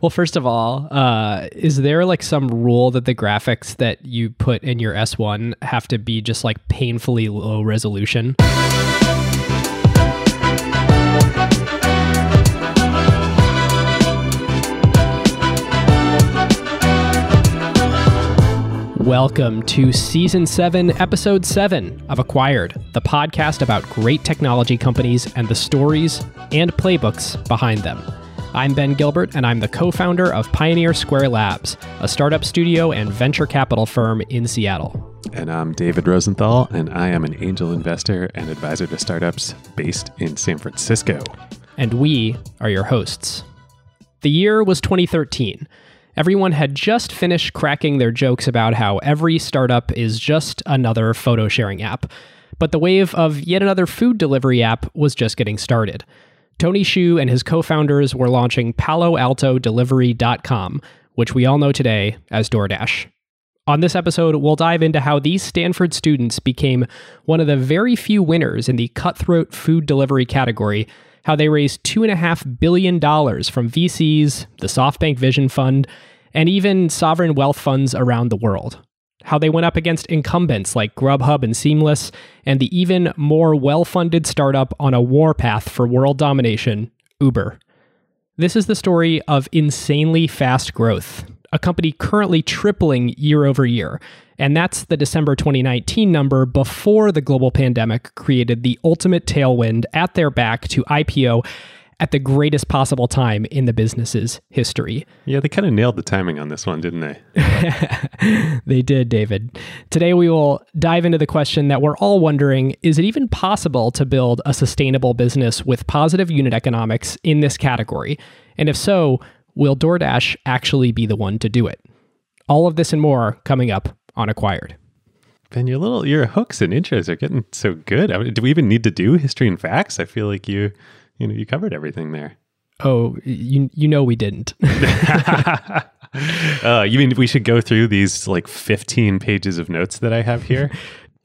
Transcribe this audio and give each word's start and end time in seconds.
Well, 0.00 0.10
first 0.10 0.36
of 0.36 0.46
all, 0.46 0.86
uh, 0.92 1.48
is 1.50 1.78
there 1.78 2.04
like 2.04 2.22
some 2.22 2.46
rule 2.46 2.92
that 2.92 3.04
the 3.04 3.16
graphics 3.16 3.74
that 3.78 4.06
you 4.06 4.30
put 4.30 4.62
in 4.62 4.78
your 4.78 4.94
S1 4.94 5.54
have 5.62 5.88
to 5.88 5.98
be 5.98 6.22
just 6.22 6.44
like 6.44 6.68
painfully 6.68 7.28
low 7.28 7.62
resolution? 7.62 8.36
Welcome 19.00 19.64
to 19.64 19.92
Season 19.92 20.46
7, 20.46 20.92
Episode 21.00 21.44
7 21.44 22.04
of 22.08 22.20
Acquired, 22.20 22.80
the 22.92 23.00
podcast 23.00 23.62
about 23.62 23.82
great 23.90 24.22
technology 24.22 24.76
companies 24.76 25.34
and 25.34 25.48
the 25.48 25.56
stories 25.56 26.24
and 26.52 26.72
playbooks 26.72 27.48
behind 27.48 27.80
them. 27.80 28.00
I'm 28.54 28.72
Ben 28.72 28.94
Gilbert, 28.94 29.36
and 29.36 29.46
I'm 29.46 29.60
the 29.60 29.68
co 29.68 29.90
founder 29.90 30.32
of 30.32 30.50
Pioneer 30.52 30.94
Square 30.94 31.28
Labs, 31.28 31.76
a 32.00 32.08
startup 32.08 32.44
studio 32.44 32.92
and 32.92 33.12
venture 33.12 33.46
capital 33.46 33.84
firm 33.84 34.22
in 34.30 34.48
Seattle. 34.48 35.20
And 35.34 35.52
I'm 35.52 35.72
David 35.72 36.08
Rosenthal, 36.08 36.66
and 36.70 36.88
I 36.90 37.08
am 37.08 37.24
an 37.24 37.36
angel 37.44 37.72
investor 37.72 38.30
and 38.34 38.48
advisor 38.48 38.86
to 38.86 38.98
startups 38.98 39.52
based 39.76 40.10
in 40.18 40.38
San 40.38 40.56
Francisco. 40.56 41.22
And 41.76 41.94
we 41.94 42.36
are 42.60 42.70
your 42.70 42.84
hosts. 42.84 43.44
The 44.22 44.30
year 44.30 44.64
was 44.64 44.80
2013. 44.80 45.68
Everyone 46.16 46.52
had 46.52 46.74
just 46.74 47.12
finished 47.12 47.52
cracking 47.52 47.98
their 47.98 48.10
jokes 48.10 48.48
about 48.48 48.74
how 48.74 48.96
every 48.98 49.38
startup 49.38 49.92
is 49.92 50.18
just 50.18 50.62
another 50.64 51.12
photo 51.12 51.48
sharing 51.48 51.82
app. 51.82 52.10
But 52.58 52.72
the 52.72 52.78
wave 52.78 53.14
of 53.14 53.40
yet 53.40 53.62
another 53.62 53.86
food 53.86 54.16
delivery 54.16 54.62
app 54.62 54.90
was 54.96 55.14
just 55.14 55.36
getting 55.36 55.58
started. 55.58 56.04
Tony 56.58 56.82
Xu 56.82 57.20
and 57.20 57.30
his 57.30 57.44
co 57.44 57.62
founders 57.62 58.14
were 58.14 58.28
launching 58.28 58.74
PaloAltoDelivery.com, 58.74 60.82
which 61.14 61.34
we 61.34 61.46
all 61.46 61.56
know 61.58 61.72
today 61.72 62.16
as 62.30 62.50
DoorDash. 62.50 63.06
On 63.68 63.80
this 63.80 63.94
episode, 63.94 64.34
we'll 64.36 64.56
dive 64.56 64.82
into 64.82 64.98
how 64.98 65.18
these 65.18 65.42
Stanford 65.42 65.92
students 65.94 66.38
became 66.38 66.86
one 67.26 67.40
of 67.40 67.46
the 67.46 67.56
very 67.56 67.94
few 67.94 68.22
winners 68.22 68.68
in 68.68 68.76
the 68.76 68.88
cutthroat 68.88 69.54
food 69.54 69.86
delivery 69.86 70.24
category, 70.24 70.88
how 71.24 71.36
they 71.36 71.48
raised 71.48 71.84
$2.5 71.84 72.58
billion 72.58 72.98
from 72.98 73.70
VCs, 73.70 74.46
the 74.60 74.66
SoftBank 74.66 75.18
Vision 75.18 75.48
Fund, 75.48 75.86
and 76.32 76.48
even 76.48 76.88
sovereign 76.88 77.34
wealth 77.34 77.58
funds 77.58 77.94
around 77.94 78.30
the 78.30 78.36
world 78.36 78.80
how 79.24 79.38
they 79.38 79.50
went 79.50 79.66
up 79.66 79.76
against 79.76 80.06
incumbents 80.06 80.76
like 80.76 80.94
Grubhub 80.94 81.42
and 81.42 81.56
Seamless, 81.56 82.12
and 82.46 82.60
the 82.60 82.78
even 82.78 83.12
more 83.16 83.54
well 83.54 83.84
funded 83.84 84.26
startup 84.26 84.74
on 84.78 84.94
a 84.94 85.00
warpath 85.00 85.68
for 85.68 85.86
world 85.86 86.18
domination, 86.18 86.90
Uber. 87.20 87.58
This 88.36 88.54
is 88.54 88.66
the 88.66 88.76
story 88.76 89.20
of 89.22 89.48
insanely 89.50 90.28
fast 90.28 90.72
growth, 90.72 91.24
a 91.52 91.58
company 91.58 91.92
currently 91.92 92.42
tripling 92.42 93.10
year 93.16 93.44
over 93.44 93.66
year. 93.66 94.00
And 94.38 94.56
that's 94.56 94.84
the 94.84 94.96
December 94.96 95.34
2019 95.34 96.12
number 96.12 96.46
before 96.46 97.10
the 97.10 97.20
global 97.20 97.50
pandemic 97.50 98.14
created 98.14 98.62
the 98.62 98.78
ultimate 98.84 99.26
tailwind 99.26 99.84
at 99.92 100.14
their 100.14 100.30
back 100.30 100.68
to 100.68 100.84
IPO 100.84 101.44
at 102.00 102.12
the 102.12 102.18
greatest 102.18 102.68
possible 102.68 103.08
time 103.08 103.44
in 103.46 103.64
the 103.64 103.72
business's 103.72 104.40
history. 104.50 105.04
Yeah, 105.24 105.40
they 105.40 105.48
kind 105.48 105.66
of 105.66 105.72
nailed 105.72 105.96
the 105.96 106.02
timing 106.02 106.38
on 106.38 106.48
this 106.48 106.64
one, 106.64 106.80
didn't 106.80 107.00
they? 107.00 108.60
they 108.66 108.82
did, 108.82 109.08
David. 109.08 109.58
Today, 109.90 110.14
we 110.14 110.28
will 110.28 110.62
dive 110.78 111.04
into 111.04 111.18
the 111.18 111.26
question 111.26 111.68
that 111.68 111.82
we're 111.82 111.96
all 111.96 112.20
wondering 112.20 112.76
is 112.82 112.98
it 112.98 113.04
even 113.04 113.28
possible 113.28 113.90
to 113.92 114.06
build 114.06 114.40
a 114.46 114.54
sustainable 114.54 115.14
business 115.14 115.64
with 115.64 115.86
positive 115.86 116.30
unit 116.30 116.54
economics 116.54 117.18
in 117.24 117.40
this 117.40 117.56
category? 117.56 118.18
And 118.56 118.68
if 118.68 118.76
so, 118.76 119.20
will 119.54 119.76
DoorDash 119.76 120.36
actually 120.46 120.92
be 120.92 121.06
the 121.06 121.16
one 121.16 121.38
to 121.40 121.48
do 121.48 121.66
it? 121.66 121.80
All 122.48 122.66
of 122.66 122.76
this 122.76 122.92
and 122.92 123.02
more 123.02 123.40
coming 123.44 123.70
up 123.70 123.88
on 124.16 124.28
Acquired. 124.28 124.76
Ben, 125.50 125.66
your 125.66 125.78
little 125.78 126.06
your 126.06 126.26
hooks 126.26 126.60
and 126.60 126.72
intros 126.74 127.08
are 127.08 127.16
getting 127.16 127.44
so 127.52 127.74
good. 127.74 128.12
I 128.12 128.18
mean, 128.18 128.34
do 128.34 128.42
we 128.42 128.50
even 128.50 128.68
need 128.68 128.84
to 128.84 128.90
do 128.90 129.14
history 129.14 129.48
and 129.48 129.58
facts? 129.58 129.98
I 129.98 130.04
feel 130.04 130.26
like 130.26 130.46
you 130.46 130.72
you 131.18 131.26
know, 131.26 131.34
you 131.34 131.46
covered 131.46 131.74
everything 131.74 132.12
there. 132.12 132.36
Oh, 132.80 133.16
you 133.24 133.68
you 133.74 133.88
know 133.88 134.04
we 134.04 134.16
didn't. 134.16 134.54
uh, 136.62 136.86
you 136.88 136.98
mean 136.98 137.12
we 137.16 137.26
should 137.26 137.44
go 137.44 137.60
through 137.60 137.88
these 137.88 138.28
like 138.28 138.46
15 138.46 139.18
pages 139.18 139.58
of 139.58 139.68
notes 139.68 139.98
that 139.98 140.12
I 140.12 140.22
have 140.22 140.44
here? 140.44 140.70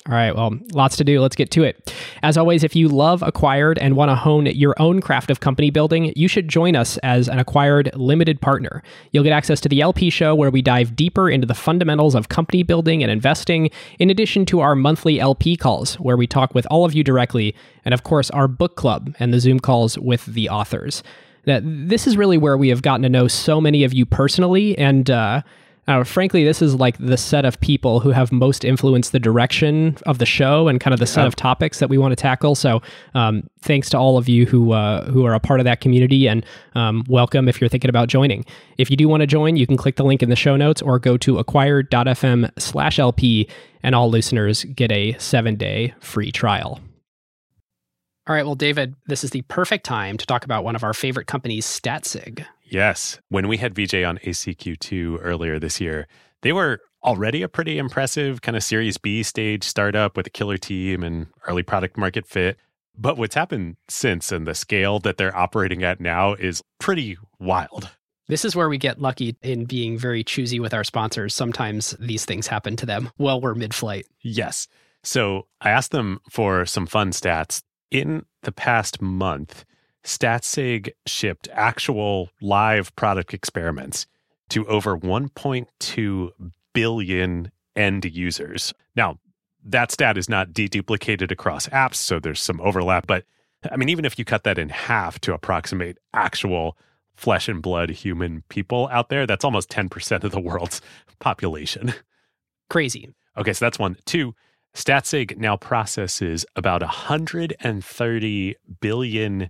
All 0.09 0.15
right, 0.15 0.35
well, 0.35 0.51
lots 0.73 0.97
to 0.97 1.05
do. 1.05 1.21
Let's 1.21 1.37
get 1.37 1.49
to 1.51 1.63
it. 1.63 1.93
As 2.23 2.37
always, 2.37 2.65
if 2.65 2.75
you 2.75 2.89
love 2.89 3.23
Acquired 3.23 3.79
and 3.79 3.95
want 3.95 4.11
to 4.11 4.15
hone 4.15 4.47
your 4.47 4.75
own 4.77 4.99
craft 4.99 5.31
of 5.31 5.39
company 5.39 5.69
building, 5.69 6.11
you 6.17 6.27
should 6.27 6.49
join 6.49 6.75
us 6.75 6.97
as 6.97 7.29
an 7.29 7.39
Acquired 7.39 7.89
limited 7.95 8.41
partner. 8.41 8.83
You'll 9.11 9.23
get 9.23 9.31
access 9.31 9.61
to 9.61 9.69
the 9.69 9.79
LP 9.79 10.09
show 10.09 10.35
where 10.35 10.51
we 10.51 10.61
dive 10.61 10.97
deeper 10.97 11.29
into 11.29 11.47
the 11.47 11.53
fundamentals 11.53 12.15
of 12.15 12.27
company 12.27 12.63
building 12.63 13.01
and 13.01 13.09
investing, 13.09 13.69
in 13.97 14.09
addition 14.09 14.45
to 14.47 14.59
our 14.59 14.75
monthly 14.75 15.21
LP 15.21 15.55
calls 15.55 15.95
where 15.95 16.17
we 16.17 16.27
talk 16.27 16.53
with 16.53 16.67
all 16.69 16.83
of 16.83 16.93
you 16.93 17.01
directly, 17.01 17.55
and 17.85 17.93
of 17.93 18.03
course, 18.03 18.29
our 18.31 18.49
book 18.49 18.75
club 18.75 19.15
and 19.19 19.33
the 19.33 19.39
Zoom 19.39 19.61
calls 19.61 19.97
with 19.97 20.25
the 20.25 20.49
authors. 20.49 21.01
Now, 21.45 21.61
this 21.63 22.07
is 22.07 22.17
really 22.17 22.37
where 22.37 22.57
we 22.57 22.67
have 22.69 22.81
gotten 22.81 23.03
to 23.03 23.09
know 23.09 23.29
so 23.29 23.61
many 23.61 23.85
of 23.85 23.93
you 23.93 24.05
personally 24.05 24.77
and, 24.77 25.09
uh, 25.09 25.43
uh, 25.87 26.03
frankly, 26.03 26.43
this 26.45 26.61
is 26.61 26.75
like 26.75 26.97
the 26.97 27.17
set 27.17 27.45
of 27.45 27.59
people 27.59 27.99
who 27.99 28.11
have 28.11 28.31
most 28.31 28.63
influenced 28.63 29.11
the 29.11 29.19
direction 29.19 29.97
of 30.05 30.17
the 30.17 30.25
show 30.25 30.69
and 30.69 30.79
kind 30.79 30.93
of 30.93 30.99
the 30.99 31.05
set 31.05 31.27
of 31.27 31.35
topics 31.35 31.79
that 31.79 31.89
we 31.89 31.97
want 31.97 32.13
to 32.13 32.15
tackle. 32.15 32.55
So, 32.55 32.81
um, 33.15 33.49
thanks 33.61 33.89
to 33.89 33.97
all 33.97 34.17
of 34.17 34.29
you 34.29 34.45
who 34.45 34.71
uh, 34.71 35.11
who 35.11 35.25
are 35.25 35.33
a 35.33 35.41
part 35.41 35.59
of 35.59 35.65
that 35.65 35.81
community, 35.81 36.27
and 36.27 36.45
um, 36.75 37.03
welcome 37.09 37.49
if 37.49 37.59
you're 37.59 37.69
thinking 37.69 37.89
about 37.89 38.07
joining. 38.07 38.45
If 38.77 38.89
you 38.89 38.95
do 38.95 39.09
want 39.09 39.19
to 39.21 39.27
join, 39.27 39.57
you 39.57 39.67
can 39.67 39.75
click 39.75 39.97
the 39.97 40.05
link 40.05 40.23
in 40.23 40.29
the 40.29 40.37
show 40.37 40.55
notes 40.55 40.81
or 40.81 40.99
go 40.99 41.17
to 41.17 41.37
acquired.fm/lp, 41.37 43.49
and 43.83 43.95
all 43.95 44.09
listeners 44.09 44.63
get 44.63 44.89
a 44.91 45.17
seven 45.19 45.55
day 45.55 45.93
free 45.99 46.31
trial. 46.31 46.79
All 48.25 48.33
right, 48.33 48.45
well, 48.45 48.55
David, 48.55 48.95
this 49.07 49.25
is 49.25 49.31
the 49.31 49.41
perfect 49.43 49.83
time 49.83 50.17
to 50.17 50.25
talk 50.25 50.45
about 50.45 50.63
one 50.63 50.77
of 50.77 50.83
our 50.83 50.93
favorite 50.93 51.27
companies, 51.27 51.65
Statsig. 51.65 52.45
Yes. 52.73 53.19
When 53.29 53.47
we 53.47 53.57
had 53.57 53.75
VJ 53.75 54.03
on 54.03 54.17
ACQ2 54.17 55.19
earlier 55.21 55.59
this 55.59 55.79
year, 55.79 56.07
they 56.41 56.51
were 56.51 56.79
already 57.03 57.43
a 57.43 57.47
pretty 57.47 57.77
impressive 57.77 58.41
kind 58.41 58.57
of 58.57 58.63
Series 58.63 58.97
B 58.97 59.21
stage 59.21 59.63
startup 59.63 60.17
with 60.17 60.25
a 60.25 60.31
killer 60.31 60.57
team 60.57 61.03
and 61.03 61.27
early 61.47 61.61
product 61.61 61.97
market 61.97 62.25
fit. 62.25 62.57
But 62.97 63.15
what's 63.17 63.35
happened 63.35 63.75
since 63.89 64.31
and 64.31 64.47
the 64.47 64.55
scale 64.55 64.97
that 65.01 65.17
they're 65.17 65.35
operating 65.37 65.83
at 65.83 66.01
now 66.01 66.33
is 66.33 66.63
pretty 66.79 67.15
wild. 67.39 67.91
This 68.27 68.43
is 68.43 68.55
where 68.55 68.69
we 68.69 68.79
get 68.79 68.99
lucky 68.99 69.35
in 69.43 69.65
being 69.65 69.95
very 69.95 70.23
choosy 70.23 70.59
with 70.59 70.73
our 70.73 70.83
sponsors. 70.83 71.35
Sometimes 71.35 71.91
these 71.99 72.25
things 72.25 72.47
happen 72.47 72.75
to 72.77 72.87
them 72.87 73.11
while 73.17 73.39
we're 73.39 73.53
mid 73.53 73.75
flight. 73.75 74.07
Yes. 74.23 74.67
So 75.03 75.45
I 75.61 75.69
asked 75.69 75.91
them 75.91 76.21
for 76.31 76.65
some 76.65 76.87
fun 76.87 77.11
stats. 77.11 77.61
In 77.91 78.25
the 78.41 78.51
past 78.51 78.99
month, 78.99 79.63
Statsig 80.03 80.89
shipped 81.05 81.47
actual 81.53 82.29
live 82.41 82.95
product 82.95 83.33
experiments 83.33 84.05
to 84.49 84.67
over 84.67 84.97
1.2 84.97 86.29
billion 86.73 87.51
end 87.75 88.05
users. 88.05 88.73
Now, 88.95 89.19
that 89.65 89.91
stat 89.91 90.17
is 90.17 90.27
not 90.27 90.51
deduplicated 90.51 91.31
across 91.31 91.67
apps, 91.69 91.95
so 91.95 92.19
there's 92.19 92.41
some 92.41 92.59
overlap. 92.61 93.07
But 93.07 93.23
I 93.71 93.77
mean, 93.77 93.89
even 93.89 94.05
if 94.05 94.19
you 94.19 94.25
cut 94.25 94.43
that 94.43 94.57
in 94.57 94.69
half 94.69 95.19
to 95.21 95.33
approximate 95.33 95.97
actual 96.13 96.77
flesh 97.15 97.47
and 97.47 97.61
blood 97.61 97.89
human 97.91 98.43
people 98.49 98.89
out 98.91 99.09
there, 99.09 99.25
that's 99.25 99.45
almost 99.45 99.69
10% 99.69 100.23
of 100.23 100.31
the 100.31 100.39
world's 100.39 100.81
population. 101.19 101.93
Crazy. 102.69 103.09
Okay, 103.37 103.53
so 103.53 103.65
that's 103.65 103.79
one. 103.79 103.95
Two, 104.05 104.35
Statsig 104.75 105.37
now 105.37 105.55
processes 105.55 106.45
about 106.55 106.81
130 106.81 108.55
billion 108.81 109.49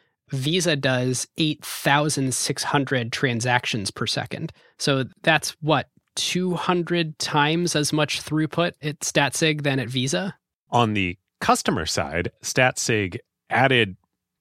Visa 0.31 0.75
does 0.75 1.27
8,600 1.37 3.11
transactions 3.11 3.91
per 3.91 4.07
second. 4.07 4.51
So 4.77 5.05
that's 5.23 5.55
what, 5.61 5.87
200 6.15 7.17
times 7.19 7.75
as 7.75 7.93
much 7.93 8.21
throughput 8.21 8.73
at 8.81 8.99
StatSig 8.99 9.63
than 9.63 9.79
at 9.79 9.89
Visa? 9.89 10.35
On 10.69 10.93
the 10.93 11.17
customer 11.39 11.85
side, 11.85 12.31
StatSig 12.43 13.17
added 13.49 13.95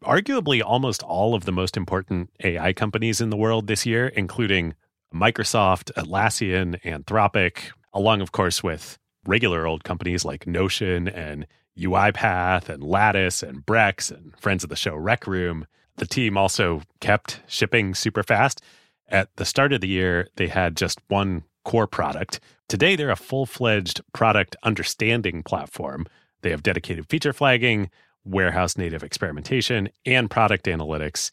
arguably 0.04 0.62
almost 0.64 1.02
all 1.02 1.34
of 1.34 1.44
the 1.44 1.52
most 1.52 1.76
important 1.76 2.30
AI 2.42 2.72
companies 2.72 3.20
in 3.20 3.30
the 3.30 3.36
world 3.36 3.66
this 3.66 3.84
year, 3.84 4.08
including 4.08 4.74
Microsoft, 5.14 5.92
Atlassian, 5.92 6.80
Anthropic, 6.82 7.72
along, 7.92 8.20
of 8.20 8.32
course, 8.32 8.62
with 8.62 8.98
regular 9.26 9.66
old 9.66 9.84
companies 9.84 10.24
like 10.24 10.46
Notion 10.46 11.08
and 11.08 11.46
UiPath 11.78 12.68
and 12.68 12.82
Lattice 12.82 13.42
and 13.42 13.64
Brex 13.64 14.10
and 14.10 14.36
friends 14.38 14.64
of 14.64 14.70
the 14.70 14.76
show 14.76 14.94
Rec 14.96 15.26
Room. 15.26 15.66
The 16.00 16.06
team 16.06 16.38
also 16.38 16.80
kept 17.00 17.42
shipping 17.46 17.94
super 17.94 18.22
fast. 18.22 18.62
At 19.08 19.28
the 19.36 19.44
start 19.44 19.74
of 19.74 19.82
the 19.82 19.88
year, 19.88 20.28
they 20.36 20.48
had 20.48 20.74
just 20.74 20.98
one 21.08 21.44
core 21.66 21.86
product. 21.86 22.40
Today, 22.70 22.96
they're 22.96 23.10
a 23.10 23.16
full 23.16 23.44
fledged 23.44 24.00
product 24.14 24.56
understanding 24.62 25.42
platform. 25.42 26.06
They 26.40 26.52
have 26.52 26.62
dedicated 26.62 27.10
feature 27.10 27.34
flagging, 27.34 27.90
warehouse 28.24 28.78
native 28.78 29.02
experimentation, 29.02 29.90
and 30.06 30.30
product 30.30 30.64
analytics. 30.64 31.32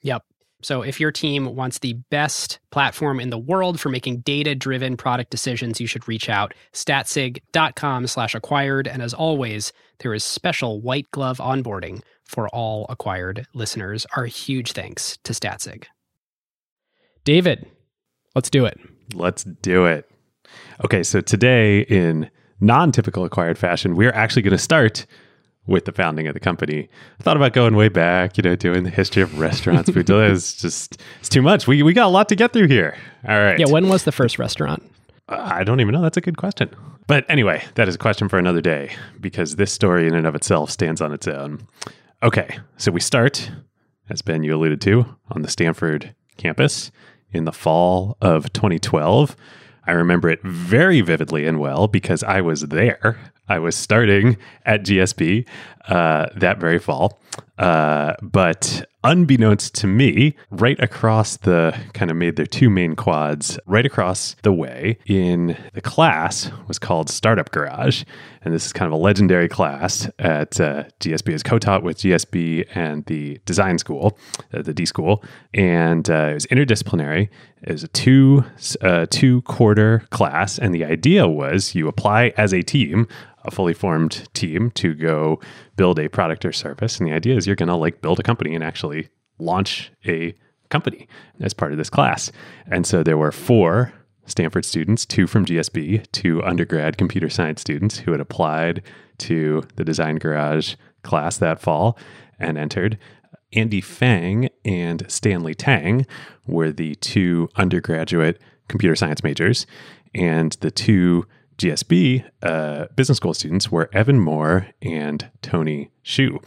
Yep. 0.00 0.24
So 0.62 0.82
if 0.82 0.98
your 0.98 1.12
team 1.12 1.54
wants 1.54 1.78
the 1.78 1.92
best 2.10 2.58
platform 2.70 3.20
in 3.20 3.30
the 3.30 3.38
world 3.38 3.78
for 3.78 3.90
making 3.90 4.20
data-driven 4.20 4.96
product 4.96 5.30
decisions, 5.30 5.80
you 5.80 5.86
should 5.86 6.08
reach 6.08 6.28
out 6.28 6.54
statsig.com 6.72 8.06
slash 8.06 8.34
acquired. 8.34 8.88
And 8.88 9.02
as 9.02 9.12
always, 9.12 9.72
there 9.98 10.14
is 10.14 10.24
special 10.24 10.80
white 10.80 11.10
glove 11.10 11.38
onboarding 11.38 12.00
for 12.24 12.48
all 12.48 12.86
acquired 12.88 13.46
listeners. 13.54 14.06
Our 14.16 14.24
huge 14.26 14.72
thanks 14.72 15.18
to 15.24 15.32
Statsig. 15.32 15.84
David, 17.24 17.66
let's 18.34 18.50
do 18.50 18.64
it. 18.64 18.80
Let's 19.14 19.44
do 19.44 19.84
it. 19.84 20.10
Okay, 20.84 21.02
so 21.02 21.20
today 21.20 21.80
in 21.80 22.30
non-typical 22.60 23.24
acquired 23.24 23.58
fashion, 23.58 23.94
we're 23.94 24.12
actually 24.12 24.42
going 24.42 24.52
to 24.52 24.58
start 24.58 25.06
with 25.66 25.84
the 25.84 25.92
founding 25.92 26.26
of 26.28 26.34
the 26.34 26.40
company. 26.40 26.88
I 27.18 27.22
thought 27.22 27.36
about 27.36 27.52
going 27.52 27.74
way 27.74 27.88
back, 27.88 28.36
you 28.36 28.42
know, 28.42 28.56
doing 28.56 28.84
the 28.84 28.90
history 28.90 29.22
of 29.22 29.38
restaurants. 29.38 29.90
food 29.90 30.08
it's 30.08 30.54
just 30.54 31.00
it's 31.20 31.28
too 31.28 31.42
much. 31.42 31.66
We 31.66 31.82
we 31.82 31.92
got 31.92 32.06
a 32.06 32.10
lot 32.10 32.28
to 32.28 32.36
get 32.36 32.52
through 32.52 32.68
here. 32.68 32.96
All 33.28 33.38
right. 33.38 33.58
Yeah. 33.58 33.66
When 33.68 33.88
was 33.88 34.04
the 34.04 34.12
first 34.12 34.38
restaurant? 34.38 34.82
I 35.28 35.64
don't 35.64 35.80
even 35.80 35.92
know. 35.92 36.02
That's 36.02 36.16
a 36.16 36.20
good 36.20 36.36
question. 36.36 36.70
But 37.08 37.24
anyway, 37.28 37.64
that 37.74 37.88
is 37.88 37.96
a 37.96 37.98
question 37.98 38.28
for 38.28 38.38
another 38.38 38.60
day 38.60 38.94
because 39.20 39.56
this 39.56 39.72
story 39.72 40.06
in 40.06 40.14
and 40.14 40.26
of 40.26 40.34
itself 40.34 40.70
stands 40.70 41.00
on 41.00 41.12
its 41.12 41.26
own. 41.26 41.66
Okay, 42.22 42.58
so 42.76 42.92
we 42.92 43.00
start, 43.00 43.50
as 44.08 44.22
Ben 44.22 44.42
you 44.42 44.54
alluded 44.54 44.80
to, 44.82 45.16
on 45.30 45.42
the 45.42 45.50
Stanford 45.50 46.14
campus 46.36 46.90
in 47.32 47.44
the 47.44 47.52
fall 47.52 48.16
of 48.20 48.52
2012. 48.52 49.36
I 49.86 49.92
remember 49.92 50.28
it 50.28 50.42
very 50.42 51.00
vividly 51.00 51.46
and 51.46 51.60
well 51.60 51.86
because 51.86 52.22
I 52.22 52.40
was 52.40 52.62
there. 52.62 53.18
I 53.48 53.58
was 53.58 53.76
starting 53.76 54.36
at 54.64 54.82
GSB 54.82 55.46
uh, 55.88 56.26
that 56.34 56.58
very 56.58 56.78
fall. 56.78 57.20
Uh, 57.58 58.14
but 58.22 58.84
unbeknownst 59.04 59.74
to 59.74 59.86
me, 59.86 60.34
right 60.50 60.78
across 60.80 61.36
the 61.38 61.78
kind 61.94 62.10
of 62.10 62.16
made 62.16 62.36
their 62.36 62.46
two 62.46 62.68
main 62.68 62.94
quads, 62.94 63.58
right 63.66 63.86
across 63.86 64.36
the 64.42 64.52
way 64.52 64.98
in 65.06 65.56
the 65.72 65.80
class 65.80 66.50
was 66.66 66.78
called 66.78 67.08
Startup 67.08 67.50
Garage. 67.50 68.04
And 68.42 68.52
this 68.52 68.66
is 68.66 68.72
kind 68.72 68.86
of 68.86 68.92
a 68.92 69.02
legendary 69.02 69.48
class 69.48 70.08
at 70.18 70.60
uh, 70.60 70.84
GSB. 71.00 71.32
Is 71.32 71.42
co-taught 71.42 71.82
with 71.82 71.98
GSB 71.98 72.66
and 72.74 73.04
the 73.06 73.40
design 73.44 73.78
school, 73.78 74.18
uh, 74.52 74.62
the 74.62 74.74
D 74.74 74.84
school, 74.84 75.24
and 75.54 76.08
uh, 76.08 76.28
it 76.30 76.34
was 76.34 76.46
interdisciplinary. 76.46 77.28
It 77.62 77.72
was 77.72 77.84
a 77.84 77.88
two 77.88 78.44
uh, 78.82 79.06
two 79.10 79.42
quarter 79.42 80.04
class, 80.10 80.58
and 80.58 80.74
the 80.74 80.84
idea 80.84 81.26
was 81.26 81.74
you 81.74 81.88
apply 81.88 82.32
as 82.36 82.52
a 82.52 82.62
team 82.62 83.08
a 83.46 83.50
fully 83.50 83.74
formed 83.74 84.28
team 84.34 84.70
to 84.72 84.94
go 84.94 85.40
build 85.76 85.98
a 85.98 86.08
product 86.08 86.44
or 86.44 86.52
service. 86.52 86.98
And 86.98 87.08
the 87.08 87.12
idea 87.12 87.36
is 87.36 87.46
you're 87.46 87.56
going 87.56 87.68
to 87.68 87.76
like 87.76 88.02
build 88.02 88.20
a 88.20 88.22
company 88.22 88.54
and 88.54 88.64
actually 88.64 89.08
launch 89.38 89.92
a 90.06 90.34
company 90.68 91.08
as 91.40 91.54
part 91.54 91.72
of 91.72 91.78
this 91.78 91.90
class. 91.90 92.32
And 92.70 92.86
so 92.86 93.02
there 93.02 93.18
were 93.18 93.32
four 93.32 93.92
Stanford 94.26 94.64
students, 94.64 95.06
two 95.06 95.26
from 95.26 95.46
GSB, 95.46 96.10
two 96.10 96.42
undergrad 96.42 96.98
computer 96.98 97.30
science 97.30 97.60
students 97.60 97.98
who 97.98 98.12
had 98.12 98.20
applied 98.20 98.82
to 99.18 99.62
the 99.76 99.84
Design 99.84 100.16
Garage 100.16 100.74
class 101.02 101.38
that 101.38 101.60
fall 101.60 101.96
and 102.38 102.58
entered. 102.58 102.98
Andy 103.52 103.80
Fang 103.80 104.48
and 104.64 105.04
Stanley 105.08 105.54
Tang 105.54 106.04
were 106.46 106.72
the 106.72 106.96
two 106.96 107.48
undergraduate 107.54 108.40
computer 108.68 108.96
science 108.96 109.22
majors, 109.22 109.66
and 110.14 110.52
the 110.60 110.70
two 110.72 111.26
GSB 111.58 112.24
uh, 112.42 112.86
business 112.94 113.16
school 113.16 113.34
students 113.34 113.70
were 113.70 113.88
Evan 113.92 114.20
Moore 114.20 114.68
and 114.82 115.28
Tony 115.42 115.90
Xu. 116.04 116.42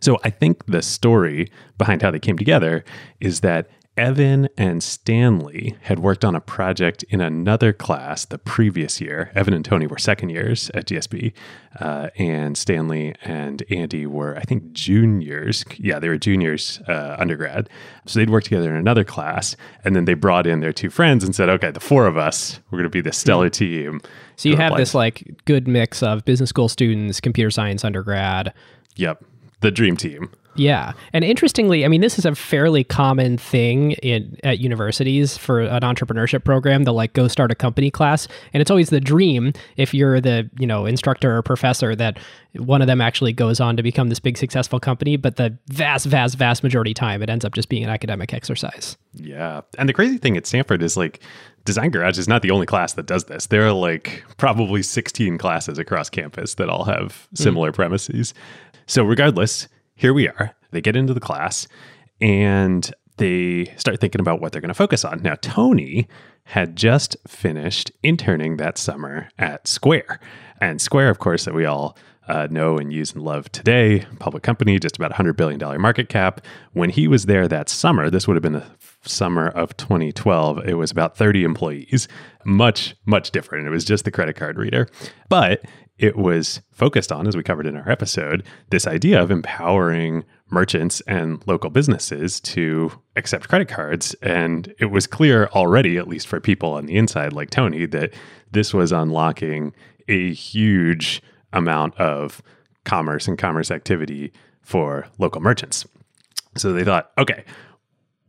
So 0.00 0.18
I 0.24 0.30
think 0.30 0.66
the 0.66 0.82
story 0.82 1.50
behind 1.78 2.02
how 2.02 2.10
they 2.10 2.18
came 2.18 2.36
together 2.36 2.84
is 3.20 3.40
that 3.40 3.68
Evan 3.96 4.48
and 4.56 4.82
Stanley 4.82 5.76
had 5.82 5.98
worked 5.98 6.24
on 6.24 6.34
a 6.34 6.40
project 6.40 7.02
in 7.10 7.20
another 7.20 7.74
class 7.74 8.24
the 8.24 8.38
previous 8.38 9.02
year. 9.02 9.30
Evan 9.34 9.52
and 9.52 9.62
Tony 9.62 9.86
were 9.86 9.98
second 9.98 10.30
years 10.30 10.70
at 10.72 10.86
GSB, 10.86 11.34
uh, 11.78 12.08
and 12.16 12.56
Stanley 12.56 13.14
and 13.22 13.62
Andy 13.68 14.06
were, 14.06 14.34
I 14.36 14.42
think, 14.42 14.72
juniors. 14.72 15.66
Yeah, 15.76 15.98
they 15.98 16.08
were 16.08 16.16
juniors, 16.16 16.80
uh, 16.88 17.16
undergrad. 17.18 17.68
So 18.06 18.18
they'd 18.18 18.30
worked 18.30 18.46
together 18.46 18.70
in 18.70 18.76
another 18.76 19.04
class, 19.04 19.56
and 19.84 19.94
then 19.94 20.06
they 20.06 20.14
brought 20.14 20.46
in 20.46 20.60
their 20.60 20.72
two 20.72 20.88
friends 20.88 21.22
and 21.22 21.34
said, 21.34 21.50
"Okay, 21.50 21.70
the 21.70 21.80
four 21.80 22.06
of 22.06 22.16
us, 22.16 22.60
we're 22.70 22.78
going 22.78 22.84
to 22.84 22.88
be 22.88 23.02
the 23.02 23.12
stellar 23.12 23.50
team." 23.50 24.00
So 24.36 24.48
you 24.48 24.56
have 24.56 24.74
this 24.76 24.94
like 24.94 25.42
good 25.44 25.68
mix 25.68 26.02
of 26.02 26.24
business 26.24 26.48
school 26.48 26.70
students, 26.70 27.20
computer 27.20 27.50
science 27.50 27.84
undergrad. 27.84 28.54
Yep, 28.96 29.22
the 29.60 29.70
dream 29.70 29.98
team. 29.98 30.30
Yeah. 30.54 30.92
And 31.12 31.24
interestingly, 31.24 31.84
I 31.84 31.88
mean, 31.88 32.00
this 32.00 32.18
is 32.18 32.24
a 32.24 32.34
fairly 32.34 32.84
common 32.84 33.38
thing 33.38 33.92
in 33.92 34.36
at 34.44 34.58
universities 34.58 35.36
for 35.36 35.60
an 35.60 35.82
entrepreneurship 35.82 36.44
program, 36.44 36.84
the 36.84 36.92
like 36.92 37.14
go 37.14 37.28
start 37.28 37.50
a 37.50 37.54
company 37.54 37.90
class. 37.90 38.28
And 38.52 38.60
it's 38.60 38.70
always 38.70 38.90
the 38.90 39.00
dream 39.00 39.52
if 39.76 39.94
you're 39.94 40.20
the, 40.20 40.50
you 40.58 40.66
know, 40.66 40.86
instructor 40.86 41.36
or 41.36 41.42
professor 41.42 41.96
that 41.96 42.18
one 42.56 42.82
of 42.82 42.86
them 42.86 43.00
actually 43.00 43.32
goes 43.32 43.60
on 43.60 43.76
to 43.76 43.82
become 43.82 44.08
this 44.08 44.20
big 44.20 44.36
successful 44.36 44.78
company. 44.78 45.16
But 45.16 45.36
the 45.36 45.56
vast, 45.68 46.06
vast, 46.06 46.36
vast 46.36 46.62
majority 46.62 46.92
time 46.94 47.22
it 47.22 47.30
ends 47.30 47.44
up 47.44 47.54
just 47.54 47.68
being 47.68 47.84
an 47.84 47.90
academic 47.90 48.34
exercise. 48.34 48.96
Yeah. 49.14 49.62
And 49.78 49.88
the 49.88 49.94
crazy 49.94 50.18
thing 50.18 50.36
at 50.36 50.46
Stanford 50.46 50.82
is 50.82 50.96
like 50.96 51.20
Design 51.64 51.90
Garage 51.90 52.18
is 52.18 52.28
not 52.28 52.42
the 52.42 52.50
only 52.50 52.66
class 52.66 52.94
that 52.94 53.06
does 53.06 53.24
this. 53.24 53.46
There 53.46 53.66
are 53.66 53.72
like 53.72 54.24
probably 54.36 54.82
16 54.82 55.38
classes 55.38 55.78
across 55.78 56.10
campus 56.10 56.54
that 56.54 56.68
all 56.68 56.84
have 56.84 57.28
similar 57.34 57.70
mm. 57.70 57.74
premises. 57.74 58.34
So 58.86 59.04
regardless, 59.04 59.68
here 59.94 60.12
we 60.12 60.28
are. 60.28 60.54
They 60.70 60.80
get 60.80 60.96
into 60.96 61.14
the 61.14 61.20
class 61.20 61.68
and 62.20 62.92
they 63.18 63.66
start 63.76 64.00
thinking 64.00 64.20
about 64.20 64.40
what 64.40 64.52
they're 64.52 64.60
going 64.60 64.68
to 64.68 64.74
focus 64.74 65.04
on. 65.04 65.22
Now, 65.22 65.36
Tony 65.40 66.08
had 66.44 66.76
just 66.76 67.16
finished 67.28 67.92
interning 68.02 68.56
that 68.56 68.78
summer 68.78 69.28
at 69.38 69.68
Square. 69.68 70.18
And 70.60 70.80
Square, 70.80 71.10
of 71.10 71.18
course, 71.18 71.44
that 71.44 71.54
we 71.54 71.66
all 71.66 71.96
uh, 72.28 72.48
know 72.50 72.78
and 72.78 72.92
use 72.92 73.12
and 73.12 73.22
love 73.22 73.50
today, 73.52 74.06
public 74.18 74.42
company, 74.42 74.78
just 74.78 74.96
about 74.96 75.12
$100 75.12 75.36
billion 75.36 75.80
market 75.80 76.08
cap. 76.08 76.40
When 76.72 76.90
he 76.90 77.08
was 77.08 77.26
there 77.26 77.48
that 77.48 77.68
summer, 77.68 78.10
this 78.10 78.26
would 78.26 78.34
have 78.34 78.42
been 78.42 78.52
the 78.52 78.66
summer 79.04 79.48
of 79.48 79.76
2012, 79.76 80.66
it 80.66 80.74
was 80.74 80.90
about 80.90 81.16
30 81.16 81.44
employees, 81.44 82.06
much, 82.44 82.94
much 83.06 83.30
different. 83.32 83.66
It 83.66 83.70
was 83.70 83.84
just 83.84 84.04
the 84.04 84.10
credit 84.10 84.36
card 84.36 84.58
reader. 84.58 84.88
But 85.28 85.64
it 86.02 86.16
was 86.16 86.60
focused 86.72 87.12
on, 87.12 87.28
as 87.28 87.36
we 87.36 87.44
covered 87.44 87.64
in 87.64 87.76
our 87.76 87.88
episode, 87.88 88.42
this 88.70 88.88
idea 88.88 89.22
of 89.22 89.30
empowering 89.30 90.24
merchants 90.50 91.00
and 91.02 91.40
local 91.46 91.70
businesses 91.70 92.40
to 92.40 92.90
accept 93.14 93.48
credit 93.48 93.68
cards. 93.68 94.12
And 94.14 94.74
it 94.80 94.86
was 94.86 95.06
clear 95.06 95.46
already, 95.54 95.96
at 95.96 96.08
least 96.08 96.26
for 96.26 96.40
people 96.40 96.72
on 96.72 96.86
the 96.86 96.96
inside 96.96 97.32
like 97.32 97.50
Tony, 97.50 97.86
that 97.86 98.12
this 98.50 98.74
was 98.74 98.90
unlocking 98.90 99.72
a 100.08 100.32
huge 100.34 101.22
amount 101.52 101.94
of 101.98 102.42
commerce 102.84 103.28
and 103.28 103.38
commerce 103.38 103.70
activity 103.70 104.32
for 104.60 105.06
local 105.18 105.40
merchants. 105.40 105.86
So 106.56 106.72
they 106.72 106.82
thought, 106.82 107.12
okay, 107.16 107.44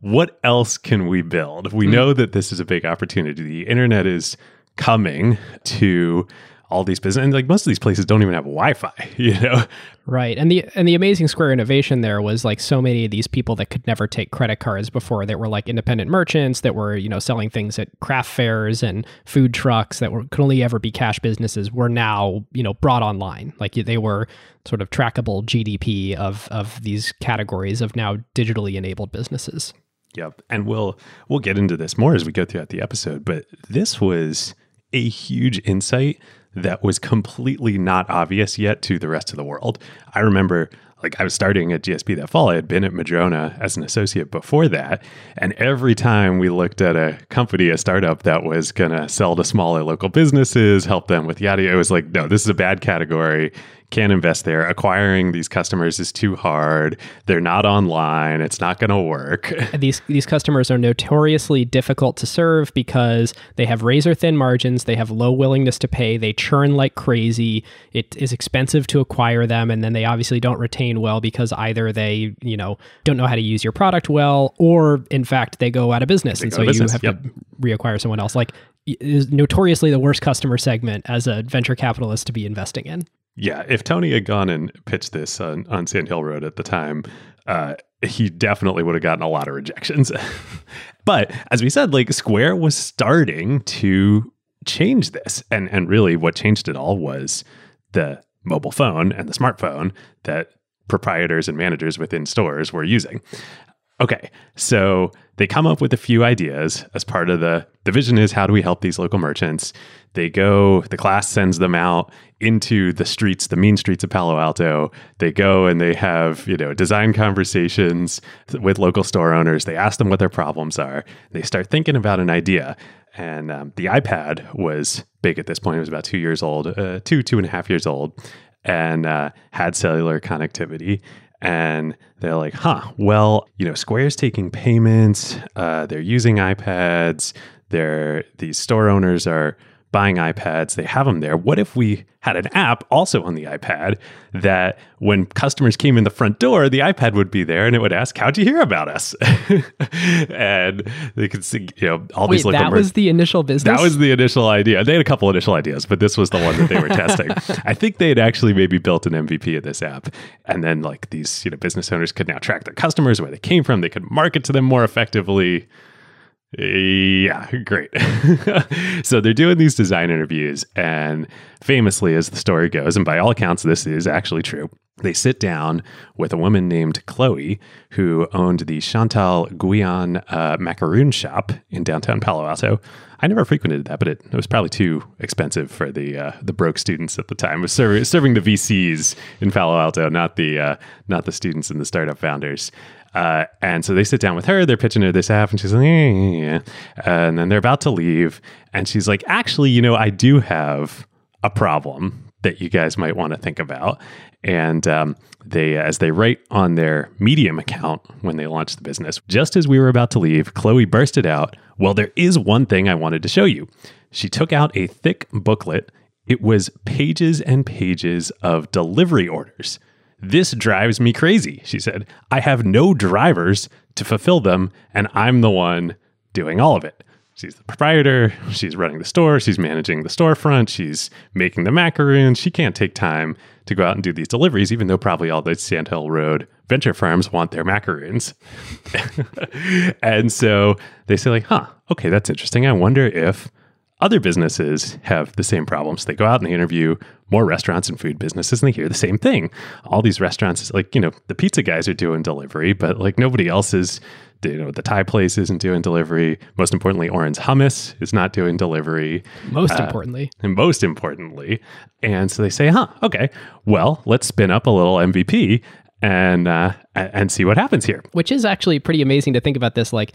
what 0.00 0.38
else 0.44 0.78
can 0.78 1.08
we 1.08 1.22
build? 1.22 1.72
We 1.72 1.86
mm-hmm. 1.86 1.94
know 1.94 2.12
that 2.12 2.30
this 2.30 2.52
is 2.52 2.60
a 2.60 2.64
big 2.64 2.86
opportunity. 2.86 3.42
The 3.42 3.66
internet 3.66 4.06
is 4.06 4.36
coming 4.76 5.38
to 5.64 6.28
all 6.74 6.84
these 6.84 6.98
businesses 6.98 7.24
and 7.24 7.32
like 7.32 7.46
most 7.46 7.66
of 7.66 7.70
these 7.70 7.78
places 7.78 8.04
don't 8.04 8.20
even 8.20 8.34
have 8.34 8.44
wi-fi 8.44 8.92
you 9.16 9.38
know? 9.40 9.64
Right 10.06 10.36
and 10.36 10.50
the 10.50 10.64
and 10.74 10.86
the 10.86 10.94
amazing 10.94 11.28
square 11.28 11.52
innovation 11.52 12.00
there 12.00 12.20
was 12.20 12.44
like 12.44 12.60
so 12.60 12.82
many 12.82 13.04
of 13.04 13.10
these 13.10 13.26
people 13.26 13.54
that 13.56 13.70
could 13.70 13.86
never 13.86 14.06
take 14.06 14.32
credit 14.32 14.56
cards 14.56 14.90
before 14.90 15.24
that 15.24 15.38
were 15.38 15.48
like 15.48 15.68
independent 15.68 16.10
merchants 16.10 16.60
that 16.60 16.74
were 16.74 16.96
you 16.96 17.08
know 17.08 17.18
selling 17.20 17.48
things 17.48 17.78
at 17.78 17.88
craft 18.00 18.30
fairs 18.30 18.82
and 18.82 19.06
food 19.24 19.54
trucks 19.54 20.00
that 20.00 20.12
were 20.12 20.24
could 20.24 20.40
only 20.40 20.62
ever 20.62 20.78
be 20.78 20.90
cash 20.90 21.18
businesses 21.20 21.70
were 21.72 21.88
now 21.88 22.44
you 22.52 22.62
know 22.62 22.74
brought 22.74 23.02
online. 23.02 23.52
Like 23.58 23.74
they 23.74 23.98
were 23.98 24.26
sort 24.66 24.82
of 24.82 24.90
trackable 24.90 25.44
gdp 25.44 26.14
of 26.16 26.48
of 26.50 26.82
these 26.82 27.12
categories 27.20 27.80
of 27.80 27.94
now 27.96 28.16
digitally 28.34 28.74
enabled 28.74 29.12
businesses. 29.12 29.72
Yep 30.16 30.42
and 30.50 30.66
we'll 30.66 30.98
we'll 31.28 31.40
get 31.40 31.56
into 31.56 31.76
this 31.76 31.96
more 31.96 32.14
as 32.14 32.24
we 32.24 32.32
go 32.32 32.44
throughout 32.44 32.68
the 32.68 32.80
episode 32.80 33.24
but 33.24 33.46
this 33.68 34.00
was 34.00 34.54
a 34.92 35.08
huge 35.08 35.60
insight 35.64 36.20
that 36.54 36.82
was 36.82 36.98
completely 36.98 37.78
not 37.78 38.08
obvious 38.08 38.58
yet 38.58 38.82
to 38.82 38.98
the 38.98 39.08
rest 39.08 39.30
of 39.30 39.36
the 39.36 39.44
world. 39.44 39.78
I 40.14 40.20
remember 40.20 40.70
like 41.04 41.20
I 41.20 41.24
was 41.24 41.34
starting 41.34 41.70
at 41.70 41.82
GSB 41.82 42.16
that 42.16 42.30
fall. 42.30 42.48
I 42.48 42.54
had 42.54 42.66
been 42.66 42.82
at 42.82 42.92
Madrona 42.92 43.56
as 43.60 43.76
an 43.76 43.84
associate 43.84 44.30
before 44.30 44.68
that. 44.68 45.04
And 45.36 45.52
every 45.54 45.94
time 45.94 46.38
we 46.38 46.48
looked 46.48 46.80
at 46.80 46.96
a 46.96 47.18
company, 47.28 47.68
a 47.68 47.76
startup 47.76 48.22
that 48.22 48.42
was 48.42 48.72
going 48.72 48.90
to 48.90 49.06
sell 49.08 49.36
to 49.36 49.44
smaller 49.44 49.84
local 49.84 50.08
businesses, 50.08 50.86
help 50.86 51.08
them 51.08 51.26
with 51.26 51.42
yada, 51.42 51.70
it 51.70 51.74
was 51.74 51.90
like, 51.90 52.06
no, 52.06 52.26
this 52.26 52.40
is 52.40 52.48
a 52.48 52.54
bad 52.54 52.80
category 52.80 53.52
can't 53.94 54.12
invest 54.12 54.44
there. 54.44 54.66
Acquiring 54.66 55.30
these 55.30 55.46
customers 55.46 56.00
is 56.00 56.10
too 56.10 56.34
hard. 56.34 56.98
They're 57.26 57.40
not 57.40 57.64
online. 57.64 58.40
It's 58.40 58.60
not 58.60 58.80
going 58.80 58.90
to 58.90 58.98
work. 58.98 59.54
these 59.78 60.02
these 60.08 60.26
customers 60.26 60.68
are 60.70 60.78
notoriously 60.78 61.64
difficult 61.64 62.16
to 62.16 62.26
serve 62.26 62.74
because 62.74 63.34
they 63.54 63.64
have 63.66 63.82
razor 63.82 64.12
thin 64.12 64.36
margins, 64.36 64.84
they 64.84 64.96
have 64.96 65.10
low 65.12 65.30
willingness 65.30 65.78
to 65.78 65.88
pay, 65.88 66.16
they 66.16 66.32
churn 66.32 66.74
like 66.74 66.96
crazy. 66.96 67.64
It 67.92 68.16
is 68.16 68.32
expensive 68.32 68.88
to 68.88 68.98
acquire 68.98 69.46
them 69.46 69.70
and 69.70 69.84
then 69.84 69.92
they 69.92 70.04
obviously 70.04 70.40
don't 70.40 70.58
retain 70.58 71.00
well 71.00 71.20
because 71.20 71.52
either 71.52 71.92
they, 71.92 72.34
you 72.42 72.56
know, 72.56 72.78
don't 73.04 73.16
know 73.16 73.28
how 73.28 73.36
to 73.36 73.40
use 73.40 73.62
your 73.62 73.72
product 73.72 74.08
well 74.08 74.54
or 74.58 75.04
in 75.12 75.22
fact 75.22 75.60
they 75.60 75.70
go 75.70 75.92
out 75.92 76.02
of 76.02 76.08
business 76.08 76.40
They 76.40 76.46
and 76.46 76.52
so 76.52 76.64
business, 76.64 76.92
you 77.00 77.08
have 77.08 77.22
to 77.22 77.30
reacquire 77.60 78.00
someone 78.00 78.18
else. 78.18 78.34
Like 78.34 78.50
is 78.86 79.30
notoriously 79.30 79.90
the 79.90 79.98
worst 79.98 80.20
customer 80.20 80.58
segment 80.58 81.08
as 81.08 81.26
a 81.26 81.42
venture 81.44 81.76
capitalist 81.76 82.26
to 82.26 82.32
be 82.32 82.44
investing 82.44 82.84
in. 82.86 83.06
Yeah, 83.36 83.64
if 83.68 83.82
Tony 83.82 84.12
had 84.12 84.24
gone 84.24 84.48
and 84.48 84.72
pitched 84.84 85.12
this 85.12 85.40
on, 85.40 85.66
on 85.68 85.86
Sand 85.86 86.08
Hill 86.08 86.22
Road 86.22 86.44
at 86.44 86.56
the 86.56 86.62
time, 86.62 87.02
uh, 87.46 87.74
he 88.02 88.30
definitely 88.30 88.82
would 88.82 88.94
have 88.94 89.02
gotten 89.02 89.22
a 89.22 89.28
lot 89.28 89.48
of 89.48 89.54
rejections. 89.54 90.12
but 91.04 91.30
as 91.50 91.62
we 91.62 91.70
said, 91.70 91.92
like 91.92 92.12
Square 92.12 92.56
was 92.56 92.76
starting 92.76 93.60
to 93.62 94.32
change 94.64 95.10
this. 95.10 95.42
And 95.50 95.68
and 95.70 95.88
really 95.88 96.16
what 96.16 96.34
changed 96.34 96.68
it 96.68 96.76
all 96.76 96.98
was 96.98 97.44
the 97.92 98.22
mobile 98.44 98.72
phone 98.72 99.12
and 99.12 99.28
the 99.28 99.32
smartphone 99.32 99.92
that 100.24 100.50
proprietors 100.88 101.48
and 101.48 101.56
managers 101.56 101.98
within 101.98 102.26
stores 102.26 102.72
were 102.72 102.84
using. 102.84 103.20
Okay, 104.00 104.30
so 104.56 105.12
they 105.36 105.46
come 105.46 105.66
up 105.66 105.80
with 105.80 105.92
a 105.92 105.96
few 105.96 106.24
ideas 106.24 106.84
as 106.94 107.04
part 107.04 107.30
of 107.30 107.40
the 107.40 107.66
the 107.84 107.92
vision 107.92 108.18
is 108.18 108.32
how 108.32 108.46
do 108.46 108.52
we 108.52 108.62
help 108.62 108.80
these 108.80 108.98
local 108.98 109.18
merchants? 109.18 109.72
They 110.14 110.30
go, 110.30 110.82
the 110.82 110.96
class 110.96 111.28
sends 111.28 111.58
them 111.58 111.74
out 111.74 112.10
into 112.40 112.92
the 112.92 113.04
streets, 113.04 113.48
the 113.48 113.56
mean 113.56 113.76
streets 113.76 114.02
of 114.02 114.10
Palo 114.10 114.38
Alto. 114.38 114.90
They 115.18 115.30
go 115.30 115.66
and 115.66 115.80
they 115.80 115.92
have, 115.94 116.46
you 116.48 116.56
know, 116.56 116.72
design 116.72 117.12
conversations 117.12 118.20
with 118.60 118.78
local 118.78 119.04
store 119.04 119.34
owners. 119.34 119.64
They 119.64 119.76
ask 119.76 119.98
them 119.98 120.08
what 120.08 120.18
their 120.18 120.30
problems 120.30 120.78
are. 120.78 121.04
They 121.32 121.42
start 121.42 121.68
thinking 121.68 121.94
about 121.94 122.20
an 122.20 122.30
idea. 122.30 122.76
And 123.16 123.50
um, 123.50 123.72
the 123.76 123.86
iPad 123.86 124.54
was 124.54 125.04
big 125.20 125.38
at 125.38 125.46
this 125.46 125.58
point. 125.58 125.76
It 125.76 125.80
was 125.80 125.88
about 125.88 126.04
two 126.04 126.18
years 126.18 126.42
old, 126.42 126.66
uh, 126.66 127.00
two, 127.04 127.22
two 127.22 127.38
and 127.38 127.46
a 127.46 127.50
half 127.50 127.68
years 127.68 127.86
old, 127.86 128.12
and 128.64 129.04
uh, 129.04 129.30
had 129.50 129.76
cellular 129.76 130.20
connectivity 130.20 131.02
and 131.44 131.96
they're 132.20 132.36
like, 132.36 132.54
huh, 132.54 132.92
well, 132.96 133.46
you 133.58 133.66
know, 133.66 133.74
Square's 133.74 134.16
taking 134.16 134.50
payments, 134.50 135.36
uh, 135.56 135.86
they're 135.86 136.00
using 136.00 136.36
iPads, 136.36 137.32
they're 137.68 138.24
these 138.38 138.58
store 138.58 138.88
owners 138.88 139.26
are 139.26 139.56
buying 139.94 140.16
iPads, 140.16 140.74
they 140.74 140.82
have 140.82 141.06
them 141.06 141.20
there. 141.20 141.36
What 141.36 141.60
if 141.60 141.76
we 141.76 142.04
had 142.18 142.34
an 142.36 142.48
app 142.48 142.82
also 142.90 143.22
on 143.22 143.36
the 143.36 143.44
iPad 143.44 143.96
that 144.32 144.76
when 144.98 145.24
customers 145.24 145.76
came 145.76 145.96
in 145.96 146.02
the 146.02 146.10
front 146.10 146.40
door, 146.40 146.68
the 146.68 146.80
iPad 146.80 147.14
would 147.14 147.30
be 147.30 147.44
there 147.44 147.64
and 147.64 147.76
it 147.76 147.78
would 147.78 147.92
ask, 147.92 148.18
How'd 148.18 148.36
you 148.36 148.44
hear 148.44 148.60
about 148.60 148.88
us? 148.88 149.14
and 150.30 150.82
they 151.14 151.28
could 151.28 151.44
see, 151.44 151.68
you 151.76 151.86
know, 151.86 152.04
all 152.14 152.26
Wait, 152.26 152.38
these 152.38 152.52
that 152.52 152.72
mer- 152.72 152.76
was 152.76 152.94
the 152.94 153.08
initial 153.08 153.44
business. 153.44 153.78
that 153.78 153.80
was 153.80 153.98
the 153.98 154.10
initial 154.10 154.48
idea. 154.48 154.82
They 154.82 154.94
had 154.94 155.00
a 155.00 155.04
couple 155.04 155.30
initial 155.30 155.54
ideas, 155.54 155.86
but 155.86 156.00
this 156.00 156.18
was 156.18 156.30
the 156.30 156.42
one 156.42 156.56
that 156.56 156.68
they 156.68 156.80
were 156.80 156.88
testing. 157.04 157.30
I 157.64 157.72
think 157.72 157.98
they 157.98 158.08
had 158.08 158.18
actually 158.18 158.52
maybe 158.52 158.78
built 158.78 159.06
an 159.06 159.12
MVP 159.12 159.56
of 159.56 159.62
this 159.62 159.80
app, 159.80 160.12
and 160.46 160.64
then 160.64 160.82
like 160.82 161.10
these 161.10 161.44
you 161.44 161.52
know 161.52 161.56
business 161.56 161.92
owners 161.92 162.10
could 162.10 162.26
now 162.26 162.38
track 162.38 162.64
their 162.64 162.74
customers, 162.74 163.20
where 163.20 163.30
they 163.30 163.38
came 163.38 163.62
from. 163.62 163.80
They 163.80 163.88
could 163.88 164.10
market 164.10 164.42
to 164.42 164.52
them 164.52 164.64
more 164.64 164.82
effectively. 164.82 165.68
Yeah, 166.58 167.50
great. 167.64 167.90
so 169.02 169.20
they're 169.20 169.32
doing 169.34 169.58
these 169.58 169.74
design 169.74 170.10
interviews, 170.10 170.64
and 170.76 171.26
famously, 171.62 172.14
as 172.14 172.30
the 172.30 172.36
story 172.36 172.68
goes, 172.68 172.96
and 172.96 173.04
by 173.04 173.18
all 173.18 173.30
accounts, 173.30 173.62
this 173.62 173.86
is 173.86 174.06
actually 174.06 174.42
true. 174.42 174.70
They 174.98 175.12
sit 175.12 175.40
down 175.40 175.82
with 176.16 176.32
a 176.32 176.36
woman 176.36 176.68
named 176.68 177.04
Chloe, 177.06 177.58
who 177.90 178.28
owned 178.32 178.60
the 178.60 178.80
Chantal 178.80 179.46
Guillon 179.46 180.18
uh, 180.28 180.56
macaroon 180.60 181.10
shop 181.10 181.50
in 181.70 181.82
downtown 181.82 182.20
Palo 182.20 182.46
Alto. 182.46 182.80
I 183.20 183.26
never 183.26 183.44
frequented 183.44 183.86
that, 183.86 183.98
but 183.98 184.06
it, 184.06 184.20
it 184.24 184.34
was 184.34 184.46
probably 184.46 184.68
too 184.68 185.02
expensive 185.18 185.70
for 185.70 185.90
the 185.90 186.18
uh, 186.18 186.32
the 186.42 186.52
broke 186.52 186.78
students 186.78 187.18
at 187.18 187.28
the 187.28 187.34
time. 187.34 187.60
It 187.60 187.62
was 187.62 187.72
serving, 187.72 188.04
serving 188.04 188.34
the 188.34 188.40
VCs 188.40 189.16
in 189.40 189.50
Palo 189.50 189.80
Alto, 189.80 190.08
not 190.08 190.36
the 190.36 190.60
uh, 190.60 190.76
not 191.08 191.24
the 191.24 191.32
students 191.32 191.70
and 191.70 191.80
the 191.80 191.84
startup 191.84 192.18
founders. 192.18 192.70
Uh, 193.14 193.44
and 193.62 193.84
so 193.84 193.94
they 193.94 194.04
sit 194.04 194.20
down 194.20 194.34
with 194.34 194.44
her, 194.46 194.66
they're 194.66 194.76
pitching 194.76 195.02
her 195.02 195.12
this 195.12 195.30
app, 195.30 195.50
and 195.50 195.60
she's 195.60 195.72
like, 195.72 195.84
yeah, 195.84 196.10
yeah, 196.10 196.40
yeah. 196.40 196.60
and 197.04 197.38
then 197.38 197.48
they're 197.48 197.58
about 197.58 197.80
to 197.82 197.90
leave. 197.90 198.40
And 198.72 198.88
she's 198.88 199.06
like, 199.06 199.22
actually, 199.26 199.70
you 199.70 199.80
know, 199.80 199.94
I 199.94 200.10
do 200.10 200.40
have 200.40 201.06
a 201.42 201.50
problem 201.50 202.32
that 202.42 202.60
you 202.60 202.68
guys 202.68 202.98
might 202.98 203.16
want 203.16 203.32
to 203.32 203.38
think 203.38 203.58
about. 203.58 204.00
And 204.42 204.86
um, 204.86 205.16
they, 205.44 205.76
as 205.76 205.98
they 205.98 206.10
write 206.10 206.40
on 206.50 206.74
their 206.74 207.10
Medium 207.18 207.58
account 207.58 208.02
when 208.22 208.36
they 208.36 208.46
launched 208.46 208.76
the 208.76 208.82
business, 208.82 209.20
just 209.28 209.56
as 209.56 209.68
we 209.68 209.78
were 209.78 209.88
about 209.88 210.10
to 210.12 210.18
leave, 210.18 210.54
Chloe 210.54 210.84
bursted 210.84 211.26
out, 211.26 211.56
Well, 211.78 211.94
there 211.94 212.12
is 212.16 212.38
one 212.38 212.66
thing 212.66 212.88
I 212.88 212.94
wanted 212.94 213.22
to 213.22 213.28
show 213.28 213.44
you. 213.44 213.68
She 214.10 214.28
took 214.28 214.52
out 214.52 214.76
a 214.76 214.86
thick 214.86 215.28
booklet. 215.32 215.90
It 216.26 216.40
was 216.40 216.70
pages 216.84 217.40
and 217.40 217.66
pages 217.66 218.30
of 218.42 218.70
delivery 218.70 219.28
orders. 219.28 219.78
This 220.30 220.52
drives 220.52 221.00
me 221.00 221.12
crazy, 221.12 221.62
she 221.64 221.78
said. 221.78 222.06
I 222.30 222.40
have 222.40 222.64
no 222.64 222.94
drivers 222.94 223.68
to 223.96 224.04
fulfill 224.04 224.40
them, 224.40 224.72
and 224.92 225.08
I'm 225.14 225.40
the 225.40 225.50
one 225.50 225.96
doing 226.32 226.60
all 226.60 226.76
of 226.76 226.84
it. 226.84 227.04
She's 227.34 227.56
the 227.56 227.64
proprietor. 227.64 228.32
She's 228.50 228.76
running 228.76 229.00
the 229.00 229.04
store. 229.04 229.40
She's 229.40 229.58
managing 229.58 230.04
the 230.04 230.08
storefront. 230.08 230.68
She's 230.68 231.10
making 231.34 231.64
the 231.64 231.72
macaroons. 231.72 232.38
She 232.38 232.50
can't 232.50 232.76
take 232.76 232.94
time 232.94 233.36
to 233.66 233.74
go 233.74 233.84
out 233.84 233.96
and 233.96 234.04
do 234.04 234.12
these 234.12 234.28
deliveries, 234.28 234.72
even 234.72 234.86
though 234.86 234.98
probably 234.98 235.30
all 235.30 235.42
the 235.42 235.56
Sandhill 235.56 236.10
Road 236.10 236.46
venture 236.68 236.94
farms 236.94 237.32
want 237.32 237.50
their 237.50 237.64
macaroons. 237.64 238.34
and 240.02 240.32
so 240.32 240.76
they 241.06 241.16
say, 241.16 241.30
like, 241.30 241.44
huh, 241.44 241.66
okay, 241.90 242.08
that's 242.08 242.30
interesting. 242.30 242.66
I 242.66 242.72
wonder 242.72 243.06
if 243.06 243.50
other 244.00 244.20
businesses 244.20 244.98
have 245.02 245.34
the 245.36 245.44
same 245.44 245.64
problems. 245.66 246.04
They 246.04 246.14
go 246.14 246.26
out 246.26 246.40
and 246.40 246.48
they 246.50 246.54
interview 246.54 246.96
more 247.30 247.44
restaurants 247.44 247.88
and 247.88 247.98
food 247.98 248.18
businesses 248.18 248.62
and 248.62 248.68
they 248.68 248.74
hear 248.76 248.88
the 248.88 248.94
same 248.94 249.18
thing. 249.18 249.50
All 249.86 250.02
these 250.02 250.20
restaurants, 250.20 250.72
like, 250.74 250.94
you 250.94 251.00
know, 251.00 251.12
the 251.28 251.34
pizza 251.34 251.62
guys 251.62 251.88
are 251.88 251.94
doing 251.94 252.22
delivery, 252.22 252.72
but 252.72 252.98
like 252.98 253.18
nobody 253.18 253.48
else 253.48 253.72
is, 253.72 254.00
you 254.44 254.58
know, 254.58 254.70
the 254.70 254.82
Thai 254.82 255.04
place 255.04 255.38
isn't 255.38 255.58
doing 255.58 255.80
delivery. 255.80 256.38
Most 256.58 256.74
importantly, 256.74 257.08
Oren's 257.08 257.38
Hummus 257.38 257.94
is 258.02 258.12
not 258.12 258.32
doing 258.32 258.56
delivery. 258.56 259.22
Most 259.50 259.78
Uh, 259.80 259.84
importantly. 259.84 260.30
And 260.42 260.54
most 260.54 260.82
importantly. 260.82 261.60
And 262.02 262.30
so 262.30 262.42
they 262.42 262.50
say, 262.50 262.68
huh, 262.68 262.88
okay, 263.02 263.30
well, 263.64 264.02
let's 264.04 264.26
spin 264.26 264.50
up 264.50 264.66
a 264.66 264.70
little 264.70 264.96
MVP 264.96 265.62
and, 266.02 266.46
uh, 266.46 266.72
and 266.94 267.32
see 267.32 267.44
what 267.46 267.56
happens 267.56 267.86
here. 267.86 268.02
which 268.12 268.30
is 268.30 268.44
actually 268.44 268.78
pretty 268.80 269.00
amazing 269.00 269.32
to 269.32 269.40
think 269.40 269.56
about 269.56 269.74
this 269.76 269.92
like 269.92 270.12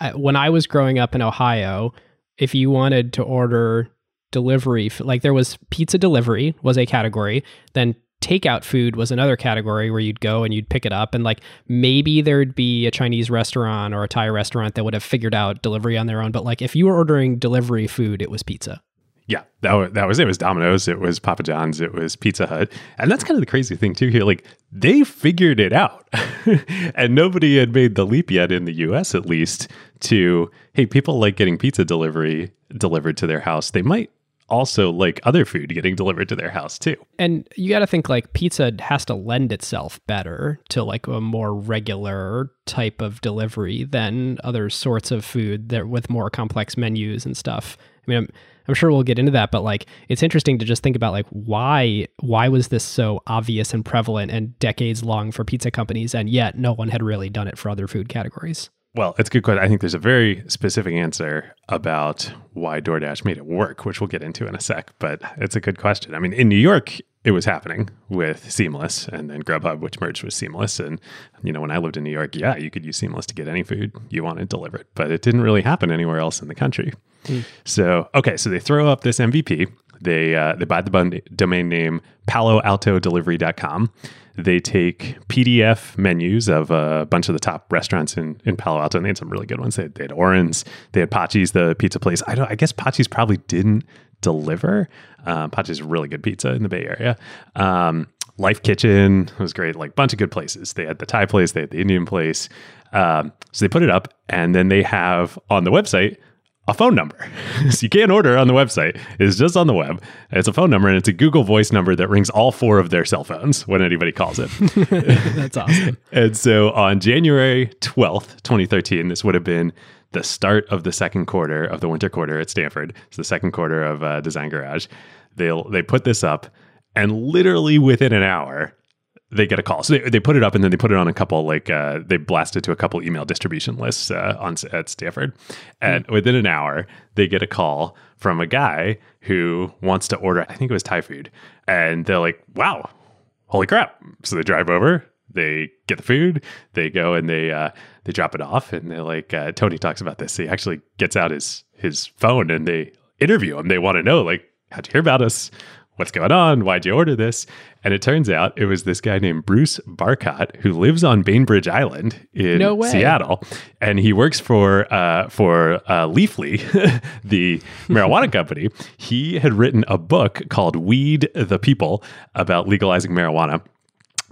I, 0.00 0.10
when 0.14 0.36
i 0.36 0.50
was 0.50 0.66
growing 0.66 0.98
up 0.98 1.14
in 1.14 1.22
ohio 1.22 1.92
if 2.40 2.54
you 2.54 2.70
wanted 2.70 3.12
to 3.12 3.22
order 3.22 3.88
delivery 4.32 4.90
like 5.00 5.22
there 5.22 5.34
was 5.34 5.58
pizza 5.70 5.98
delivery 5.98 6.54
was 6.62 6.78
a 6.78 6.86
category 6.86 7.42
then 7.74 7.94
takeout 8.20 8.64
food 8.64 8.96
was 8.96 9.10
another 9.10 9.36
category 9.36 9.90
where 9.90 10.00
you'd 10.00 10.20
go 10.20 10.44
and 10.44 10.52
you'd 10.52 10.68
pick 10.68 10.84
it 10.84 10.92
up 10.92 11.14
and 11.14 11.24
like 11.24 11.40
maybe 11.68 12.20
there'd 12.20 12.54
be 12.54 12.86
a 12.86 12.90
chinese 12.90 13.30
restaurant 13.30 13.94
or 13.94 14.04
a 14.04 14.08
thai 14.08 14.28
restaurant 14.28 14.74
that 14.74 14.84
would 14.84 14.94
have 14.94 15.02
figured 15.02 15.34
out 15.34 15.62
delivery 15.62 15.96
on 15.96 16.06
their 16.06 16.22
own 16.22 16.30
but 16.30 16.44
like 16.44 16.62
if 16.62 16.76
you 16.76 16.86
were 16.86 16.96
ordering 16.96 17.38
delivery 17.38 17.86
food 17.86 18.22
it 18.22 18.30
was 18.30 18.42
pizza 18.42 18.80
Yeah, 19.30 19.44
that 19.60 19.74
was, 19.74 19.92
that 19.92 20.08
was 20.08 20.18
it. 20.18 20.26
Was 20.26 20.38
Domino's, 20.38 20.88
it 20.88 20.98
was 20.98 21.20
Papa 21.20 21.44
John's, 21.44 21.80
it 21.80 21.94
was 21.94 22.16
Pizza 22.16 22.48
Hut. 22.48 22.72
And 22.98 23.08
that's 23.08 23.22
kind 23.22 23.36
of 23.36 23.40
the 23.40 23.46
crazy 23.46 23.76
thing 23.76 23.94
too 23.94 24.08
here. 24.08 24.24
Like 24.24 24.44
they 24.72 25.04
figured 25.04 25.60
it 25.60 25.72
out. 25.72 26.08
and 26.96 27.14
nobody 27.14 27.56
had 27.56 27.72
made 27.72 27.94
the 27.94 28.04
leap 28.04 28.32
yet 28.32 28.50
in 28.50 28.64
the 28.64 28.72
US 28.72 29.14
at 29.14 29.26
least 29.26 29.68
to 30.00 30.50
hey, 30.72 30.84
people 30.84 31.20
like 31.20 31.36
getting 31.36 31.58
pizza 31.58 31.84
delivery 31.84 32.50
delivered 32.76 33.16
to 33.18 33.28
their 33.28 33.38
house. 33.38 33.70
They 33.70 33.82
might 33.82 34.10
also 34.48 34.90
like 34.90 35.20
other 35.22 35.44
food 35.44 35.72
getting 35.72 35.94
delivered 35.94 36.28
to 36.28 36.34
their 36.34 36.50
house 36.50 36.76
too. 36.76 36.96
And 37.20 37.48
you 37.54 37.68
got 37.68 37.78
to 37.78 37.86
think 37.86 38.08
like 38.08 38.32
pizza 38.32 38.72
has 38.80 39.04
to 39.04 39.14
lend 39.14 39.52
itself 39.52 40.00
better 40.08 40.58
to 40.70 40.82
like 40.82 41.06
a 41.06 41.20
more 41.20 41.54
regular 41.54 42.50
type 42.66 43.00
of 43.00 43.20
delivery 43.20 43.84
than 43.84 44.38
other 44.42 44.68
sorts 44.68 45.12
of 45.12 45.24
food 45.24 45.68
that 45.68 45.88
with 45.88 46.10
more 46.10 46.30
complex 46.30 46.76
menus 46.76 47.24
and 47.24 47.36
stuff. 47.36 47.78
I 48.08 48.10
mean, 48.10 48.28
I'm, 48.70 48.74
sure 48.74 48.90
we'll 48.90 49.02
get 49.02 49.18
into 49.18 49.32
that, 49.32 49.50
but 49.50 49.62
like 49.62 49.86
it's 50.08 50.22
interesting 50.22 50.58
to 50.58 50.64
just 50.64 50.82
think 50.82 50.96
about 50.96 51.12
like 51.12 51.26
why 51.30 52.06
why 52.20 52.48
was 52.48 52.68
this 52.68 52.84
so 52.84 53.22
obvious 53.26 53.74
and 53.74 53.84
prevalent 53.84 54.30
and 54.30 54.58
decades 54.58 55.02
long 55.02 55.32
for 55.32 55.44
pizza 55.44 55.70
companies, 55.70 56.14
and 56.14 56.28
yet 56.28 56.58
no 56.58 56.72
one 56.72 56.88
had 56.88 57.02
really 57.02 57.28
done 57.28 57.48
it 57.48 57.58
for 57.58 57.68
other 57.70 57.86
food 57.86 58.08
categories. 58.08 58.70
Well, 58.94 59.14
it's 59.18 59.28
a 59.28 59.32
good 59.32 59.44
question. 59.44 59.62
I 59.62 59.68
think 59.68 59.80
there's 59.80 59.94
a 59.94 59.98
very 59.98 60.42
specific 60.48 60.94
answer 60.94 61.54
about 61.68 62.32
why 62.54 62.80
DoorDash 62.80 63.24
made 63.24 63.36
it 63.36 63.46
work, 63.46 63.84
which 63.84 64.00
we'll 64.00 64.08
get 64.08 64.22
into 64.22 64.46
in 64.46 64.54
a 64.56 64.60
sec. 64.60 64.92
But 64.98 65.22
it's 65.36 65.54
a 65.54 65.60
good 65.60 65.78
question. 65.78 66.14
I 66.14 66.18
mean, 66.18 66.32
in 66.32 66.48
New 66.48 66.56
York, 66.56 66.98
it 67.22 67.32
was 67.32 67.44
happening 67.44 67.90
with 68.08 68.50
Seamless 68.50 69.06
and 69.08 69.28
then 69.28 69.42
Grubhub, 69.42 69.80
which 69.80 70.00
merged 70.00 70.22
with 70.22 70.32
Seamless. 70.32 70.80
And, 70.80 71.00
you 71.42 71.52
know, 71.52 71.60
when 71.60 71.70
I 71.70 71.78
lived 71.78 71.96
in 71.96 72.04
New 72.04 72.10
York, 72.10 72.34
yeah, 72.34 72.56
you 72.56 72.70
could 72.70 72.84
use 72.84 72.96
Seamless 72.96 73.26
to 73.26 73.34
get 73.34 73.46
any 73.46 73.62
food 73.62 73.92
you 74.08 74.24
wanted 74.24 74.48
delivered, 74.48 74.86
but 74.94 75.10
it 75.10 75.20
didn't 75.20 75.42
really 75.42 75.62
happen 75.62 75.90
anywhere 75.90 76.18
else 76.18 76.40
in 76.40 76.48
the 76.48 76.54
country. 76.54 76.92
Mm. 77.24 77.44
So, 77.64 78.08
okay, 78.14 78.36
so 78.38 78.48
they 78.48 78.60
throw 78.60 78.88
up 78.88 79.02
this 79.02 79.18
MVP. 79.18 79.70
They, 80.00 80.34
uh, 80.34 80.54
they 80.54 80.64
buy 80.64 80.80
the 80.80 80.90
bun- 80.90 81.20
domain 81.34 81.68
name 81.68 82.00
paloaltodelivery.com. 82.26 83.92
They 84.36 84.58
take 84.60 85.16
PDF 85.28 85.96
menus 85.98 86.48
of 86.48 86.70
a 86.70 87.06
bunch 87.06 87.28
of 87.28 87.34
the 87.34 87.40
top 87.40 87.72
restaurants 87.72 88.16
in, 88.16 88.40
in 88.44 88.56
Palo 88.56 88.80
Alto, 88.80 88.98
and 88.98 89.04
they 89.04 89.10
had 89.10 89.18
some 89.18 89.30
really 89.30 89.46
good 89.46 89.60
ones. 89.60 89.76
They, 89.76 89.88
they 89.88 90.04
had 90.04 90.12
Oren's, 90.12 90.64
they 90.92 91.00
had 91.00 91.10
Patxi's, 91.10 91.52
the 91.52 91.74
pizza 91.78 92.00
place. 92.00 92.22
I 92.26 92.34
don't. 92.34 92.50
I 92.50 92.54
guess 92.54 92.72
Patxi's 92.72 93.08
probably 93.08 93.38
didn't 93.48 93.84
deliver. 94.20 94.88
Um, 95.26 95.50
Patxi's 95.50 95.82
really 95.82 96.08
good 96.08 96.22
pizza 96.22 96.52
in 96.52 96.62
the 96.62 96.68
Bay 96.68 96.84
Area. 96.84 97.16
Um, 97.56 98.08
Lyfe 98.38 98.62
Kitchen 98.62 99.28
was 99.38 99.52
great, 99.52 99.76
like 99.76 99.94
bunch 99.94 100.12
of 100.12 100.18
good 100.18 100.30
places. 100.30 100.72
They 100.72 100.86
had 100.86 100.98
the 100.98 101.06
Thai 101.06 101.26
place, 101.26 101.52
they 101.52 101.60
had 101.60 101.70
the 101.70 101.80
Indian 101.80 102.06
place. 102.06 102.48
Um, 102.92 103.32
so 103.52 103.64
they 103.64 103.68
put 103.68 103.82
it 103.82 103.90
up, 103.90 104.14
and 104.28 104.54
then 104.54 104.68
they 104.68 104.82
have 104.82 105.38
on 105.50 105.64
the 105.64 105.70
website 105.70 106.16
a 106.68 106.74
phone 106.74 106.94
number. 106.94 107.16
so 107.70 107.84
you 107.84 107.88
can't 107.88 108.10
order 108.10 108.36
on 108.36 108.46
the 108.46 108.54
website. 108.54 108.98
It's 109.18 109.36
just 109.36 109.56
on 109.56 109.66
the 109.66 109.74
web. 109.74 110.02
It's 110.30 110.48
a 110.48 110.52
phone 110.52 110.70
number 110.70 110.88
and 110.88 110.96
it's 110.96 111.08
a 111.08 111.12
Google 111.12 111.44
Voice 111.44 111.72
number 111.72 111.94
that 111.96 112.08
rings 112.08 112.30
all 112.30 112.52
four 112.52 112.78
of 112.78 112.90
their 112.90 113.04
cell 113.04 113.24
phones 113.24 113.66
when 113.66 113.82
anybody 113.82 114.12
calls 114.12 114.38
it. 114.38 114.50
That's 115.36 115.56
awesome. 115.56 115.98
and 116.12 116.36
so 116.36 116.70
on 116.72 117.00
January 117.00 117.66
12th, 117.80 118.42
2013, 118.42 119.08
this 119.08 119.24
would 119.24 119.34
have 119.34 119.44
been 119.44 119.72
the 120.12 120.22
start 120.22 120.66
of 120.68 120.84
the 120.84 120.92
second 120.92 121.26
quarter 121.26 121.64
of 121.64 121.80
the 121.80 121.88
winter 121.88 122.08
quarter 122.08 122.38
at 122.40 122.50
Stanford. 122.50 122.94
It's 123.08 123.16
the 123.16 123.24
second 123.24 123.52
quarter 123.52 123.82
of 123.82 124.02
uh, 124.02 124.20
Design 124.20 124.48
Garage. 124.48 124.86
They'll 125.36 125.64
they 125.70 125.82
put 125.82 126.02
this 126.02 126.24
up, 126.24 126.48
and 126.96 127.12
literally 127.12 127.78
within 127.78 128.12
an 128.12 128.24
hour, 128.24 128.74
they 129.32 129.46
get 129.46 129.58
a 129.58 129.62
call. 129.62 129.82
So 129.82 129.94
they, 129.94 130.10
they 130.10 130.20
put 130.20 130.36
it 130.36 130.42
up 130.42 130.54
and 130.54 130.64
then 130.64 130.70
they 130.70 130.76
put 130.76 130.90
it 130.90 130.96
on 130.96 131.08
a 131.08 131.12
couple 131.12 131.44
like 131.44 131.70
uh, 131.70 132.00
they 132.04 132.16
blasted 132.16 132.62
it 132.62 132.64
to 132.64 132.72
a 132.72 132.76
couple 132.76 133.02
email 133.02 133.24
distribution 133.24 133.76
lists 133.76 134.10
uh, 134.10 134.36
on 134.38 134.56
at 134.72 134.88
Stanford, 134.88 135.34
and 135.80 136.06
mm. 136.06 136.12
within 136.12 136.34
an 136.34 136.46
hour 136.46 136.86
they 137.14 137.26
get 137.26 137.42
a 137.42 137.46
call 137.46 137.96
from 138.16 138.40
a 138.40 138.46
guy 138.46 138.98
who 139.20 139.72
wants 139.82 140.08
to 140.08 140.16
order. 140.16 140.42
I 140.48 140.54
think 140.54 140.70
it 140.70 140.74
was 140.74 140.82
Thai 140.82 141.00
food, 141.00 141.30
and 141.66 142.04
they're 142.06 142.18
like, 142.18 142.42
"Wow, 142.54 142.90
holy 143.46 143.66
crap!" 143.66 144.00
So 144.24 144.36
they 144.36 144.42
drive 144.42 144.68
over, 144.68 145.04
they 145.32 145.70
get 145.86 145.98
the 145.98 146.02
food, 146.02 146.44
they 146.74 146.90
go 146.90 147.14
and 147.14 147.28
they 147.28 147.50
uh, 147.50 147.70
they 148.04 148.12
drop 148.12 148.34
it 148.34 148.40
off, 148.40 148.72
and 148.72 148.90
they're 148.90 149.02
like, 149.02 149.32
uh, 149.32 149.52
Tony 149.52 149.78
talks 149.78 150.00
about 150.00 150.18
this. 150.18 150.36
He 150.36 150.48
actually 150.48 150.80
gets 150.98 151.16
out 151.16 151.30
his 151.30 151.64
his 151.74 152.06
phone 152.06 152.50
and 152.50 152.66
they 152.66 152.92
interview 153.18 153.58
him. 153.58 153.68
They 153.68 153.78
want 153.78 153.96
to 153.96 154.02
know 154.02 154.22
like, 154.22 154.42
how'd 154.70 154.86
you 154.86 154.92
hear 154.92 155.00
about 155.00 155.22
us? 155.22 155.50
What's 156.00 156.12
going 156.12 156.32
on? 156.32 156.64
Why'd 156.64 156.86
you 156.86 156.92
order 156.92 157.14
this? 157.14 157.44
And 157.84 157.92
it 157.92 158.00
turns 158.00 158.30
out 158.30 158.56
it 158.56 158.64
was 158.64 158.84
this 158.84 159.02
guy 159.02 159.18
named 159.18 159.44
Bruce 159.44 159.78
Barcott 159.86 160.56
who 160.62 160.72
lives 160.72 161.04
on 161.04 161.22
Bainbridge 161.22 161.68
Island 161.68 162.26
in 162.32 162.56
no 162.58 162.80
Seattle, 162.80 163.42
and 163.82 163.98
he 163.98 164.14
works 164.14 164.40
for 164.40 164.90
uh, 164.90 165.28
for 165.28 165.74
uh, 165.74 166.08
Leafly, 166.08 166.56
the 167.22 167.60
marijuana 167.88 168.32
company. 168.32 168.70
He 168.96 169.40
had 169.40 169.52
written 169.52 169.84
a 169.88 169.98
book 169.98 170.40
called 170.48 170.74
"Weed 170.74 171.28
the 171.34 171.58
People" 171.58 172.02
about 172.34 172.66
legalizing 172.66 173.10
marijuana 173.10 173.60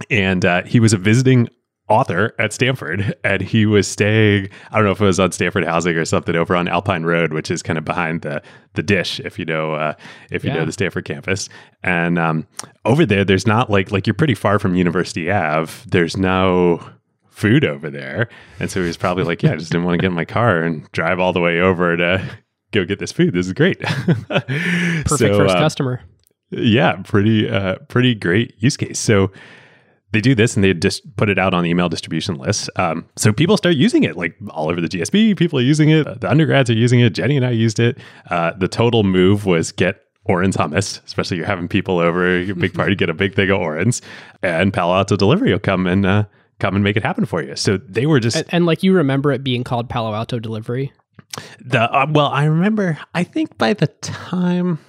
and 0.09 0.45
uh, 0.45 0.63
he 0.63 0.79
was 0.79 0.93
a 0.93 0.97
visiting 0.97 1.49
author 1.89 2.33
at 2.39 2.53
Stanford, 2.53 3.15
and 3.23 3.41
he 3.41 3.65
was 3.65 3.87
staying. 3.87 4.49
I 4.71 4.77
don't 4.77 4.85
know 4.85 4.91
if 4.91 5.01
it 5.01 5.05
was 5.05 5.19
on 5.19 5.31
Stanford 5.31 5.65
housing 5.65 5.95
or 5.95 6.05
something 6.05 6.35
over 6.35 6.55
on 6.55 6.67
Alpine 6.67 7.03
Road, 7.03 7.33
which 7.33 7.49
is 7.51 7.63
kind 7.63 7.77
of 7.77 7.85
behind 7.85 8.21
the 8.21 8.41
the 8.73 8.83
dish, 8.83 9.19
if 9.19 9.39
you 9.39 9.45
know 9.45 9.73
uh, 9.73 9.93
if 10.31 10.43
you 10.43 10.51
yeah. 10.51 10.57
know 10.57 10.65
the 10.65 10.71
Stanford 10.71 11.05
campus. 11.05 11.49
And 11.83 12.19
um, 12.19 12.47
over 12.85 13.05
there, 13.05 13.25
there's 13.25 13.47
not 13.47 13.69
like 13.69 13.91
like 13.91 14.07
you're 14.07 14.13
pretty 14.13 14.35
far 14.35 14.59
from 14.59 14.75
University 14.75 15.31
Ave. 15.31 15.71
There's 15.87 16.15
no 16.15 16.87
food 17.29 17.65
over 17.65 17.89
there, 17.89 18.29
and 18.59 18.69
so 18.69 18.81
he 18.81 18.87
was 18.87 18.97
probably 18.97 19.23
like, 19.23 19.41
"Yeah, 19.41 19.53
I 19.53 19.55
just 19.57 19.71
didn't 19.71 19.85
want 19.85 19.99
to 19.99 20.01
get 20.01 20.07
in 20.07 20.15
my 20.15 20.25
car 20.25 20.61
and 20.61 20.89
drive 20.91 21.19
all 21.19 21.33
the 21.33 21.41
way 21.41 21.59
over 21.59 21.97
to 21.97 22.23
go 22.71 22.85
get 22.85 22.99
this 22.99 23.11
food. 23.11 23.33
This 23.33 23.47
is 23.47 23.53
great." 23.53 23.79
Perfect 24.29 25.09
so, 25.09 25.37
first 25.37 25.55
uh, 25.55 25.59
customer. 25.59 26.01
Yeah, 26.51 26.97
pretty 27.03 27.49
uh, 27.49 27.75
pretty 27.87 28.15
great 28.15 28.55
use 28.59 28.77
case. 28.77 28.99
So 28.99 29.31
they 30.11 30.21
do 30.21 30.33
this 30.33 30.55
and 30.55 30.63
they 30.63 30.73
just 30.73 31.15
put 31.17 31.29
it 31.29 31.37
out 31.37 31.53
on 31.53 31.63
the 31.63 31.69
email 31.69 31.89
distribution 31.89 32.35
lists. 32.35 32.69
Um, 32.75 33.05
so 33.15 33.31
people 33.31 33.57
start 33.57 33.75
using 33.75 34.03
it 34.03 34.15
like 34.15 34.35
all 34.49 34.69
over 34.69 34.81
the 34.81 34.87
GSB. 34.87 35.37
People 35.37 35.59
are 35.59 35.63
using 35.63 35.89
it. 35.89 36.21
The 36.21 36.29
undergrads 36.29 36.69
are 36.69 36.73
using 36.73 36.99
it. 36.99 37.11
Jenny 37.11 37.37
and 37.37 37.45
I 37.45 37.51
used 37.51 37.79
it. 37.79 37.97
Uh, 38.29 38.53
the 38.57 38.67
total 38.67 39.03
move 39.03 39.45
was 39.45 39.71
get 39.71 40.03
Oren's 40.25 40.57
hummus, 40.57 41.03
especially 41.05 41.37
you're 41.37 41.45
having 41.45 41.67
people 41.67 41.99
over, 41.99 42.39
your 42.39 42.55
big 42.55 42.73
party, 42.73 42.95
get 42.95 43.09
a 43.09 43.13
big 43.13 43.35
thing 43.35 43.49
of 43.49 43.59
Oren's, 43.59 44.01
and 44.43 44.73
Palo 44.73 44.95
Alto 44.95 45.15
Delivery 45.15 45.51
will 45.51 45.59
come 45.59 45.87
and 45.87 46.05
uh, 46.05 46.25
come 46.59 46.75
and 46.75 46.83
make 46.83 46.97
it 46.97 47.03
happen 47.03 47.25
for 47.25 47.41
you. 47.41 47.55
So 47.55 47.77
they 47.77 48.05
were 48.05 48.19
just 48.19 48.37
and, 48.37 48.45
and, 48.49 48.65
like 48.65 48.83
you 48.83 48.93
remember 48.93 49.31
it 49.31 49.43
being 49.43 49.63
called 49.63 49.89
Palo 49.89 50.13
Alto 50.13 50.37
Delivery. 50.39 50.91
The 51.59 51.81
uh, 51.81 52.05
well, 52.09 52.27
I 52.27 52.45
remember. 52.45 52.99
I 53.15 53.23
think 53.23 53.57
by 53.57 53.73
the 53.73 53.87
time 53.87 54.79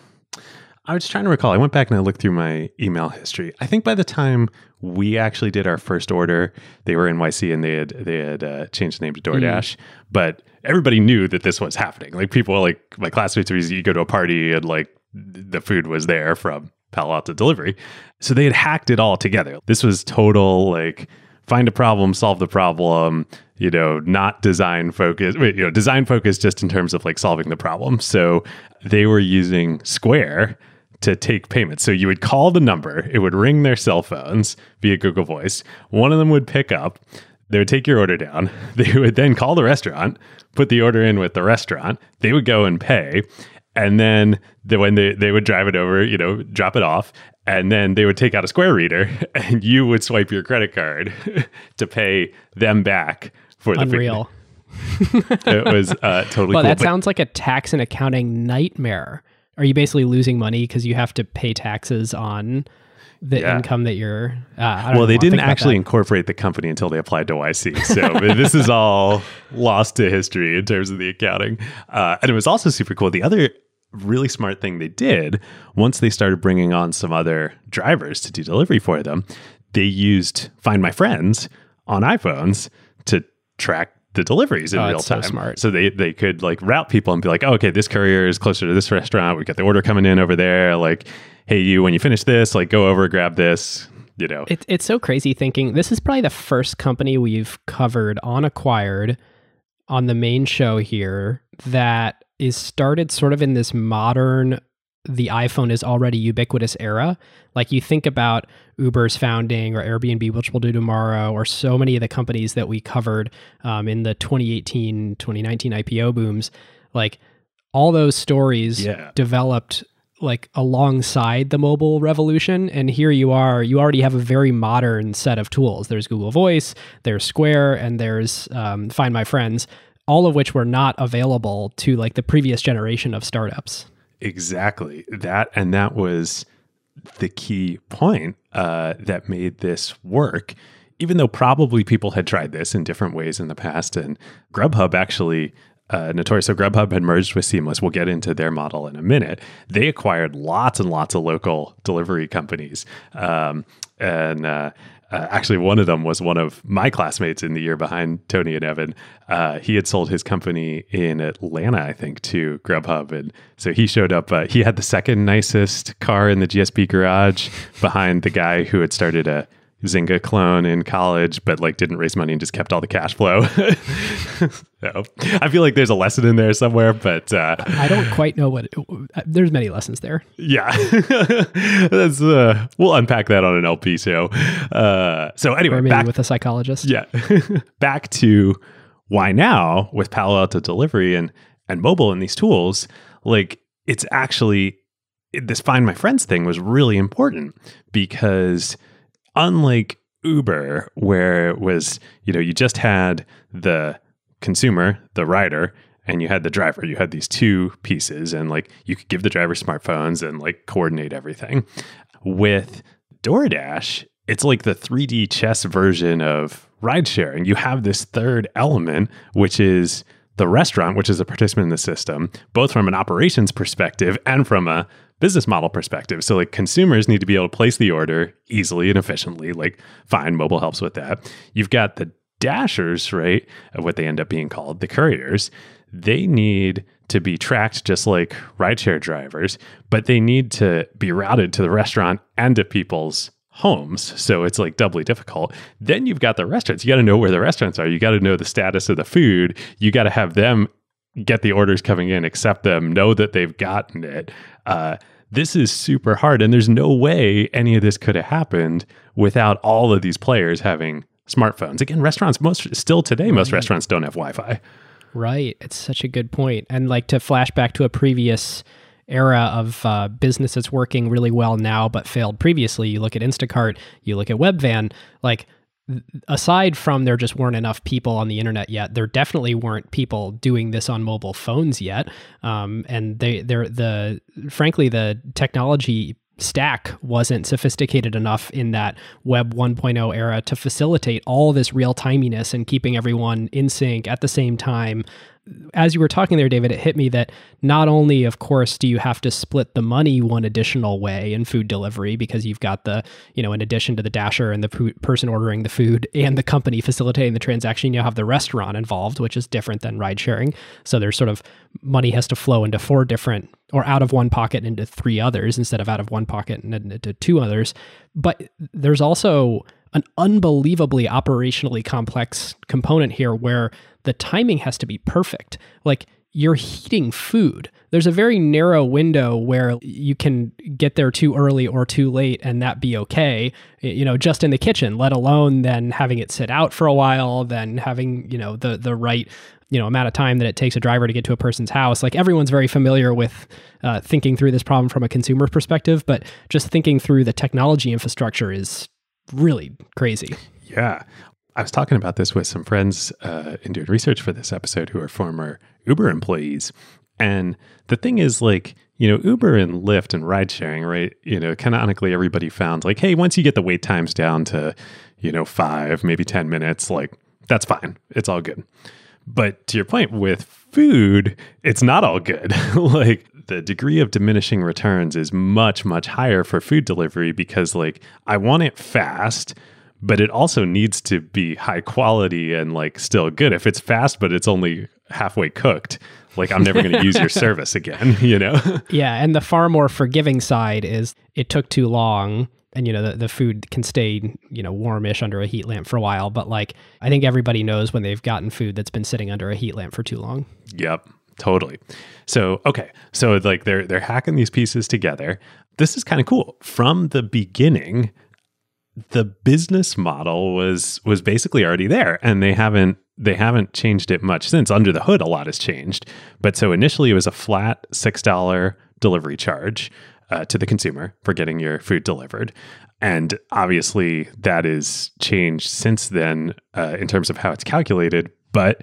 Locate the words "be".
87.22-87.28, 227.26-227.36, 237.20-237.36, 240.98-241.12, 324.86-324.98, 332.80-332.96, 381.20-381.54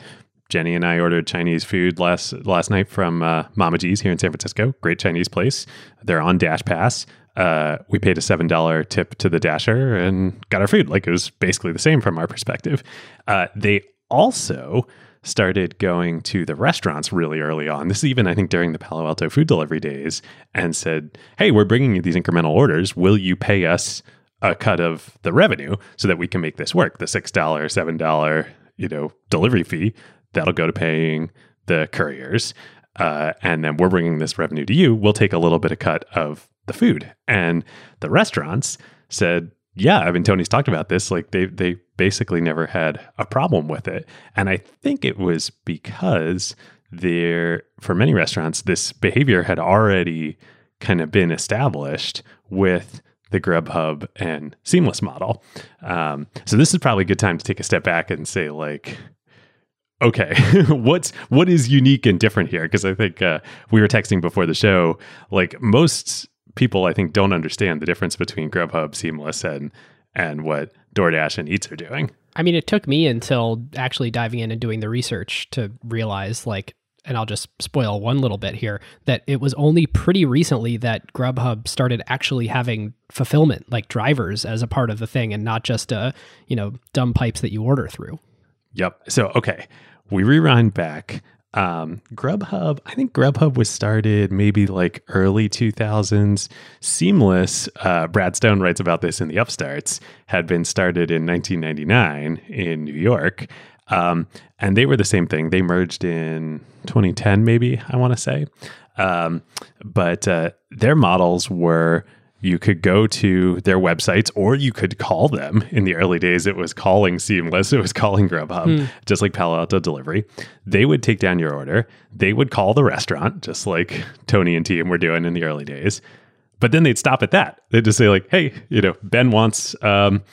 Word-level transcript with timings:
Jenny 0.50 0.76
and 0.76 0.86
I 0.86 1.00
ordered 1.00 1.28
Chinese 1.28 1.66
food 1.66 2.00
last 2.00 2.32
last 2.46 2.70
night 2.70 2.88
from 2.88 3.22
uh, 3.22 3.44
Mama 3.56 3.78
G's 3.78 4.00
here 4.00 4.14
in 4.14 4.18
San 4.18 4.32
Francisco. 4.32 4.74
Great 4.82 4.98
Chinese 4.98 5.28
place. 5.28 5.66
They're 6.04 6.22
on 6.22 6.38
Dash 6.38 6.62
Pass. 6.64 7.06
Uh, 7.38 7.78
we 7.88 8.00
paid 8.00 8.18
a 8.18 8.22
seven 8.22 8.48
dollar 8.48 8.84
tip 8.84 9.16
to 9.16 9.30
the 9.30 9.40
dasher 9.40 9.96
and 9.96 10.44
got 10.50 10.60
our 10.60 10.68
food. 10.68 10.90
Like 10.90 11.08
it 11.08 11.12
was 11.12 11.30
basically 11.30 11.72
the 11.72 11.80
same 11.80 12.02
from 12.02 12.18
our 12.18 12.28
perspective. 12.28 12.84
Uh, 13.28 13.48
they 13.56 13.82
also 14.10 14.88
started 15.22 15.78
going 15.78 16.22
to 16.22 16.46
the 16.46 16.56
restaurants 16.56 17.14
really 17.14 17.40
early 17.40 17.70
on. 17.70 17.90
This 17.90 18.00
is 18.00 18.06
even, 18.06 18.28
I 18.28 18.34
think, 18.34 18.50
during 18.50 18.74
the 18.74 18.80
Palo 18.80 19.06
Alto 19.06 19.30
food 19.30 19.48
delivery 19.48 19.80
days, 19.80 20.22
and 20.56 20.76
said, 20.76 21.18
"Hey, 21.38 21.52
we're 21.52 21.66
bringing 21.66 21.96
you 21.96 22.02
these 22.02 22.16
incremental 22.16 22.50
orders. 22.50 22.96
Will 22.96 23.18
you 23.18 23.36
pay 23.36 23.66
us 23.66 24.02
a 24.42 24.56
cut 24.56 24.80
of 24.80 25.18
the 25.22 25.34
revenue 25.34 25.76
so 25.96 26.08
that 26.08 26.18
we 26.18 26.28
can 26.28 26.42
make 26.42 26.58
this 26.58 26.74
work? 26.74 26.98
The 26.98 27.08
six 27.08 27.32
dollar, 27.32 27.70
seven 27.70 27.98
dollar, 27.98 28.48
you 28.78 28.88
know, 28.88 29.12
delivery 29.30 29.64
fee 29.64 29.94
that'll 30.34 30.54
go 30.54 30.66
to 30.66 30.74
paying 30.74 31.30
the 31.68 31.88
couriers." 31.92 32.56
Uh, 32.96 33.34
and 33.44 33.64
then 33.64 33.78
we're 33.78 33.90
bringing 33.90 34.18
this 34.18 34.40
revenue 34.40 34.66
to 34.66 34.74
you. 34.74 34.96
We'll 34.96 35.14
take 35.14 35.34
a 35.34 35.38
little 35.38 35.60
bit 35.60 35.72
of 35.72 35.78
cut 35.78 36.06
of 36.16 36.50
the 36.68 36.74
food. 36.74 37.14
And 37.28 37.66
the 38.00 38.10
restaurants 38.10 38.78
said, 39.10 39.52
yeah, 39.76 40.00
I 40.00 40.12
mean, 40.12 40.24
Tony's 40.24 40.50
talked 40.50 40.68
about 40.68 40.90
this. 40.90 41.12
Like 41.12 41.32
they 41.32 41.46
they 41.46 41.78
basically 41.98 42.42
never 42.42 42.68
had 42.68 43.00
a 43.18 43.26
problem 43.26 43.68
with 43.68 43.88
it, 43.88 44.08
and 44.36 44.50
I 44.50 44.58
think 44.58 45.06
it 45.06 45.18
was 45.18 45.52
because 45.52 46.56
there, 46.92 47.64
for 47.80 47.94
many 47.94 48.14
restaurants, 48.14 48.64
this 48.64 48.92
behavior 48.92 49.44
had 49.44 49.60
already 49.60 50.38
kind 50.80 51.00
of 51.00 51.12
been 51.12 51.32
established 51.32 52.24
with 52.50 53.02
the 53.30 53.40
Grubhub 53.40 54.08
and 54.16 54.56
Seamless 54.64 55.02
model. 55.02 55.44
Um, 55.82 56.28
so 56.46 56.56
this 56.58 56.74
is 56.74 56.80
probably 56.80 57.04
a 57.04 57.08
good 57.08 57.20
time 57.20 57.38
to 57.38 57.44
take 57.44 57.60
a 57.60 57.64
step 57.64 57.84
back 57.84 58.10
and 58.10 58.28
say, 58.28 58.50
like, 58.50 58.98
okay, 60.02 60.36
what's 60.70 61.12
what 61.30 61.50
is 61.50 61.70
unique 61.70 62.06
and 62.06 62.20
different 62.20 62.50
here? 62.50 62.64
Because 62.64 62.86
I 62.86 62.94
think 62.94 63.22
uh, 63.22 63.40
we 63.70 63.82
were 63.82 63.88
texting 63.88 64.22
before 64.22 64.46
the 64.46 64.56
show, 64.56 64.98
like 65.30 65.62
most 65.62 66.28
people 66.58 66.86
I 66.86 66.94
think 66.94 67.14
don't 67.14 67.34
understand 67.34 67.82
the 67.82 67.86
difference 67.86 68.16
between 68.16 68.50
Grubhub, 68.50 68.96
Seamless, 68.96 69.44
and 69.44 69.72
and 70.16 70.44
what 70.44 70.72
DoorDash 70.96 71.38
and 71.38 71.48
Eats 71.48 71.72
are 71.72 71.76
doing. 71.76 72.12
I 72.36 72.44
mean, 72.44 72.56
it 72.56 72.68
took 72.68 72.88
me 72.88 73.08
until 73.08 73.66
actually 73.76 74.12
diving 74.12 74.40
in 74.40 74.52
and 74.52 74.60
doing 74.60 74.80
the 74.80 74.90
research 74.90 75.50
to 75.52 75.72
realize, 75.84 76.46
like, 76.46 76.76
and 77.06 77.16
I'll 77.18 77.26
just 77.26 77.50
spoil 77.62 78.02
one 78.02 78.20
little 78.20 78.38
bit 78.38 78.56
here, 78.56 78.82
that 79.06 79.24
it 79.28 79.40
was 79.40 79.54
only 79.56 79.86
pretty 79.86 80.26
recently 80.26 80.78
that 80.78 81.14
Grubhub 81.14 81.68
started 81.68 82.02
actually 82.08 82.48
having 82.48 82.94
fulfillment, 83.12 83.72
like 83.72 83.88
drivers, 83.88 84.44
as 84.44 84.62
a 84.62 84.68
part 84.68 84.90
of 84.90 85.00
the 85.00 85.08
thing, 85.08 85.34
and 85.34 85.44
not 85.44 85.64
just 85.64 85.94
uh, 85.94 86.12
you 86.48 86.56
know, 86.56 86.74
dumb 86.94 87.14
pipes 87.14 87.42
that 87.42 87.52
you 87.52 87.64
order 87.64 87.88
through. 87.88 88.20
Yep. 88.74 89.10
So 89.10 89.32
okay, 89.36 89.68
we 90.10 90.24
rewind 90.24 90.74
back 90.74 91.24
um, 91.58 92.02
Grubhub, 92.14 92.80
I 92.86 92.94
think 92.94 93.14
Grubhub 93.14 93.58
was 93.58 93.68
started 93.68 94.32
maybe 94.32 94.68
like 94.68 95.04
early 95.08 95.50
2000s. 95.50 96.50
Seamless, 96.82 97.68
uh, 97.78 98.06
Brad 98.06 98.36
Stone 98.36 98.60
writes 98.60 98.80
about 98.80 99.02
this 99.02 99.20
in 99.20 99.28
the 99.28 99.38
Upstarts, 99.38 100.00
had 100.28 100.46
been 100.46 100.64
started 100.64 101.10
in 101.10 101.26
1999 101.26 102.38
in 102.48 102.84
New 102.84 102.94
York. 102.94 103.48
Um, 103.88 104.28
and 104.60 104.78
they 104.78 104.86
were 104.86 104.98
the 104.98 105.04
same 105.04 105.26
thing. 105.26 105.50
They 105.50 105.64
merged 105.64 106.04
in 106.04 106.60
2010, 106.86 107.44
maybe, 107.44 107.82
I 107.90 107.98
want 107.98 108.14
to 108.14 108.22
say. 108.22 108.46
Um, 109.00 109.42
but 109.84 110.28
uh, 110.28 110.52
their 110.70 110.96
models 110.96 111.50
were 111.50 112.06
you 112.40 112.60
could 112.60 112.82
go 112.82 113.08
to 113.08 113.60
their 113.62 113.80
websites 113.80 114.30
or 114.36 114.56
you 114.56 114.72
could 114.72 114.98
call 114.98 115.28
them. 115.28 115.64
In 115.72 115.86
the 115.86 115.96
early 115.96 116.20
days, 116.20 116.46
it 116.46 116.56
was 116.56 116.74
calling 116.74 117.20
Seamless, 117.20 117.74
it 117.74 117.80
was 117.80 117.94
calling 117.94 118.30
Grubhub, 118.30 118.80
hmm. 118.80 118.86
just 119.06 119.22
like 119.22 119.34
Palo 119.34 119.58
Alto 119.58 119.80
Delivery. 119.80 120.26
They 120.66 120.86
would 120.86 121.02
take 121.02 121.20
down 121.20 121.40
your 121.40 121.54
order. 121.54 121.88
They 122.16 122.34
would 122.34 122.52
call 122.52 122.74
the 122.74 122.84
restaurant, 122.84 123.42
just 123.42 123.66
like 123.66 124.04
Tony 124.28 124.56
and 124.56 124.66
team 124.66 124.90
were 124.90 124.98
doing 124.98 125.26
in 125.26 125.34
the 125.34 125.44
early 125.44 125.66
days. 125.66 126.02
But 126.60 126.72
then 126.72 126.84
they'd 126.84 126.98
stop 126.98 127.22
at 127.22 127.32
that. 127.32 127.62
They'd 127.70 127.86
just 127.86 128.00
say 128.00 128.10
like, 128.10 128.28
"Hey, 128.32 128.52
you 128.70 128.82
know, 128.82 128.96
Ben 129.04 129.30
wants 129.30 129.76
um, 129.84 130.24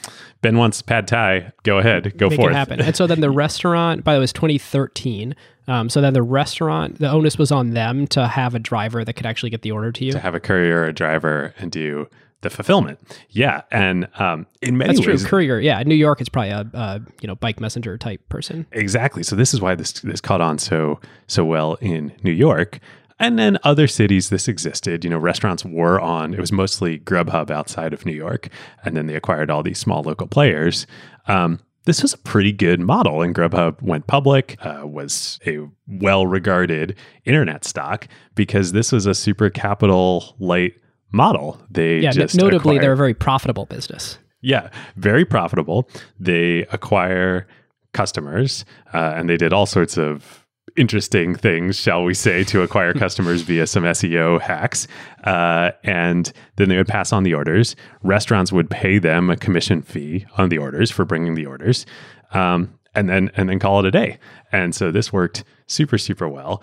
Ben 0.41 0.57
wants 0.57 0.81
pad 0.81 1.07
thai. 1.07 1.53
Go 1.65 1.79
ahead, 1.79 2.17
go 2.17 2.31
Make 2.31 2.39
forth." 2.39 2.53
It 2.53 2.55
happen. 2.55 2.81
and 2.81 2.97
so 2.97 3.07
then 3.07 3.21
the 3.21 3.31
restaurant, 3.45 4.05
by 4.05 4.15
the 4.15 4.17
way, 4.17 4.21
it 4.21 4.21
was 4.21 4.33
2013. 4.33 5.35
Um, 5.67 5.89
so 5.89 6.01
then 6.01 6.13
the 6.13 6.23
restaurant, 6.23 6.99
the 6.99 7.11
onus 7.11 7.39
was 7.39 7.51
on 7.51 7.71
them 7.71 8.07
to 8.09 8.27
have 8.27 8.55
a 8.55 8.59
driver 8.59 9.05
that 9.05 9.15
could 9.15 9.27
actually 9.27 9.51
get 9.51 9.63
the 9.63 9.73
order 9.73 9.93
to 9.93 10.05
you. 10.05 10.13
To 10.13 10.19
have 10.19 10.35
a 10.35 10.41
courier 10.41 10.81
or 10.81 10.87
a 10.87 10.93
driver 10.93 11.55
and 11.59 11.71
do 11.71 12.09
the 12.45 12.51
fulfillment. 12.51 12.99
Yeah, 13.31 13.63
and 13.73 14.07
um, 14.19 14.47
in 14.63 14.77
many 14.77 14.95
That's 14.95 15.07
ways, 15.07 15.21
true. 15.23 15.31
Courier. 15.31 15.59
Yeah, 15.59 15.81
in 15.81 15.89
New 15.89 15.95
York 15.97 16.21
is 16.21 16.29
probably 16.29 16.51
a, 16.51 16.69
a, 16.75 17.01
you 17.21 17.27
know 17.27 17.35
bike 17.35 17.59
messenger 17.59 17.99
type 17.99 18.27
person. 18.29 18.67
Exactly. 18.71 19.25
So 19.25 19.35
this 19.35 19.53
is 19.53 19.61
why 19.61 19.75
this 19.75 19.93
this 19.93 20.21
caught 20.21 20.41
on 20.41 20.59
so 20.59 21.01
so 21.27 21.45
well 21.45 21.75
in 21.81 22.13
New 22.23 22.33
York. 22.33 22.79
And 23.19 23.39
then 23.39 23.59
other 23.63 23.87
cities 23.87 24.29
this 24.29 24.49
existed. 24.49 25.05
You 25.05 25.11
know, 25.11 25.19
restaurants 25.19 25.65
were 25.65 26.01
on. 26.01 26.35
It 26.35 26.41
was 26.41 26.53
mostly 26.53 26.99
Grubhub 26.99 27.51
outside 27.51 27.93
of 27.93 28.05
New 28.05 28.13
York, 28.13 28.49
and 28.85 28.97
then 28.97 29.07
they 29.07 29.15
acquired 29.15 29.51
all 29.51 29.63
these 29.63 29.79
small 29.79 30.03
local 30.03 30.27
players. 30.27 30.87
Um, 31.27 31.61
this 31.85 32.03
was 32.03 32.15
a 32.15 32.19
pretty 32.19 32.53
good 32.53 32.81
model, 32.81 33.23
and 33.23 33.35
Grubhub 33.35 33.81
went 33.83 34.07
public, 34.07 34.57
uh, 34.65 34.83
was 34.85 35.39
a 35.47 35.67
well 35.87 36.27
regarded 36.27 36.97
internet 37.25 37.65
stock 37.65 38.09
because 38.35 38.73
this 38.73 38.91
was 38.91 39.07
a 39.07 39.15
super 39.15 39.51
capital 39.51 40.35
light 40.39 40.75
model. 41.13 41.61
They 41.71 41.99
yeah, 41.99 42.11
just 42.11 42.35
notably, 42.35 42.77
acquired, 42.77 42.83
they're 42.83 42.93
a 42.93 42.97
very 42.97 43.15
profitable 43.15 43.67
business. 43.67 44.19
Yeah, 44.41 44.71
very 44.97 45.25
profitable. 45.25 45.89
They 46.19 46.67
acquire 46.73 47.47
customers, 47.93 48.65
uh, 48.93 49.15
and 49.17 49.29
they 49.29 49.37
did 49.37 49.53
all 49.53 49.67
sorts 49.67 49.97
of 49.97 50.44
interesting 50.77 51.35
things, 51.35 51.77
shall 51.77 52.05
we 52.05 52.15
say, 52.15 52.45
to 52.45 52.63
acquire 52.63 52.93
customers 52.95 53.43
via 53.43 53.67
some 53.67 53.85
SEO 53.85 54.41
hacks. 54.41 54.87
Uh, 55.25 55.71
and 55.83 56.33
then 56.57 56.69
they 56.69 56.77
would 56.77 56.89
pass 56.89 57.13
on 57.13 57.23
the 57.23 57.35
orders. 57.35 57.77
Restaurants 58.03 58.53
would 58.53 58.71
pay 58.71 58.99
them 58.99 59.31
a 59.31 59.37
commission 59.37 59.83
fee 59.83 60.27
on 60.37 60.49
the 60.49 60.59
orders 60.59 60.91
for 60.91 61.05
bringing 61.05 61.35
the 61.35 61.47
orders, 61.47 61.87
um, 62.33 62.79
and 62.95 63.09
then 63.09 63.31
and 63.37 63.49
then 63.49 63.59
call 63.59 63.81
it 63.81 63.87
a 63.87 63.91
day. 63.91 64.19
And 64.53 64.75
so 64.75 64.91
this 64.91 65.13
worked 65.13 65.45
super 65.67 65.99
super 65.99 66.29
well. 66.29 66.63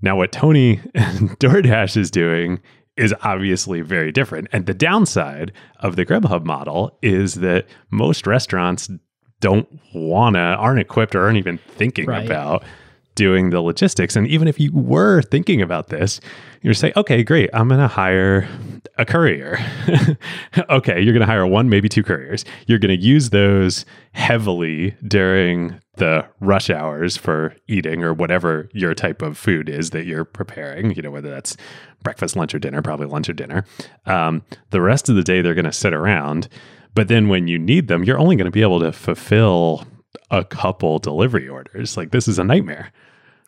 Now, 0.00 0.16
what 0.16 0.32
Tony 0.32 0.80
and 0.94 1.30
DoorDash 1.38 1.96
is 1.96 2.10
doing 2.10 2.60
is 2.96 3.14
obviously 3.22 3.80
very 3.80 4.12
different. 4.12 4.48
And 4.52 4.66
the 4.66 4.74
downside 4.74 5.52
of 5.80 5.96
the 5.96 6.04
Grubhub 6.04 6.44
model 6.44 6.98
is 7.00 7.36
that 7.36 7.66
most 7.90 8.26
restaurants 8.26 8.90
don't 9.40 9.68
want 9.94 10.34
to, 10.34 10.40
aren't 10.40 10.80
equipped, 10.80 11.14
or 11.14 11.24
aren't 11.24 11.38
even 11.38 11.58
thinking 11.58 12.06
right. 12.06 12.24
about 12.24 12.64
doing 13.14 13.50
the 13.50 13.60
logistics. 13.60 14.16
And 14.16 14.26
even 14.26 14.48
if 14.48 14.58
you 14.58 14.72
were 14.72 15.22
thinking 15.22 15.60
about 15.60 15.88
this, 15.88 16.20
you're 16.62 16.74
say, 16.74 16.92
okay, 16.96 17.22
great, 17.22 17.50
I'm 17.52 17.68
going 17.68 17.80
to 17.80 17.88
hire 17.88 18.48
a 18.96 19.04
courier. 19.04 19.58
okay, 20.70 21.00
you're 21.00 21.12
going 21.12 21.20
to 21.20 21.26
hire 21.26 21.46
one, 21.46 21.68
maybe 21.68 21.88
two 21.88 22.02
couriers. 22.02 22.44
You're 22.66 22.78
going 22.78 22.96
to 22.96 23.04
use 23.04 23.30
those 23.30 23.84
heavily 24.12 24.96
during 25.06 25.78
the 25.96 26.26
rush 26.40 26.70
hours 26.70 27.16
for 27.16 27.54
eating 27.68 28.02
or 28.02 28.14
whatever 28.14 28.68
your 28.72 28.94
type 28.94 29.20
of 29.22 29.36
food 29.36 29.68
is 29.68 29.90
that 29.90 30.06
you're 30.06 30.24
preparing, 30.24 30.94
you 30.94 31.02
know, 31.02 31.10
whether 31.10 31.30
that's 31.30 31.56
breakfast, 32.02 32.36
lunch, 32.36 32.54
or 32.54 32.58
dinner, 32.58 32.80
probably 32.80 33.06
lunch 33.06 33.28
or 33.28 33.34
dinner. 33.34 33.64
Um, 34.06 34.42
the 34.70 34.80
rest 34.80 35.08
of 35.08 35.16
the 35.16 35.22
day, 35.22 35.42
they're 35.42 35.54
going 35.54 35.64
to 35.64 35.72
sit 35.72 35.92
around. 35.92 36.48
But 36.94 37.08
then 37.08 37.28
when 37.28 37.48
you 37.48 37.58
need 37.58 37.88
them, 37.88 38.04
you're 38.04 38.18
only 38.18 38.36
going 38.36 38.46
to 38.46 38.50
be 38.50 38.62
able 38.62 38.80
to 38.80 38.92
fulfill 38.92 39.86
a 40.30 40.44
couple 40.44 40.98
delivery 40.98 41.48
orders. 41.48 41.96
Like 41.96 42.10
this 42.10 42.28
is 42.28 42.38
a 42.38 42.44
nightmare. 42.44 42.92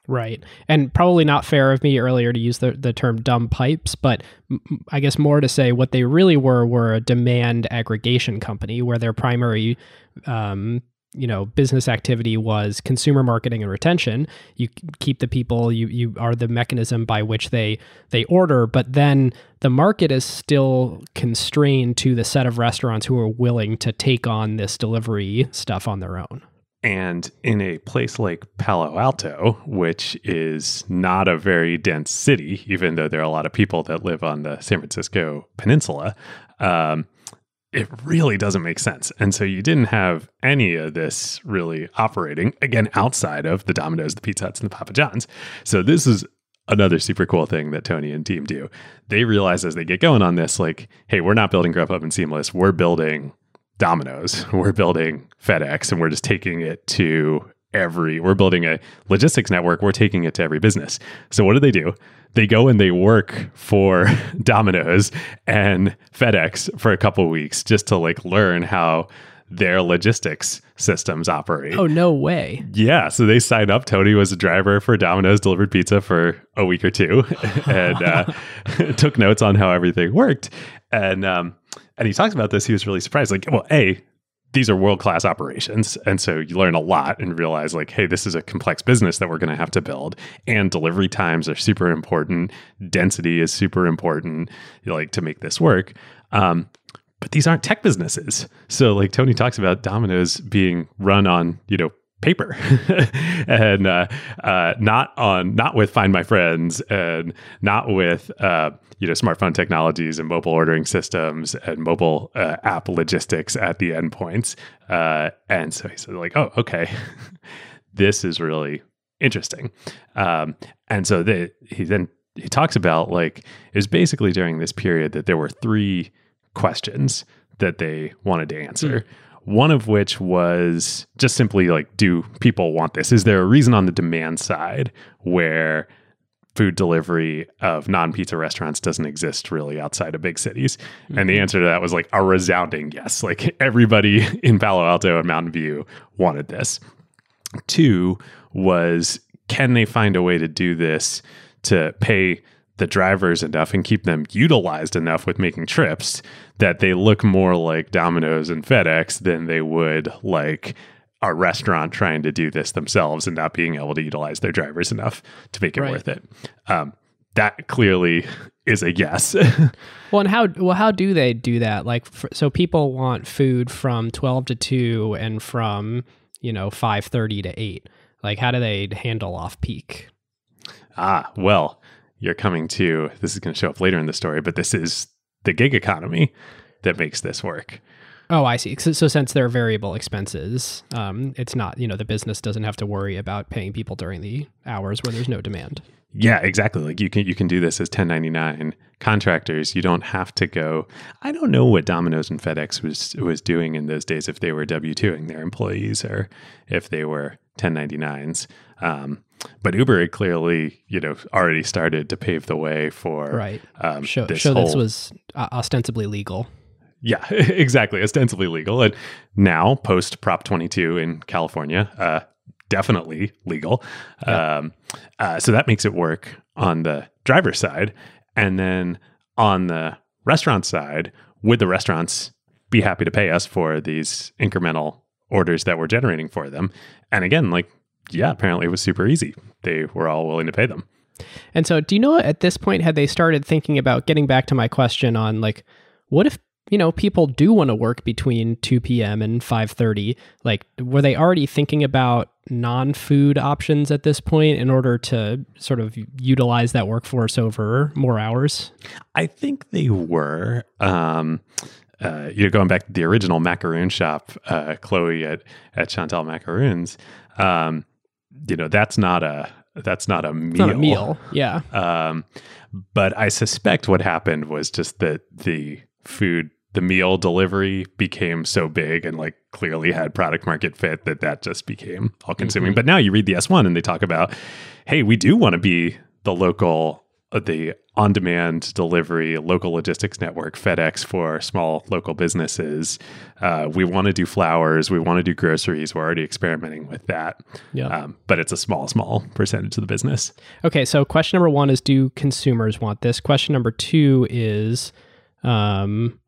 Right. 0.06 0.44
And 0.68 0.92
probably 0.92 1.24
not 1.24 1.46
fair 1.46 1.72
of 1.72 1.82
me 1.82 1.98
earlier 1.98 2.32
to 2.32 2.38
use 2.38 2.58
the, 2.58 2.72
the 2.72 2.92
term 2.92 3.22
dumb 3.22 3.48
pipes, 3.48 3.94
but 3.94 4.22
m- 4.50 4.60
I 4.90 5.00
guess 5.00 5.18
more 5.18 5.40
to 5.40 5.48
say 5.48 5.72
what 5.72 5.92
they 5.92 6.04
really 6.04 6.36
were 6.36 6.66
were 6.66 6.92
a 6.92 7.00
demand 7.00 7.66
aggregation 7.70 8.38
company 8.38 8.82
where 8.82 8.98
their 8.98 9.14
primary 9.14 9.78
um, 10.26 10.82
you 11.14 11.26
know 11.26 11.46
business 11.46 11.88
activity 11.88 12.36
was 12.36 12.80
consumer 12.80 13.22
marketing 13.22 13.62
and 13.62 13.70
retention 13.70 14.26
you 14.56 14.68
keep 14.98 15.20
the 15.20 15.28
people 15.28 15.70
you 15.70 15.86
you 15.86 16.14
are 16.18 16.34
the 16.34 16.48
mechanism 16.48 17.04
by 17.04 17.22
which 17.22 17.50
they 17.50 17.78
they 18.10 18.24
order 18.24 18.66
but 18.66 18.92
then 18.92 19.32
the 19.60 19.70
market 19.70 20.10
is 20.10 20.24
still 20.24 21.02
constrained 21.14 21.96
to 21.96 22.14
the 22.14 22.24
set 22.24 22.46
of 22.46 22.58
restaurants 22.58 23.06
who 23.06 23.18
are 23.18 23.28
willing 23.28 23.76
to 23.76 23.92
take 23.92 24.26
on 24.26 24.56
this 24.56 24.76
delivery 24.76 25.48
stuff 25.52 25.86
on 25.86 26.00
their 26.00 26.18
own 26.18 26.42
and 26.84 27.30
in 27.42 27.62
a 27.62 27.78
place 27.78 28.18
like 28.18 28.44
Palo 28.58 28.98
Alto, 28.98 29.58
which 29.66 30.18
is 30.22 30.84
not 30.88 31.28
a 31.28 31.38
very 31.38 31.78
dense 31.78 32.10
city, 32.10 32.62
even 32.66 32.94
though 32.94 33.08
there 33.08 33.20
are 33.20 33.24
a 33.24 33.30
lot 33.30 33.46
of 33.46 33.52
people 33.52 33.82
that 33.84 34.04
live 34.04 34.22
on 34.22 34.42
the 34.42 34.60
San 34.60 34.80
Francisco 34.80 35.48
peninsula, 35.56 36.14
um, 36.60 37.06
it 37.72 37.88
really 38.04 38.36
doesn't 38.36 38.62
make 38.62 38.78
sense. 38.78 39.10
And 39.18 39.34
so 39.34 39.44
you 39.44 39.62
didn't 39.62 39.86
have 39.86 40.28
any 40.42 40.76
of 40.76 40.92
this 40.92 41.42
really 41.42 41.88
operating, 41.96 42.52
again, 42.60 42.90
outside 42.92 43.46
of 43.46 43.64
the 43.64 43.74
Domino's, 43.74 44.14
the 44.14 44.20
Pizza 44.20 44.44
Huts, 44.44 44.60
and 44.60 44.70
the 44.70 44.76
Papa 44.76 44.92
John's. 44.92 45.26
So 45.64 45.82
this 45.82 46.06
is 46.06 46.22
another 46.68 46.98
super 46.98 47.24
cool 47.24 47.46
thing 47.46 47.70
that 47.70 47.84
Tony 47.84 48.12
and 48.12 48.26
team 48.26 48.44
do. 48.44 48.68
They 49.08 49.24
realize 49.24 49.64
as 49.64 49.74
they 49.74 49.84
get 49.86 50.00
going 50.00 50.20
on 50.20 50.34
this, 50.34 50.60
like, 50.60 50.88
hey, 51.08 51.22
we're 51.22 51.32
not 51.32 51.50
building 51.50 51.72
Grubhub 51.72 52.02
and 52.02 52.12
Seamless, 52.12 52.52
we're 52.52 52.72
building 52.72 53.32
Domino's. 53.78 54.46
We're 54.52 54.72
building 54.72 55.28
FedEx 55.42 55.92
and 55.92 56.00
we're 56.00 56.08
just 56.08 56.24
taking 56.24 56.60
it 56.60 56.86
to 56.86 57.50
every, 57.74 58.20
we're 58.20 58.34
building 58.34 58.64
a 58.64 58.78
logistics 59.08 59.50
network, 59.50 59.82
we're 59.82 59.92
taking 59.92 60.24
it 60.24 60.34
to 60.34 60.42
every 60.42 60.60
business. 60.60 60.98
So 61.30 61.44
what 61.44 61.54
do 61.54 61.60
they 61.60 61.72
do? 61.72 61.92
They 62.34 62.46
go 62.46 62.68
and 62.68 62.80
they 62.80 62.90
work 62.90 63.50
for 63.54 64.06
Domino's 64.42 65.10
and 65.46 65.96
FedEx 66.12 66.80
for 66.80 66.92
a 66.92 66.96
couple 66.96 67.28
weeks 67.28 67.62
just 67.62 67.86
to 67.88 67.96
like 67.96 68.24
learn 68.24 68.62
how 68.62 69.08
their 69.50 69.82
logistics 69.82 70.62
systems 70.76 71.28
operate. 71.28 71.74
Oh, 71.78 71.86
no 71.86 72.12
way. 72.12 72.64
Yeah. 72.72 73.08
So 73.08 73.26
they 73.26 73.38
signed 73.38 73.70
up. 73.70 73.84
Tony 73.84 74.14
was 74.14 74.32
a 74.32 74.36
driver 74.36 74.80
for 74.80 74.96
Domino's, 74.96 75.40
delivered 75.40 75.70
pizza 75.70 76.00
for 76.00 76.40
a 76.56 76.64
week 76.64 76.84
or 76.84 76.90
two, 76.90 77.24
and 77.66 78.02
uh, 78.02 78.24
took 78.96 79.18
notes 79.18 79.42
on 79.42 79.54
how 79.54 79.70
everything 79.70 80.14
worked. 80.14 80.50
And 80.90 81.24
um, 81.24 81.54
and 81.98 82.06
he 82.06 82.14
talks 82.14 82.34
about 82.34 82.50
this. 82.50 82.66
He 82.66 82.72
was 82.72 82.86
really 82.86 83.00
surprised. 83.00 83.30
Like, 83.30 83.46
well, 83.50 83.66
a 83.70 84.00
these 84.52 84.70
are 84.70 84.76
world 84.76 85.00
class 85.00 85.24
operations, 85.24 85.96
and 86.06 86.20
so 86.20 86.38
you 86.38 86.56
learn 86.56 86.74
a 86.74 86.80
lot 86.80 87.20
and 87.20 87.36
realize 87.36 87.74
like, 87.74 87.90
hey, 87.90 88.06
this 88.06 88.24
is 88.24 88.36
a 88.36 88.42
complex 88.42 88.82
business 88.82 89.18
that 89.18 89.28
we're 89.28 89.38
going 89.38 89.50
to 89.50 89.56
have 89.56 89.70
to 89.72 89.80
build, 89.80 90.16
and 90.46 90.70
delivery 90.70 91.08
times 91.08 91.48
are 91.48 91.56
super 91.56 91.90
important. 91.90 92.52
Density 92.88 93.40
is 93.40 93.52
super 93.52 93.86
important, 93.86 94.50
like 94.86 95.10
to 95.10 95.20
make 95.20 95.40
this 95.40 95.60
work. 95.60 95.94
Um, 96.30 96.68
but 97.20 97.32
these 97.32 97.46
aren't 97.46 97.62
tech 97.62 97.82
businesses. 97.82 98.46
So 98.68 98.92
like 98.92 99.10
Tony 99.10 99.34
talks 99.34 99.58
about 99.58 99.82
Domino's 99.82 100.40
being 100.40 100.86
run 100.98 101.26
on, 101.26 101.58
you 101.68 101.76
know, 101.78 101.90
paper 102.20 102.56
and 103.48 103.86
uh, 103.86 104.06
uh, 104.42 104.74
not 104.78 105.16
on 105.18 105.54
not 105.54 105.74
with 105.74 105.90
find 105.90 106.12
my 106.12 106.22
friends 106.22 106.80
and 106.82 107.34
not 107.60 107.88
with 107.88 108.30
uh, 108.40 108.70
you 108.98 109.06
know 109.06 109.12
smartphone 109.12 109.52
technologies 109.52 110.18
and 110.18 110.28
mobile 110.28 110.52
ordering 110.52 110.86
systems 110.86 111.54
and 111.54 111.78
mobile 111.78 112.30
uh, 112.34 112.56
app 112.62 112.88
logistics 112.88 113.56
at 113.56 113.78
the 113.78 113.90
endpoints 113.90 114.56
uh, 114.88 115.30
and 115.48 115.74
so 115.74 115.88
he 115.88 115.96
said 115.96 116.14
like 116.14 116.36
oh 116.36 116.50
okay 116.56 116.90
this 117.94 118.24
is 118.24 118.40
really 118.40 118.82
interesting 119.20 119.70
um, 120.16 120.56
and 120.88 121.06
so 121.06 121.22
he 121.68 121.84
then 121.84 122.08
he 122.36 122.48
talks 122.48 122.74
about 122.74 123.10
like 123.10 123.38
it 123.38 123.76
was 123.76 123.86
basically 123.86 124.32
during 124.32 124.58
this 124.58 124.72
period 124.72 125.12
that 125.12 125.26
there 125.26 125.36
were 125.36 125.48
three 125.48 126.10
questions 126.54 127.24
that 127.58 127.78
they 127.78 128.12
wanted 128.24 128.48
to 128.48 128.60
answer. 128.60 129.00
Mm. 129.00 129.04
One 129.44 129.70
of 129.70 129.88
which 129.88 130.20
was 130.20 131.06
just 131.18 131.36
simply 131.36 131.68
like, 131.68 131.96
do 131.96 132.22
people 132.40 132.72
want 132.72 132.94
this? 132.94 133.12
Is 133.12 133.24
there 133.24 133.40
a 133.40 133.44
reason 133.44 133.74
on 133.74 133.86
the 133.86 133.92
demand 133.92 134.40
side 134.40 134.90
where 135.20 135.88
food 136.54 136.76
delivery 136.76 137.46
of 137.60 137.88
non 137.88 138.12
pizza 138.12 138.36
restaurants 138.36 138.80
doesn't 138.80 139.06
exist 139.06 139.50
really 139.50 139.80
outside 139.80 140.14
of 140.14 140.22
big 140.22 140.38
cities? 140.38 140.76
Mm-hmm. 141.04 141.18
And 141.18 141.28
the 141.28 141.34
mm-hmm. 141.34 141.42
answer 141.42 141.60
to 141.60 141.66
that 141.66 141.82
was 141.82 141.92
like 141.92 142.08
a 142.12 142.22
resounding 142.22 142.92
yes. 142.92 143.22
Like 143.22 143.54
everybody 143.60 144.26
in 144.42 144.58
Palo 144.58 144.86
Alto 144.86 145.18
and 145.18 145.26
Mountain 145.26 145.52
View 145.52 145.86
wanted 146.16 146.48
this. 146.48 146.80
Two 147.66 148.18
was, 148.52 149.20
can 149.48 149.74
they 149.74 149.84
find 149.84 150.16
a 150.16 150.22
way 150.22 150.38
to 150.38 150.48
do 150.48 150.74
this 150.74 151.22
to 151.64 151.94
pay 152.00 152.40
the 152.76 152.86
drivers 152.86 153.42
enough 153.42 153.72
and 153.72 153.84
keep 153.84 154.04
them 154.04 154.24
utilized 154.30 154.96
enough 154.96 155.26
with 155.26 155.38
making 155.38 155.66
trips 155.66 156.22
that 156.58 156.80
they 156.80 156.94
look 156.94 157.22
more 157.22 157.54
like 157.54 157.90
Domino's 157.90 158.50
and 158.50 158.64
FedEx 158.64 159.20
than 159.20 159.46
they 159.46 159.60
would 159.60 160.12
like 160.22 160.74
a 161.22 161.32
restaurant 161.32 161.92
trying 161.92 162.22
to 162.22 162.32
do 162.32 162.50
this 162.50 162.72
themselves 162.72 163.26
and 163.26 163.36
not 163.36 163.54
being 163.54 163.76
able 163.76 163.94
to 163.94 164.02
utilize 164.02 164.40
their 164.40 164.52
drivers 164.52 164.92
enough 164.92 165.22
to 165.52 165.62
make 165.62 165.76
it 165.76 165.80
right. 165.80 165.92
worth 165.92 166.08
it. 166.08 166.22
Um, 166.68 166.92
that 167.34 167.66
clearly 167.68 168.26
is 168.66 168.82
a 168.82 168.92
yes. 168.92 169.34
well, 170.10 170.20
and 170.20 170.28
how 170.28 170.48
well 170.56 170.76
how 170.76 170.90
do 170.90 171.14
they 171.14 171.32
do 171.32 171.60
that? 171.60 171.86
Like, 171.86 172.06
for, 172.06 172.28
so 172.32 172.50
people 172.50 172.92
want 172.92 173.26
food 173.26 173.70
from 173.70 174.10
twelve 174.10 174.46
to 174.46 174.54
two 174.54 175.16
and 175.18 175.42
from 175.42 176.04
you 176.40 176.52
know 176.52 176.70
five 176.70 177.06
thirty 177.06 177.40
to 177.42 177.58
eight. 177.60 177.88
Like, 178.22 178.38
how 178.38 178.50
do 178.50 178.60
they 178.60 178.88
handle 178.92 179.34
off 179.34 179.60
peak? 179.60 180.08
Ah, 180.96 181.32
well, 181.36 181.80
you're 182.18 182.34
coming 182.34 182.68
to 182.68 183.10
this 183.20 183.34
is 183.34 183.40
going 183.40 183.54
to 183.54 183.58
show 183.58 183.70
up 183.70 183.80
later 183.80 183.98
in 183.98 184.06
the 184.06 184.12
story, 184.12 184.40
but 184.40 184.56
this 184.56 184.74
is 184.74 185.08
the 185.44 185.52
gig 185.52 185.74
economy 185.74 186.32
that 186.82 186.98
makes 186.98 187.20
this 187.20 187.42
work. 187.42 187.80
Oh, 188.30 188.44
I 188.44 188.56
see. 188.56 188.76
So, 188.78 188.92
so 188.92 189.06
since 189.06 189.32
they're 189.32 189.48
variable 189.48 189.94
expenses, 189.94 190.82
um, 190.94 191.34
it's 191.36 191.54
not 191.54 191.78
you 191.78 191.86
know 191.86 191.96
the 191.96 192.04
business 192.04 192.40
doesn't 192.40 192.64
have 192.64 192.76
to 192.76 192.86
worry 192.86 193.16
about 193.16 193.50
paying 193.50 193.72
people 193.72 193.96
during 193.96 194.20
the 194.20 194.46
hours 194.66 195.00
where 195.02 195.12
there's 195.12 195.28
no 195.28 195.40
demand. 195.40 195.82
Yeah, 196.16 196.38
exactly. 196.38 196.82
Like 196.82 197.00
you 197.00 197.10
can 197.10 197.26
you 197.26 197.34
can 197.34 197.48
do 197.48 197.60
this 197.60 197.80
as 197.80 197.88
1099 197.88 198.74
contractors. 199.00 199.74
You 199.74 199.82
don't 199.82 200.04
have 200.04 200.32
to 200.36 200.46
go. 200.46 200.86
I 201.22 201.32
don't 201.32 201.50
know 201.50 201.64
what 201.64 201.84
Domino's 201.84 202.30
and 202.30 202.40
FedEx 202.40 202.82
was 202.82 203.16
was 203.16 203.40
doing 203.40 203.74
in 203.74 203.86
those 203.86 204.04
days 204.04 204.28
if 204.28 204.38
they 204.38 204.52
were 204.52 204.64
W 204.64 204.94
twoing 204.94 205.26
their 205.26 205.42
employees 205.42 206.04
or 206.04 206.28
if 206.68 206.88
they 206.88 207.04
were 207.04 207.38
1099s. 207.58 208.46
Um, 208.80 209.23
but 209.62 209.74
Uber 209.74 210.00
had 210.00 210.12
clearly, 210.12 210.82
you 210.88 211.00
know, 211.00 211.16
already 211.32 211.62
started 211.62 212.08
to 212.10 212.16
pave 212.16 212.46
the 212.46 212.56
way 212.56 212.90
for 212.90 213.30
right. 213.30 213.60
Um, 213.80 214.04
show 214.04 214.26
this, 214.26 214.40
show 214.40 214.54
whole, 214.54 214.64
this 214.66 214.74
was 214.74 215.12
uh, 215.34 215.48
ostensibly 215.52 216.06
legal. 216.06 216.46
Yeah, 217.00 217.24
exactly, 217.30 218.02
ostensibly 218.02 218.46
legal, 218.46 218.82
and 218.82 218.94
now 219.36 219.74
post 219.76 220.20
Prop 220.20 220.44
22 220.44 220.96
in 220.98 221.20
California, 221.20 221.90
uh, 221.98 222.20
definitely 222.68 223.32
legal. 223.44 223.82
Yeah. 224.26 224.56
Um, 224.56 224.72
uh, 225.18 225.38
so 225.38 225.52
that 225.52 225.66
makes 225.66 225.84
it 225.84 225.92
work 225.92 226.40
on 226.56 226.82
the 226.82 227.08
driver's 227.24 227.58
side, 227.58 227.92
and 228.36 228.58
then 228.58 228.98
on 229.36 229.66
the 229.66 229.98
restaurant 230.24 230.64
side, 230.64 231.12
would 231.42 231.58
the 231.58 231.66
restaurants 231.66 232.32
be 232.70 232.80
happy 232.80 233.04
to 233.04 233.10
pay 233.10 233.30
us 233.30 233.44
for 233.44 233.80
these 233.80 234.32
incremental 234.40 235.02
orders 235.30 235.64
that 235.64 235.78
we're 235.78 235.86
generating 235.86 236.28
for 236.28 236.48
them? 236.48 236.72
And 237.12 237.24
again, 237.24 237.50
like 237.50 237.70
yeah, 238.10 238.30
apparently 238.30 238.66
it 238.66 238.70
was 238.70 238.80
super 238.80 239.06
easy. 239.06 239.34
They 239.62 239.86
were 239.94 240.08
all 240.08 240.26
willing 240.26 240.46
to 240.46 240.52
pay 240.52 240.66
them. 240.66 240.84
And 241.54 241.66
so, 241.66 241.80
do 241.80 241.94
you 241.94 242.00
know 242.00 242.18
at 242.18 242.40
this 242.40 242.56
point 242.56 242.82
had 242.82 242.94
they 242.94 243.06
started 243.06 243.44
thinking 243.44 243.78
about 243.78 244.06
getting 244.06 244.26
back 244.26 244.46
to 244.46 244.54
my 244.54 244.68
question 244.68 245.16
on 245.16 245.40
like, 245.40 245.64
what 246.08 246.26
if 246.26 246.38
you 246.70 246.78
know 246.78 246.92
people 246.92 247.26
do 247.26 247.52
want 247.52 247.68
to 247.68 247.74
work 247.74 248.04
between 248.04 248.56
2 248.56 248.80
p.m. 248.80 249.22
and 249.22 249.40
5:30? 249.40 250.16
Like, 250.42 250.66
were 250.80 251.02
they 251.02 251.16
already 251.16 251.46
thinking 251.46 251.84
about 251.84 252.30
non-food 252.50 253.38
options 253.38 253.90
at 253.90 254.02
this 254.02 254.20
point 254.20 254.58
in 254.58 254.68
order 254.70 254.98
to 254.98 255.44
sort 255.56 255.80
of 255.80 255.96
utilize 256.20 256.72
that 256.72 256.88
workforce 256.88 257.38
over 257.38 257.92
more 257.94 258.18
hours? 258.18 258.72
I 259.14 259.26
think 259.26 259.70
they 259.70 259.88
were. 259.88 260.64
Um, 260.80 261.40
uh, 262.00 262.30
you 262.34 262.44
know, 262.44 262.50
going 262.50 262.68
back 262.68 262.86
to 262.86 262.92
the 262.92 263.04
original 263.04 263.40
macaroon 263.40 263.88
shop, 263.88 264.32
uh, 264.46 264.74
Chloe 264.80 265.24
at 265.24 265.42
at 265.76 265.88
Chantal 265.88 266.24
Macaroons. 266.24 266.98
Um, 267.38 267.84
you 268.48 268.56
know 268.56 268.68
that's 268.68 268.98
not 268.98 269.22
a 269.22 269.48
that's 269.76 270.06
not 270.06 270.24
a 270.24 270.32
meal. 270.32 270.66
Not 270.66 270.70
a 270.70 270.78
meal, 270.78 271.18
yeah. 271.32 271.60
Um, 271.72 272.24
but 272.92 273.16
I 273.18 273.28
suspect 273.28 273.88
what 273.88 274.00
happened 274.00 274.46
was 274.46 274.70
just 274.70 275.00
that 275.00 275.22
the 275.32 275.80
food, 276.04 276.50
the 276.74 276.80
meal 276.80 277.16
delivery 277.16 277.86
became 277.96 278.44
so 278.44 278.68
big 278.68 279.04
and 279.04 279.16
like 279.16 279.34
clearly 279.52 279.92
had 279.92 280.14
product 280.14 280.46
market 280.46 280.76
fit 280.76 281.04
that 281.04 281.20
that 281.20 281.42
just 281.42 281.66
became 281.66 282.12
all 282.24 282.34
consuming. 282.34 282.70
Mm-hmm. 282.70 282.76
But 282.76 282.86
now 282.86 282.98
you 282.98 283.10
read 283.10 283.26
the 283.26 283.34
S1 283.34 283.66
and 283.66 283.76
they 283.76 283.80
talk 283.80 284.02
about, 284.02 284.32
hey, 284.86 285.02
we 285.02 285.16
do 285.16 285.36
want 285.36 285.54
to 285.54 285.58
be 285.58 285.96
the 286.22 286.34
local 286.34 287.03
the 287.40 287.74
on 287.96 288.12
demand 288.12 288.72
delivery 288.74 289.36
local 289.38 289.72
logistics 289.72 290.20
network, 290.20 290.56
FedEx 290.56 291.04
for 291.04 291.40
small 291.40 291.84
local 291.90 292.14
businesses. 292.14 292.98
Uh, 293.40 293.68
we 293.72 293.84
want 293.84 294.06
to 294.06 294.12
do 294.12 294.26
flowers. 294.26 294.90
We 294.90 294.98
want 294.98 295.18
to 295.18 295.22
do 295.22 295.34
groceries. 295.34 295.94
We're 295.94 296.02
already 296.02 296.22
experimenting 296.22 296.86
with 296.86 297.06
that. 297.06 297.40
Yeah. 297.72 297.88
Um, 297.88 298.16
but 298.26 298.38
it's 298.38 298.52
a 298.52 298.56
small, 298.56 298.88
small 298.88 299.24
percentage 299.34 299.76
of 299.76 299.82
the 299.82 299.86
business. 299.86 300.32
Okay. 300.64 300.84
So, 300.84 301.04
question 301.04 301.36
number 301.38 301.50
one 301.50 301.70
is 301.70 301.80
Do 301.80 302.10
consumers 302.10 302.80
want 302.80 303.00
this? 303.00 303.20
Question 303.20 303.52
number 303.52 303.70
two 303.70 304.26
is 304.30 304.92
um, 305.42 306.18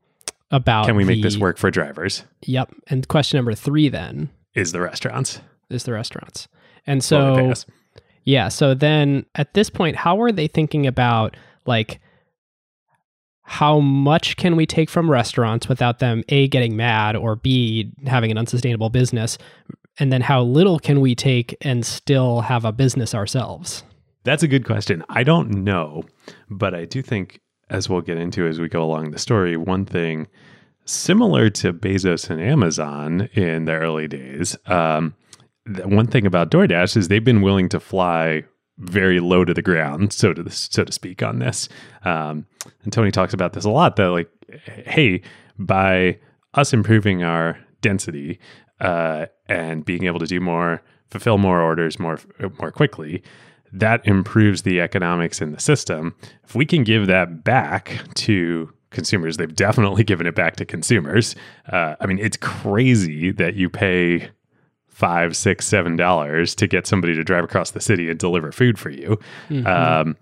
about 0.51 0.87
Can 0.87 0.97
we 0.97 1.05
make 1.05 1.23
this 1.23 1.37
work 1.37 1.59
for 1.59 1.71
drivers? 1.71 2.25
Yep. 2.43 2.75
And 2.89 3.07
question 3.09 3.39
number 3.39 3.55
three 3.55 3.89
then 3.89 4.31
is 4.55 4.73
the 4.73 4.81
restaurants. 4.81 5.41
Is 5.71 5.85
the 5.85 5.93
restaurants. 5.93 6.49
And 6.87 7.03
so. 7.03 7.55
Yeah. 8.27 8.49
So 8.49 8.75
then 8.75 9.25
at 9.37 9.55
this 9.55 9.71
point, 9.71 9.97
how 9.97 10.21
are 10.21 10.33
they 10.33 10.49
thinking 10.49 10.87
about 10.87 11.37
like 11.65 12.01
how 13.43 13.79
much 13.79 14.37
can 14.37 14.57
we 14.57 14.67
take 14.67 14.91
from 14.91 15.09
restaurants 15.09 15.69
without 15.69 16.01
them 16.01 16.25
A, 16.29 16.49
getting 16.49 16.77
mad 16.77 17.15
or 17.15 17.37
B, 17.37 17.93
having 18.05 18.33
an 18.33 18.37
unsustainable 18.37 18.91
business? 18.91 19.39
And 19.99 20.13
then 20.13 20.21
how 20.21 20.43
little 20.43 20.79
can 20.81 21.01
we 21.01 21.15
take 21.15 21.57
and 21.63 21.87
still 21.87 22.41
have 22.43 22.65
a 22.65 22.73
business 22.73 23.15
ourselves? 23.15 23.85
That's 24.25 24.43
a 24.43 24.49
good 24.49 24.67
question. 24.67 25.05
I 25.09 25.23
don't 25.23 25.63
know, 25.63 26.03
but 26.51 26.75
I 26.75 26.85
do 26.85 27.01
think, 27.01 27.41
as 27.71 27.89
we'll 27.89 28.01
get 28.01 28.19
into 28.19 28.47
as 28.47 28.59
we 28.59 28.69
go 28.69 28.83
along 28.83 29.13
the 29.13 29.19
story, 29.19 29.57
one 29.57 29.85
thing 29.85 30.27
similar 30.85 31.49
to 31.51 31.73
Bezos 31.73 32.29
and 32.29 32.41
Amazon 32.41 33.29
in 33.35 33.67
the 33.67 33.73
early 33.75 34.09
days, 34.09 34.57
um, 34.67 35.15
one 35.85 36.07
thing 36.07 36.27
about 36.27 36.51
DoorDash 36.51 36.97
is 36.97 37.09
they've 37.09 37.25
been 37.25 37.43
willing 37.43 37.69
to 37.71 37.81
fly 37.81 38.45
very 38.79 39.21
low 39.21 39.45
to 39.45 39.55
the 39.55 39.63
ground, 39.63 40.13
so 40.13 40.33
to 40.33 40.51
so 40.51 40.85
to 40.85 40.93
speak, 40.93 41.23
on 41.23 41.39
this. 41.39 41.69
Um, 42.05 42.47
and 42.85 42.93
Tony 42.93 43.11
talks 43.11 43.35
about 43.35 43.53
this 43.53 43.65
a 43.65 43.71
lot. 43.71 43.97
That 43.97 44.09
like, 44.09 44.31
hey, 44.87 45.23
by 45.59 46.19
us 46.55 46.73
improving 46.73 47.23
our 47.23 47.59
density 47.81 48.39
uh, 48.81 49.27
and 49.49 49.85
being 49.85 50.05
able 50.05 50.19
to 50.19 50.27
do 50.27 50.41
more 50.41 50.83
fulfill 51.11 51.39
more 51.39 51.61
orders 51.61 51.99
more 51.99 52.19
more 52.59 52.71
quickly. 52.71 53.23
That 53.73 54.07
improves 54.07 54.63
the 54.63 54.81
economics 54.81 55.41
in 55.41 55.53
the 55.53 55.61
system. 55.61 56.15
If 56.45 56.55
we 56.55 56.65
can 56.65 56.85
give 56.85 57.09
that 57.09 57.45
back 57.45 58.01
to 58.15 58.73
consumers, 58.91 59.37
they've 59.37 59.55
definitely 59.55 60.05
given 60.11 60.27
it 60.27 60.35
back 60.35 60.57
to 60.57 60.65
consumers. 60.65 61.35
Uh, 61.71 61.97
I 62.01 62.07
mean, 62.07 62.19
it's 62.19 62.37
crazy 62.37 63.31
that 63.33 63.55
you 63.55 63.69
pay 63.69 64.31
five, 64.97 65.37
six, 65.37 65.67
seven 65.67 65.95
dollars 65.95 66.55
to 66.55 66.67
get 66.67 66.87
somebody 66.87 67.15
to 67.15 67.23
drive 67.23 67.45
across 67.45 67.73
the 67.73 67.83
city 67.83 68.09
and 68.09 68.19
deliver 68.19 68.51
food 68.51 68.79
for 68.79 68.89
you. 68.89 69.19
Mhm. 69.51 69.67
Um, 69.67 70.17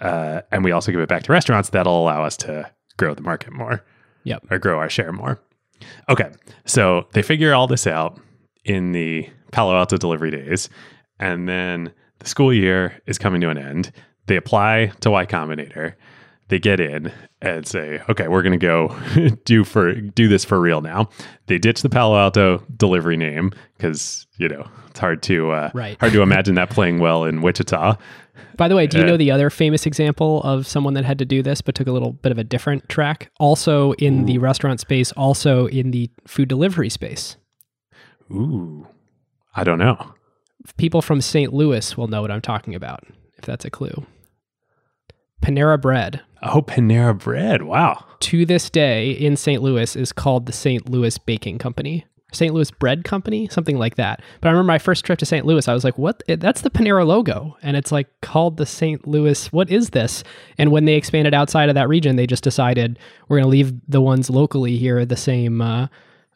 uh, 0.00 0.40
and 0.50 0.64
we 0.64 0.72
also 0.72 0.90
give 0.90 1.00
it 1.00 1.08
back 1.08 1.22
to 1.22 1.32
restaurants. 1.32 1.70
That'll 1.70 2.02
allow 2.02 2.24
us 2.24 2.36
to 2.38 2.68
grow 2.96 3.14
the 3.14 3.22
market 3.22 3.52
more 3.52 3.84
yep. 4.24 4.42
or 4.50 4.58
grow 4.58 4.80
our 4.80 4.90
share 4.90 5.12
more. 5.12 5.40
Okay, 6.08 6.28
so 6.64 7.06
they 7.12 7.22
figure 7.22 7.54
all 7.54 7.68
this 7.68 7.86
out 7.86 8.18
in 8.64 8.90
the 8.90 9.30
Palo 9.52 9.76
Alto 9.76 9.96
delivery 9.96 10.32
days, 10.32 10.70
and 11.20 11.48
then 11.48 11.92
the 12.18 12.26
school 12.26 12.52
year 12.52 13.00
is 13.06 13.18
coming 13.18 13.40
to 13.42 13.48
an 13.50 13.58
end. 13.58 13.92
They 14.26 14.34
apply 14.34 14.90
to 15.02 15.10
Y 15.12 15.24
Combinator. 15.26 15.94
They 16.48 16.58
get 16.60 16.78
in 16.78 17.12
and 17.42 17.66
say, 17.66 18.00
"Okay, 18.08 18.28
we're 18.28 18.42
going 18.42 18.58
to 18.58 18.64
go 18.66 18.96
do 19.44 19.64
for 19.64 19.92
do 19.94 20.28
this 20.28 20.44
for 20.44 20.60
real 20.60 20.80
now." 20.80 21.08
They 21.46 21.58
ditch 21.58 21.82
the 21.82 21.88
Palo 21.88 22.16
Alto 22.16 22.62
delivery 22.76 23.16
name 23.16 23.52
because 23.76 24.26
you 24.38 24.48
know 24.48 24.68
it's 24.88 25.00
hard 25.00 25.22
to 25.24 25.50
uh, 25.50 25.70
Right. 25.74 25.96
hard 25.98 26.12
to 26.12 26.22
imagine 26.28 26.54
that 26.54 26.70
playing 26.70 27.00
well 27.00 27.24
in 27.24 27.42
Wichita. 27.42 27.96
By 28.56 28.68
the 28.68 28.76
way, 28.76 28.86
do 28.86 28.98
you 28.98 29.04
Uh, 29.04 29.06
know 29.08 29.16
the 29.16 29.30
other 29.30 29.50
famous 29.50 29.86
example 29.86 30.42
of 30.42 30.66
someone 30.66 30.94
that 30.94 31.04
had 31.04 31.18
to 31.18 31.24
do 31.24 31.42
this 31.42 31.60
but 31.60 31.74
took 31.74 31.88
a 31.88 31.92
little 31.92 32.12
bit 32.12 32.30
of 32.32 32.38
a 32.38 32.44
different 32.44 32.88
track? 32.88 33.30
Also 33.40 33.92
in 33.94 34.24
the 34.26 34.38
restaurant 34.38 34.78
space, 34.80 35.10
also 35.12 35.66
in 35.66 35.90
the 35.90 36.10
food 36.26 36.48
delivery 36.48 36.88
space. 36.90 37.36
Ooh, 38.30 38.86
I 39.54 39.64
don't 39.64 39.78
know. 39.78 40.14
People 40.76 41.02
from 41.02 41.20
St. 41.20 41.52
Louis 41.52 41.96
will 41.96 42.08
know 42.08 42.22
what 42.22 42.30
I'm 42.30 42.40
talking 42.40 42.74
about, 42.74 43.04
if 43.38 43.44
that's 43.44 43.64
a 43.64 43.70
clue. 43.70 44.06
Panera 45.42 45.80
Bread, 45.80 46.20
Oh, 46.42 46.62
Panera 46.62 47.18
Bread! 47.18 47.62
Wow. 47.62 48.04
to 48.20 48.44
this 48.46 48.70
day 48.70 49.10
in 49.10 49.36
St. 49.36 49.62
Louis, 49.62 49.96
is 49.96 50.12
called 50.12 50.46
the 50.46 50.52
St. 50.52 50.88
Louis 50.88 51.16
Baking 51.18 51.58
Company. 51.58 52.04
St. 52.32 52.52
Louis 52.52 52.70
Bread 52.72 53.04
Company, 53.04 53.48
something 53.48 53.78
like 53.78 53.94
that. 53.94 54.20
But 54.40 54.48
I 54.48 54.50
remember 54.50 54.66
my 54.66 54.78
first 54.78 55.04
trip 55.04 55.18
to 55.20 55.26
St. 55.26 55.46
Louis, 55.46 55.66
I 55.68 55.72
was 55.74 55.84
like, 55.84 55.96
what? 55.96 56.22
That's 56.28 56.60
the 56.60 56.70
Panera 56.70 57.06
logo. 57.06 57.56
And 57.62 57.76
it's 57.76 57.92
like 57.92 58.08
called 58.20 58.56
the 58.56 58.66
St. 58.66 59.06
Louis. 59.06 59.50
What 59.52 59.70
is 59.70 59.90
this? 59.90 60.24
And 60.58 60.70
when 60.72 60.84
they 60.84 60.94
expanded 60.94 61.32
outside 61.34 61.68
of 61.68 61.76
that 61.76 61.88
region, 61.88 62.16
they 62.16 62.26
just 62.26 62.42
decided 62.44 62.98
we're 63.28 63.36
going 63.38 63.44
to 63.44 63.48
leave 63.50 63.72
the 63.88 64.00
ones 64.00 64.28
locally 64.28 64.76
here 64.76 65.06
the 65.06 65.16
same, 65.16 65.62
uh, 65.62 65.86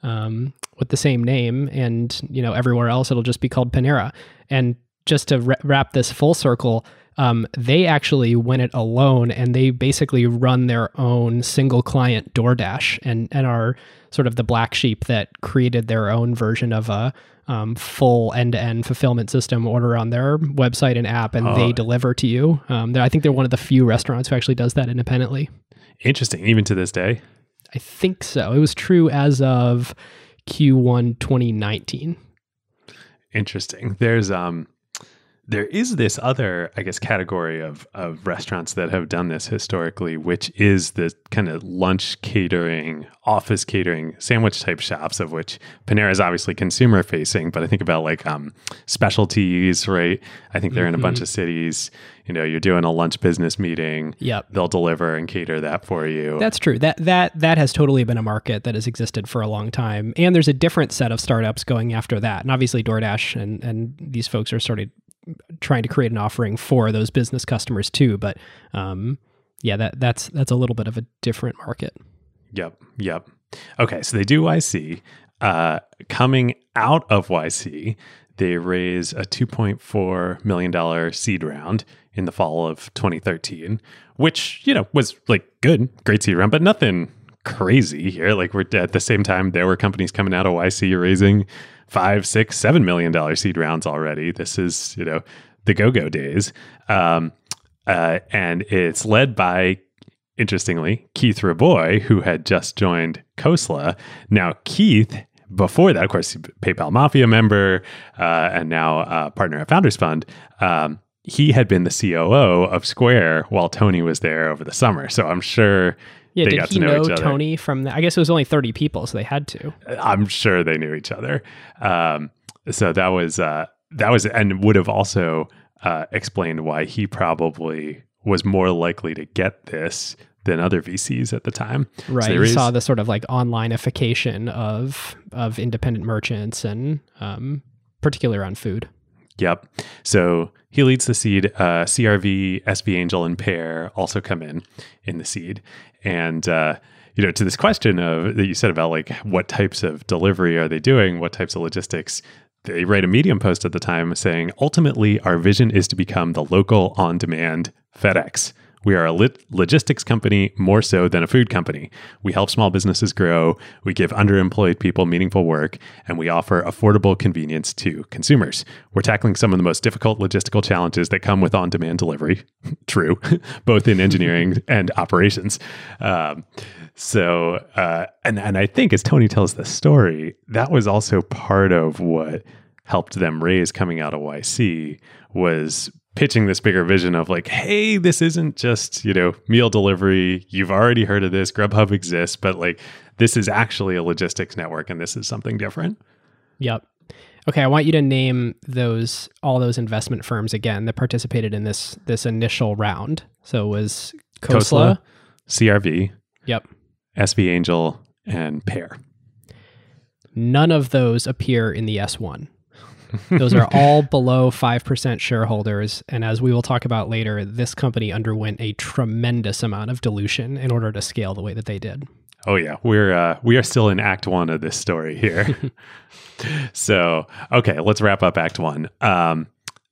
um, 0.02 0.54
with 0.78 0.88
the 0.88 0.96
same 0.96 1.22
name. 1.24 1.68
And, 1.72 2.18
you 2.30 2.40
know, 2.40 2.52
everywhere 2.52 2.88
else, 2.88 3.10
it'll 3.10 3.22
just 3.24 3.40
be 3.40 3.48
called 3.50 3.72
Panera. 3.72 4.12
And 4.48 4.76
just 5.06 5.28
to 5.28 5.40
wra- 5.40 5.56
wrap 5.64 5.92
this 5.92 6.10
full 6.12 6.34
circle, 6.34 6.86
um, 7.20 7.46
they 7.56 7.84
actually 7.86 8.34
went 8.34 8.62
it 8.62 8.70
alone 8.72 9.30
and 9.30 9.54
they 9.54 9.70
basically 9.70 10.26
run 10.26 10.68
their 10.68 10.88
own 10.98 11.42
single 11.42 11.82
client 11.82 12.32
DoorDash 12.32 12.98
and, 13.02 13.28
and 13.30 13.46
are 13.46 13.76
sort 14.10 14.26
of 14.26 14.36
the 14.36 14.42
black 14.42 14.72
sheep 14.72 15.04
that 15.04 15.28
created 15.42 15.86
their 15.86 16.08
own 16.08 16.34
version 16.34 16.72
of 16.72 16.88
a 16.88 17.12
um, 17.46 17.74
full 17.74 18.32
end 18.32 18.52
to 18.52 18.58
end 18.60 18.86
fulfillment 18.86 19.28
system 19.28 19.66
order 19.66 19.96
on 19.98 20.08
their 20.08 20.38
website 20.38 20.96
and 20.96 21.06
app 21.06 21.34
and 21.34 21.46
Oh. 21.46 21.54
they 21.54 21.72
deliver 21.72 22.14
to 22.14 22.26
you. 22.26 22.60
Um, 22.70 22.96
I 22.96 23.08
think 23.10 23.22
they're 23.22 23.32
one 23.32 23.44
of 23.44 23.50
the 23.50 23.56
few 23.58 23.84
restaurants 23.84 24.28
who 24.30 24.36
actually 24.36 24.54
does 24.54 24.72
that 24.74 24.88
independently. 24.88 25.50
Interesting. 26.02 26.46
Even 26.46 26.64
to 26.64 26.74
this 26.74 26.90
day. 26.90 27.20
I 27.74 27.78
think 27.78 28.24
so. 28.24 28.52
It 28.52 28.58
was 28.58 28.74
true 28.74 29.10
as 29.10 29.42
of 29.42 29.94
Q1 30.48 31.18
2019. 31.18 32.16
Interesting. 33.34 33.96
There's 33.98 34.30
um 34.30 34.66
there 35.50 35.66
is 35.66 35.96
this 35.96 36.18
other, 36.22 36.70
I 36.76 36.82
guess, 36.82 36.98
category 36.98 37.60
of 37.60 37.86
of 37.92 38.24
restaurants 38.24 38.74
that 38.74 38.90
have 38.90 39.08
done 39.08 39.28
this 39.28 39.48
historically, 39.48 40.16
which 40.16 40.52
is 40.54 40.92
the 40.92 41.12
kind 41.30 41.48
of 41.48 41.64
lunch 41.64 42.20
catering, 42.22 43.06
office 43.24 43.64
catering, 43.64 44.14
sandwich 44.20 44.60
type 44.62 44.78
shops, 44.78 45.18
of 45.18 45.32
which 45.32 45.58
Panera 45.86 46.12
is 46.12 46.20
obviously 46.20 46.54
consumer 46.54 47.02
facing. 47.02 47.50
But 47.50 47.64
I 47.64 47.66
think 47.66 47.82
about 47.82 48.04
like 48.04 48.24
um, 48.26 48.54
specialties, 48.86 49.88
right? 49.88 50.20
I 50.54 50.60
think 50.60 50.74
they're 50.74 50.86
in 50.86 50.94
a 50.94 50.98
bunch 50.98 51.20
of 51.20 51.28
cities. 51.28 51.90
You 52.26 52.34
know, 52.34 52.44
you're 52.44 52.60
doing 52.60 52.84
a 52.84 52.92
lunch 52.92 53.20
business 53.20 53.58
meeting. 53.58 54.14
Yep. 54.20 54.46
They'll 54.50 54.68
deliver 54.68 55.16
and 55.16 55.26
cater 55.26 55.60
that 55.60 55.84
for 55.84 56.06
you. 56.06 56.38
That's 56.38 56.60
true. 56.60 56.78
That 56.78 56.96
that 56.98 57.32
that 57.34 57.58
has 57.58 57.72
totally 57.72 58.04
been 58.04 58.18
a 58.18 58.22
market 58.22 58.62
that 58.62 58.76
has 58.76 58.86
existed 58.86 59.28
for 59.28 59.40
a 59.40 59.48
long 59.48 59.72
time, 59.72 60.12
and 60.16 60.32
there's 60.32 60.48
a 60.48 60.52
different 60.52 60.92
set 60.92 61.10
of 61.10 61.18
startups 61.18 61.64
going 61.64 61.92
after 61.92 62.20
that. 62.20 62.42
And 62.42 62.52
obviously, 62.52 62.84
DoorDash 62.84 63.34
and 63.34 63.64
and 63.64 63.94
these 64.00 64.28
folks 64.28 64.52
are 64.52 64.60
sort 64.60 64.78
of 64.78 64.88
trying 65.60 65.82
to 65.82 65.88
create 65.88 66.12
an 66.12 66.18
offering 66.18 66.56
for 66.56 66.92
those 66.92 67.10
business 67.10 67.44
customers 67.44 67.90
too. 67.90 68.18
But 68.18 68.36
um, 68.72 69.18
yeah, 69.62 69.76
that 69.76 70.00
that's 70.00 70.28
that's 70.28 70.50
a 70.50 70.56
little 70.56 70.74
bit 70.74 70.88
of 70.88 70.96
a 70.96 71.04
different 71.20 71.56
market. 71.58 71.96
Yep. 72.52 72.82
Yep. 72.98 73.30
Okay. 73.78 74.02
So 74.02 74.16
they 74.16 74.24
do 74.24 74.42
YC. 74.42 75.02
Uh, 75.40 75.80
coming 76.08 76.54
out 76.76 77.10
of 77.10 77.28
YC, 77.28 77.96
they 78.36 78.56
raise 78.58 79.12
a 79.12 79.22
$2.4 79.22 80.44
million 80.44 81.12
seed 81.12 81.42
round 81.42 81.84
in 82.14 82.24
the 82.24 82.32
fall 82.32 82.66
of 82.66 82.92
2013, 82.94 83.80
which, 84.16 84.60
you 84.64 84.74
know, 84.74 84.86
was 84.92 85.14
like 85.28 85.46
good, 85.60 85.88
great 86.04 86.22
seed 86.22 86.36
round, 86.36 86.50
but 86.50 86.62
nothing 86.62 87.10
crazy 87.44 88.10
here. 88.10 88.34
Like 88.34 88.52
we're 88.52 88.64
at 88.74 88.92
the 88.92 89.00
same 89.00 89.22
time, 89.22 89.52
there 89.52 89.66
were 89.66 89.76
companies 89.76 90.12
coming 90.12 90.34
out 90.34 90.46
of 90.46 90.52
YC 90.52 91.00
raising 91.00 91.46
five, 91.90 92.26
six, 92.26 92.56
seven 92.56 92.84
million 92.84 93.12
dollar 93.12 93.36
seed 93.36 93.56
rounds 93.56 93.86
already. 93.86 94.30
This 94.30 94.58
is, 94.58 94.96
you 94.96 95.04
know, 95.04 95.20
the 95.64 95.74
go-go 95.74 96.08
days. 96.08 96.52
Um, 96.88 97.32
uh, 97.86 98.20
and 98.30 98.62
it's 98.62 99.04
led 99.04 99.34
by 99.34 99.80
interestingly, 100.38 101.08
Keith 101.14 101.42
Rabois, 101.42 102.00
who 102.00 102.20
had 102.20 102.46
just 102.46 102.76
joined 102.76 103.22
Khosla. 103.36 103.98
Now, 104.30 104.54
Keith, 104.64 105.24
before 105.54 105.92
that, 105.92 106.04
of 106.04 106.10
course, 106.10 106.34
PayPal 106.62 106.92
Mafia 106.92 107.26
member 107.26 107.82
uh, 108.18 108.50
and 108.52 108.68
now 108.68 109.00
uh, 109.00 109.30
partner 109.30 109.58
at 109.58 109.68
Founders 109.68 109.96
Fund, 109.96 110.24
um, 110.60 111.00
he 111.24 111.52
had 111.52 111.68
been 111.68 111.84
the 111.84 111.90
COO 111.90 112.64
of 112.64 112.86
Square 112.86 113.46
while 113.50 113.68
Tony 113.68 114.00
was 114.00 114.20
there 114.20 114.48
over 114.48 114.64
the 114.64 114.72
summer. 114.72 115.08
So 115.08 115.26
I'm 115.26 115.40
sure 115.40 115.96
Yeah, 116.34 116.44
they 116.44 116.50
did 116.50 116.60
got 116.60 116.68
he 116.68 116.78
to 116.78 116.86
know, 116.86 117.02
know. 117.02 117.16
Tony 117.16 117.56
from? 117.56 117.82
The, 117.84 117.94
I 117.94 118.00
guess 118.00 118.16
it 118.16 118.20
was 118.20 118.30
only 118.30 118.44
thirty 118.44 118.72
people, 118.72 119.06
so 119.06 119.18
they 119.18 119.24
had 119.24 119.46
to. 119.48 119.72
I'm 120.00 120.26
sure 120.26 120.62
they 120.62 120.78
knew 120.78 120.94
each 120.94 121.10
other. 121.12 121.42
Um, 121.80 122.30
so 122.70 122.92
that 122.92 123.08
was 123.08 123.38
uh, 123.40 123.66
that 123.92 124.10
was 124.10 124.26
and 124.26 124.62
would 124.62 124.76
have 124.76 124.88
also 124.88 125.48
uh, 125.82 126.06
explained 126.12 126.64
why 126.64 126.84
he 126.84 127.06
probably 127.06 128.04
was 128.24 128.44
more 128.44 128.70
likely 128.70 129.14
to 129.14 129.24
get 129.24 129.66
this 129.66 130.16
than 130.44 130.60
other 130.60 130.80
VCs 130.82 131.32
at 131.32 131.44
the 131.44 131.50
time. 131.50 131.86
Right. 132.08 132.28
they 132.28 132.34
you 132.34 132.40
raised- 132.40 132.54
saw 132.54 132.70
the 132.70 132.80
sort 132.80 132.98
of 132.98 133.08
like 133.08 133.24
onlineification 133.28 134.48
of 134.50 135.16
of 135.32 135.58
independent 135.58 136.04
merchants 136.06 136.64
and 136.64 137.00
um, 137.20 137.62
particularly 138.00 138.38
around 138.38 138.58
food. 138.58 138.88
Yep. 139.38 139.66
So 140.02 140.52
he 140.70 140.82
leads 140.82 141.06
the 141.06 141.14
seed. 141.14 141.46
Uh, 141.56 141.84
CRV, 141.84 142.62
SV 142.64 142.94
Angel, 142.94 143.24
and 143.24 143.38
Pear 143.38 143.90
also 143.96 144.20
come 144.20 144.42
in 144.42 144.62
in 145.04 145.16
the 145.18 145.24
seed. 145.24 145.62
And 146.04 146.48
uh, 146.48 146.76
you 147.14 147.24
know, 147.24 147.32
to 147.32 147.44
this 147.44 147.56
question 147.56 147.98
of 147.98 148.36
that 148.36 148.46
you 148.46 148.54
said 148.54 148.70
about 148.70 148.90
like 148.90 149.10
what 149.18 149.48
types 149.48 149.82
of 149.82 150.06
delivery 150.06 150.56
are 150.56 150.68
they 150.68 150.78
doing, 150.78 151.20
what 151.20 151.32
types 151.32 151.54
of 151.54 151.62
logistics. 151.62 152.22
They 152.64 152.84
write 152.84 153.04
a 153.04 153.08
Medium 153.08 153.38
post 153.38 153.64
at 153.64 153.72
the 153.72 153.80
time 153.80 154.14
saying, 154.14 154.50
ultimately, 154.60 155.18
our 155.20 155.38
vision 155.38 155.70
is 155.70 155.88
to 155.88 155.96
become 155.96 156.34
the 156.34 156.44
local 156.44 156.94
on 156.96 157.16
demand 157.16 157.72
FedEx. 157.98 158.52
We 158.84 158.94
are 158.94 159.04
a 159.04 159.12
logistics 159.50 160.02
company 160.02 160.52
more 160.56 160.80
so 160.80 161.06
than 161.06 161.22
a 161.22 161.26
food 161.26 161.50
company. 161.50 161.90
We 162.22 162.32
help 162.32 162.48
small 162.48 162.70
businesses 162.70 163.12
grow, 163.12 163.58
we 163.84 163.92
give 163.92 164.10
underemployed 164.12 164.78
people 164.78 165.04
meaningful 165.04 165.44
work, 165.44 165.76
and 166.08 166.18
we 166.18 166.30
offer 166.30 166.62
affordable 166.62 167.18
convenience 167.18 167.74
to 167.74 168.04
consumers. 168.04 168.64
We're 168.94 169.02
tackling 169.02 169.36
some 169.36 169.52
of 169.52 169.58
the 169.58 169.62
most 169.62 169.82
difficult 169.82 170.18
logistical 170.18 170.64
challenges 170.64 171.10
that 171.10 171.20
come 171.20 171.42
with 171.42 171.54
on 171.54 171.68
demand 171.68 171.98
delivery. 171.98 172.42
True, 172.86 173.20
both 173.66 173.86
in 173.86 174.00
engineering 174.00 174.56
and 174.68 174.90
operations. 174.96 175.58
Um, 176.00 176.44
so, 176.94 177.64
uh, 177.76 178.06
and, 178.24 178.38
and 178.38 178.56
I 178.56 178.66
think 178.66 178.92
as 178.92 179.02
Tony 179.02 179.28
tells 179.28 179.54
the 179.54 179.64
story, 179.64 180.36
that 180.48 180.70
was 180.70 180.86
also 180.86 181.20
part 181.22 181.72
of 181.72 182.00
what 182.00 182.44
helped 182.84 183.14
them 183.14 183.42
raise 183.42 183.70
coming 183.72 184.00
out 184.00 184.14
of 184.14 184.20
YC 184.20 184.98
was 185.32 185.90
pitching 186.16 186.46
this 186.46 186.60
bigger 186.60 186.84
vision 186.84 187.14
of 187.14 187.28
like, 187.28 187.48
hey, 187.48 187.96
this 187.96 188.20
isn't 188.20 188.56
just, 188.56 189.04
you 189.04 189.14
know, 189.14 189.34
meal 189.48 189.70
delivery. 189.70 190.44
You've 190.48 190.70
already 190.70 191.04
heard 191.04 191.22
of 191.24 191.32
this. 191.32 191.52
Grubhub 191.52 191.92
exists, 191.92 192.36
but 192.36 192.56
like 192.56 192.80
this 193.18 193.36
is 193.36 193.48
actually 193.48 193.96
a 193.96 194.02
logistics 194.02 194.56
network 194.56 194.90
and 194.90 195.00
this 195.00 195.16
is 195.16 195.26
something 195.28 195.56
different. 195.56 196.00
Yep. 196.58 196.84
Okay, 197.48 197.62
I 197.62 197.66
want 197.68 197.86
you 197.86 197.92
to 197.92 198.02
name 198.02 198.54
those 198.66 199.28
all 199.42 199.58
those 199.58 199.78
investment 199.78 200.24
firms 200.24 200.52
again 200.52 200.84
that 200.84 200.94
participated 200.94 201.54
in 201.54 201.64
this 201.64 201.96
this 202.06 202.26
initial 202.26 202.76
round. 202.76 203.22
So 203.42 203.64
it 203.66 203.68
was 203.70 204.14
Khosla. 204.42 204.98
Khosla. 204.98 204.98
CRV, 205.48 206.12
Yep. 206.46 206.68
SV 207.16 207.48
Angel, 207.48 208.00
and 208.26 208.64
Pear. 208.66 208.98
None 210.34 210.70
of 210.70 210.90
those 210.90 211.26
appear 211.26 211.72
in 211.72 211.86
the 211.86 211.96
S1. 211.96 212.46
Those 213.30 213.54
are 213.54 213.68
all 213.72 214.02
below 214.02 214.50
5% 214.50 215.20
shareholders. 215.20 216.02
And 216.08 216.24
as 216.24 216.40
we 216.40 216.52
will 216.52 216.62
talk 216.62 216.84
about 216.84 217.08
later, 217.08 217.44
this 217.44 217.74
company 217.74 218.12
underwent 218.12 218.60
a 218.60 218.72
tremendous 218.74 219.62
amount 219.62 219.90
of 219.90 220.00
dilution 220.00 220.56
in 220.56 220.70
order 220.70 220.92
to 220.92 221.02
scale 221.02 221.34
the 221.34 221.42
way 221.42 221.54
that 221.54 221.66
they 221.66 221.78
did. 221.78 222.06
Oh 222.46 222.56
yeah, 222.56 222.76
we're 222.82 223.12
uh, 223.12 223.38
we 223.42 223.58
are 223.58 223.62
still 223.62 223.90
in 223.90 224.00
Act 224.00 224.26
One 224.26 224.48
of 224.48 224.62
this 224.62 224.74
story 224.74 225.14
here. 225.14 225.58
so 226.72 227.26
okay, 227.52 227.80
let's 227.80 228.00
wrap 228.00 228.22
up 228.22 228.38
Act 228.38 228.58
One. 228.58 228.88
Um, 229.02 229.46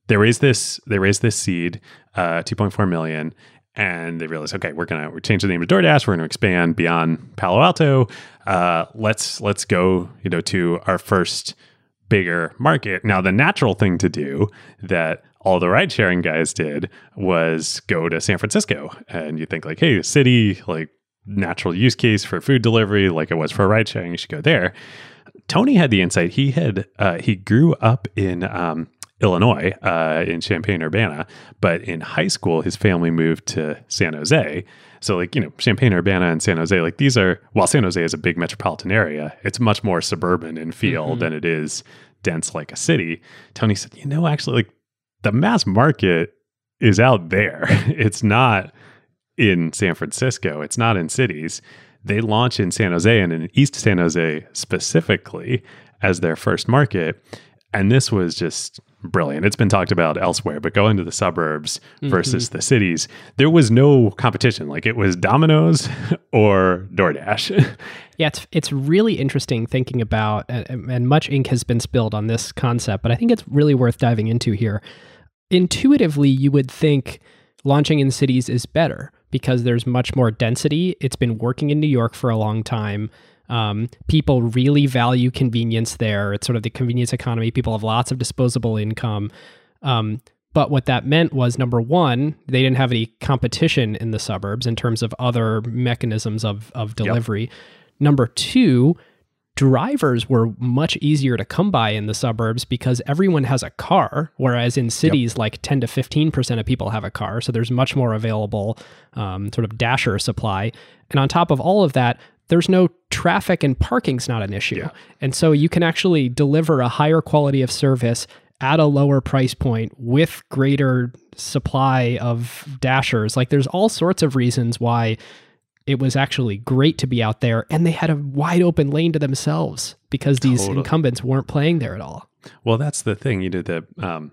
they 0.06 0.16
raised 0.16 0.40
this 0.40 0.80
they 0.86 0.98
raised 0.98 1.20
this 1.20 1.36
seed, 1.36 1.80
uh, 2.16 2.42
two 2.42 2.56
point 2.56 2.72
four 2.72 2.86
million, 2.86 3.34
and 3.78 4.20
they 4.20 4.26
realized, 4.26 4.54
okay, 4.54 4.72
we're 4.72 4.86
gonna 4.86 5.10
we 5.10 5.20
change 5.20 5.42
the 5.42 5.48
name 5.48 5.60
to 5.60 5.66
DoorDash. 5.66 6.06
We're 6.06 6.14
gonna 6.14 6.24
expand 6.24 6.74
beyond 6.74 7.36
Palo 7.36 7.62
Alto. 7.62 8.08
Uh, 8.46 8.86
let's 8.94 9.40
let's 9.40 9.64
go, 9.64 10.08
you 10.22 10.30
know, 10.30 10.40
to 10.42 10.80
our 10.86 10.98
first 10.98 11.54
bigger 12.08 12.54
market. 12.58 13.04
Now, 13.04 13.20
the 13.20 13.32
natural 13.32 13.74
thing 13.74 13.98
to 13.98 14.08
do 14.08 14.48
that 14.82 15.22
all 15.40 15.60
the 15.60 15.68
ride 15.68 15.92
sharing 15.92 16.20
guys 16.20 16.52
did 16.52 16.90
was 17.16 17.80
go 17.86 18.08
to 18.08 18.20
San 18.20 18.38
Francisco, 18.38 18.90
and 19.08 19.38
you 19.38 19.46
think 19.46 19.64
like, 19.64 19.80
hey, 19.80 20.02
city, 20.02 20.60
like 20.66 20.90
natural 21.26 21.74
use 21.74 21.94
case 21.94 22.24
for 22.24 22.40
food 22.40 22.62
delivery, 22.62 23.08
like 23.10 23.30
it 23.30 23.36
was 23.36 23.52
for 23.52 23.68
ride 23.68 23.88
sharing, 23.88 24.12
you 24.12 24.18
should 24.18 24.30
go 24.30 24.40
there. 24.40 24.72
Tony 25.46 25.74
had 25.74 25.90
the 25.90 26.02
insight. 26.02 26.32
He 26.32 26.50
had 26.50 26.86
uh, 26.98 27.18
he 27.20 27.36
grew 27.36 27.74
up 27.74 28.08
in 28.16 28.44
um, 28.44 28.88
Illinois, 29.20 29.72
uh, 29.82 30.24
in 30.26 30.40
Champaign 30.40 30.82
Urbana. 30.82 31.26
But 31.60 31.82
in 31.82 32.00
high 32.00 32.28
school, 32.28 32.62
his 32.62 32.76
family 32.76 33.10
moved 33.10 33.46
to 33.48 33.82
San 33.88 34.14
Jose. 34.14 34.64
So, 35.00 35.16
like, 35.16 35.34
you 35.34 35.40
know, 35.40 35.50
Champaign 35.58 35.92
Urbana 35.92 36.26
and 36.26 36.42
San 36.42 36.56
Jose, 36.56 36.80
like, 36.80 36.98
these 36.98 37.16
are, 37.16 37.40
while 37.52 37.66
San 37.66 37.84
Jose 37.84 38.02
is 38.02 38.14
a 38.14 38.18
big 38.18 38.36
metropolitan 38.36 38.90
area, 38.90 39.36
it's 39.42 39.60
much 39.60 39.84
more 39.84 40.00
suburban 40.00 40.58
in 40.58 40.72
feel 40.72 41.10
mm-hmm. 41.10 41.20
than 41.20 41.32
it 41.32 41.44
is 41.44 41.84
dense 42.22 42.54
like 42.54 42.72
a 42.72 42.76
city. 42.76 43.22
Tony 43.54 43.74
said, 43.74 43.96
you 43.96 44.06
know, 44.06 44.26
actually, 44.26 44.56
like, 44.56 44.70
the 45.22 45.32
mass 45.32 45.66
market 45.66 46.34
is 46.80 47.00
out 47.00 47.28
there. 47.30 47.64
it's 47.86 48.22
not 48.22 48.72
in 49.36 49.72
San 49.72 49.94
Francisco, 49.94 50.60
it's 50.60 50.78
not 50.78 50.96
in 50.96 51.08
cities. 51.08 51.62
They 52.04 52.20
launch 52.20 52.60
in 52.60 52.70
San 52.70 52.92
Jose 52.92 53.20
and 53.20 53.32
in 53.32 53.48
East 53.54 53.74
San 53.74 53.98
Jose 53.98 54.46
specifically 54.52 55.62
as 56.02 56.20
their 56.20 56.36
first 56.36 56.68
market. 56.68 57.22
And 57.72 57.90
this 57.90 58.10
was 58.10 58.34
just 58.34 58.80
brilliant. 59.02 59.46
It's 59.46 59.56
been 59.56 59.68
talked 59.68 59.92
about 59.92 60.20
elsewhere, 60.20 60.60
but 60.60 60.74
going 60.74 60.96
to 60.96 61.04
the 61.04 61.12
suburbs 61.12 61.80
mm-hmm. 61.96 62.08
versus 62.08 62.50
the 62.50 62.62
cities, 62.62 63.08
there 63.36 63.50
was 63.50 63.70
no 63.70 64.10
competition. 64.12 64.68
Like 64.68 64.86
it 64.86 64.96
was 64.96 65.16
Domino's 65.16 65.88
or 66.32 66.86
DoorDash. 66.94 67.76
yeah, 68.18 68.26
it's 68.26 68.46
it's 68.52 68.72
really 68.72 69.14
interesting 69.14 69.66
thinking 69.66 70.00
about, 70.00 70.44
and, 70.48 70.90
and 70.90 71.08
much 71.08 71.30
ink 71.30 71.48
has 71.48 71.64
been 71.64 71.80
spilled 71.80 72.14
on 72.14 72.26
this 72.26 72.52
concept, 72.52 73.02
but 73.02 73.12
I 73.12 73.14
think 73.14 73.30
it's 73.30 73.46
really 73.48 73.74
worth 73.74 73.98
diving 73.98 74.26
into 74.26 74.52
here. 74.52 74.82
Intuitively, 75.50 76.28
you 76.28 76.50
would 76.50 76.70
think 76.70 77.20
launching 77.64 78.00
in 78.00 78.10
cities 78.10 78.48
is 78.48 78.66
better 78.66 79.12
because 79.30 79.62
there's 79.62 79.86
much 79.86 80.14
more 80.14 80.30
density. 80.30 80.96
It's 81.00 81.16
been 81.16 81.38
working 81.38 81.70
in 81.70 81.80
New 81.80 81.86
York 81.88 82.14
for 82.14 82.30
a 82.30 82.36
long 82.36 82.62
time. 82.62 83.10
Um, 83.48 83.88
people 84.08 84.42
really 84.42 84.86
value 84.86 85.30
convenience 85.30 85.96
there. 85.96 86.32
It's 86.32 86.46
sort 86.46 86.56
of 86.56 86.62
the 86.62 86.70
convenience 86.70 87.12
economy. 87.12 87.50
People 87.50 87.72
have 87.72 87.82
lots 87.82 88.10
of 88.10 88.18
disposable 88.18 88.76
income. 88.76 89.30
Um, 89.82 90.20
but 90.54 90.70
what 90.70 90.86
that 90.86 91.06
meant 91.06 91.32
was 91.32 91.58
number 91.58 91.80
one, 91.80 92.34
they 92.46 92.62
didn't 92.62 92.78
have 92.78 92.90
any 92.90 93.06
competition 93.20 93.96
in 93.96 94.10
the 94.10 94.18
suburbs 94.18 94.66
in 94.66 94.76
terms 94.76 95.02
of 95.02 95.14
other 95.18 95.60
mechanisms 95.62 96.44
of, 96.44 96.72
of 96.74 96.96
delivery. 96.96 97.42
Yep. 97.42 97.50
Number 98.00 98.26
two, 98.26 98.96
drivers 99.58 100.28
were 100.28 100.52
much 100.58 100.96
easier 100.98 101.36
to 101.36 101.44
come 101.44 101.70
by 101.70 101.90
in 101.90 102.06
the 102.06 102.14
suburbs 102.14 102.64
because 102.64 103.02
everyone 103.06 103.44
has 103.44 103.62
a 103.62 103.70
car, 103.70 104.32
whereas 104.36 104.76
in 104.76 104.88
cities, 104.88 105.32
yep. 105.32 105.38
like 105.38 105.62
10 105.62 105.80
to 105.80 105.86
15% 105.86 106.60
of 106.60 106.64
people 106.64 106.90
have 106.90 107.04
a 107.04 107.10
car. 107.10 107.40
So 107.40 107.50
there's 107.50 107.70
much 107.70 107.96
more 107.96 108.14
available 108.14 108.78
um, 109.14 109.52
sort 109.52 109.64
of 109.64 109.76
dasher 109.76 110.18
supply. 110.18 110.72
And 111.10 111.18
on 111.18 111.28
top 111.28 111.50
of 111.50 111.60
all 111.60 111.82
of 111.82 111.92
that, 111.94 112.20
there's 112.48 112.68
no 112.68 112.88
traffic 113.10 113.62
and 113.62 113.78
parking's 113.78 114.28
not 114.28 114.42
an 114.42 114.52
issue. 114.52 114.76
Yeah. 114.76 114.90
And 115.20 115.34
so 115.34 115.52
you 115.52 115.68
can 115.68 115.82
actually 115.82 116.28
deliver 116.28 116.80
a 116.80 116.88
higher 116.88 117.20
quality 117.20 117.62
of 117.62 117.70
service 117.70 118.26
at 118.60 118.80
a 118.80 118.84
lower 118.84 119.20
price 119.20 119.54
point 119.54 119.92
with 119.98 120.42
greater 120.48 121.12
supply 121.36 122.18
of 122.20 122.66
dashers. 122.80 123.36
Like 123.36 123.50
there's 123.50 123.68
all 123.68 123.88
sorts 123.88 124.22
of 124.22 124.34
reasons 124.34 124.80
why 124.80 125.16
it 125.86 125.98
was 125.98 126.16
actually 126.16 126.58
great 126.58 126.98
to 126.98 127.06
be 127.06 127.22
out 127.22 127.40
there 127.40 127.66
and 127.70 127.86
they 127.86 127.92
had 127.92 128.10
a 128.10 128.16
wide 128.16 128.62
open 128.62 128.90
lane 128.90 129.12
to 129.12 129.18
themselves 129.18 129.94
because 130.10 130.40
these 130.40 130.60
totally. 130.60 130.78
incumbents 130.78 131.22
weren't 131.22 131.46
playing 131.46 131.78
there 131.78 131.94
at 131.94 132.00
all. 132.00 132.28
Well, 132.64 132.78
that's 132.78 133.02
the 133.02 133.14
thing. 133.14 133.40
You 133.40 133.50
know, 133.50 133.62
the 133.62 133.86
um, 133.98 134.32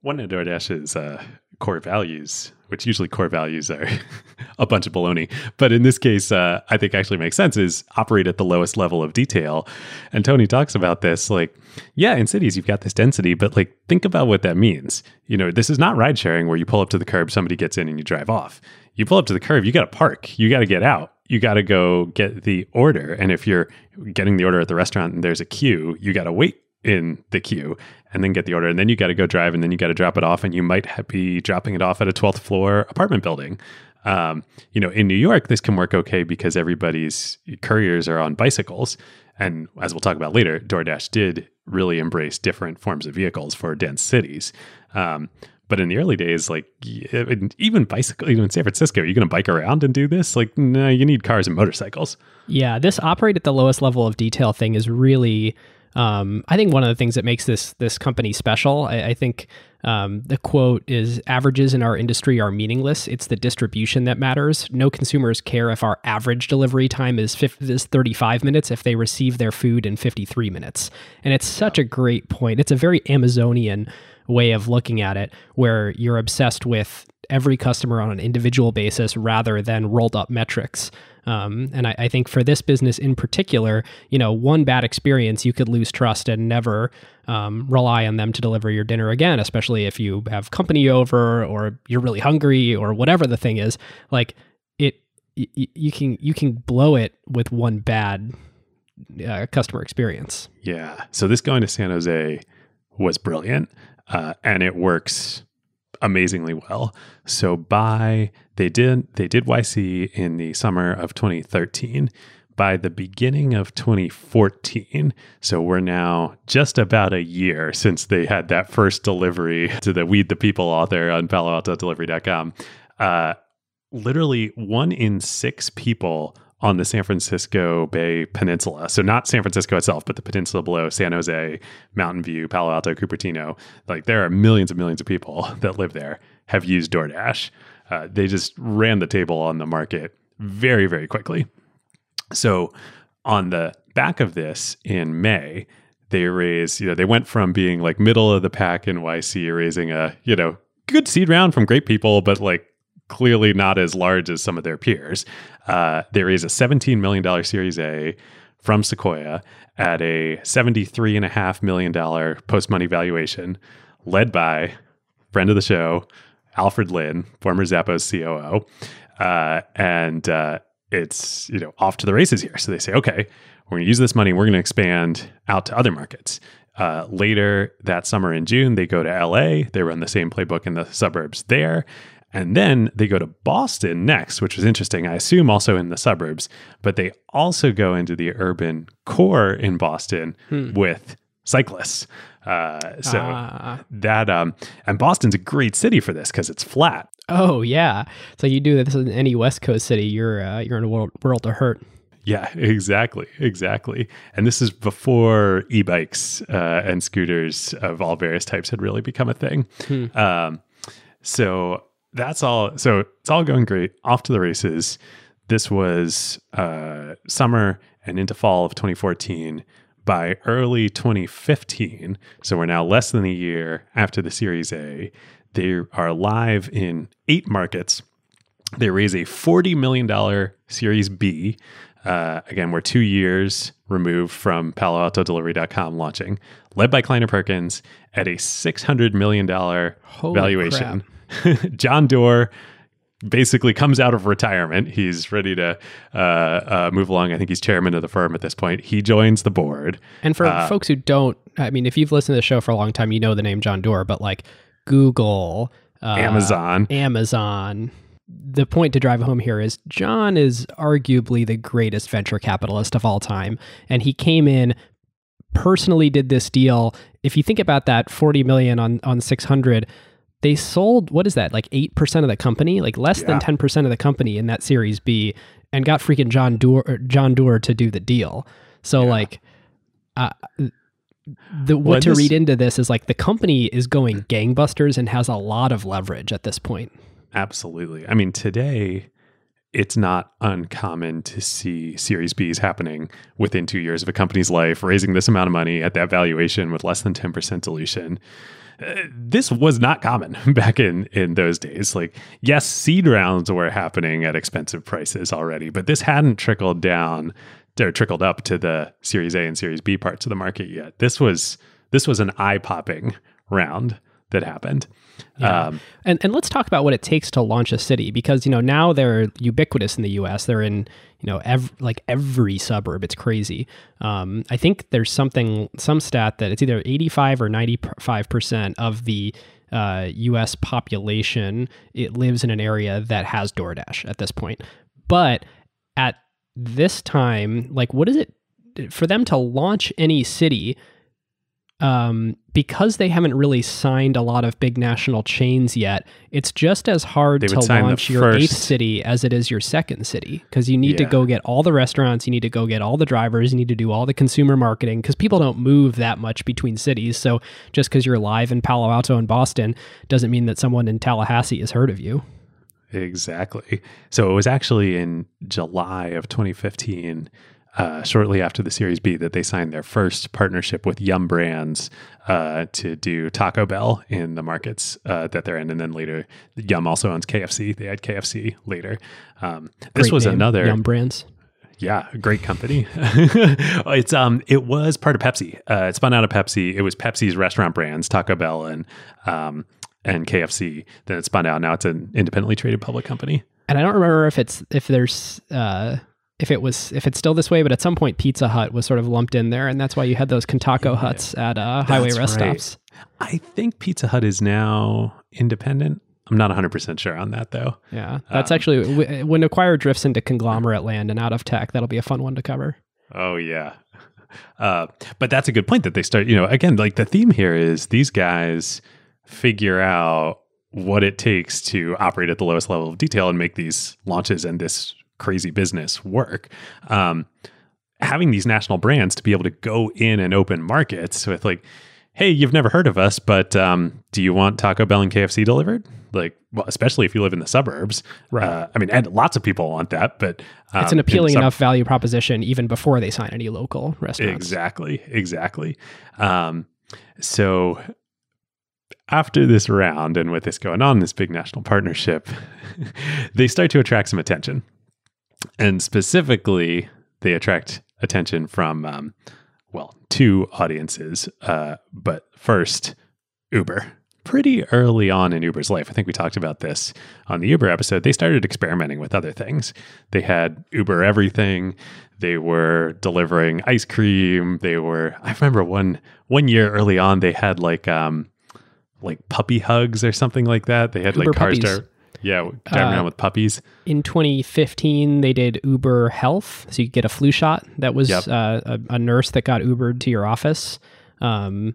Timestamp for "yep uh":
488.10-488.60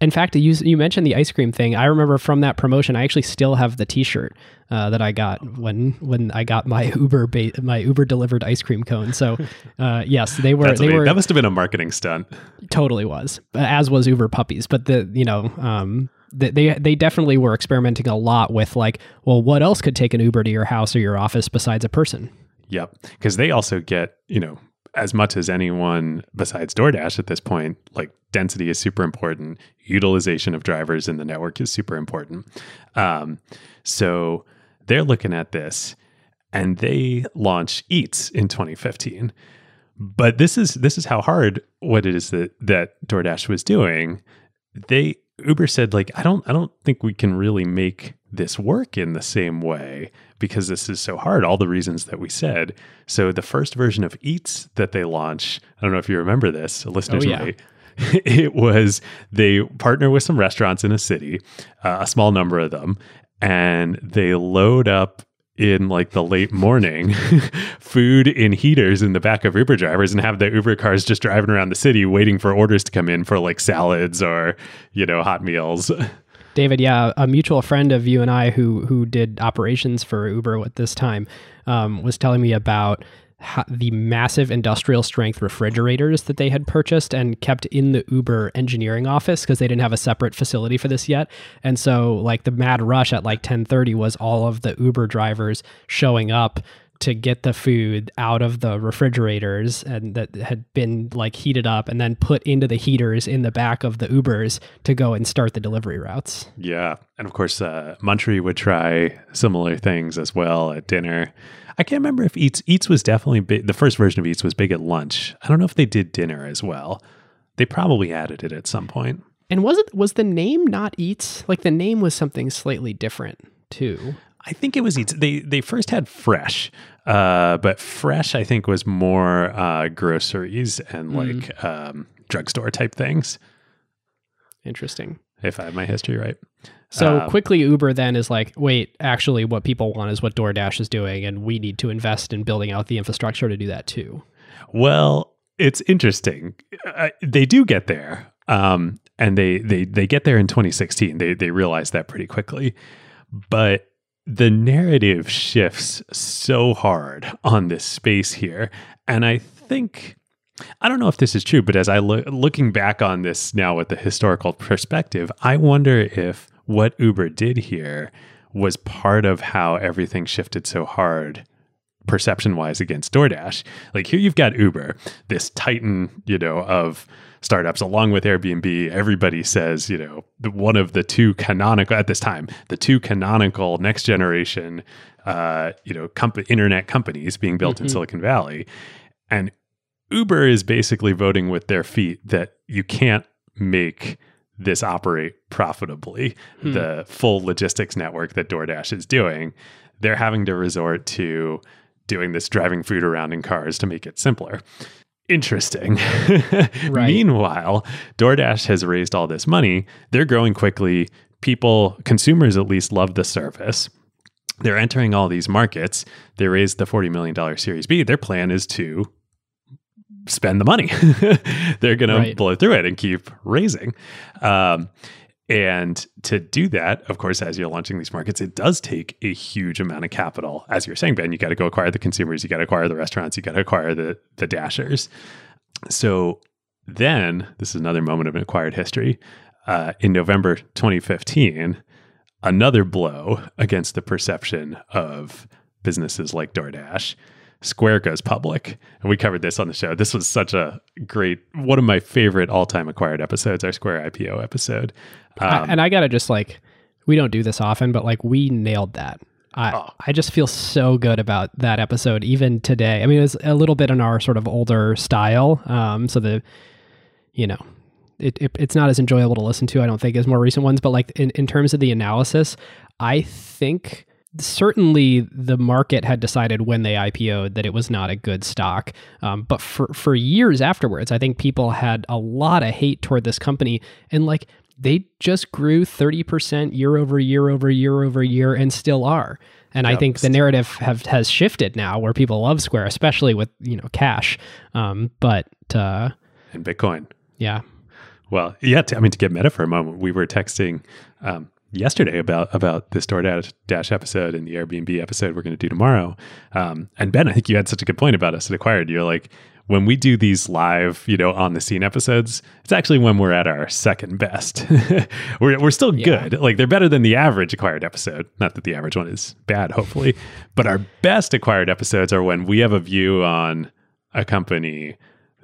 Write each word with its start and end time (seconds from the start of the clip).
in 0.00 0.10
fact, 0.10 0.34
you, 0.34 0.52
you 0.52 0.76
mentioned 0.76 1.06
the 1.06 1.14
ice 1.14 1.30
cream 1.30 1.52
thing. 1.52 1.76
I 1.76 1.84
remember 1.84 2.18
from 2.18 2.40
that 2.40 2.56
promotion, 2.56 2.96
I 2.96 3.04
actually 3.04 3.22
still 3.22 3.54
have 3.54 3.76
the 3.76 3.86
T-shirt 3.86 4.34
uh, 4.70 4.90
that 4.90 5.00
I 5.00 5.12
got 5.12 5.58
when 5.58 5.92
when 6.00 6.30
I 6.32 6.42
got 6.42 6.66
my 6.66 6.84
Uber 6.96 7.26
ba- 7.28 7.52
my 7.62 7.76
Uber 7.78 8.04
delivered 8.06 8.42
ice 8.42 8.62
cream 8.62 8.82
cone. 8.82 9.12
So, 9.12 9.36
uh, 9.78 10.02
yes, 10.06 10.38
they 10.38 10.54
were 10.54 10.74
they 10.76 10.92
were 10.92 11.04
that 11.04 11.14
must 11.14 11.28
have 11.28 11.36
been 11.36 11.44
a 11.44 11.50
marketing 11.50 11.92
stunt. 11.92 12.26
totally 12.70 13.04
was 13.04 13.40
uh, 13.54 13.58
as 13.58 13.90
was 13.90 14.06
uber 14.08 14.28
puppies 14.28 14.66
but 14.66 14.86
the 14.86 15.08
you 15.12 15.24
know 15.24 15.52
um 15.58 16.08
they 16.32 16.50
they 16.78 16.94
definitely 16.94 17.36
were 17.36 17.54
experimenting 17.54 18.08
a 18.08 18.16
lot 18.16 18.52
with 18.52 18.74
like 18.76 18.98
well 19.24 19.42
what 19.42 19.62
else 19.62 19.80
could 19.82 19.94
take 19.94 20.14
an 20.14 20.20
uber 20.20 20.42
to 20.42 20.50
your 20.50 20.64
house 20.64 20.96
or 20.96 20.98
your 20.98 21.18
office 21.18 21.48
besides 21.48 21.84
a 21.84 21.88
person 21.88 22.30
Yep. 22.72 22.96
Because 23.02 23.36
they 23.36 23.50
also 23.50 23.80
get, 23.80 24.16
you 24.28 24.40
know, 24.40 24.58
as 24.94 25.12
much 25.12 25.36
as 25.36 25.50
anyone 25.50 26.24
besides 26.34 26.74
DoorDash 26.74 27.18
at 27.18 27.26
this 27.26 27.38
point, 27.38 27.76
like 27.92 28.10
density 28.32 28.70
is 28.70 28.78
super 28.78 29.02
important. 29.02 29.58
Utilization 29.84 30.54
of 30.54 30.62
drivers 30.62 31.06
in 31.06 31.18
the 31.18 31.24
network 31.24 31.60
is 31.60 31.70
super 31.70 31.96
important. 31.96 32.46
Um, 32.96 33.38
so 33.84 34.46
they're 34.86 35.04
looking 35.04 35.34
at 35.34 35.52
this 35.52 35.96
and 36.50 36.78
they 36.78 37.26
launch 37.34 37.84
Eats 37.90 38.30
in 38.30 38.48
2015. 38.48 39.32
But 39.98 40.38
this 40.38 40.56
is 40.56 40.74
this 40.74 40.96
is 40.96 41.04
how 41.04 41.20
hard 41.20 41.60
what 41.80 42.06
it 42.06 42.14
is 42.14 42.30
that 42.30 42.52
that 42.60 42.94
DoorDash 43.06 43.48
was 43.48 43.62
doing. 43.62 44.22
They 44.88 45.16
Uber 45.46 45.66
said 45.66 45.92
like 45.94 46.10
I 46.14 46.22
don't 46.22 46.46
I 46.48 46.52
don't 46.52 46.72
think 46.84 47.02
we 47.02 47.14
can 47.14 47.34
really 47.34 47.64
make 47.64 48.14
this 48.32 48.58
work 48.58 48.96
in 48.96 49.12
the 49.12 49.22
same 49.22 49.60
way 49.60 50.10
because 50.38 50.68
this 50.68 50.88
is 50.88 51.00
so 51.00 51.16
hard 51.16 51.44
all 51.44 51.56
the 51.58 51.68
reasons 51.68 52.06
that 52.06 52.18
we 52.18 52.28
said. 52.28 52.74
So 53.06 53.30
the 53.32 53.42
first 53.42 53.74
version 53.74 54.04
of 54.04 54.16
Eats 54.20 54.68
that 54.76 54.92
they 54.92 55.04
launched, 55.04 55.62
I 55.78 55.82
don't 55.82 55.92
know 55.92 55.98
if 55.98 56.08
you 56.08 56.16
remember 56.18 56.50
this, 56.50 56.86
listeners 56.86 57.24
Oh, 57.26 57.28
yeah. 57.28 57.42
might. 57.42 57.60
It 58.24 58.54
was 58.54 59.02
they 59.30 59.62
partner 59.62 60.08
with 60.08 60.22
some 60.22 60.38
restaurants 60.38 60.82
in 60.82 60.92
a 60.92 60.98
city, 60.98 61.40
uh, 61.84 61.98
a 62.00 62.06
small 62.06 62.32
number 62.32 62.58
of 62.58 62.70
them, 62.70 62.96
and 63.42 63.98
they 64.02 64.34
load 64.34 64.88
up 64.88 65.22
in 65.56 65.88
like 65.88 66.10
the 66.10 66.22
late 66.22 66.52
morning 66.52 67.12
food 67.78 68.26
in 68.26 68.52
heaters 68.52 69.02
in 69.02 69.12
the 69.12 69.20
back 69.20 69.44
of 69.44 69.54
Uber 69.54 69.76
drivers 69.76 70.12
and 70.12 70.20
have 70.20 70.38
the 70.38 70.50
Uber 70.50 70.76
cars 70.76 71.04
just 71.04 71.22
driving 71.22 71.50
around 71.50 71.68
the 71.68 71.74
city 71.74 72.06
waiting 72.06 72.38
for 72.38 72.52
orders 72.52 72.82
to 72.84 72.90
come 72.90 73.08
in 73.08 73.22
for 73.24 73.38
like 73.38 73.60
salads 73.60 74.22
or, 74.22 74.56
you 74.92 75.04
know, 75.04 75.22
hot 75.22 75.44
meals. 75.44 75.90
david 76.54 76.82
yeah 76.82 77.14
a 77.16 77.26
mutual 77.26 77.62
friend 77.62 77.92
of 77.92 78.06
you 78.06 78.20
and 78.20 78.30
i 78.30 78.50
who 78.50 78.84
who 78.84 79.06
did 79.06 79.40
operations 79.40 80.04
for 80.04 80.28
uber 80.28 80.60
at 80.60 80.76
this 80.76 80.94
time 80.94 81.26
um, 81.66 82.02
was 82.02 82.18
telling 82.18 82.42
me 82.42 82.52
about 82.52 83.04
the 83.68 83.90
massive 83.90 84.50
industrial 84.50 85.02
strength 85.02 85.42
refrigerators 85.42 86.22
that 86.22 86.36
they 86.36 86.48
had 86.48 86.66
purchased 86.66 87.14
and 87.14 87.40
kept 87.40 87.66
in 87.66 87.92
the 87.92 88.04
Uber 88.08 88.50
engineering 88.54 89.06
office 89.06 89.42
because 89.42 89.58
they 89.58 89.68
didn't 89.68 89.82
have 89.82 89.92
a 89.92 89.96
separate 89.96 90.34
facility 90.34 90.76
for 90.76 90.88
this 90.88 91.08
yet. 91.08 91.30
And 91.62 91.78
so 91.78 92.14
like 92.16 92.44
the 92.44 92.50
mad 92.50 92.82
rush 92.82 93.12
at 93.12 93.24
like 93.24 93.42
10:30 93.42 93.94
was 93.94 94.16
all 94.16 94.46
of 94.46 94.62
the 94.62 94.74
Uber 94.78 95.06
drivers 95.06 95.62
showing 95.86 96.30
up 96.30 96.60
to 97.02 97.14
get 97.14 97.42
the 97.42 97.52
food 97.52 98.12
out 98.16 98.42
of 98.42 98.60
the 98.60 98.78
refrigerators 98.78 99.82
and 99.82 100.14
that 100.14 100.32
had 100.36 100.64
been 100.72 101.08
like 101.12 101.34
heated 101.34 101.66
up 101.66 101.88
and 101.88 102.00
then 102.00 102.14
put 102.14 102.40
into 102.44 102.68
the 102.68 102.76
heaters 102.76 103.26
in 103.26 103.42
the 103.42 103.50
back 103.50 103.82
of 103.82 103.98
the 103.98 104.06
Ubers 104.06 104.60
to 104.84 104.94
go 104.94 105.12
and 105.12 105.26
start 105.26 105.54
the 105.54 105.58
delivery 105.58 105.98
routes. 105.98 106.48
Yeah. 106.56 106.96
And 107.18 107.26
of 107.26 107.32
course, 107.34 107.60
uh, 107.60 107.96
Munchery 108.00 108.40
would 108.40 108.56
try 108.56 109.18
similar 109.32 109.76
things 109.76 110.16
as 110.16 110.32
well 110.32 110.70
at 110.70 110.86
dinner. 110.86 111.34
I 111.82 111.84
can't 111.84 111.98
remember 111.98 112.22
if 112.22 112.36
Eats 112.36 112.62
Eats 112.64 112.88
was 112.88 113.02
definitely 113.02 113.40
big. 113.40 113.66
The 113.66 113.72
first 113.72 113.96
version 113.96 114.20
of 114.20 114.26
Eats 114.28 114.44
was 114.44 114.54
big 114.54 114.70
at 114.70 114.80
lunch. 114.80 115.34
I 115.42 115.48
don't 115.48 115.58
know 115.58 115.64
if 115.64 115.74
they 115.74 115.84
did 115.84 116.12
dinner 116.12 116.46
as 116.46 116.62
well. 116.62 117.02
They 117.56 117.66
probably 117.66 118.12
added 118.12 118.44
it 118.44 118.52
at 118.52 118.68
some 118.68 118.86
point. 118.86 119.24
And 119.50 119.64
was 119.64 119.78
it 119.78 119.92
was 119.92 120.12
the 120.12 120.22
name 120.22 120.64
not 120.64 120.94
Eats? 120.96 121.42
Like 121.48 121.62
the 121.62 121.72
name 121.72 122.00
was 122.00 122.14
something 122.14 122.50
slightly 122.50 122.92
different 122.92 123.40
too. 123.68 124.14
I 124.46 124.52
think 124.52 124.76
it 124.76 124.82
was 124.82 124.96
Eats. 124.96 125.12
They 125.14 125.40
they 125.40 125.60
first 125.60 125.90
had 125.90 126.08
Fresh, 126.08 126.70
uh, 127.04 127.56
but 127.56 127.80
Fresh 127.80 128.36
I 128.36 128.44
think 128.44 128.68
was 128.68 128.86
more 128.86 129.50
uh, 129.50 129.88
groceries 129.88 130.78
and 130.78 131.16
like 131.16 131.64
um, 131.64 132.06
drugstore 132.28 132.70
type 132.70 132.94
things. 132.94 133.40
Interesting. 134.64 135.18
If 135.42 135.58
I 135.58 135.64
have 135.64 135.74
my 135.74 135.86
history 135.86 136.16
right. 136.16 136.36
So 136.92 137.20
Um, 137.20 137.30
quickly, 137.30 137.60
Uber 137.60 137.94
then 137.94 138.16
is 138.16 138.28
like, 138.28 138.52
wait, 138.54 138.94
actually, 139.00 139.46
what 139.46 139.64
people 139.64 139.94
want 139.94 140.10
is 140.10 140.20
what 140.20 140.34
DoorDash 140.34 140.78
is 140.78 140.90
doing, 140.90 141.24
and 141.24 141.42
we 141.42 141.58
need 141.58 141.78
to 141.78 141.88
invest 141.88 142.34
in 142.34 142.42
building 142.42 142.70
out 142.70 142.88
the 142.88 142.98
infrastructure 142.98 143.48
to 143.48 143.56
do 143.56 143.66
that 143.68 143.86
too. 143.86 144.22
Well, 144.74 145.34
it's 145.56 145.80
interesting. 145.82 146.54
Uh, 146.84 147.08
they 147.22 147.46
do 147.46 147.64
get 147.64 147.86
there, 147.86 148.30
um, 148.46 149.00
and 149.18 149.38
they 149.38 149.58
they 149.58 149.86
they 149.86 150.06
get 150.06 150.24
there 150.24 150.36
in 150.36 150.46
2016. 150.46 151.16
They 151.16 151.32
they 151.32 151.50
realize 151.50 151.92
that 151.92 152.08
pretty 152.08 152.26
quickly, 152.26 152.74
but 153.48 153.86
the 154.26 154.50
narrative 154.50 155.30
shifts 155.30 156.02
so 156.12 156.74
hard 156.74 157.26
on 157.42 157.68
this 157.68 157.84
space 157.84 158.34
here, 158.34 158.70
and 159.08 159.24
I 159.24 159.38
think. 159.38 160.16
I 160.82 160.88
don't 160.90 161.00
know 161.00 161.08
if 161.08 161.16
this 161.16 161.34
is 161.34 161.42
true, 161.42 161.62
but 161.62 161.74
as 161.74 161.88
I 161.88 161.98
look 161.98 162.26
looking 162.26 162.70
back 162.70 163.00
on 163.00 163.22
this 163.22 163.54
now 163.54 163.74
with 163.74 163.88
the 163.88 163.96
historical 163.96 164.52
perspective, 164.52 165.32
I 165.40 165.56
wonder 165.56 165.98
if 165.98 166.46
what 166.66 166.98
Uber 166.98 167.28
did 167.28 167.56
here 167.58 168.10
was 168.52 168.76
part 168.76 169.24
of 169.24 169.40
how 169.40 169.76
everything 169.76 170.24
shifted 170.26 170.66
so 170.66 170.84
hard 170.84 171.44
perception 172.06 172.56
wise 172.56 172.80
against 172.80 173.12
DoorDash. 173.12 173.62
Like 173.94 174.08
here 174.08 174.18
you've 174.18 174.34
got 174.34 174.56
Uber, 174.58 174.96
this 175.28 175.50
titan, 175.50 176.22
you 176.26 176.36
know, 176.38 176.58
of 176.64 177.06
startups 177.42 177.80
along 177.80 178.10
with 178.12 178.24
Airbnb. 178.24 178.90
Everybody 178.90 179.42
says, 179.42 179.88
you 179.88 179.98
know, 179.98 180.24
one 180.50 180.76
of 180.76 180.92
the 180.92 181.02
two 181.02 181.34
canonical 181.34 181.96
at 181.96 182.08
this 182.08 182.20
time, 182.20 182.48
the 182.68 182.76
two 182.76 182.98
canonical 183.00 183.78
next 183.78 184.02
generation 184.04 184.82
uh, 185.24 185.70
you 185.84 185.94
know, 185.94 186.08
comp- 186.08 186.50
internet 186.50 186.88
companies 186.88 187.36
being 187.36 187.56
built 187.56 187.80
in 187.80 187.86
Mhm. 187.86 187.90
Silicon 187.90 188.20
Valley. 188.20 188.66
And 189.30 189.52
Uber 190.10 190.48
is 190.48 190.64
basically 190.64 191.12
voting 191.12 191.48
with 191.48 191.68
their 191.68 191.84
feet 191.84 192.26
that 192.26 192.54
you 192.66 192.82
can't 192.82 193.24
make 193.56 194.18
this 194.64 194.82
operate 194.82 195.34
profitably. 195.50 196.36
Hmm. 196.60 196.72
The 196.72 197.04
full 197.06 197.44
logistics 197.44 197.96
network 197.96 198.34
that 198.34 198.48
DoorDash 198.48 198.92
is 198.92 199.06
doing, 199.06 199.52
they're 200.00 200.16
having 200.16 200.44
to 200.46 200.54
resort 200.54 201.06
to 201.06 201.60
doing 202.06 202.32
this 202.32 202.48
driving 202.48 202.82
food 202.82 203.04
around 203.04 203.32
in 203.32 203.42
cars 203.42 203.78
to 203.78 203.86
make 203.86 204.06
it 204.06 204.18
simpler. 204.18 204.60
Interesting. 205.28 205.98
Right. 206.90 207.06
Meanwhile, 207.06 207.86
DoorDash 208.18 208.66
has 208.66 208.84
raised 208.84 209.14
all 209.14 209.26
this 209.26 209.46
money. 209.46 209.86
They're 210.10 210.24
growing 210.24 210.52
quickly. 210.52 211.08
People, 211.40 211.96
consumers 212.04 212.56
at 212.56 212.66
least, 212.66 212.92
love 212.92 213.14
the 213.14 213.24
service. 213.24 213.88
They're 214.60 214.76
entering 214.76 215.14
all 215.14 215.28
these 215.28 215.48
markets. 215.48 216.04
They 216.36 216.48
raised 216.48 216.78
the 216.78 216.84
$40 216.84 217.10
million 217.10 217.56
Series 217.56 217.86
B. 217.86 218.02
Their 218.02 218.16
plan 218.16 218.50
is 218.50 218.66
to 218.68 219.10
spend 220.28 220.60
the 220.60 220.64
money. 220.64 220.86
They're 221.80 221.96
going 221.96 222.10
Right. 222.10 222.30
to 222.30 222.36
blow 222.36 222.54
through 222.54 222.74
it 222.74 222.84
and 222.86 222.96
keep 222.96 223.30
raising. 223.44 223.94
Um, 224.40 224.88
and 225.48 226.06
to 226.22 226.38
do 226.38 226.68
that, 226.68 227.02
of 227.10 227.18
course, 227.18 227.42
as 227.42 227.58
you're 227.58 227.68
launching 227.68 227.98
these 227.98 228.12
markets, 228.12 228.40
it 228.40 228.54
does 228.54 228.80
take 228.80 229.18
a 229.22 229.34
huge 229.34 229.80
amount 229.80 230.04
of 230.04 230.10
capital. 230.10 230.64
As 230.68 230.86
you're 230.86 230.96
saying, 230.96 231.16
Ben, 231.16 231.32
you 231.32 231.38
got 231.38 231.48
to 231.48 231.54
go 231.54 231.66
acquire 231.66 231.90
the 231.90 231.98
consumers, 231.98 232.42
you 232.42 232.48
got 232.48 232.58
to 232.58 232.62
acquire 232.62 232.88
the 232.88 232.94
restaurants, 232.96 233.36
you 233.36 233.42
got 233.42 233.52
to 233.52 233.60
acquire 233.60 233.94
the 233.94 234.16
the 234.36 234.46
dashers. 234.46 235.08
So 235.90 236.40
then, 236.86 237.46
this 237.58 237.70
is 237.70 237.80
another 237.80 238.02
moment 238.02 238.28
of 238.28 238.36
an 238.36 238.42
acquired 238.42 238.74
history. 238.74 239.18
uh, 239.66 239.92
in 240.00 240.12
November 240.12 240.56
2015, 240.56 241.82
another 242.42 242.82
blow 242.84 243.42
against 243.58 243.94
the 243.94 244.02
perception 244.02 244.76
of 244.88 245.46
businesses 245.84 246.32
like 246.34 246.52
DoorDash. 246.54 247.14
Square 247.62 248.00
goes 248.00 248.20
public. 248.20 248.78
And 249.00 249.10
we 249.10 249.16
covered 249.16 249.42
this 249.42 249.58
on 249.58 249.68
the 249.68 249.74
show. 249.74 249.94
This 249.94 250.12
was 250.12 250.28
such 250.28 250.52
a 250.54 250.80
great, 251.06 251.38
one 251.54 251.78
of 251.78 251.84
my 251.84 252.00
favorite 252.00 252.50
all 252.50 252.66
time 252.66 252.88
acquired 252.88 253.20
episodes, 253.20 253.64
our 253.64 253.72
Square 253.72 254.10
IPO 254.10 254.42
episode. 254.42 254.92
Um, 255.38 255.48
I, 255.48 255.66
and 255.68 255.80
I 255.80 255.88
got 255.88 256.00
to 256.00 256.08
just 256.08 256.28
like, 256.28 256.60
we 257.06 257.16
don't 257.16 257.30
do 257.30 257.42
this 257.42 257.60
often, 257.60 257.92
but 257.92 258.04
like 258.04 258.22
we 258.22 258.50
nailed 258.50 258.94
that. 258.94 259.20
I, 259.54 259.72
oh. 259.72 259.90
I 260.06 260.12
just 260.12 260.32
feel 260.32 260.46
so 260.46 260.96
good 260.98 261.18
about 261.18 261.50
that 261.58 261.78
episode 261.78 262.24
even 262.24 262.60
today. 262.60 263.02
I 263.02 263.06
mean, 263.06 263.18
it 263.18 263.22
was 263.22 263.36
a 263.42 263.54
little 263.54 263.74
bit 263.74 263.90
in 263.90 264.00
our 264.00 264.18
sort 264.18 264.36
of 264.36 264.48
older 264.48 264.96
style. 264.96 265.60
Um, 265.66 266.08
so 266.08 266.20
the, 266.20 266.42
you 267.34 267.46
know, 267.46 267.58
it, 268.18 268.38
it, 268.40 268.52
it's 268.58 268.74
not 268.74 268.88
as 268.88 268.98
enjoyable 268.98 269.34
to 269.34 269.42
listen 269.42 269.66
to, 269.68 269.82
I 269.82 269.86
don't 269.86 270.00
think, 270.00 270.16
as 270.16 270.26
more 270.26 270.38
recent 270.38 270.64
ones. 270.64 270.80
But 270.80 270.90
like 270.90 271.10
in, 271.18 271.30
in 271.30 271.46
terms 271.46 271.74
of 271.74 271.80
the 271.80 271.90
analysis, 271.90 272.56
I 272.98 273.22
think 273.22 274.06
certainly 274.38 275.28
the 275.30 275.58
market 275.58 276.04
had 276.04 276.20
decided 276.20 276.62
when 276.62 276.82
they 276.82 276.94
IPO'd 276.94 277.54
that 277.54 277.66
it 277.66 277.74
was 277.74 277.90
not 277.90 278.10
a 278.10 278.16
good 278.16 278.44
stock. 278.44 278.92
Um, 279.20 279.42
but 279.42 279.60
for, 279.60 279.88
for 279.92 280.14
years 280.14 280.60
afterwards, 280.60 281.12
I 281.12 281.18
think 281.18 281.38
people 281.38 281.70
had 281.70 282.06
a 282.08 282.16
lot 282.16 282.62
of 282.62 282.70
hate 282.70 283.02
toward 283.02 283.24
this 283.24 283.38
company. 283.38 283.80
And 284.10 284.26
like, 284.26 284.46
they 284.78 285.06
just 285.20 285.52
grew 285.52 285.84
30% 285.84 286.76
year 286.76 286.96
over 286.96 287.18
year 287.18 287.50
over 287.50 287.70
year 287.70 288.02
over 288.02 288.22
year 288.22 288.54
and 288.54 288.72
still 288.72 289.04
are. 289.04 289.38
And 289.74 289.86
yep. 289.86 289.96
I 289.96 289.98
think 289.98 290.20
the 290.20 290.28
narrative 290.28 290.68
have 290.76 291.06
has 291.06 291.30
shifted 291.30 291.76
now 291.76 291.98
where 291.98 292.12
people 292.12 292.42
love 292.42 292.60
Square, 292.60 292.86
especially 292.86 293.32
with, 293.32 293.48
you 293.60 293.76
know, 293.76 293.88
cash. 293.92 294.38
Um, 294.74 295.10
but 295.20 295.46
uh, 295.74 296.10
and 296.52 296.64
Bitcoin. 296.64 297.06
Yeah. 297.38 297.60
Well, 298.30 298.56
yeah, 298.60 298.82
I 298.94 299.00
mean 299.00 299.10
to 299.12 299.18
get 299.18 299.30
meta 299.30 299.50
for 299.50 299.62
a 299.62 299.68
moment, 299.68 299.98
we 299.98 300.10
were 300.10 300.26
texting 300.26 300.82
um, 301.20 301.50
yesterday 301.72 302.18
about 302.18 302.54
about 302.54 302.90
this 302.90 303.06
DoorDash 303.06 303.52
Dash 303.66 303.90
episode 303.90 304.34
and 304.34 304.46
the 304.46 304.54
Airbnb 304.54 305.00
episode 305.00 305.34
we're 305.34 305.42
going 305.42 305.56
to 305.56 305.56
do 305.56 305.68
tomorrow. 305.68 306.16
Um, 306.52 306.90
and 306.98 307.12
Ben, 307.12 307.28
I 307.28 307.32
think 307.32 307.48
you 307.48 307.56
had 307.56 307.68
such 307.68 307.82
a 307.82 307.84
good 307.84 307.98
point 307.98 308.14
about 308.14 308.34
us 308.34 308.50
at 308.50 308.54
Acquired. 308.54 308.88
You're 308.88 309.02
like, 309.02 309.30
when 309.66 309.86
we 309.86 309.96
do 309.96 310.16
these 310.16 310.48
live, 310.48 311.04
you 311.06 311.16
know, 311.16 311.32
on 311.32 311.54
the 311.54 311.60
scene 311.60 311.82
episodes, 311.82 312.42
it's 312.62 312.72
actually 312.72 312.98
when 312.98 313.18
we're 313.18 313.32
at 313.32 313.46
our 313.46 313.68
second 313.68 314.18
best. 314.18 314.66
we're, 315.40 315.58
we're 315.58 315.70
still 315.70 315.94
yeah. 315.94 316.28
good. 316.28 316.40
Like 316.40 316.56
they're 316.56 316.66
better 316.66 316.88
than 316.88 317.02
the 317.02 317.16
average 317.16 317.54
acquired 317.54 317.84
episode. 317.84 318.28
Not 318.38 318.54
that 318.54 318.64
the 318.64 318.74
average 318.74 318.96
one 318.96 319.08
is 319.08 319.34
bad, 319.46 319.70
hopefully, 319.70 320.16
but 320.54 320.66
our 320.66 320.78
best 321.00 321.32
acquired 321.32 321.70
episodes 321.70 322.12
are 322.12 322.22
when 322.22 322.44
we 322.44 322.58
have 322.58 322.72
a 322.72 322.80
view 322.80 323.22
on 323.24 323.70
a 324.14 324.24
company 324.24 324.96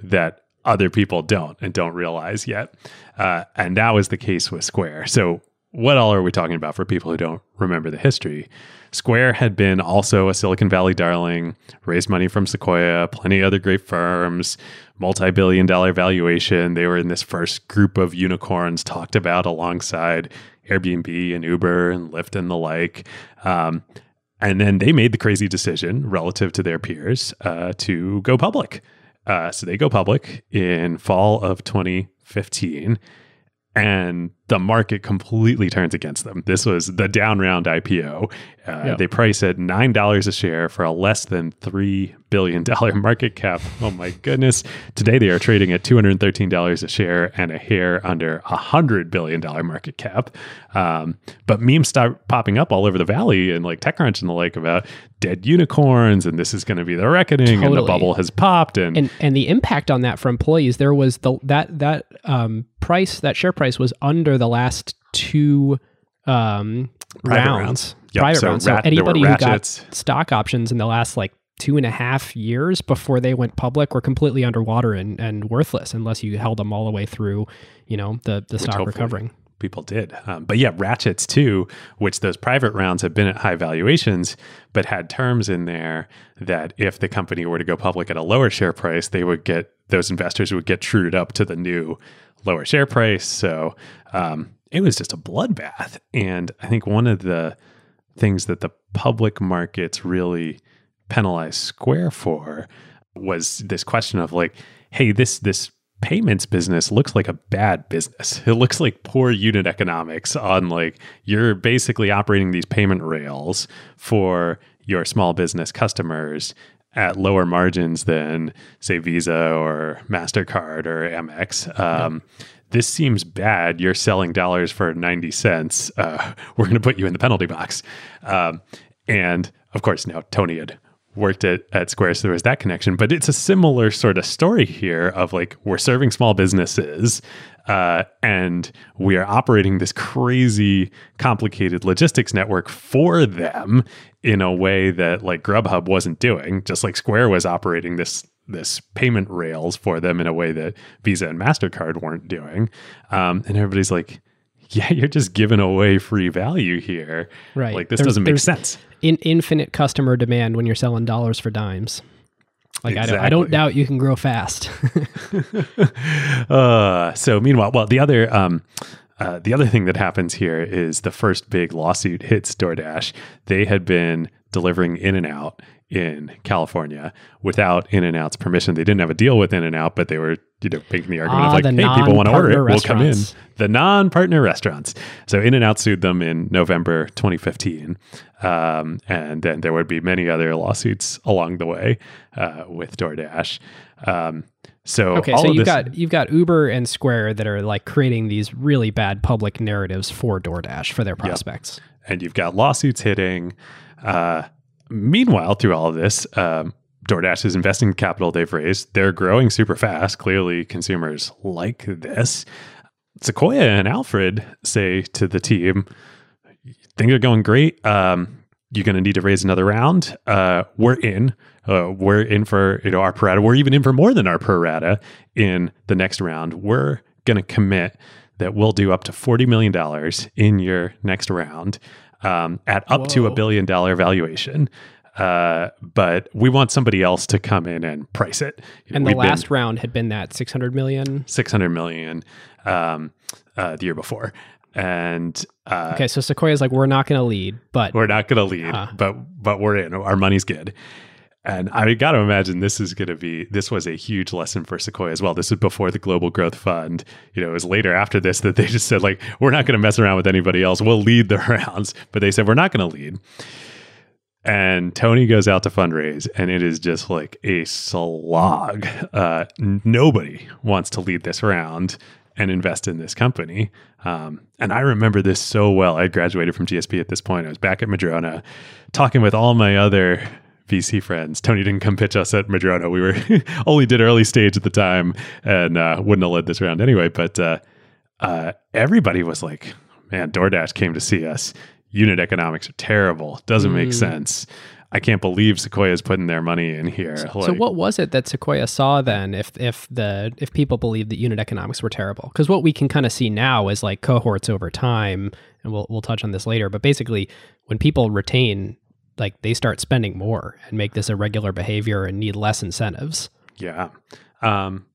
that 0.03 0.43
other 0.64 0.91
people 0.91 1.22
don't 1.22 1.57
and 1.61 1.72
don't 1.72 1.95
realize 1.95 2.47
yet. 2.47 2.74
Uh, 3.16 3.45
and 3.57 3.76
that 3.76 3.95
was 3.95 4.09
the 4.09 4.16
case 4.16 4.53
with 4.53 4.64
Square. 4.64 5.07
So, 5.07 5.41
what 5.73 5.99
all 5.99 6.12
are 6.12 6.23
we 6.23 6.33
talking 6.33 6.57
about 6.57 6.75
for 6.75 6.85
people 6.85 7.11
who 7.11 7.16
don't 7.16 7.43
remember 7.59 7.91
the 7.91 7.99
history? 7.99 8.49
Square 8.91 9.35
had 9.35 9.55
been 9.55 9.81
also 9.81 10.29
a 10.29 10.35
Silicon 10.35 10.69
Valley 10.69 10.95
darling, 10.95 11.57
raised 11.85 12.09
money 12.09 12.27
from 12.27 12.47
Sequoia, 12.47 13.09
plenty 13.09 13.41
of 13.41 13.47
other 13.47 13.59
great 13.59 13.87
firms, 13.87 14.57
multi 14.99 15.31
billion 15.31 15.66
dollar 15.66 15.93
valuation. 15.93 16.75
They 16.75 16.87
were 16.87 16.97
in 16.97 17.09
this 17.09 17.23
first 17.23 17.69
group 17.69 17.99
of 17.99 18.14
unicorns 18.14 18.83
talked 18.83 19.14
about 19.14 19.45
alongside 19.45 20.33
Airbnb 20.71 21.35
and 21.35 21.45
Uber 21.45 21.91
and 21.91 22.11
Lyft 22.11 22.35
and 22.35 22.51
the 22.51 22.57
like. 22.57 23.07
Um, 23.45 23.85
and 24.41 24.61
then 24.61 24.79
they 24.79 24.93
made 24.93 25.12
the 25.12 25.19
crazy 25.19 25.49
decision 25.49 26.09
relative 26.09 26.53
to 26.53 26.62
their 26.62 26.79
peers 26.79 27.35
uh, 27.43 27.73
to 27.79 28.23
go 28.23 28.39
public. 28.39 28.83
Uh, 29.27 29.51
so 29.51 29.66
they 29.66 29.77
go 29.77 29.91
public 29.91 30.45
in 30.51 30.97
fall 30.97 31.43
of 31.43 31.62
2015 31.64 32.99
and 33.75 34.31
the 34.49 34.59
market 34.59 35.03
completely 35.03 35.71
turns 35.71 35.95
against 35.95 36.25
them. 36.25 36.43
This 36.47 36.66
was 36.66 36.87
the 36.97 37.09
down 37.09 37.39
round 37.39 37.66
IPO. 37.66 38.33
Uh, 38.69 38.83
yep. 38.85 38.99
They 38.99 39.07
price 39.07 39.43
at 39.43 39.59
nine 39.59 39.93
dollars 39.93 40.27
a 40.27 40.33
share 40.33 40.69
for 40.69 40.85
a 40.85 40.93
less 40.93 41.25
than 41.25 41.53
three 41.53 42.14
billion 42.31 42.62
dollar 42.62 42.95
market 42.95 43.35
cap. 43.35 43.62
Oh 43.81 43.91
my 43.91 44.11
goodness! 44.11 44.62
Today 44.95 45.19
they 45.19 45.31
are 45.31 45.39
trading 45.39 45.73
at 45.73 45.85
two 45.85 45.95
hundred 45.95 46.21
thirteen 46.21 46.49
dollars 46.49 46.83
a 46.83 46.89
share 46.89 47.33
and 47.41 47.51
a 47.51 47.59
hair 47.59 48.07
under 48.07 48.43
a 48.45 48.57
hundred 48.57 49.11
billion 49.11 49.41
dollar 49.41 49.62
market 49.62 49.97
cap. 49.97 50.37
Um, 50.75 51.16
but 51.47 51.61
memes 51.61 51.89
start 51.89 52.29
popping 52.29 52.59
up 52.59 52.71
all 52.71 52.85
over 52.85 52.99
the 52.99 53.05
valley 53.05 53.53
and 53.53 53.64
like 53.64 53.81
TechCrunch 53.81 54.21
and 54.21 54.29
the 54.29 54.35
like 54.35 54.57
about 54.57 54.87
dead 55.21 55.47
unicorns 55.47 56.27
and 56.27 56.39
this 56.39 56.55
is 56.55 56.62
going 56.62 56.79
to 56.79 56.85
be 56.85 56.95
the 56.95 57.09
reckoning 57.09 57.47
totally. 57.47 57.66
and 57.66 57.77
the 57.77 57.83
bubble 57.83 58.14
has 58.14 58.31
popped 58.31 58.79
and 58.79 58.97
and 58.97 59.11
and 59.21 59.35
the 59.35 59.49
impact 59.49 59.91
on 59.91 60.03
that 60.03 60.19
for 60.19 60.29
employees. 60.29 60.77
There 60.77 60.95
was 60.95 61.19
the 61.19 61.39
that 61.45 61.79
that 61.79 62.07
um, 62.25 62.66
price 62.81 63.21
that 63.21 63.37
share 63.37 63.53
price 63.53 63.79
was 63.79 63.93
under 64.03 64.37
the 64.37 64.49
last 64.49 64.95
two 65.12 65.79
um, 66.27 66.91
rounds, 67.25 67.64
rounds. 67.64 67.95
Yep. 68.13 68.23
private 68.23 68.41
so 68.41 68.49
rounds. 68.49 68.67
Rat, 68.67 68.85
so 68.85 68.87
anybody 68.87 69.21
who 69.21 69.37
got 69.37 69.67
stock 69.67 70.33
options 70.33 70.73
in 70.73 70.79
the 70.79 70.87
last 70.87 71.17
like 71.17 71.33
two 71.59 71.77
and 71.77 71.85
a 71.85 71.91
half 71.91 72.35
years 72.37 72.81
before 72.81 73.21
they 73.21 73.35
went 73.35 73.57
public 73.57 73.95
were 73.95 74.01
completely 74.01 74.45
underwater 74.45 74.95
and, 74.95 75.21
and 75.21 75.51
worthless 75.51 75.93
unless 75.93 76.23
you 76.23 76.39
held 76.39 76.59
them 76.59 76.73
all 76.73 76.85
the 76.85 76.91
way 76.91 77.05
through, 77.05 77.47
you 77.87 77.97
know, 77.97 78.19
the, 78.25 78.45
the 78.49 78.59
stock 78.59 78.87
recovering. 78.87 79.31
People 79.59 79.83
did. 79.83 80.17
Um, 80.27 80.45
but 80.45 80.57
yeah, 80.57 80.71
ratchets 80.77 81.27
too, 81.27 81.67
which 81.99 82.21
those 82.21 82.37
private 82.37 82.73
rounds 82.75 83.03
have 83.03 83.13
been 83.13 83.27
at 83.27 83.37
high 83.37 83.57
valuations, 83.57 84.37
but 84.73 84.85
had 84.85 85.11
terms 85.11 85.49
in 85.49 85.65
there 85.65 86.09
that 86.41 86.75
if 86.77 87.01
the 87.01 87.09
company 87.09 87.45
were 87.45 87.59
to 87.59 87.65
go 87.65 87.77
public 87.77 88.09
at 88.09 88.17
a 88.17 88.23
lower 88.23 88.51
share 88.51 88.73
price, 88.73 89.09
they 89.09 89.25
would 89.25 89.43
get 89.43 89.73
those 89.89 90.11
investors 90.11 90.53
would 90.53 90.67
get 90.67 90.81
trued 90.81 91.15
up 91.15 91.33
to 91.33 91.45
the 91.45 91.57
new 91.57 91.99
lower 92.45 92.65
share 92.65 92.87
price. 92.87 93.25
So 93.25 93.75
um, 94.13 94.55
it 94.71 94.81
was 94.81 94.95
just 94.95 95.13
a 95.13 95.17
bloodbath. 95.17 95.99
And 96.15 96.53
I 96.63 96.69
think 96.69 96.87
one 96.87 97.09
of 97.09 97.21
the 97.21 97.57
things 98.19 98.47
that 98.47 98.61
the 98.61 98.71
public 98.93 99.41
markets 99.41 100.05
really 100.05 100.61
penalized 101.09 101.57
Square 101.61 102.11
for 102.11 102.69
was 103.14 103.59
this 103.59 103.85
question 103.85 104.19
of 104.19 104.33
like, 104.33 104.55
hey, 104.91 105.12
this 105.12 105.39
this 105.39 105.71
payments 106.01 106.47
business 106.47 106.93
looks 106.93 107.14
like 107.14 107.29
a 107.29 107.33
bad 107.33 107.89
business. 107.89 108.41
It 108.47 108.55
looks 108.55 108.81
like 108.81 109.03
poor 109.03 109.31
unit 109.31 109.66
economics 109.66 110.37
on 110.37 110.69
like 110.69 110.99
you're 111.25 111.55
basically 111.55 112.11
operating 112.11 112.51
these 112.51 112.64
payment 112.64 113.03
rails 113.03 113.66
for 113.97 114.61
your 114.85 115.05
small 115.05 115.35
business 115.35 115.73
customers 115.73 116.55
at 116.95 117.16
lower 117.16 117.45
margins 117.45 118.05
than 118.05 118.53
say 118.81 118.99
Visa 118.99 119.53
or 119.53 120.01
Mastercard 120.09 120.87
or 120.87 121.09
Amex. 121.09 121.79
Um, 121.79 122.23
This 122.71 122.87
seems 122.87 123.25
bad. 123.25 123.81
You're 123.81 123.95
selling 123.95 124.33
dollars 124.33 124.71
for 124.71 124.93
ninety 124.95 125.31
cents. 125.31 125.91
Uh, 125.97 126.35
we're 126.57 126.66
going 126.66 126.75
to 126.75 126.81
put 126.81 126.99
you 126.99 127.07
in 127.07 127.12
the 127.12 127.19
penalty 127.19 127.47
box. 127.47 127.83
Um, 128.23 128.62
and 129.07 129.51
of 129.75 129.83
course, 129.83 130.07
now 130.07 130.23
Tony 130.31 130.59
had 130.59 130.79
worked 131.14 131.45
at, 131.45 131.62
at 131.73 131.91
Square, 131.91 132.14
so 132.14 132.23
there 132.23 132.33
was 132.33 132.43
that 132.43 132.61
connection. 132.61 132.97
But 132.97 133.11
it's 133.12 133.29
a 133.29 133.33
similar 133.33 133.91
sort 133.91 134.19
of 134.19 134.25
story 134.25 134.64
here 134.64 135.09
of 135.09 135.33
like 135.33 135.57
we're 135.64 135.79
serving 135.79 136.11
small 136.11 136.35
businesses 136.35 137.21
uh, 137.69 138.05
and 138.23 138.73
we 138.99 139.16
are 139.16 139.27
operating 139.27 139.79
this 139.79 139.93
crazy 139.93 140.91
complicated 141.19 141.85
logistics 141.85 142.33
network 142.33 142.69
for 142.69 143.27
them 143.27 143.85
in 144.23 144.41
a 144.41 144.53
way 144.53 144.91
that 144.91 145.23
like 145.23 145.43
Grubhub 145.43 145.87
wasn't 145.87 146.19
doing, 146.19 146.64
just 146.64 146.83
like 146.83 146.97
Square 146.97 147.29
was 147.29 147.45
operating 147.45 147.97
this 147.97 148.27
this 148.49 148.80
payment 148.94 149.28
rails 149.30 149.76
for 149.76 150.01
them 150.01 150.20
in 150.20 150.26
a 150.26 150.32
way 150.32 150.53
that 150.53 150.74
Visa 151.03 151.28
and 151.28 151.38
Mastercard 151.38 152.01
weren't 152.01 152.28
doing. 152.28 152.70
Um, 153.11 153.44
and 153.46 153.57
everybody's 153.57 153.90
like, 153.90 154.20
"Yeah, 154.70 154.92
you're 154.92 155.09
just 155.09 155.34
giving 155.34 155.61
away 155.61 155.99
free 155.99 156.28
value 156.28 156.80
here. 156.80 157.28
Right? 157.55 157.74
Like 157.74 157.88
this 157.88 157.99
there's, 157.99 158.09
doesn't 158.09 158.24
make 158.24 158.38
sense." 158.38 158.78
In 159.03 159.16
infinite 159.16 159.72
customer 159.72 160.16
demand 160.16 160.57
when 160.57 160.66
you're 160.66 160.74
selling 160.74 161.05
dollars 161.05 161.38
for 161.38 161.51
dimes. 161.51 162.03
Like 162.84 162.92
exactly. 162.92 163.18
I, 163.18 163.28
don't, 163.28 163.40
I 163.40 163.42
don't 163.42 163.51
doubt 163.51 163.74
you 163.74 163.86
can 163.86 163.99
grow 163.99 164.14
fast. 164.14 164.70
uh, 166.51 167.12
so 167.14 167.40
meanwhile, 167.40 167.72
well, 167.72 167.86
the 167.86 167.99
other 167.99 168.32
um, 168.34 168.62
uh, 169.18 169.40
the 169.40 169.53
other 169.53 169.66
thing 169.66 169.84
that 169.86 169.96
happens 169.96 170.34
here 170.34 170.62
is 170.62 171.01
the 171.01 171.11
first 171.11 171.51
big 171.51 171.72
lawsuit 171.72 172.22
hits 172.22 172.55
DoorDash. 172.55 173.12
They 173.46 173.64
had 173.64 173.84
been 173.84 174.30
delivering 174.53 174.96
In 174.96 175.14
and 175.14 175.26
Out 175.26 175.61
in 175.91 176.30
California 176.43 177.12
without 177.43 177.93
In 177.93 178.05
and 178.05 178.16
Out's 178.16 178.36
permission. 178.36 178.74
They 178.74 178.84
didn't 178.84 179.01
have 179.01 179.11
a 179.11 179.14
deal 179.14 179.39
with 179.39 179.53
In 179.53 179.62
and 179.62 179.74
Out, 179.74 179.97
but 179.97 180.09
they 180.09 180.18
were 180.18 180.36
you 180.61 180.70
know 180.70 180.82
making 180.91 181.11
the 181.11 181.20
argument 181.20 181.47
ah, 181.47 181.57
of 181.57 181.64
like, 181.64 181.64
hey, 181.64 182.01
people 182.01 182.14
want 182.14 182.28
to 182.28 182.34
order 182.34 182.51
it, 182.51 182.70
we'll 182.70 182.80
come 182.80 183.01
in. 183.01 183.16
The 183.57 183.68
non-partner 183.68 184.43
restaurants. 184.43 184.95
So 185.26 185.41
In 185.41 185.55
and 185.55 185.64
Out 185.64 185.78
sued 185.78 186.03
them 186.03 186.20
in 186.20 186.49
November 186.51 187.07
2015, 187.09 187.97
um, 188.43 188.99
and 189.09 189.43
then 189.43 189.62
there 189.62 189.72
would 189.72 189.89
be 189.89 190.01
many 190.01 190.28
other 190.28 190.55
lawsuits 190.55 191.18
along 191.24 191.59
the 191.59 191.66
way 191.66 191.99
uh, 192.36 192.64
with 192.68 192.97
DoorDash. 192.97 193.59
Um, 194.07 194.45
so 194.84 195.16
okay, 195.16 195.36
so 195.36 195.51
you've 195.53 195.66
got 195.66 195.95
you've 195.95 196.11
got 196.11 196.32
Uber 196.32 196.68
and 196.68 196.89
Square 196.89 197.34
that 197.34 197.47
are 197.47 197.62
like 197.62 197.84
creating 197.84 198.28
these 198.28 198.55
really 198.55 198.91
bad 198.91 199.22
public 199.22 199.61
narratives 199.61 200.11
for 200.11 200.41
DoorDash 200.41 200.93
for 200.93 201.05
their 201.05 201.16
prospects, 201.16 201.80
yep. 201.80 202.11
and 202.11 202.22
you've 202.22 202.34
got 202.34 202.55
lawsuits 202.55 203.01
hitting. 203.01 203.55
Uh, 204.03 204.45
meanwhile, 204.91 205.55
through 205.55 205.74
all 205.74 205.86
of 205.86 205.95
this, 205.95 206.26
um, 206.36 206.74
DoorDash 207.09 207.45
is 207.45 207.57
investing 207.57 207.93
capital 207.95 208.30
they've 208.30 208.53
raised. 208.53 208.93
They're 208.95 209.12
growing 209.12 209.51
super 209.51 209.76
fast. 209.76 210.18
Clearly, 210.18 210.64
consumers 210.64 211.32
like 211.43 211.84
this. 211.86 212.45
Sequoia 213.22 213.62
and 213.62 213.89
Alfred 213.89 214.45
say 214.64 215.03
to 215.03 215.26
the 215.26 215.41
team, 215.41 215.86
things 216.97 217.12
are 217.12 217.18
going 217.18 217.43
great. 217.43 217.84
Um, 217.84 218.45
you're 218.70 218.84
going 218.84 218.97
to 218.97 219.01
need 219.01 219.14
to 219.14 219.20
raise 219.22 219.43
another 219.43 219.64
round. 219.64 220.16
Uh, 220.26 220.64
we're 220.76 221.01
in. 221.01 221.34
Uh, 221.66 221.91
we're 221.91 222.22
in 222.22 222.45
for 222.45 222.80
you 222.84 222.91
know 222.91 223.01
our 223.01 223.12
pro 223.12 223.30
rata. 223.30 223.41
We're 223.41 223.55
even 223.55 223.72
in 223.72 223.82
for 223.82 223.93
more 223.93 224.12
than 224.12 224.26
our 224.26 224.39
pro 224.39 224.57
rata 224.57 225.01
in 225.34 225.72
the 225.86 225.95
next 225.95 226.20
round. 226.20 226.55
We're 226.55 227.01
going 227.24 227.36
to 227.36 227.43
commit 227.43 227.97
that 228.39 228.55
we'll 228.55 228.72
do 228.72 228.93
up 228.93 229.05
to 229.05 229.12
forty 229.12 229.47
million 229.47 229.72
dollars 229.72 230.28
in 230.36 230.59
your 230.59 230.95
next 231.03 231.30
round 231.30 231.78
um, 232.23 232.61
at 232.66 232.91
up 232.91 233.03
Whoa. 233.03 233.07
to 233.07 233.27
a 233.27 233.31
billion 233.31 233.64
dollar 233.64 233.95
valuation. 233.97 234.69
Uh, 235.16 235.71
but 235.83 236.29
we 236.33 236.49
want 236.49 236.71
somebody 236.71 237.03
else 237.03 237.27
to 237.27 237.41
come 237.41 237.66
in 237.66 237.83
and 237.83 238.11
price 238.12 238.41
it. 238.41 238.61
And 238.91 239.05
We've 239.05 239.14
the 239.14 239.19
last 239.19 239.51
round 239.51 239.81
had 239.81 239.93
been 239.93 240.11
that 240.11 240.33
600 240.33 240.75
million? 240.75 241.25
600 241.27 241.69
million 241.71 242.23
um, 242.64 243.12
uh, 243.57 243.75
the 243.77 243.87
year 243.87 243.95
before. 243.95 244.33
And 244.75 245.45
uh, 245.66 245.93
okay, 245.95 246.07
so 246.07 246.21
Sequoia's 246.21 246.61
like, 246.61 246.71
we're 246.71 246.87
not 246.87 247.07
going 247.07 247.19
to 247.19 247.25
lead, 247.25 247.59
but 247.73 247.95
we're 247.95 248.07
not 248.07 248.29
going 248.29 248.37
to 248.37 248.45
lead, 248.45 248.97
but 248.97 249.16
but 249.43 249.59
we're 249.59 249.77
in. 249.77 249.93
Our 249.93 250.14
money's 250.14 250.45
good. 250.45 250.73
And 251.49 251.70
I 251.70 251.94
got 251.94 252.12
to 252.12 252.18
imagine 252.18 252.61
this 252.61 252.78
is 252.78 252.92
going 252.92 253.09
to 253.09 253.14
be, 253.14 253.46
this 253.46 253.70
was 253.70 253.86
a 253.86 253.96
huge 253.96 254.34
lesson 254.34 254.64
for 254.64 254.78
Sequoia 254.78 255.12
as 255.12 255.22
well. 255.22 255.32
This 255.32 255.51
is 255.51 255.57
before 255.57 255.90
the 255.90 255.99
Global 255.99 256.28
Growth 256.28 256.55
Fund. 256.55 257.05
You 257.32 257.42
know, 257.42 257.49
it 257.49 257.55
was 257.55 257.64
later 257.64 257.94
after 257.94 258.20
this 258.20 258.40
that 258.40 258.57
they 258.57 258.66
just 258.66 258.86
said, 258.86 259.03
like, 259.03 259.18
we're 259.40 259.51
not 259.51 259.64
going 259.64 259.72
to 259.72 259.78
mess 259.78 259.99
around 259.99 260.18
with 260.18 260.26
anybody 260.26 260.62
else. 260.62 260.82
We'll 260.82 261.01
lead 261.01 261.30
the 261.30 261.38
rounds. 261.49 261.94
But 262.12 262.20
they 262.20 262.30
said, 262.30 262.46
we're 262.46 262.53
not 262.53 262.70
going 262.70 262.90
to 262.90 262.94
lead. 262.94 263.18
And 264.44 264.94
Tony 264.94 265.26
goes 265.26 265.49
out 265.49 265.62
to 265.62 265.70
fundraise, 265.70 266.28
and 266.36 266.51
it 266.51 266.62
is 266.62 266.78
just 266.78 267.09
like 267.09 267.38
a 267.42 267.64
slog. 267.64 268.86
Uh, 269.14 269.46
nobody 269.59 270.46
wants 270.62 270.90
to 270.90 271.01
lead 271.01 271.22
this 271.22 271.42
round 271.42 271.96
and 272.36 272.51
invest 272.51 272.86
in 272.86 272.99
this 272.99 273.14
company. 273.14 273.70
Um, 274.05 274.42
and 274.59 274.70
I 274.70 274.80
remember 274.80 275.22
this 275.22 275.40
so 275.40 275.70
well. 275.70 275.96
I 275.96 276.09
graduated 276.09 276.55
from 276.55 276.66
GSB 276.66 277.01
at 277.01 277.09
this 277.09 277.22
point. 277.22 277.46
I 277.46 277.49
was 277.49 277.59
back 277.59 277.82
at 277.82 277.88
Madrona 277.88 278.42
talking 278.92 279.22
with 279.22 279.34
all 279.34 279.55
my 279.55 279.78
other 279.78 280.22
VC 280.69 281.03
friends. 281.03 281.41
Tony 281.41 281.62
didn't 281.62 281.81
come 281.81 281.97
pitch 281.97 282.16
us 282.16 282.35
at 282.35 282.49
Madrona. 282.49 282.91
We 282.91 283.01
were 283.01 283.16
only 283.66 283.87
did 283.87 284.01
early 284.01 284.25
stage 284.25 284.57
at 284.57 284.62
the 284.62 284.71
time 284.71 285.14
and 285.45 285.77
uh, 285.77 286.01
wouldn't 286.05 286.23
have 286.23 286.33
led 286.33 286.47
this 286.47 286.61
round 286.61 286.81
anyway. 286.81 287.09
But 287.09 287.39
uh, 287.39 287.59
uh, 288.21 288.53
everybody 288.75 289.23
was 289.23 289.43
like, 289.43 289.75
man, 290.11 290.31
DoorDash 290.31 290.75
came 290.75 290.95
to 290.95 291.01
see 291.01 291.27
us. 291.27 291.55
Unit 291.91 292.21
economics 292.21 292.69
are 292.69 292.75
terrible. 292.75 293.41
Doesn't 293.47 293.73
mm. 293.73 293.77
make 293.77 293.93
sense. 293.93 294.47
I 294.91 295.01
can't 295.01 295.21
believe 295.21 295.61
Sequoia's 295.61 296.01
putting 296.01 296.29
their 296.29 296.41
money 296.41 296.75
in 296.75 296.87
here. 296.87 297.16
So, 297.19 297.31
like, 297.35 297.47
so, 297.47 297.53
what 297.53 297.75
was 297.75 297.99
it 297.99 298.11
that 298.12 298.27
Sequoia 298.27 298.66
saw 298.66 299.03
then? 299.03 299.35
If 299.35 299.53
if 299.59 299.87
the 299.91 300.33
if 300.39 300.53
people 300.53 300.79
believed 300.79 301.11
that 301.11 301.19
unit 301.19 301.39
economics 301.39 301.83
were 301.83 301.91
terrible, 301.91 302.31
because 302.33 302.49
what 302.49 302.62
we 302.62 302.73
can 302.73 302.89
kind 302.89 303.05
of 303.05 303.12
see 303.12 303.29
now 303.29 303.69
is 303.69 303.83
like 303.83 304.01
cohorts 304.01 304.49
over 304.49 304.71
time, 304.71 305.31
and 305.62 305.73
we'll 305.75 305.87
we'll 305.91 306.01
touch 306.01 306.25
on 306.25 306.31
this 306.31 306.47
later. 306.47 306.71
But 306.71 306.81
basically, 306.81 307.29
when 307.66 307.79
people 307.79 308.11
retain, 308.11 308.79
like 309.19 309.41
they 309.43 309.55
start 309.55 309.81
spending 309.81 310.16
more 310.16 310.59
and 310.69 310.79
make 310.79 310.95
this 310.95 311.09
a 311.09 311.16
regular 311.16 311.53
behavior 311.53 312.05
and 312.05 312.19
need 312.19 312.37
less 312.37 312.62
incentives. 312.62 313.31
Yeah, 313.57 313.91
um, 314.43 314.87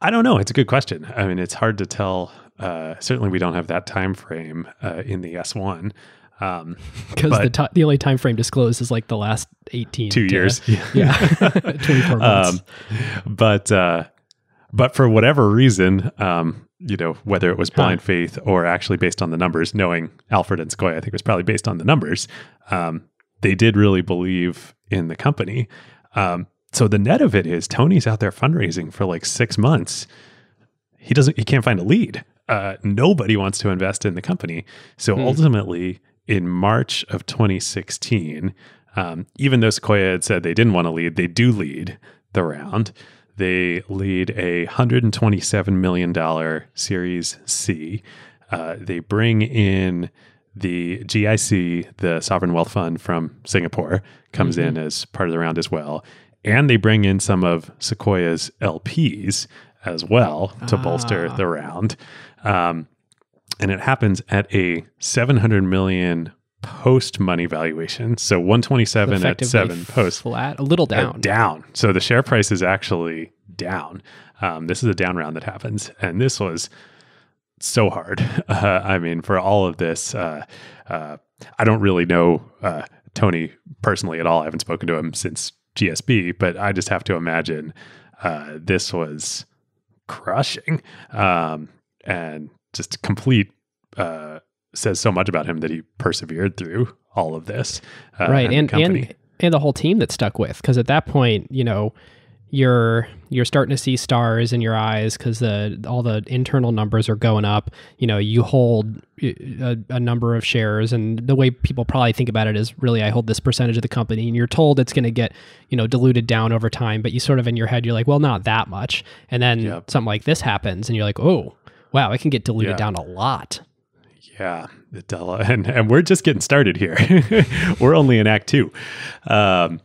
I 0.00 0.10
don't 0.10 0.24
know. 0.24 0.38
It's 0.38 0.50
a 0.50 0.54
good 0.54 0.66
question. 0.66 1.06
I 1.16 1.26
mean, 1.26 1.38
it's 1.38 1.54
hard 1.54 1.78
to 1.78 1.86
tell. 1.86 2.32
Uh, 2.58 2.94
certainly, 3.00 3.30
we 3.30 3.38
don't 3.38 3.54
have 3.54 3.68
that 3.68 3.86
time 3.86 4.14
frame 4.14 4.68
uh, 4.82 5.02
in 5.04 5.22
the 5.22 5.36
S 5.36 5.54
one. 5.54 5.92
Um, 6.40 6.76
because 7.14 7.38
the 7.38 7.50
t- 7.50 7.68
the 7.72 7.84
only 7.84 7.98
time 7.98 8.18
frame 8.18 8.36
disclosed 8.36 8.80
is 8.80 8.90
like 8.90 9.08
the 9.08 9.16
last 9.16 9.48
eighteen 9.72 10.10
two 10.10 10.28
to, 10.28 10.34
years, 10.34 10.60
yeah, 10.94 11.12
twenty 11.50 12.02
four 12.02 12.16
months. 12.16 12.60
Um, 12.60 13.34
but 13.34 13.70
uh, 13.70 14.04
but 14.72 14.94
for 14.94 15.08
whatever 15.08 15.50
reason, 15.50 16.10
um, 16.18 16.66
you 16.78 16.96
know, 16.96 17.14
whether 17.24 17.50
it 17.50 17.58
was 17.58 17.70
blind 17.70 18.00
huh. 18.00 18.06
faith 18.06 18.38
or 18.44 18.64
actually 18.64 18.96
based 18.96 19.20
on 19.20 19.30
the 19.30 19.36
numbers, 19.36 19.74
knowing 19.74 20.10
Alfred 20.30 20.60
and 20.60 20.70
Sequoia, 20.70 20.92
I 20.92 21.00
think 21.00 21.08
it 21.08 21.12
was 21.12 21.22
probably 21.22 21.42
based 21.42 21.68
on 21.68 21.78
the 21.78 21.84
numbers. 21.84 22.26
Um, 22.70 23.04
they 23.40 23.54
did 23.54 23.76
really 23.76 24.02
believe 24.02 24.74
in 24.90 25.08
the 25.08 25.16
company. 25.16 25.68
Um, 26.14 26.46
so 26.72 26.88
the 26.88 26.98
net 26.98 27.20
of 27.20 27.34
it 27.34 27.46
is 27.46 27.66
Tony's 27.66 28.06
out 28.06 28.20
there 28.20 28.30
fundraising 28.30 28.92
for 28.92 29.04
like 29.04 29.24
six 29.24 29.58
months. 29.58 30.06
He 30.98 31.14
doesn't. 31.14 31.38
He 31.38 31.44
can't 31.44 31.64
find 31.64 31.80
a 31.80 31.84
lead. 31.84 32.24
Uh, 32.48 32.76
nobody 32.82 33.36
wants 33.36 33.58
to 33.58 33.70
invest 33.70 34.04
in 34.04 34.14
the 34.14 34.22
company. 34.22 34.64
So 34.96 35.14
hmm. 35.14 35.22
ultimately, 35.22 36.00
in 36.26 36.48
March 36.48 37.04
of 37.08 37.24
2016, 37.26 38.54
um, 38.96 39.26
even 39.38 39.60
though 39.60 39.70
Sequoia 39.70 40.12
had 40.12 40.24
said 40.24 40.42
they 40.42 40.54
didn't 40.54 40.72
want 40.72 40.86
to 40.86 40.90
lead, 40.90 41.16
they 41.16 41.26
do 41.26 41.52
lead 41.52 41.98
the 42.32 42.42
round. 42.42 42.92
They 43.36 43.82
lead 43.88 44.30
a 44.30 44.66
$127 44.66 45.72
million 45.72 46.62
Series 46.74 47.38
C. 47.46 48.02
Uh, 48.50 48.76
they 48.78 48.98
bring 48.98 49.42
in 49.42 50.10
the 50.54 51.04
GIC, 51.04 51.96
the 51.98 52.20
Sovereign 52.20 52.52
Wealth 52.52 52.72
Fund 52.72 53.00
from 53.00 53.36
Singapore, 53.44 54.02
comes 54.32 54.56
mm-hmm. 54.56 54.76
in 54.76 54.78
as 54.78 55.04
part 55.06 55.28
of 55.28 55.32
the 55.32 55.38
round 55.38 55.58
as 55.58 55.70
well. 55.70 56.04
And 56.44 56.68
they 56.70 56.76
bring 56.76 57.04
in 57.04 57.20
some 57.20 57.44
of 57.44 57.70
Sequoia's 57.78 58.50
LPs 58.60 59.46
as 59.84 60.04
well 60.04 60.48
to 60.66 60.76
ah. 60.76 60.82
bolster 60.82 61.28
the 61.28 61.46
round. 61.46 61.96
Um, 62.44 62.88
and 63.58 63.70
it 63.70 63.80
happens 63.80 64.22
at 64.28 64.52
a 64.54 64.84
700 64.98 65.62
million 65.62 66.32
post 66.62 67.20
money 67.20 67.46
valuation. 67.46 68.16
So 68.16 68.38
127 68.38 69.24
at 69.24 69.44
7 69.44 69.84
post 69.86 70.22
flat, 70.22 70.58
a 70.58 70.62
little 70.62 70.86
down. 70.86 71.20
Down. 71.20 71.64
So 71.74 71.92
the 71.92 72.00
share 72.00 72.22
price 72.22 72.50
is 72.50 72.62
actually 72.62 73.32
down. 73.54 74.02
Um, 74.40 74.66
this 74.66 74.82
is 74.82 74.88
a 74.88 74.94
down 74.94 75.16
round 75.16 75.36
that 75.36 75.44
happens 75.44 75.90
and 76.00 76.20
this 76.20 76.40
was 76.40 76.70
so 77.60 77.90
hard. 77.90 78.20
Uh, 78.48 78.82
I 78.84 78.98
mean, 78.98 79.22
for 79.22 79.38
all 79.38 79.64
of 79.66 79.76
this, 79.76 80.14
uh, 80.14 80.44
uh, 80.88 81.16
I 81.58 81.64
don't 81.64 81.80
really 81.80 82.04
know 82.04 82.42
uh, 82.62 82.82
Tony 83.14 83.52
personally 83.80 84.18
at 84.18 84.26
all. 84.26 84.40
I 84.40 84.44
haven't 84.44 84.60
spoken 84.60 84.86
to 84.88 84.94
him 84.96 85.14
since 85.14 85.52
GSB, 85.76 86.38
but 86.38 86.58
I 86.58 86.72
just 86.72 86.88
have 86.88 87.04
to 87.04 87.14
imagine 87.14 87.72
uh, 88.22 88.58
this 88.60 88.92
was 88.92 89.46
crushing. 90.08 90.82
Um, 91.12 91.68
and 92.04 92.50
just 92.72 93.02
complete 93.02 93.50
uh, 93.96 94.40
says 94.74 95.00
so 95.00 95.12
much 95.12 95.28
about 95.28 95.46
him 95.46 95.58
that 95.58 95.70
he 95.70 95.82
persevered 95.98 96.56
through 96.56 96.96
all 97.14 97.34
of 97.34 97.46
this. 97.46 97.80
Uh, 98.18 98.30
right, 98.30 98.52
and 98.52 98.72
and, 98.72 98.96
and 98.96 99.14
and 99.40 99.54
the 99.54 99.58
whole 99.58 99.72
team 99.72 99.98
that 99.98 100.12
stuck 100.12 100.38
with 100.38 100.60
because 100.60 100.78
at 100.78 100.86
that 100.86 101.06
point, 101.06 101.48
you 101.50 101.64
know, 101.64 101.94
you're 102.50 103.08
you're 103.28 103.44
starting 103.44 103.70
to 103.70 103.76
see 103.76 103.96
stars 103.96 104.52
in 104.52 104.60
your 104.60 104.74
eyes 104.74 105.16
because 105.16 105.38
the 105.38 105.82
all 105.88 106.02
the 106.02 106.22
internal 106.26 106.72
numbers 106.72 107.08
are 107.08 107.14
going 107.14 107.44
up. 107.44 107.70
You 107.98 108.08
know, 108.08 108.18
you 108.18 108.42
hold 108.42 109.00
a, 109.22 109.78
a, 109.88 110.00
number 110.00 110.34
of 110.34 110.44
shares, 110.44 110.92
and 110.92 111.20
the 111.20 111.36
way 111.36 111.50
people 111.50 111.84
probably 111.84 112.12
think 112.12 112.28
about 112.28 112.48
it 112.48 112.56
is 112.56 112.76
really, 112.80 113.04
I 113.04 113.10
hold 113.10 113.28
this 113.28 113.38
percentage 113.38 113.76
of 113.76 113.82
the 113.82 113.88
company, 113.88 114.26
and 114.26 114.36
you're 114.36 114.48
told 114.48 114.80
it's 114.80 114.92
going 114.92 115.04
to 115.04 115.12
get 115.12 115.32
you 115.68 115.76
know 115.76 115.86
diluted 115.86 116.26
down 116.26 116.52
over 116.52 116.68
time, 116.68 117.02
but 117.02 117.12
you 117.12 117.20
sort 117.20 117.38
of 117.38 117.46
in 117.46 117.56
your 117.56 117.68
head 117.68 117.86
you're 117.86 117.94
like, 117.94 118.08
well, 118.08 118.18
not 118.18 118.42
that 118.44 118.68
much, 118.68 119.04
and 119.30 119.40
then 119.40 119.60
yep. 119.60 119.90
something 119.90 120.06
like 120.06 120.24
this 120.24 120.40
happens, 120.40 120.88
and 120.88 120.96
you're 120.96 121.04
like, 121.04 121.20
oh, 121.20 121.54
wow, 121.92 122.10
it 122.10 122.20
can 122.20 122.30
get 122.30 122.44
diluted 122.44 122.72
yeah. 122.72 122.76
down 122.76 122.94
a 122.96 123.02
lot. 123.02 123.60
Yeah, 124.40 124.66
and 125.12 125.66
and 125.68 125.88
we're 125.88 126.02
just 126.02 126.24
getting 126.24 126.40
started 126.40 126.76
here. 126.76 126.96
we're 127.80 127.94
only 127.94 128.18
in 128.18 128.26
Act 128.26 128.48
Two. 128.48 128.72
Um, 129.28 129.80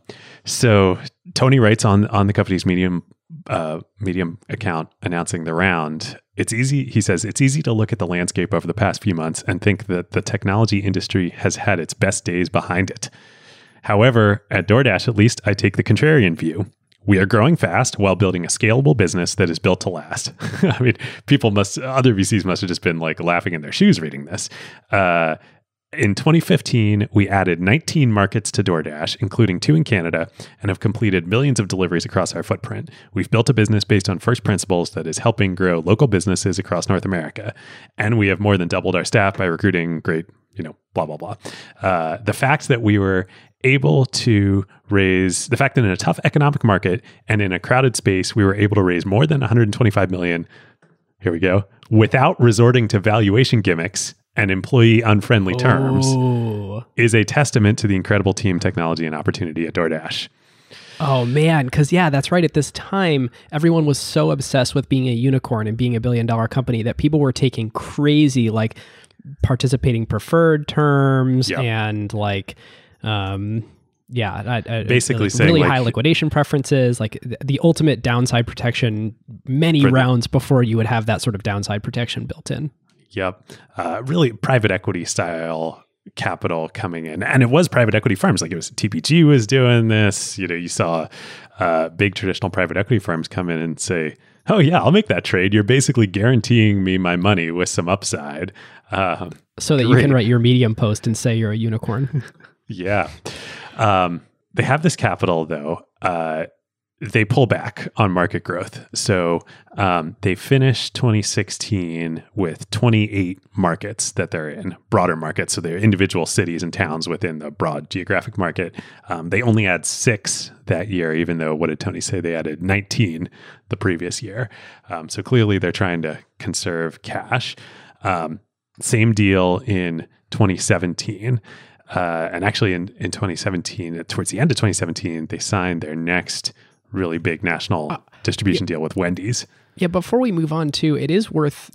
so 0.46 0.98
Tony 1.34 1.58
writes 1.58 1.84
on 1.84 2.06
on 2.06 2.26
the 2.26 2.32
company's 2.32 2.64
Medium 2.64 3.02
uh, 3.48 3.80
Medium 4.00 4.38
account 4.48 4.88
announcing 5.02 5.44
the 5.44 5.54
round. 5.54 6.18
It's 6.36 6.52
easy, 6.52 6.84
he 6.84 7.00
says, 7.00 7.24
it's 7.24 7.40
easy 7.40 7.62
to 7.62 7.72
look 7.72 7.92
at 7.92 7.98
the 7.98 8.06
landscape 8.06 8.52
over 8.52 8.66
the 8.66 8.74
past 8.74 9.02
few 9.02 9.14
months 9.14 9.42
and 9.46 9.60
think 9.60 9.86
that 9.86 10.10
the 10.10 10.20
technology 10.20 10.80
industry 10.80 11.30
has 11.30 11.56
had 11.56 11.80
its 11.80 11.94
best 11.94 12.24
days 12.24 12.48
behind 12.48 12.90
it. 12.90 13.10
However, 13.82 14.44
at 14.50 14.68
DoorDash, 14.68 15.08
at 15.08 15.16
least, 15.16 15.40
I 15.44 15.54
take 15.54 15.76
the 15.76 15.84
contrarian 15.84 16.36
view. 16.36 16.66
We 17.06 17.18
are 17.18 17.26
growing 17.26 17.54
fast 17.54 18.00
while 18.00 18.16
building 18.16 18.44
a 18.44 18.48
scalable 18.48 18.96
business 18.96 19.36
that 19.36 19.48
is 19.48 19.60
built 19.60 19.80
to 19.82 19.90
last. 19.90 20.32
I 20.62 20.82
mean, 20.82 20.96
people 21.26 21.52
must, 21.52 21.78
other 21.78 22.12
VCs 22.12 22.44
must 22.44 22.62
have 22.62 22.68
just 22.68 22.82
been 22.82 22.98
like 22.98 23.20
laughing 23.20 23.54
in 23.54 23.62
their 23.62 23.72
shoes 23.72 24.00
reading 24.00 24.24
this. 24.24 24.48
Uh, 24.90 25.36
in 25.92 26.14
2015, 26.14 27.08
we 27.12 27.28
added 27.28 27.60
19 27.60 28.12
markets 28.12 28.50
to 28.52 28.64
DoorDash, 28.64 29.16
including 29.20 29.60
two 29.60 29.74
in 29.76 29.84
Canada, 29.84 30.28
and 30.60 30.68
have 30.68 30.80
completed 30.80 31.26
millions 31.26 31.60
of 31.60 31.68
deliveries 31.68 32.04
across 32.04 32.34
our 32.34 32.42
footprint. 32.42 32.90
We've 33.14 33.30
built 33.30 33.48
a 33.48 33.54
business 33.54 33.84
based 33.84 34.08
on 34.08 34.18
first 34.18 34.42
principles 34.42 34.90
that 34.90 35.06
is 35.06 35.18
helping 35.18 35.54
grow 35.54 35.78
local 35.80 36.08
businesses 36.08 36.58
across 36.58 36.88
North 36.88 37.04
America. 37.04 37.54
And 37.96 38.18
we 38.18 38.28
have 38.28 38.40
more 38.40 38.56
than 38.56 38.68
doubled 38.68 38.96
our 38.96 39.04
staff 39.04 39.36
by 39.36 39.44
recruiting 39.44 40.00
great, 40.00 40.26
you 40.54 40.64
know, 40.64 40.76
blah, 40.92 41.06
blah, 41.06 41.16
blah. 41.16 41.36
Uh, 41.82 42.18
the 42.18 42.32
fact 42.32 42.68
that 42.68 42.82
we 42.82 42.98
were 42.98 43.26
able 43.64 44.06
to 44.06 44.66
raise 44.90 45.48
the 45.48 45.56
fact 45.56 45.74
that 45.76 45.84
in 45.84 45.90
a 45.90 45.96
tough 45.96 46.20
economic 46.24 46.62
market 46.62 47.02
and 47.28 47.40
in 47.40 47.52
a 47.52 47.58
crowded 47.58 47.96
space, 47.96 48.34
we 48.34 48.44
were 48.44 48.54
able 48.54 48.74
to 48.74 48.82
raise 48.82 49.06
more 49.06 49.26
than 49.26 49.40
125 49.40 50.10
million. 50.10 50.46
Here 51.20 51.32
we 51.32 51.38
go. 51.38 51.64
Without 51.90 52.40
resorting 52.40 52.88
to 52.88 53.00
valuation 53.00 53.60
gimmicks 53.60 54.14
and 54.36 54.50
employee 54.50 55.00
unfriendly 55.02 55.54
terms 55.54 56.06
is 56.96 57.14
a 57.14 57.24
testament 57.24 57.78
to 57.80 57.86
the 57.86 57.96
incredible 57.96 58.34
team 58.34 58.58
technology 58.58 59.06
and 59.06 59.14
opportunity 59.14 59.66
at 59.66 59.74
DoorDash. 59.74 60.28
Oh 60.98 61.26
man, 61.26 61.66
because 61.66 61.92
yeah, 61.92 62.08
that's 62.08 62.32
right. 62.32 62.42
At 62.42 62.54
this 62.54 62.70
time, 62.72 63.30
everyone 63.52 63.84
was 63.86 63.98
so 63.98 64.30
obsessed 64.30 64.74
with 64.74 64.88
being 64.88 65.08
a 65.08 65.12
unicorn 65.12 65.66
and 65.66 65.76
being 65.76 65.94
a 65.94 66.00
billion 66.00 66.24
dollar 66.26 66.48
company 66.48 66.82
that 66.82 66.96
people 66.96 67.20
were 67.20 67.32
taking 67.32 67.70
crazy 67.70 68.48
like 68.50 68.76
participating 69.42 70.06
preferred 70.06 70.68
terms 70.68 71.50
Yep. 71.50 71.58
and 71.60 72.14
like 72.14 72.54
um 73.02 73.64
yeah, 74.08 74.62
I, 74.68 74.78
I, 74.78 74.82
Basically 74.84 75.24
like, 75.24 75.32
saying, 75.32 75.48
really 75.48 75.60
like- 75.62 75.70
high 75.70 75.78
liquidation 75.80 76.30
preferences, 76.30 77.00
like 77.00 77.18
th- 77.22 77.34
the 77.44 77.58
ultimate 77.64 78.02
downside 78.02 78.46
protection. 78.46 79.16
Many 79.48 79.80
For 79.80 79.88
the- 79.88 79.92
rounds 79.94 80.28
before 80.28 80.62
you 80.62 80.76
would 80.76 80.86
have 80.86 81.06
that 81.06 81.20
sort 81.22 81.34
of 81.34 81.42
downside 81.42 81.82
protection 81.82 82.24
built 82.26 82.50
in. 82.52 82.70
Yep. 83.10 83.52
Uh, 83.76 84.02
really 84.04 84.32
private 84.32 84.70
equity 84.70 85.04
style 85.04 85.82
capital 86.14 86.68
coming 86.72 87.06
in. 87.06 87.22
And 87.22 87.42
it 87.42 87.50
was 87.50 87.68
private 87.68 87.94
equity 87.94 88.14
firms. 88.14 88.40
Like 88.40 88.52
it 88.52 88.56
was 88.56 88.70
TPG 88.70 89.26
was 89.26 89.46
doing 89.46 89.88
this. 89.88 90.38
You 90.38 90.46
know, 90.46 90.54
you 90.54 90.68
saw 90.68 91.08
uh, 91.58 91.88
big 91.90 92.14
traditional 92.14 92.50
private 92.50 92.76
equity 92.76 92.98
firms 92.98 93.28
come 93.28 93.48
in 93.50 93.58
and 93.58 93.78
say, 93.80 94.16
Oh, 94.48 94.58
yeah, 94.58 94.80
I'll 94.80 94.92
make 94.92 95.08
that 95.08 95.24
trade. 95.24 95.52
You're 95.52 95.64
basically 95.64 96.06
guaranteeing 96.06 96.84
me 96.84 96.98
my 96.98 97.16
money 97.16 97.50
with 97.50 97.68
some 97.68 97.88
upside. 97.88 98.52
Um, 98.92 99.30
So 99.58 99.76
that 99.76 99.84
you 99.84 99.96
can 99.96 100.12
write 100.12 100.26
your 100.26 100.38
Medium 100.38 100.76
post 100.76 101.08
and 101.08 101.16
say 101.16 101.34
you're 101.36 101.52
a 101.52 101.56
unicorn. 101.56 102.22
Yeah. 102.68 103.10
Um, 103.76 104.22
they 104.54 104.64
have 104.64 104.82
this 104.82 104.96
capital, 104.96 105.46
though. 105.46 105.82
Uh, 106.02 106.46
they 107.00 107.24
pull 107.26 107.46
back 107.46 107.88
on 107.96 108.10
market 108.10 108.42
growth. 108.42 108.86
So 108.94 109.40
um, 109.76 110.16
they 110.22 110.34
finished 110.34 110.94
2016 110.94 112.22
with 112.34 112.70
28 112.70 113.38
markets 113.54 114.12
that 114.12 114.30
they're 114.30 114.48
in, 114.48 114.76
broader 114.88 115.14
markets. 115.14 115.52
So 115.52 115.60
they're 115.60 115.76
individual 115.76 116.24
cities 116.24 116.62
and 116.62 116.72
towns 116.72 117.06
within 117.06 117.38
the 117.38 117.50
broad 117.50 117.90
geographic 117.90 118.38
market. 118.38 118.74
Um, 119.10 119.28
they 119.28 119.42
only 119.42 119.64
had 119.64 119.84
six 119.84 120.50
that 120.66 120.88
year, 120.88 121.12
even 121.12 121.36
though, 121.36 121.54
what 121.54 121.68
did 121.68 121.80
Tony 121.80 122.00
say? 122.00 122.20
They 122.20 122.34
added 122.34 122.62
19 122.62 123.28
the 123.68 123.76
previous 123.76 124.22
year. 124.22 124.48
Um, 124.88 125.10
so 125.10 125.22
clearly 125.22 125.58
they're 125.58 125.72
trying 125.72 126.00
to 126.02 126.18
conserve 126.38 127.02
cash. 127.02 127.56
Um, 128.04 128.40
same 128.80 129.12
deal 129.12 129.62
in 129.66 130.06
2017. 130.30 131.42
Uh, 131.94 132.28
and 132.32 132.44
actually, 132.44 132.72
in, 132.72 132.88
in 132.98 133.10
2017, 133.10 134.00
uh, 134.00 134.02
towards 134.08 134.30
the 134.30 134.40
end 134.40 134.50
of 134.50 134.56
2017, 134.56 135.26
they 135.26 135.38
signed 135.38 135.82
their 135.82 135.94
next 135.94 136.52
really 136.96 137.18
big 137.18 137.44
national 137.44 138.02
distribution 138.22 138.66
deal 138.66 138.80
with 138.80 138.96
Wendy's. 138.96 139.46
Yeah, 139.78 139.88
before 139.88 140.20
we 140.20 140.32
move 140.32 140.54
on 140.54 140.70
to, 140.70 140.96
it 140.96 141.10
is 141.10 141.30
worth 141.30 141.70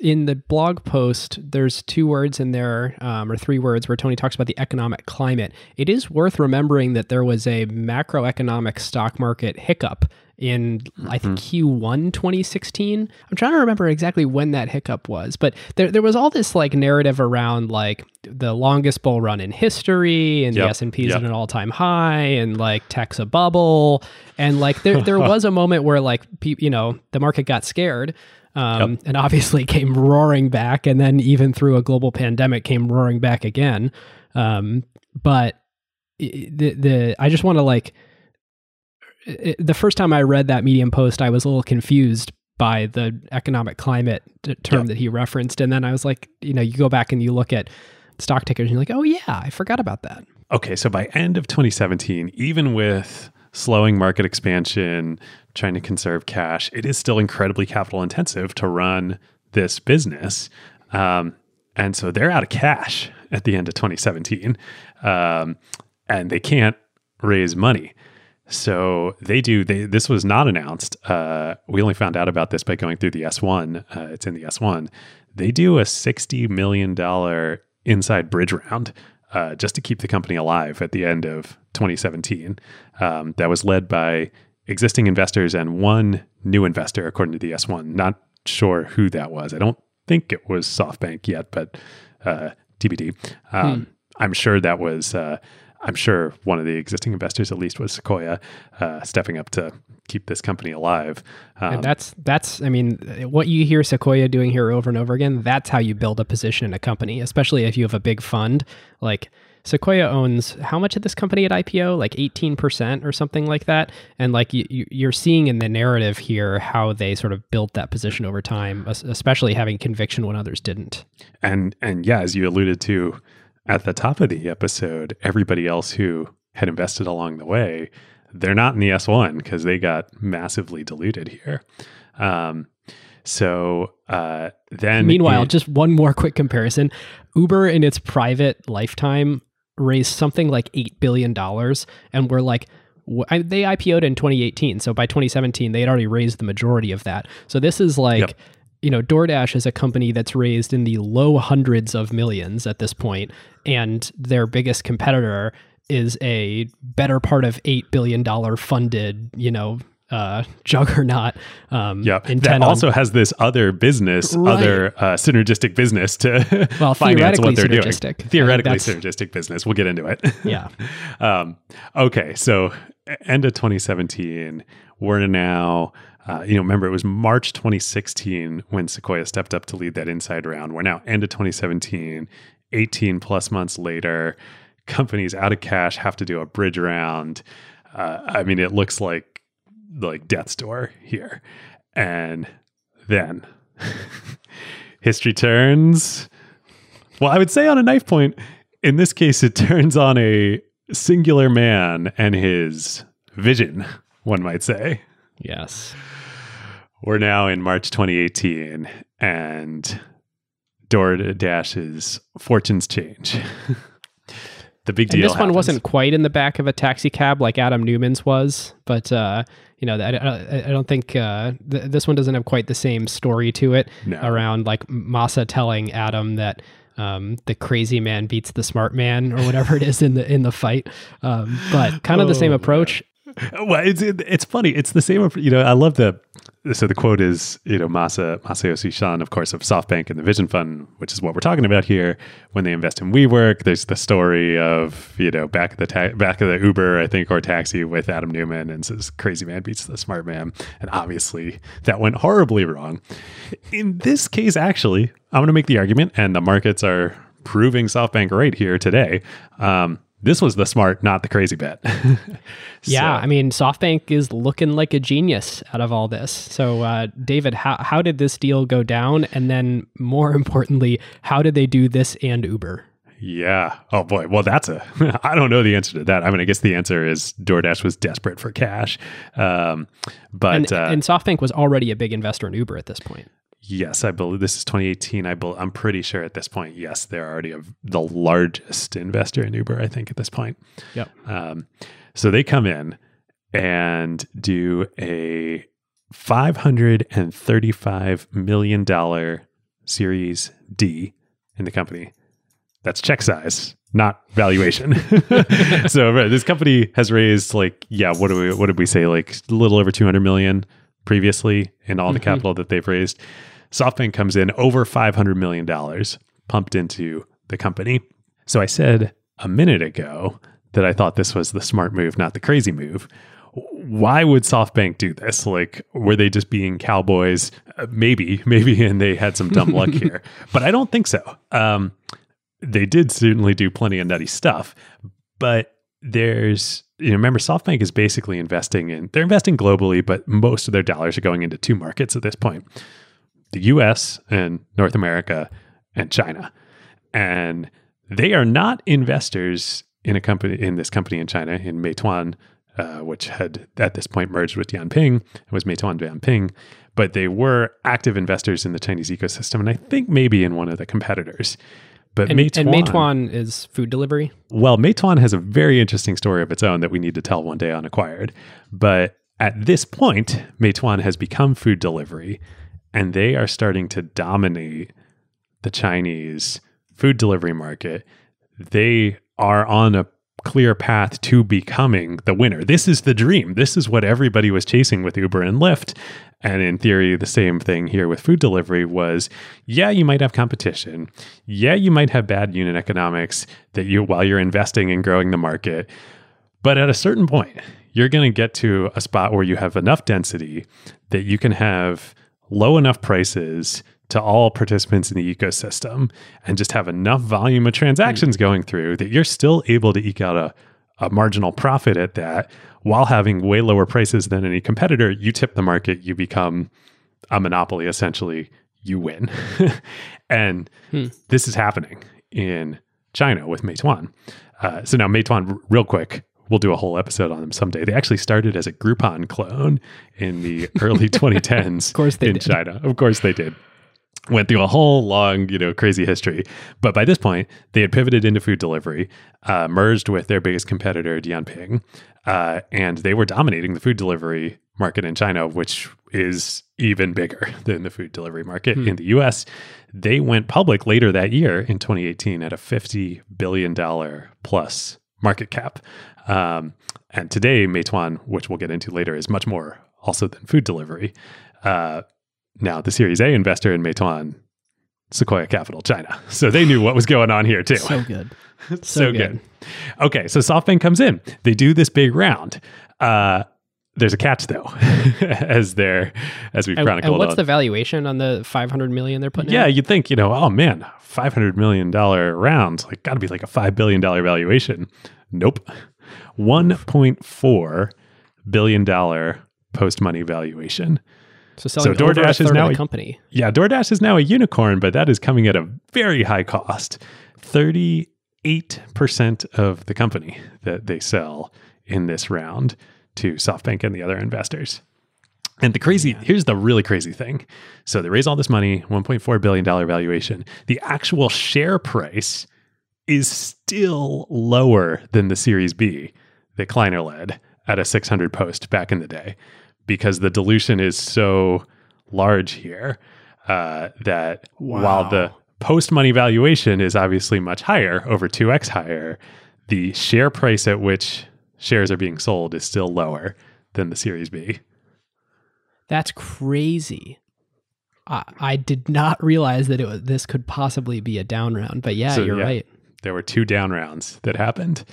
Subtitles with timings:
[0.00, 1.38] in the blog post.
[1.42, 5.04] There's two words in there, um, or three words, where Tony talks about the economic
[5.04, 5.52] climate.
[5.76, 10.06] It is worth remembering that there was a macroeconomic stock market hiccup
[10.38, 13.00] in I think Q1 2016.
[13.00, 16.54] I'm trying to remember exactly when that hiccup was, but there there was all this
[16.54, 21.04] like narrative around like the longest bull run in history, and the S and P
[21.04, 21.18] is yep.
[21.18, 24.02] at an all time high, and like tech's a bubble,
[24.38, 27.64] and like there there was a moment where like pe- you know the market got
[27.64, 28.14] scared.
[28.54, 33.20] Um, and obviously came roaring back, and then even through a global pandemic, came roaring
[33.20, 33.92] back again.
[34.34, 34.82] Um,
[35.22, 35.60] but
[36.18, 37.92] the the I just want to like
[39.28, 42.86] i- the first time I read that Medium post, I was a little confused by
[42.86, 44.86] the economic climate t- term Yeah.
[44.88, 47.32] that he referenced, and then I was like, you know, you go back and you
[47.32, 47.70] look at
[48.18, 50.24] stock tickers, and you're like, oh yeah, I forgot about that.
[50.50, 55.18] Okay, so by end of 2017, even with slowing market expansion,
[55.54, 59.18] trying to conserve cash, it is still incredibly capital intensive to run
[59.52, 60.50] this business.
[60.92, 61.34] Um,
[61.76, 64.56] and so they're out of cash at the end of 2017,
[65.02, 65.56] um,
[66.08, 66.76] and they can't
[67.22, 67.92] raise money.
[68.48, 69.64] So they do.
[69.64, 70.96] They this was not announced.
[71.08, 73.84] Uh, we only found out about this by going through the S1.
[73.94, 74.88] Uh, it's in the S1.
[75.34, 78.92] They do a sixty million dollar inside bridge round
[79.32, 82.58] uh, just to keep the company alive at the end of 2017.
[83.00, 84.30] Um, that was led by
[84.66, 87.86] existing investors and one new investor, according to the S1.
[87.94, 89.52] Not sure who that was.
[89.52, 91.76] I don't think it was SoftBank yet, but
[92.24, 93.14] uh, TBD.
[93.52, 93.86] Um,
[94.18, 95.14] I'm sure that was.
[95.80, 98.40] I'm sure one of the existing investors, at least, was Sequoia,
[98.80, 99.72] uh, stepping up to
[100.08, 101.22] keep this company alive.
[101.60, 102.96] Um, And that's that's I mean
[103.30, 105.42] what you hear Sequoia doing here over and over again.
[105.42, 108.20] That's how you build a position in a company, especially if you have a big
[108.22, 108.64] fund.
[109.00, 109.30] Like
[109.64, 111.98] Sequoia owns how much of this company at IPO?
[111.98, 113.92] Like eighteen percent or something like that.
[114.18, 117.74] And like you, you- you're seeing in the narrative here how they sort of built
[117.74, 121.04] that position over time, especially having conviction when others didn't.
[121.42, 123.20] and and yeah, as you alluded to
[123.68, 127.90] at the top of the episode, everybody else who had invested along the way,
[128.32, 131.62] they're not in the S1 because they got massively diluted here.
[132.18, 132.66] Um,
[133.24, 136.90] so uh, then, Meanwhile, in- just one more quick comparison:
[137.36, 139.42] Uber in its private lifetime
[139.76, 142.66] raised something like eight billion dollars, and we're like.
[143.30, 147.04] I- They IPO'd in 2018, so by 2017 they had already raised the majority of
[147.04, 147.26] that.
[147.46, 148.32] So this is like, Yep.
[148.82, 152.78] You know, DoorDash is a company that's raised in the low hundreds of millions at
[152.78, 153.30] this point,
[153.66, 155.52] and their biggest competitor
[155.88, 159.78] is a better part of eight billion dollar funded, you know,
[160.10, 161.34] uh, juggernaut.
[161.70, 164.52] Um, yeah, that intent on- also has this other business, Right.
[164.54, 168.18] other uh, synergistic business to Well, finance what they're synergistic.
[168.18, 168.28] Doing.
[168.30, 169.66] Theoretically synergistic business.
[169.66, 170.20] We'll get into it.
[170.44, 170.68] yeah.
[171.20, 171.56] um,
[171.96, 172.72] okay, so
[173.26, 174.64] end of 2017,
[175.00, 175.92] we're now,
[176.28, 180.08] uh, you know, remember it was March 2016 when Sequoia stepped up to lead that
[180.08, 180.74] inside round.
[180.74, 182.28] We're now end of 2017,
[182.72, 184.36] 18 plus months later.
[184.86, 187.42] Companies out of cash have to do a bridge round.
[187.94, 189.40] Uh, I mean, it looks like
[189.96, 191.40] like death's door here,
[191.94, 192.46] and
[193.08, 193.46] then
[195.00, 196.28] history turns.
[197.20, 198.38] Well, I would say on a knife point.
[198.82, 200.60] In this case, it turns on a
[200.92, 203.84] singular man and his vision,
[204.22, 205.00] one might say.
[205.38, 205.94] Yes.
[207.02, 208.88] We're now in March 2018,
[209.20, 210.00] and
[210.88, 213.32] DoorDash's fortunes change.
[214.84, 215.22] the big And deal.
[215.22, 215.56] this one happens.
[215.56, 219.44] wasn't quite in the back of a taxi cab like Adam Neumann's was, but uh,
[219.78, 222.74] you know, I, I, I don't think uh, th- this one doesn't have quite the
[222.74, 224.18] same story to it No.
[224.22, 226.62] around like Masa telling Adam that
[226.96, 230.42] um, the crazy man beats the smart man or whatever it is in the in
[230.42, 230.88] the fight.
[231.22, 233.04] Um, but kind of the same Oh, approach.
[233.52, 234.70] Well, it's it, it's funny.
[234.70, 235.28] It's the same.
[235.36, 236.20] You know, I love the.
[236.72, 240.22] So the quote is, you know, Masa Masayoshi Son, of course, of SoftBank and the
[240.22, 242.18] Vision Fund, which is what we're talking about here.
[242.52, 246.14] When they invest in WeWork, there's the story of you know back at the ta-
[246.16, 249.62] back of the Uber, I think, or taxi with Adam Neumann, and says crazy man
[249.62, 253.00] beats the smart man, and obviously that went horribly wrong.
[253.72, 257.86] In this case, actually, I'm going to make the argument, and the markets are proving
[257.86, 259.22] SoftBank right here today.
[259.58, 261.84] Um, this was the smart, not the crazy bet.
[262.84, 266.30] Yeah, I mean, SoftBank is looking like a genius out of all this.
[266.30, 269.24] So, uh, David, how how did this deal go down?
[269.32, 272.84] And then, more importantly, how did they do this and Uber?
[273.20, 273.76] Yeah.
[273.92, 274.28] Oh boy.
[274.28, 275.20] Well, that's a.
[275.24, 276.22] I don't know the answer to that.
[276.22, 278.96] I mean, I guess the answer is DoorDash was desperate for cash.
[279.34, 279.88] Um,
[280.32, 283.28] but And, uh, and SoftBank was already a big investor in Uber at this point.
[283.60, 285.26] Yes, I believe this is 2018.
[285.26, 286.76] I believe, I'm pretty sure at this point.
[286.76, 289.80] Yes, they're already a, the largest investor in Uber.
[289.80, 290.58] I think at this point.
[290.94, 291.10] Yep.
[291.26, 291.66] Um,
[292.14, 292.98] so they come in
[293.52, 295.64] and do a
[296.12, 299.48] five hundred and thirty-five million dollar
[299.84, 301.14] Series D
[301.56, 302.12] in the company.
[302.82, 304.94] That's check size, not valuation.
[305.88, 309.06] so right, this company has raised like yeah, what do we what did we say
[309.06, 310.64] like a little over two hundred million
[311.08, 312.24] previously in all the Mhm.
[312.24, 313.18] capital that they've raised.
[313.72, 316.18] SoftBank comes in over five hundred million dollars
[316.48, 318.00] pumped into the company.
[318.46, 320.38] So I said a minute ago
[320.72, 323.08] that I thought this was the smart move, not the crazy move.
[323.52, 325.46] Why would SoftBank do this?
[325.46, 327.50] Like, were they just being cowboys?
[327.78, 330.22] Uh, maybe, maybe, and they had some dumb luck here.
[330.52, 331.22] But I don't think so.
[331.52, 331.92] Um,
[332.60, 334.74] they did certainly do plenty of nutty stuff,
[335.38, 335.72] but
[336.02, 340.72] there's you know remember SoftBank is basically investing in they're investing globally, but most of
[340.72, 342.64] their dollars are going into two markets at this point:
[343.52, 344.20] the U.S.
[344.30, 345.50] and North America
[345.94, 346.52] and China,
[347.12, 347.70] and
[348.10, 352.34] they are not investors in a company in this company in China in Meituan,
[352.78, 355.16] uh, which had at this point merged with Dianping.
[355.16, 356.50] It was Meituan Dianping,
[356.94, 360.68] but they were active investors in the Chinese ecosystem, and I think maybe in one
[360.68, 361.56] of the competitors.
[362.14, 364.32] But And Meituan, and Meituan is food delivery.
[364.50, 367.42] well, Meituan has a very interesting story of its own that we need to tell
[367.42, 368.32] one day on Acquired.
[368.72, 372.40] But at this point, Meituan has become food delivery,
[372.92, 374.92] and they are starting to dominate
[375.62, 376.60] the Chinese
[376.94, 378.04] food delivery market.
[378.58, 380.06] They are on a
[380.44, 382.64] clear path to becoming the winner.
[382.64, 383.54] This is the dream.
[383.54, 385.96] This is what everybody was chasing with Uber and Lyft.
[386.40, 389.28] And in theory, the same thing here with food delivery was
[389.66, 391.08] yeah, you might have competition.
[391.46, 395.36] Yeah, you might have bad unit economics that you while you're investing in growing the
[395.36, 395.90] market.
[396.62, 397.58] But at a certain point,
[397.92, 400.66] you're going to get to a spot where you have enough density
[401.10, 402.14] that you can have
[402.50, 406.10] low enough prices to all participants in the ecosystem
[406.46, 410.20] and just have enough volume of transactions going through that you're still able to eke
[410.22, 410.54] out a,
[410.98, 412.50] a marginal profit at that
[412.82, 415.10] while having way lower prices than any competitor.
[415.10, 416.70] You tip the market, you become
[417.30, 418.50] a monopoly essentially,
[418.82, 419.28] you win.
[420.30, 421.06] and Hmm.
[421.28, 421.98] this is happening
[422.30, 422.78] in
[423.12, 424.10] China with Meituan.
[424.62, 427.84] Uh, so now Meituan, real quick, we'll do a whole episode on them someday.
[427.84, 429.80] They actually started as a Groupon clone
[430.16, 432.42] in the early 2010s Of course they in did.
[432.42, 432.80] China.
[432.82, 433.54] Of course they did.
[434.30, 436.44] Went through a whole long, you know, crazy history.
[436.80, 439.08] But by this point, they had pivoted into food delivery,
[439.44, 441.82] uh, merged with their biggest competitor, Dianping,
[442.26, 447.48] uh, and they were dominating the food delivery market in China, which is even bigger
[447.64, 448.88] than the food delivery market Hmm.
[448.88, 449.44] in the US.
[449.92, 453.74] They went public later that year in 2018 at a $50 billion
[454.42, 455.80] plus market cap.
[456.26, 456.74] Um,
[457.10, 461.14] and today, Meituan, which we'll get into later, is much more also than food delivery.
[461.64, 462.02] Uh,
[462.60, 464.34] now, the Series A investor in Meituan,
[465.10, 466.18] Sequoia Capital China.
[466.28, 467.76] So they knew what was going on here too.
[467.76, 468.30] So good.
[468.68, 469.40] so, so good.
[470.00, 471.20] Okay, so SoftBank comes in.
[471.42, 472.60] They do this big round.
[473.00, 473.44] Uh,
[473.96, 474.64] there's a catch though,
[475.20, 476.12] as they're
[476.52, 477.12] as we've chronicled.
[477.12, 479.74] and what's on- the valuation on the 500 million they're putting yeah, in?
[479.74, 483.26] you'd think, you know, oh man, five hundred million dollar round, like got to be
[483.26, 484.86] like a five billion dollar valuation.
[485.32, 485.68] Nope,
[486.36, 487.90] one point four
[488.48, 489.40] billion dollar
[489.72, 491.00] post money valuation.
[491.58, 493.20] So selling So DoorDash is now a- company.
[493.30, 497.02] Yeah, DoorDash is now a unicorn, but that is coming at a very high cost.
[497.40, 498.08] Thirty
[498.44, 501.52] eight percent of the company that they sell
[501.86, 502.76] in this round
[503.16, 504.82] to SoftBank and the other investors.
[505.60, 507.44] And the crazy, here's the really crazy thing.
[507.84, 510.44] So they raise all this money, $1.4 billion valuation.
[510.68, 512.46] The actual share price
[513.08, 516.12] is still lower than the Series B
[516.56, 519.34] that Kleiner led at a 600 post back in the day
[519.88, 521.64] because the dilution is so
[522.12, 522.98] large here
[523.48, 524.82] uh, that Wow.
[524.82, 529.18] while the post money valuation is obviously much higher, over 2x higher,
[529.66, 531.24] the share price at which
[531.56, 533.34] shares are being sold is still lower
[533.72, 534.60] than the Series B.
[535.88, 537.18] That's crazy.
[538.06, 541.82] I, I did not realize that it was, this could possibly be a down round,
[541.82, 542.44] but yeah, So, you're yeah.
[542.44, 542.66] right.
[543.02, 544.84] There were two down rounds that happened.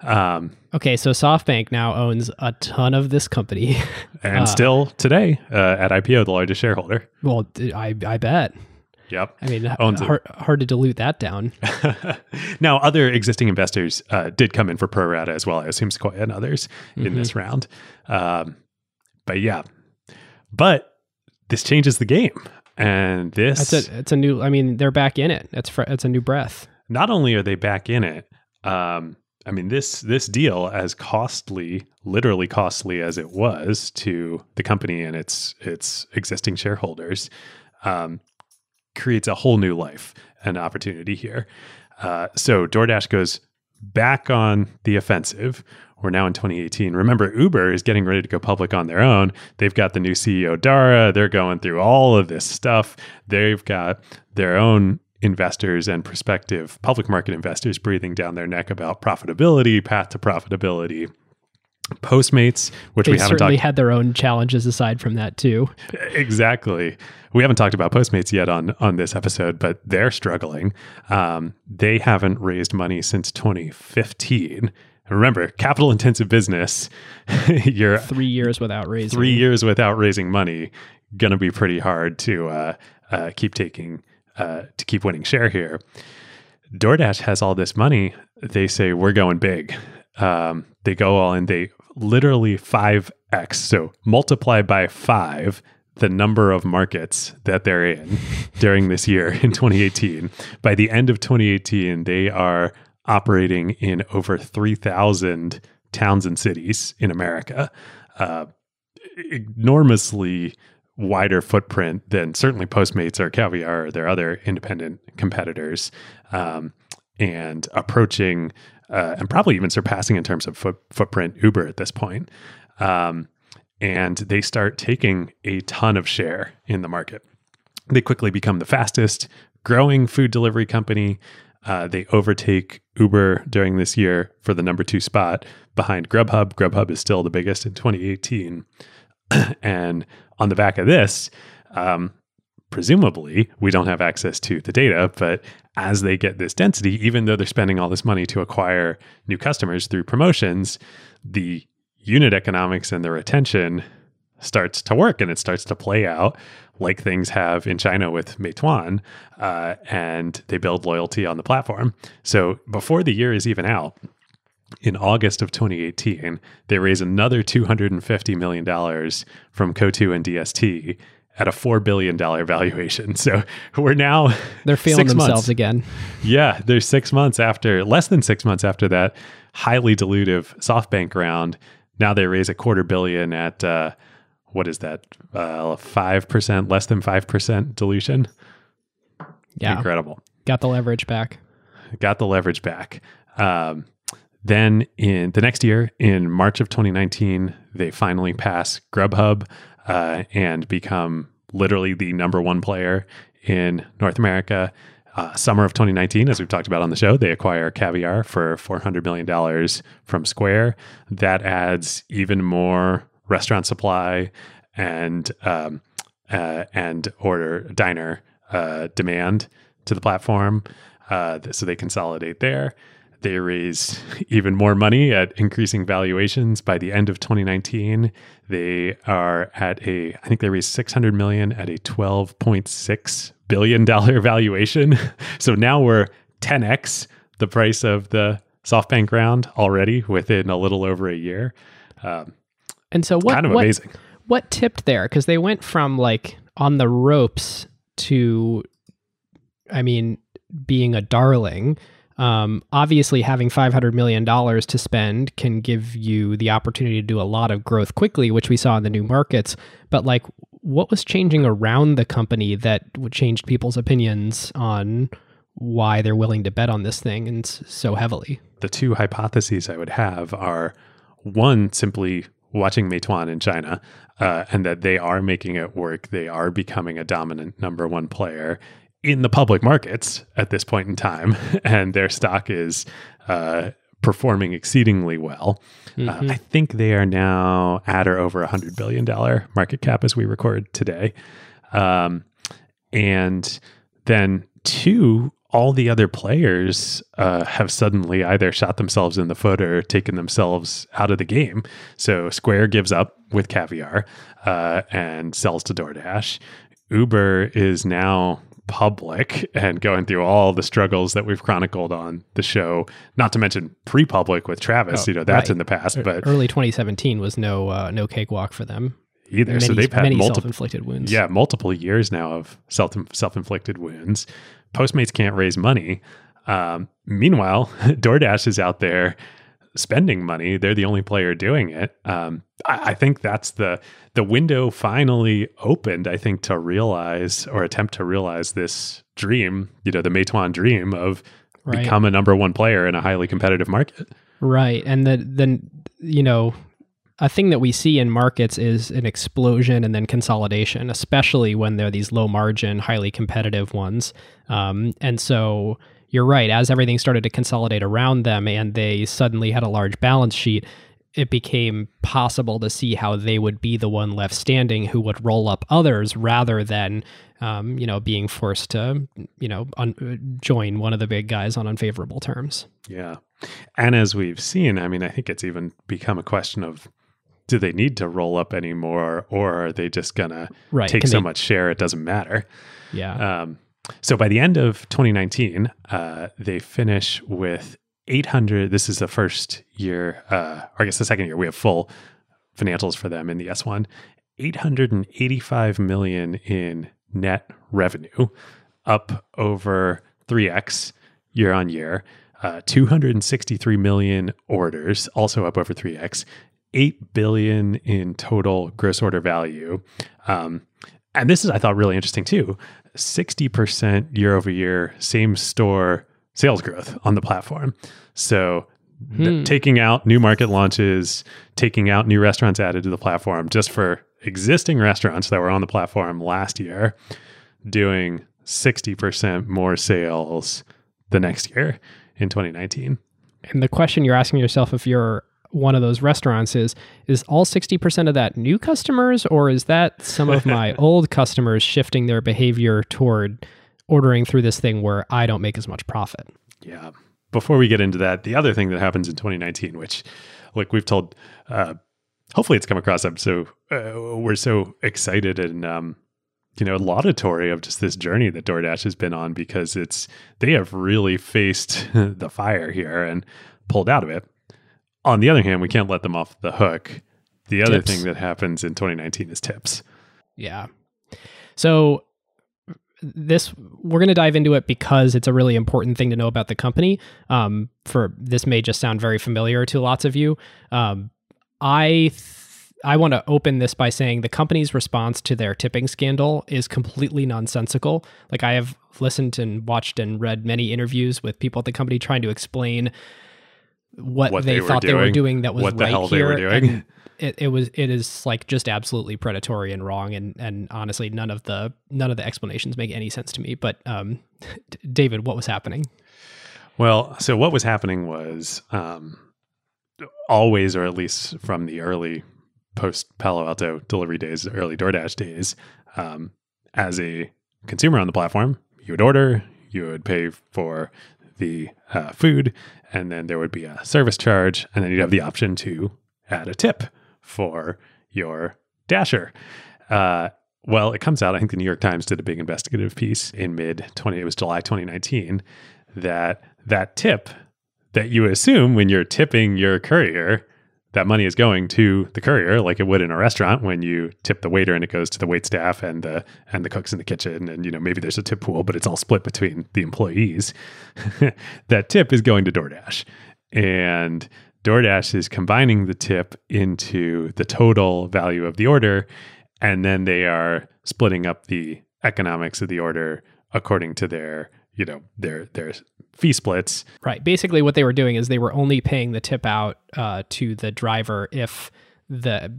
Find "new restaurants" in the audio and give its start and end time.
422.06-422.60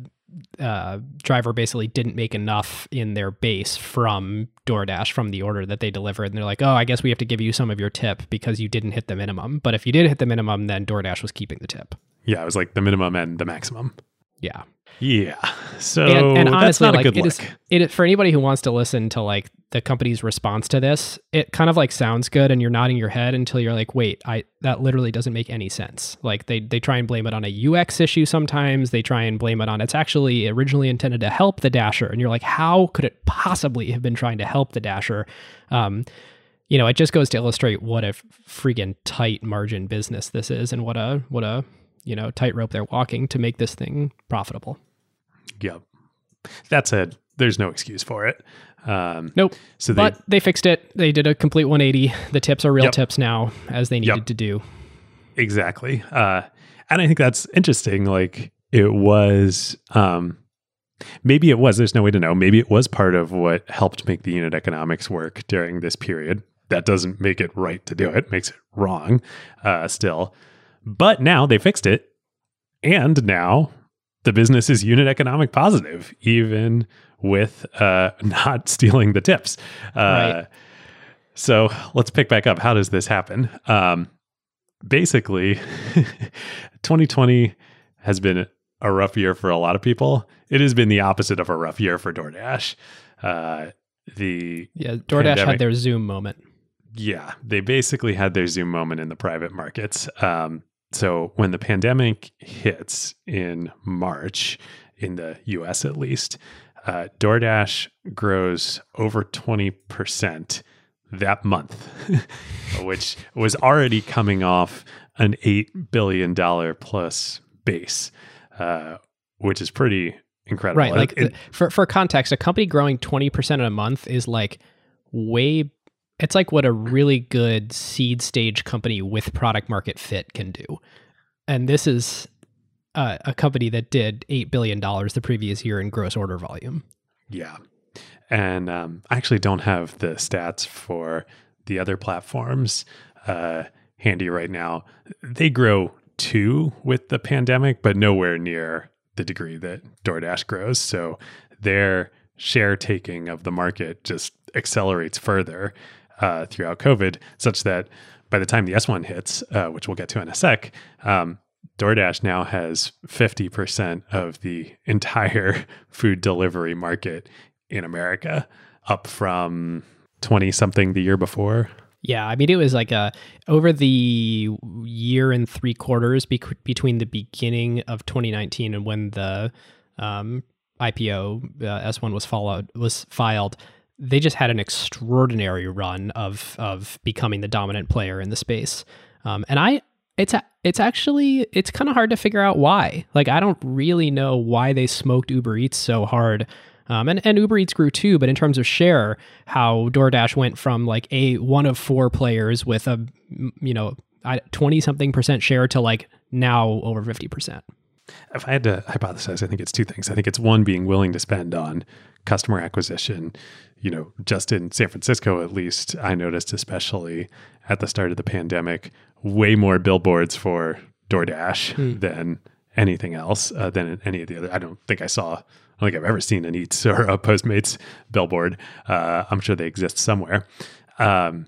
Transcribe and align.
uh, 0.60 1.00
driver 1.24 1.54
basically 1.54 1.88
didn't 1.88 2.16
make 2.16 2.34
enough 2.34 2.88
in 2.92 3.16
their 3.16 3.32
base 3.32 3.76
from 3.76 4.48
DoorDash 4.66 5.12
from 5.12 5.30
the 5.30 5.42
order 5.42 5.66
that 5.66 5.80
they 5.80 5.92
delivered. 5.92 6.26
And 6.26 6.38
they're 6.38 6.46
like, 6.46 6.62
oh, 6.62 6.70
I 6.70 6.86
guess 6.86 7.04
we 7.04 7.10
have 7.10 7.18
to 7.20 7.26
give 7.26 7.42
you 7.42 7.52
some 7.52 7.70
of 7.70 7.80
your 7.80 7.90
tip 7.90 8.24
because 8.30 8.60
you 8.60 8.70
didn't 8.70 8.92
hit 8.92 9.08
the 9.08 9.16
minimum. 9.16 9.60
But 9.60 9.74
if 9.74 9.86
you 9.86 9.92
did 9.92 10.08
hit 10.08 10.20
the 10.20 10.26
minimum, 10.26 10.68
then 10.68 10.86
DoorDash 10.86 11.22
was 11.22 11.32
keeping 11.32 11.58
the 11.62 11.68
tip. 11.68 11.96
Yeah, 12.26 12.42
it 12.42 12.46
was 12.46 12.56
like 12.56 12.76
the 12.76 12.82
minimum 12.82 13.16
and 13.16 13.40
the 13.40 13.46
maximum. 13.46 13.94
Yeah. 14.40 14.64
Yeah. 15.00 15.38
So 15.80 16.06
and, 16.06 16.38
and 16.38 16.50
honestly, 16.50 16.66
that's 16.66 16.82
not 16.82 16.96
like 16.96 17.06
a 17.06 17.12
good 17.12 17.20
it 17.20 17.24
look. 17.24 17.42
is, 17.42 17.50
it 17.70 17.82
is 17.84 17.94
for 17.94 18.04
anybody 18.04 18.32
who 18.32 18.40
wants 18.40 18.62
to 18.64 18.72
listen 18.72 19.10
to 19.10 19.22
like 19.22 19.50
the 19.72 19.82
company's 19.82 20.24
response 20.24 20.68
to 20.70 20.80
this. 20.80 21.20
It 21.32 21.52
kind 21.52 21.70
of 21.70 21.78
like 21.78 21.92
sounds 21.92 22.28
good, 22.28 22.52
and 22.52 22.62
you're 22.62 22.72
nodding 22.72 22.98
your 22.98 23.10
head 23.10 23.34
until 23.34 23.60
you're 23.60 23.74
like, 23.74 23.96
wait, 23.96 24.22
I 24.26 24.44
that 24.62 24.82
literally 24.82 25.12
doesn't 25.12 25.32
make 25.32 25.50
any 25.50 25.70
sense. 25.70 26.18
Like 26.22 26.48
they 26.48 26.60
they 26.60 26.80
try 26.80 26.98
and 26.98 27.08
blame 27.08 27.28
it 27.28 27.34
on 27.34 27.46
a 27.46 27.68
UX 27.68 28.00
issue 28.00 28.26
sometimes. 28.26 28.92
They 28.92 29.02
try 29.02 29.24
and 29.24 29.40
blame 29.40 29.62
it 29.62 29.70
on 29.70 29.80
it's 29.82 29.96
actually 29.96 30.48
originally 30.48 30.90
intended 30.90 31.22
to 31.22 31.30
help 31.30 31.62
the 31.62 31.70
dasher, 31.70 32.08
and 32.08 32.20
you're 32.20 32.30
like, 32.30 32.44
how 32.44 32.88
could 32.88 33.06
it 33.06 33.26
possibly 33.26 33.92
have 33.92 34.02
been 34.02 34.16
trying 34.16 34.38
to 34.40 34.46
help 34.46 34.74
the 34.74 34.82
dasher? 34.82 35.26
Um, 35.72 36.04
you 36.68 36.78
know, 36.78 36.88
it 36.88 36.96
just 36.96 37.14
goes 37.14 37.30
to 37.30 37.38
illustrate 37.38 37.82
what 37.82 38.04
a 38.04 38.14
freaking 38.48 38.96
tight 39.04 39.44
margin 39.44 39.88
business 39.88 40.30
this 40.30 40.52
is, 40.52 40.74
and 40.74 40.84
what 40.84 40.98
a 40.98 41.24
what 41.30 41.44
a 41.44 41.64
you 42.04 42.16
know 42.16 42.32
tightrope 42.32 42.72
they're 42.72 42.86
walking 42.86 43.28
to 43.30 43.40
make 43.40 43.58
this 43.58 43.76
thing 43.76 44.12
profitable. 44.30 44.78
Yep. 45.62 45.82
That 46.70 46.88
said, 46.88 47.18
there's 47.38 47.60
no 47.60 47.70
excuse 47.70 48.04
for 48.04 48.26
it. 48.28 48.44
Um, 48.86 49.34
Nope. 49.36 49.56
so 49.78 49.92
they 49.94 50.02
but 50.02 50.22
they 50.28 50.40
fixed 50.40 50.66
it. 50.66 50.92
They 50.96 51.12
did 51.12 51.28
a 51.28 51.36
complete 51.36 51.66
180. 51.66 52.14
The 52.32 52.40
tips 52.40 52.64
are 52.64 52.72
real 52.72 52.86
Yep. 52.86 52.94
tips 52.94 53.18
now, 53.18 53.52
as 53.68 53.90
they 53.90 54.00
needed 54.00 54.18
Yep. 54.18 54.26
to 54.28 54.34
do. 54.34 54.62
exactly, 55.36 56.04
uh, 56.12 56.42
and 56.90 57.02
I 57.02 57.06
think 57.08 57.18
that's 57.18 57.48
interesting. 57.54 58.06
Like 58.06 58.52
it 58.72 58.94
was, 58.94 59.78
um, 59.92 60.38
maybe 61.24 61.50
it 61.50 61.60
was. 61.60 61.78
There's 61.78 61.94
no 61.96 62.04
way 62.04 62.12
to 62.12 62.20
know. 62.20 62.34
Maybe 62.36 62.60
it 62.60 62.70
was 62.70 62.88
part 62.88 63.16
of 63.16 63.32
what 63.32 63.70
helped 63.70 64.08
make 64.08 64.24
the 64.24 64.32
unit 64.34 64.54
economics 64.54 65.10
work 65.10 65.44
during 65.48 65.80
this 65.82 65.96
period. 65.96 66.44
That 66.70 66.86
doesn't 66.86 67.20
make 67.20 67.42
it 67.42 67.52
right 67.56 67.86
to 67.86 67.96
do 67.96 68.10
it. 68.10 68.32
Makes 68.32 68.50
it 68.52 68.56
wrong, 68.76 69.22
uh, 69.64 69.88
still. 69.88 70.34
But 70.86 71.22
now 71.22 71.46
they 71.46 71.58
fixed 71.58 71.86
it, 71.86 72.10
and 72.84 73.24
now 73.26 73.72
the 74.24 74.34
business 74.34 74.70
is 74.70 74.84
unit 74.84 75.08
economic 75.08 75.52
positive, 75.52 76.14
even 76.22 76.86
with 77.22 77.66
uh, 77.82 78.12
not 78.22 78.68
stealing 78.70 79.14
the 79.14 79.22
tips. 79.22 79.58
Uh, 79.96 80.00
Right. 80.00 80.46
So 81.36 81.70
let's 81.94 82.10
pick 82.10 82.28
back 82.28 82.48
up. 82.48 82.60
How 82.60 82.74
does 82.74 82.90
this 82.90 83.08
happen? 83.08 83.50
Um, 83.66 84.10
basically, 84.86 85.56
2020 86.84 87.56
has 88.00 88.20
been 88.20 88.46
a 88.82 88.92
rough 88.92 89.18
year 89.18 89.34
for 89.36 89.50
a 89.50 89.58
lot 89.58 89.76
of 89.76 89.82
people. 89.82 90.28
It 90.50 90.62
has 90.62 90.74
been 90.74 90.90
the 90.90 91.00
opposite 91.02 91.40
of 91.40 91.50
a 91.50 91.56
rough 91.56 91.80
year 91.80 91.98
for 91.98 92.12
DoorDash. 92.14 92.76
Uh, 93.22 93.68
the 94.16 94.68
Yeah, 94.74 94.96
DoorDash 94.96 95.08
Pandemic. 95.24 95.48
had 95.48 95.60
their 95.60 95.74
Zoom 95.74 96.06
moment. 96.06 96.38
yeah, 96.96 97.34
they 97.44 97.60
basically 97.62 98.16
had 98.16 98.34
their 98.34 98.48
Zoom 98.48 98.70
moment 98.72 99.00
in 99.00 99.10
the 99.10 99.16
private 99.16 99.54
markets. 99.54 100.10
Um, 100.22 100.64
so 100.92 101.32
when 101.36 101.52
the 101.52 101.60
pandemic 101.60 102.32
hits 102.38 103.16
in 103.28 103.72
March, 103.86 104.58
in 104.98 105.16
the 105.16 105.38
US 105.46 105.86
at 105.86 105.98
least, 105.98 106.38
uh, 106.86 107.08
DoorDash 107.20 107.90
grows 108.14 108.82
over 108.96 109.24
20% 109.24 110.62
that 111.12 111.44
month, 111.46 111.88
which 112.82 113.18
was 113.36 113.56
already 113.58 114.02
coming 114.02 114.44
off 114.44 114.86
an 115.18 115.36
$8 115.44 115.92
billion 115.92 116.34
plus 116.76 117.42
base, 117.66 118.12
uh, 118.58 118.98
which 119.38 119.62
is 119.62 119.70
pretty 119.72 120.16
incredible. 120.46 120.80
Right. 120.80 120.94
Like 120.94 121.14
It- 121.18 121.32
the- 121.34 121.38
for 121.52 121.70
for 121.70 121.86
context, 121.86 122.32
a 122.32 122.38
company 122.38 122.66
growing 122.66 122.98
20% 122.98 123.56
in 123.56 123.62
a 123.62 123.70
month 123.70 124.08
is 124.08 124.28
like 124.28 124.60
way 125.12 125.64
it's 126.20 126.36
like 126.36 126.52
what 126.52 126.66
a 126.66 126.72
really 126.72 127.20
good 127.20 127.72
seed 127.72 128.22
stage 128.22 128.64
company 128.64 129.02
with 129.02 129.34
product 129.34 129.70
market 129.70 129.98
fit 129.98 130.34
can 130.34 130.52
do. 130.52 130.66
And 131.48 131.68
this 131.68 131.88
is 131.88 132.28
a 132.96 133.34
company 133.34 133.70
that 133.70 133.92
did 133.92 134.26
8 134.30 134.52
billion 134.52 134.80
dollars 134.80 135.14
the 135.14 135.22
previous 135.22 135.64
year 135.64 135.80
in 135.80 135.90
gross 135.90 136.18
order 136.18 136.38
volume. 136.38 136.84
Yeah. 137.30 137.58
And 138.30 138.70
um, 138.70 139.04
I 139.10 139.18
actually 139.18 139.40
don't 139.40 139.60
have 139.60 139.98
the 140.00 140.16
stats 140.16 140.66
for 140.66 141.26
the 141.66 141.80
other 141.80 141.98
platforms 141.98 142.84
uh, 143.26 143.64
handy 143.98 144.30
right 144.30 144.50
now. 144.50 144.86
They 145.24 145.50
grow 145.50 145.94
too 146.18 146.74
with 146.84 147.10
the 147.10 147.20
pandemic, 147.20 147.82
but 147.82 147.96
nowhere 147.96 148.38
near 148.38 148.92
the 149.16 149.24
degree 149.24 149.58
that 149.58 149.82
DoorDash 150.04 150.48
grows. 150.48 150.80
So 150.80 151.18
their 151.60 152.12
share 152.36 152.76
taking 152.76 153.30
of 153.30 153.44
the 153.44 153.52
market 153.52 154.04
just 154.04 154.34
accelerates 154.56 155.18
further 155.18 155.74
uh, 156.20 156.46
throughout 156.46 156.80
COVID, 156.80 157.18
such 157.38 157.64
that 157.64 157.88
by 158.30 158.40
the 158.40 158.46
time 158.46 158.66
the 158.66 158.74
S1 158.74 159.06
hits, 159.06 159.44
uh, 159.52 159.68
which 159.68 159.88
we'll 159.88 159.96
get 159.96 160.10
to 160.10 160.22
in 160.22 160.30
a 160.30 160.36
sec, 160.36 160.72
um, 161.04 161.40
DoorDash 161.78 162.24
now 162.24 162.44
has 162.44 162.92
50% 163.08 164.04
of 164.12 164.42
the 164.42 164.74
entire 164.86 165.66
food 165.90 166.22
delivery 166.22 166.76
market 166.76 167.30
in 167.70 167.84
America, 167.84 168.48
up 168.88 169.08
from 169.08 169.84
20 170.22 170.52
something 170.52 170.94
the 170.94 171.02
year 171.02 171.18
before. 171.18 171.70
Yeah, 172.02 172.26
I 172.26 172.36
mean, 172.36 172.50
it 172.50 172.56
was 172.56 172.74
like 172.74 172.92
a 172.92 173.12
over 173.48 173.74
the 173.74 174.50
year 174.84 175.32
and 175.32 175.50
three 175.50 175.74
quarters 175.74 176.26
between 176.26 176.98
the 176.98 177.06
beginning 177.06 177.82
of 177.82 178.06
2019 178.06 178.74
and 178.74 178.86
when 178.86 179.10
the 179.10 179.52
um, 179.98 180.44
IPO 180.80 181.62
uh, 181.62 181.90
S1 181.90 182.14
was 182.14 182.26
followed 182.26 182.70
was 182.74 183.06
filed. 183.10 183.58
They 184.00 184.20
just 184.20 184.38
had 184.38 184.50
an 184.50 184.60
extraordinary 184.60 185.68
run 185.68 186.12
of 186.12 186.56
of 186.58 187.00
becoming 187.04 187.42
the 187.42 187.48
dominant 187.48 187.90
player 187.90 188.22
in 188.22 188.30
the 188.30 188.36
space, 188.36 188.86
um, 189.26 189.44
and 189.50 189.60
I 189.60 189.82
it's 190.18 190.34
it's 190.64 190.80
actually 190.80 191.48
it's 191.54 191.72
kind 191.72 191.90
of 191.90 191.96
hard 191.96 192.10
to 192.10 192.18
figure 192.18 192.42
out 192.42 192.58
why. 192.58 193.06
Like, 193.14 193.30
I 193.30 193.40
don't 193.40 193.58
really 193.64 194.12
know 194.12 194.36
why 194.36 194.74
they 194.74 194.86
smoked 194.86 195.32
Uber 195.32 195.58
Eats 195.58 195.78
so 195.78 196.06
hard. 196.06 196.46
Um, 196.88 197.08
and, 197.08 197.26
and 197.26 197.38
Uber 197.38 197.58
Eats 197.60 197.74
grew 197.74 197.90
too, 197.92 198.18
but 198.20 198.30
in 198.30 198.36
terms 198.36 198.58
of 198.58 198.66
share, 198.68 199.18
how 199.46 199.90
DoorDash 199.90 200.36
went 200.36 200.58
from 200.58 200.86
like 200.86 201.08
a 201.12 201.38
one 201.38 201.66
of 201.66 201.78
four 201.78 202.10
players 202.10 202.66
with 202.66 202.88
a 202.88 203.06
you 203.62 203.74
know 203.74 203.96
twenty 204.52 204.82
something 204.82 205.12
percent 205.12 205.42
share 205.42 205.68
to 205.70 205.80
like 205.80 206.10
now 206.32 206.68
over 206.84 207.04
fifty 207.04 207.28
percent. 207.28 207.64
If 208.34 208.48
I 208.48 208.54
had 208.54 208.64
to 208.64 208.84
hypothesize, 208.88 209.44
I 209.44 209.48
think 209.48 209.62
it's 209.62 209.72
two 209.72 209.86
things. 209.86 210.10
I 210.10 210.16
think 210.16 210.28
it's 210.28 210.40
one 210.40 210.64
being 210.64 210.86
willing 210.86 211.14
to 211.14 211.20
spend 211.20 211.54
on 211.54 211.86
customer 212.26 212.60
acquisition. 212.60 213.34
You 213.82 213.92
know, 213.92 214.14
just 214.26 214.52
in 214.52 214.72
San 214.72 214.90
Francisco, 214.90 215.42
at 215.42 215.54
least, 215.54 215.96
I 216.02 216.16
noticed, 216.16 216.54
especially 216.54 217.30
at 217.70 217.80
the 217.80 217.88
start 217.88 218.12
of 218.12 218.18
the 218.18 218.24
pandemic, 218.24 218.92
way 219.24 219.56
more 219.56 219.80
billboards 219.80 220.36
for 220.36 220.80
DoorDash 221.10 222.00
than 222.00 222.40
anything 222.76 223.14
else, 223.14 223.52
uh, 223.56 223.70
than 223.70 224.02
any 224.06 224.22
of 224.22 224.28
the 224.28 224.38
other. 224.38 224.54
I 224.54 224.60
don't 224.60 224.80
think 224.88 225.02
I 225.02 225.08
saw, 225.08 225.36
I 225.36 225.44
don't 225.80 225.92
think 225.92 225.96
I've 225.96 226.10
ever 226.10 226.22
seen 226.22 226.46
an 226.46 226.56
Eats 226.56 226.86
or 226.86 227.04
a 227.04 227.18
Postmates 227.18 227.78
billboard. 228.12 228.58
Uh, 228.88 229.24
I'm 229.32 229.40
sure 229.40 229.56
they 229.56 229.68
exist 229.68 229.98
somewhere. 229.98 230.46
Um, 230.98 231.48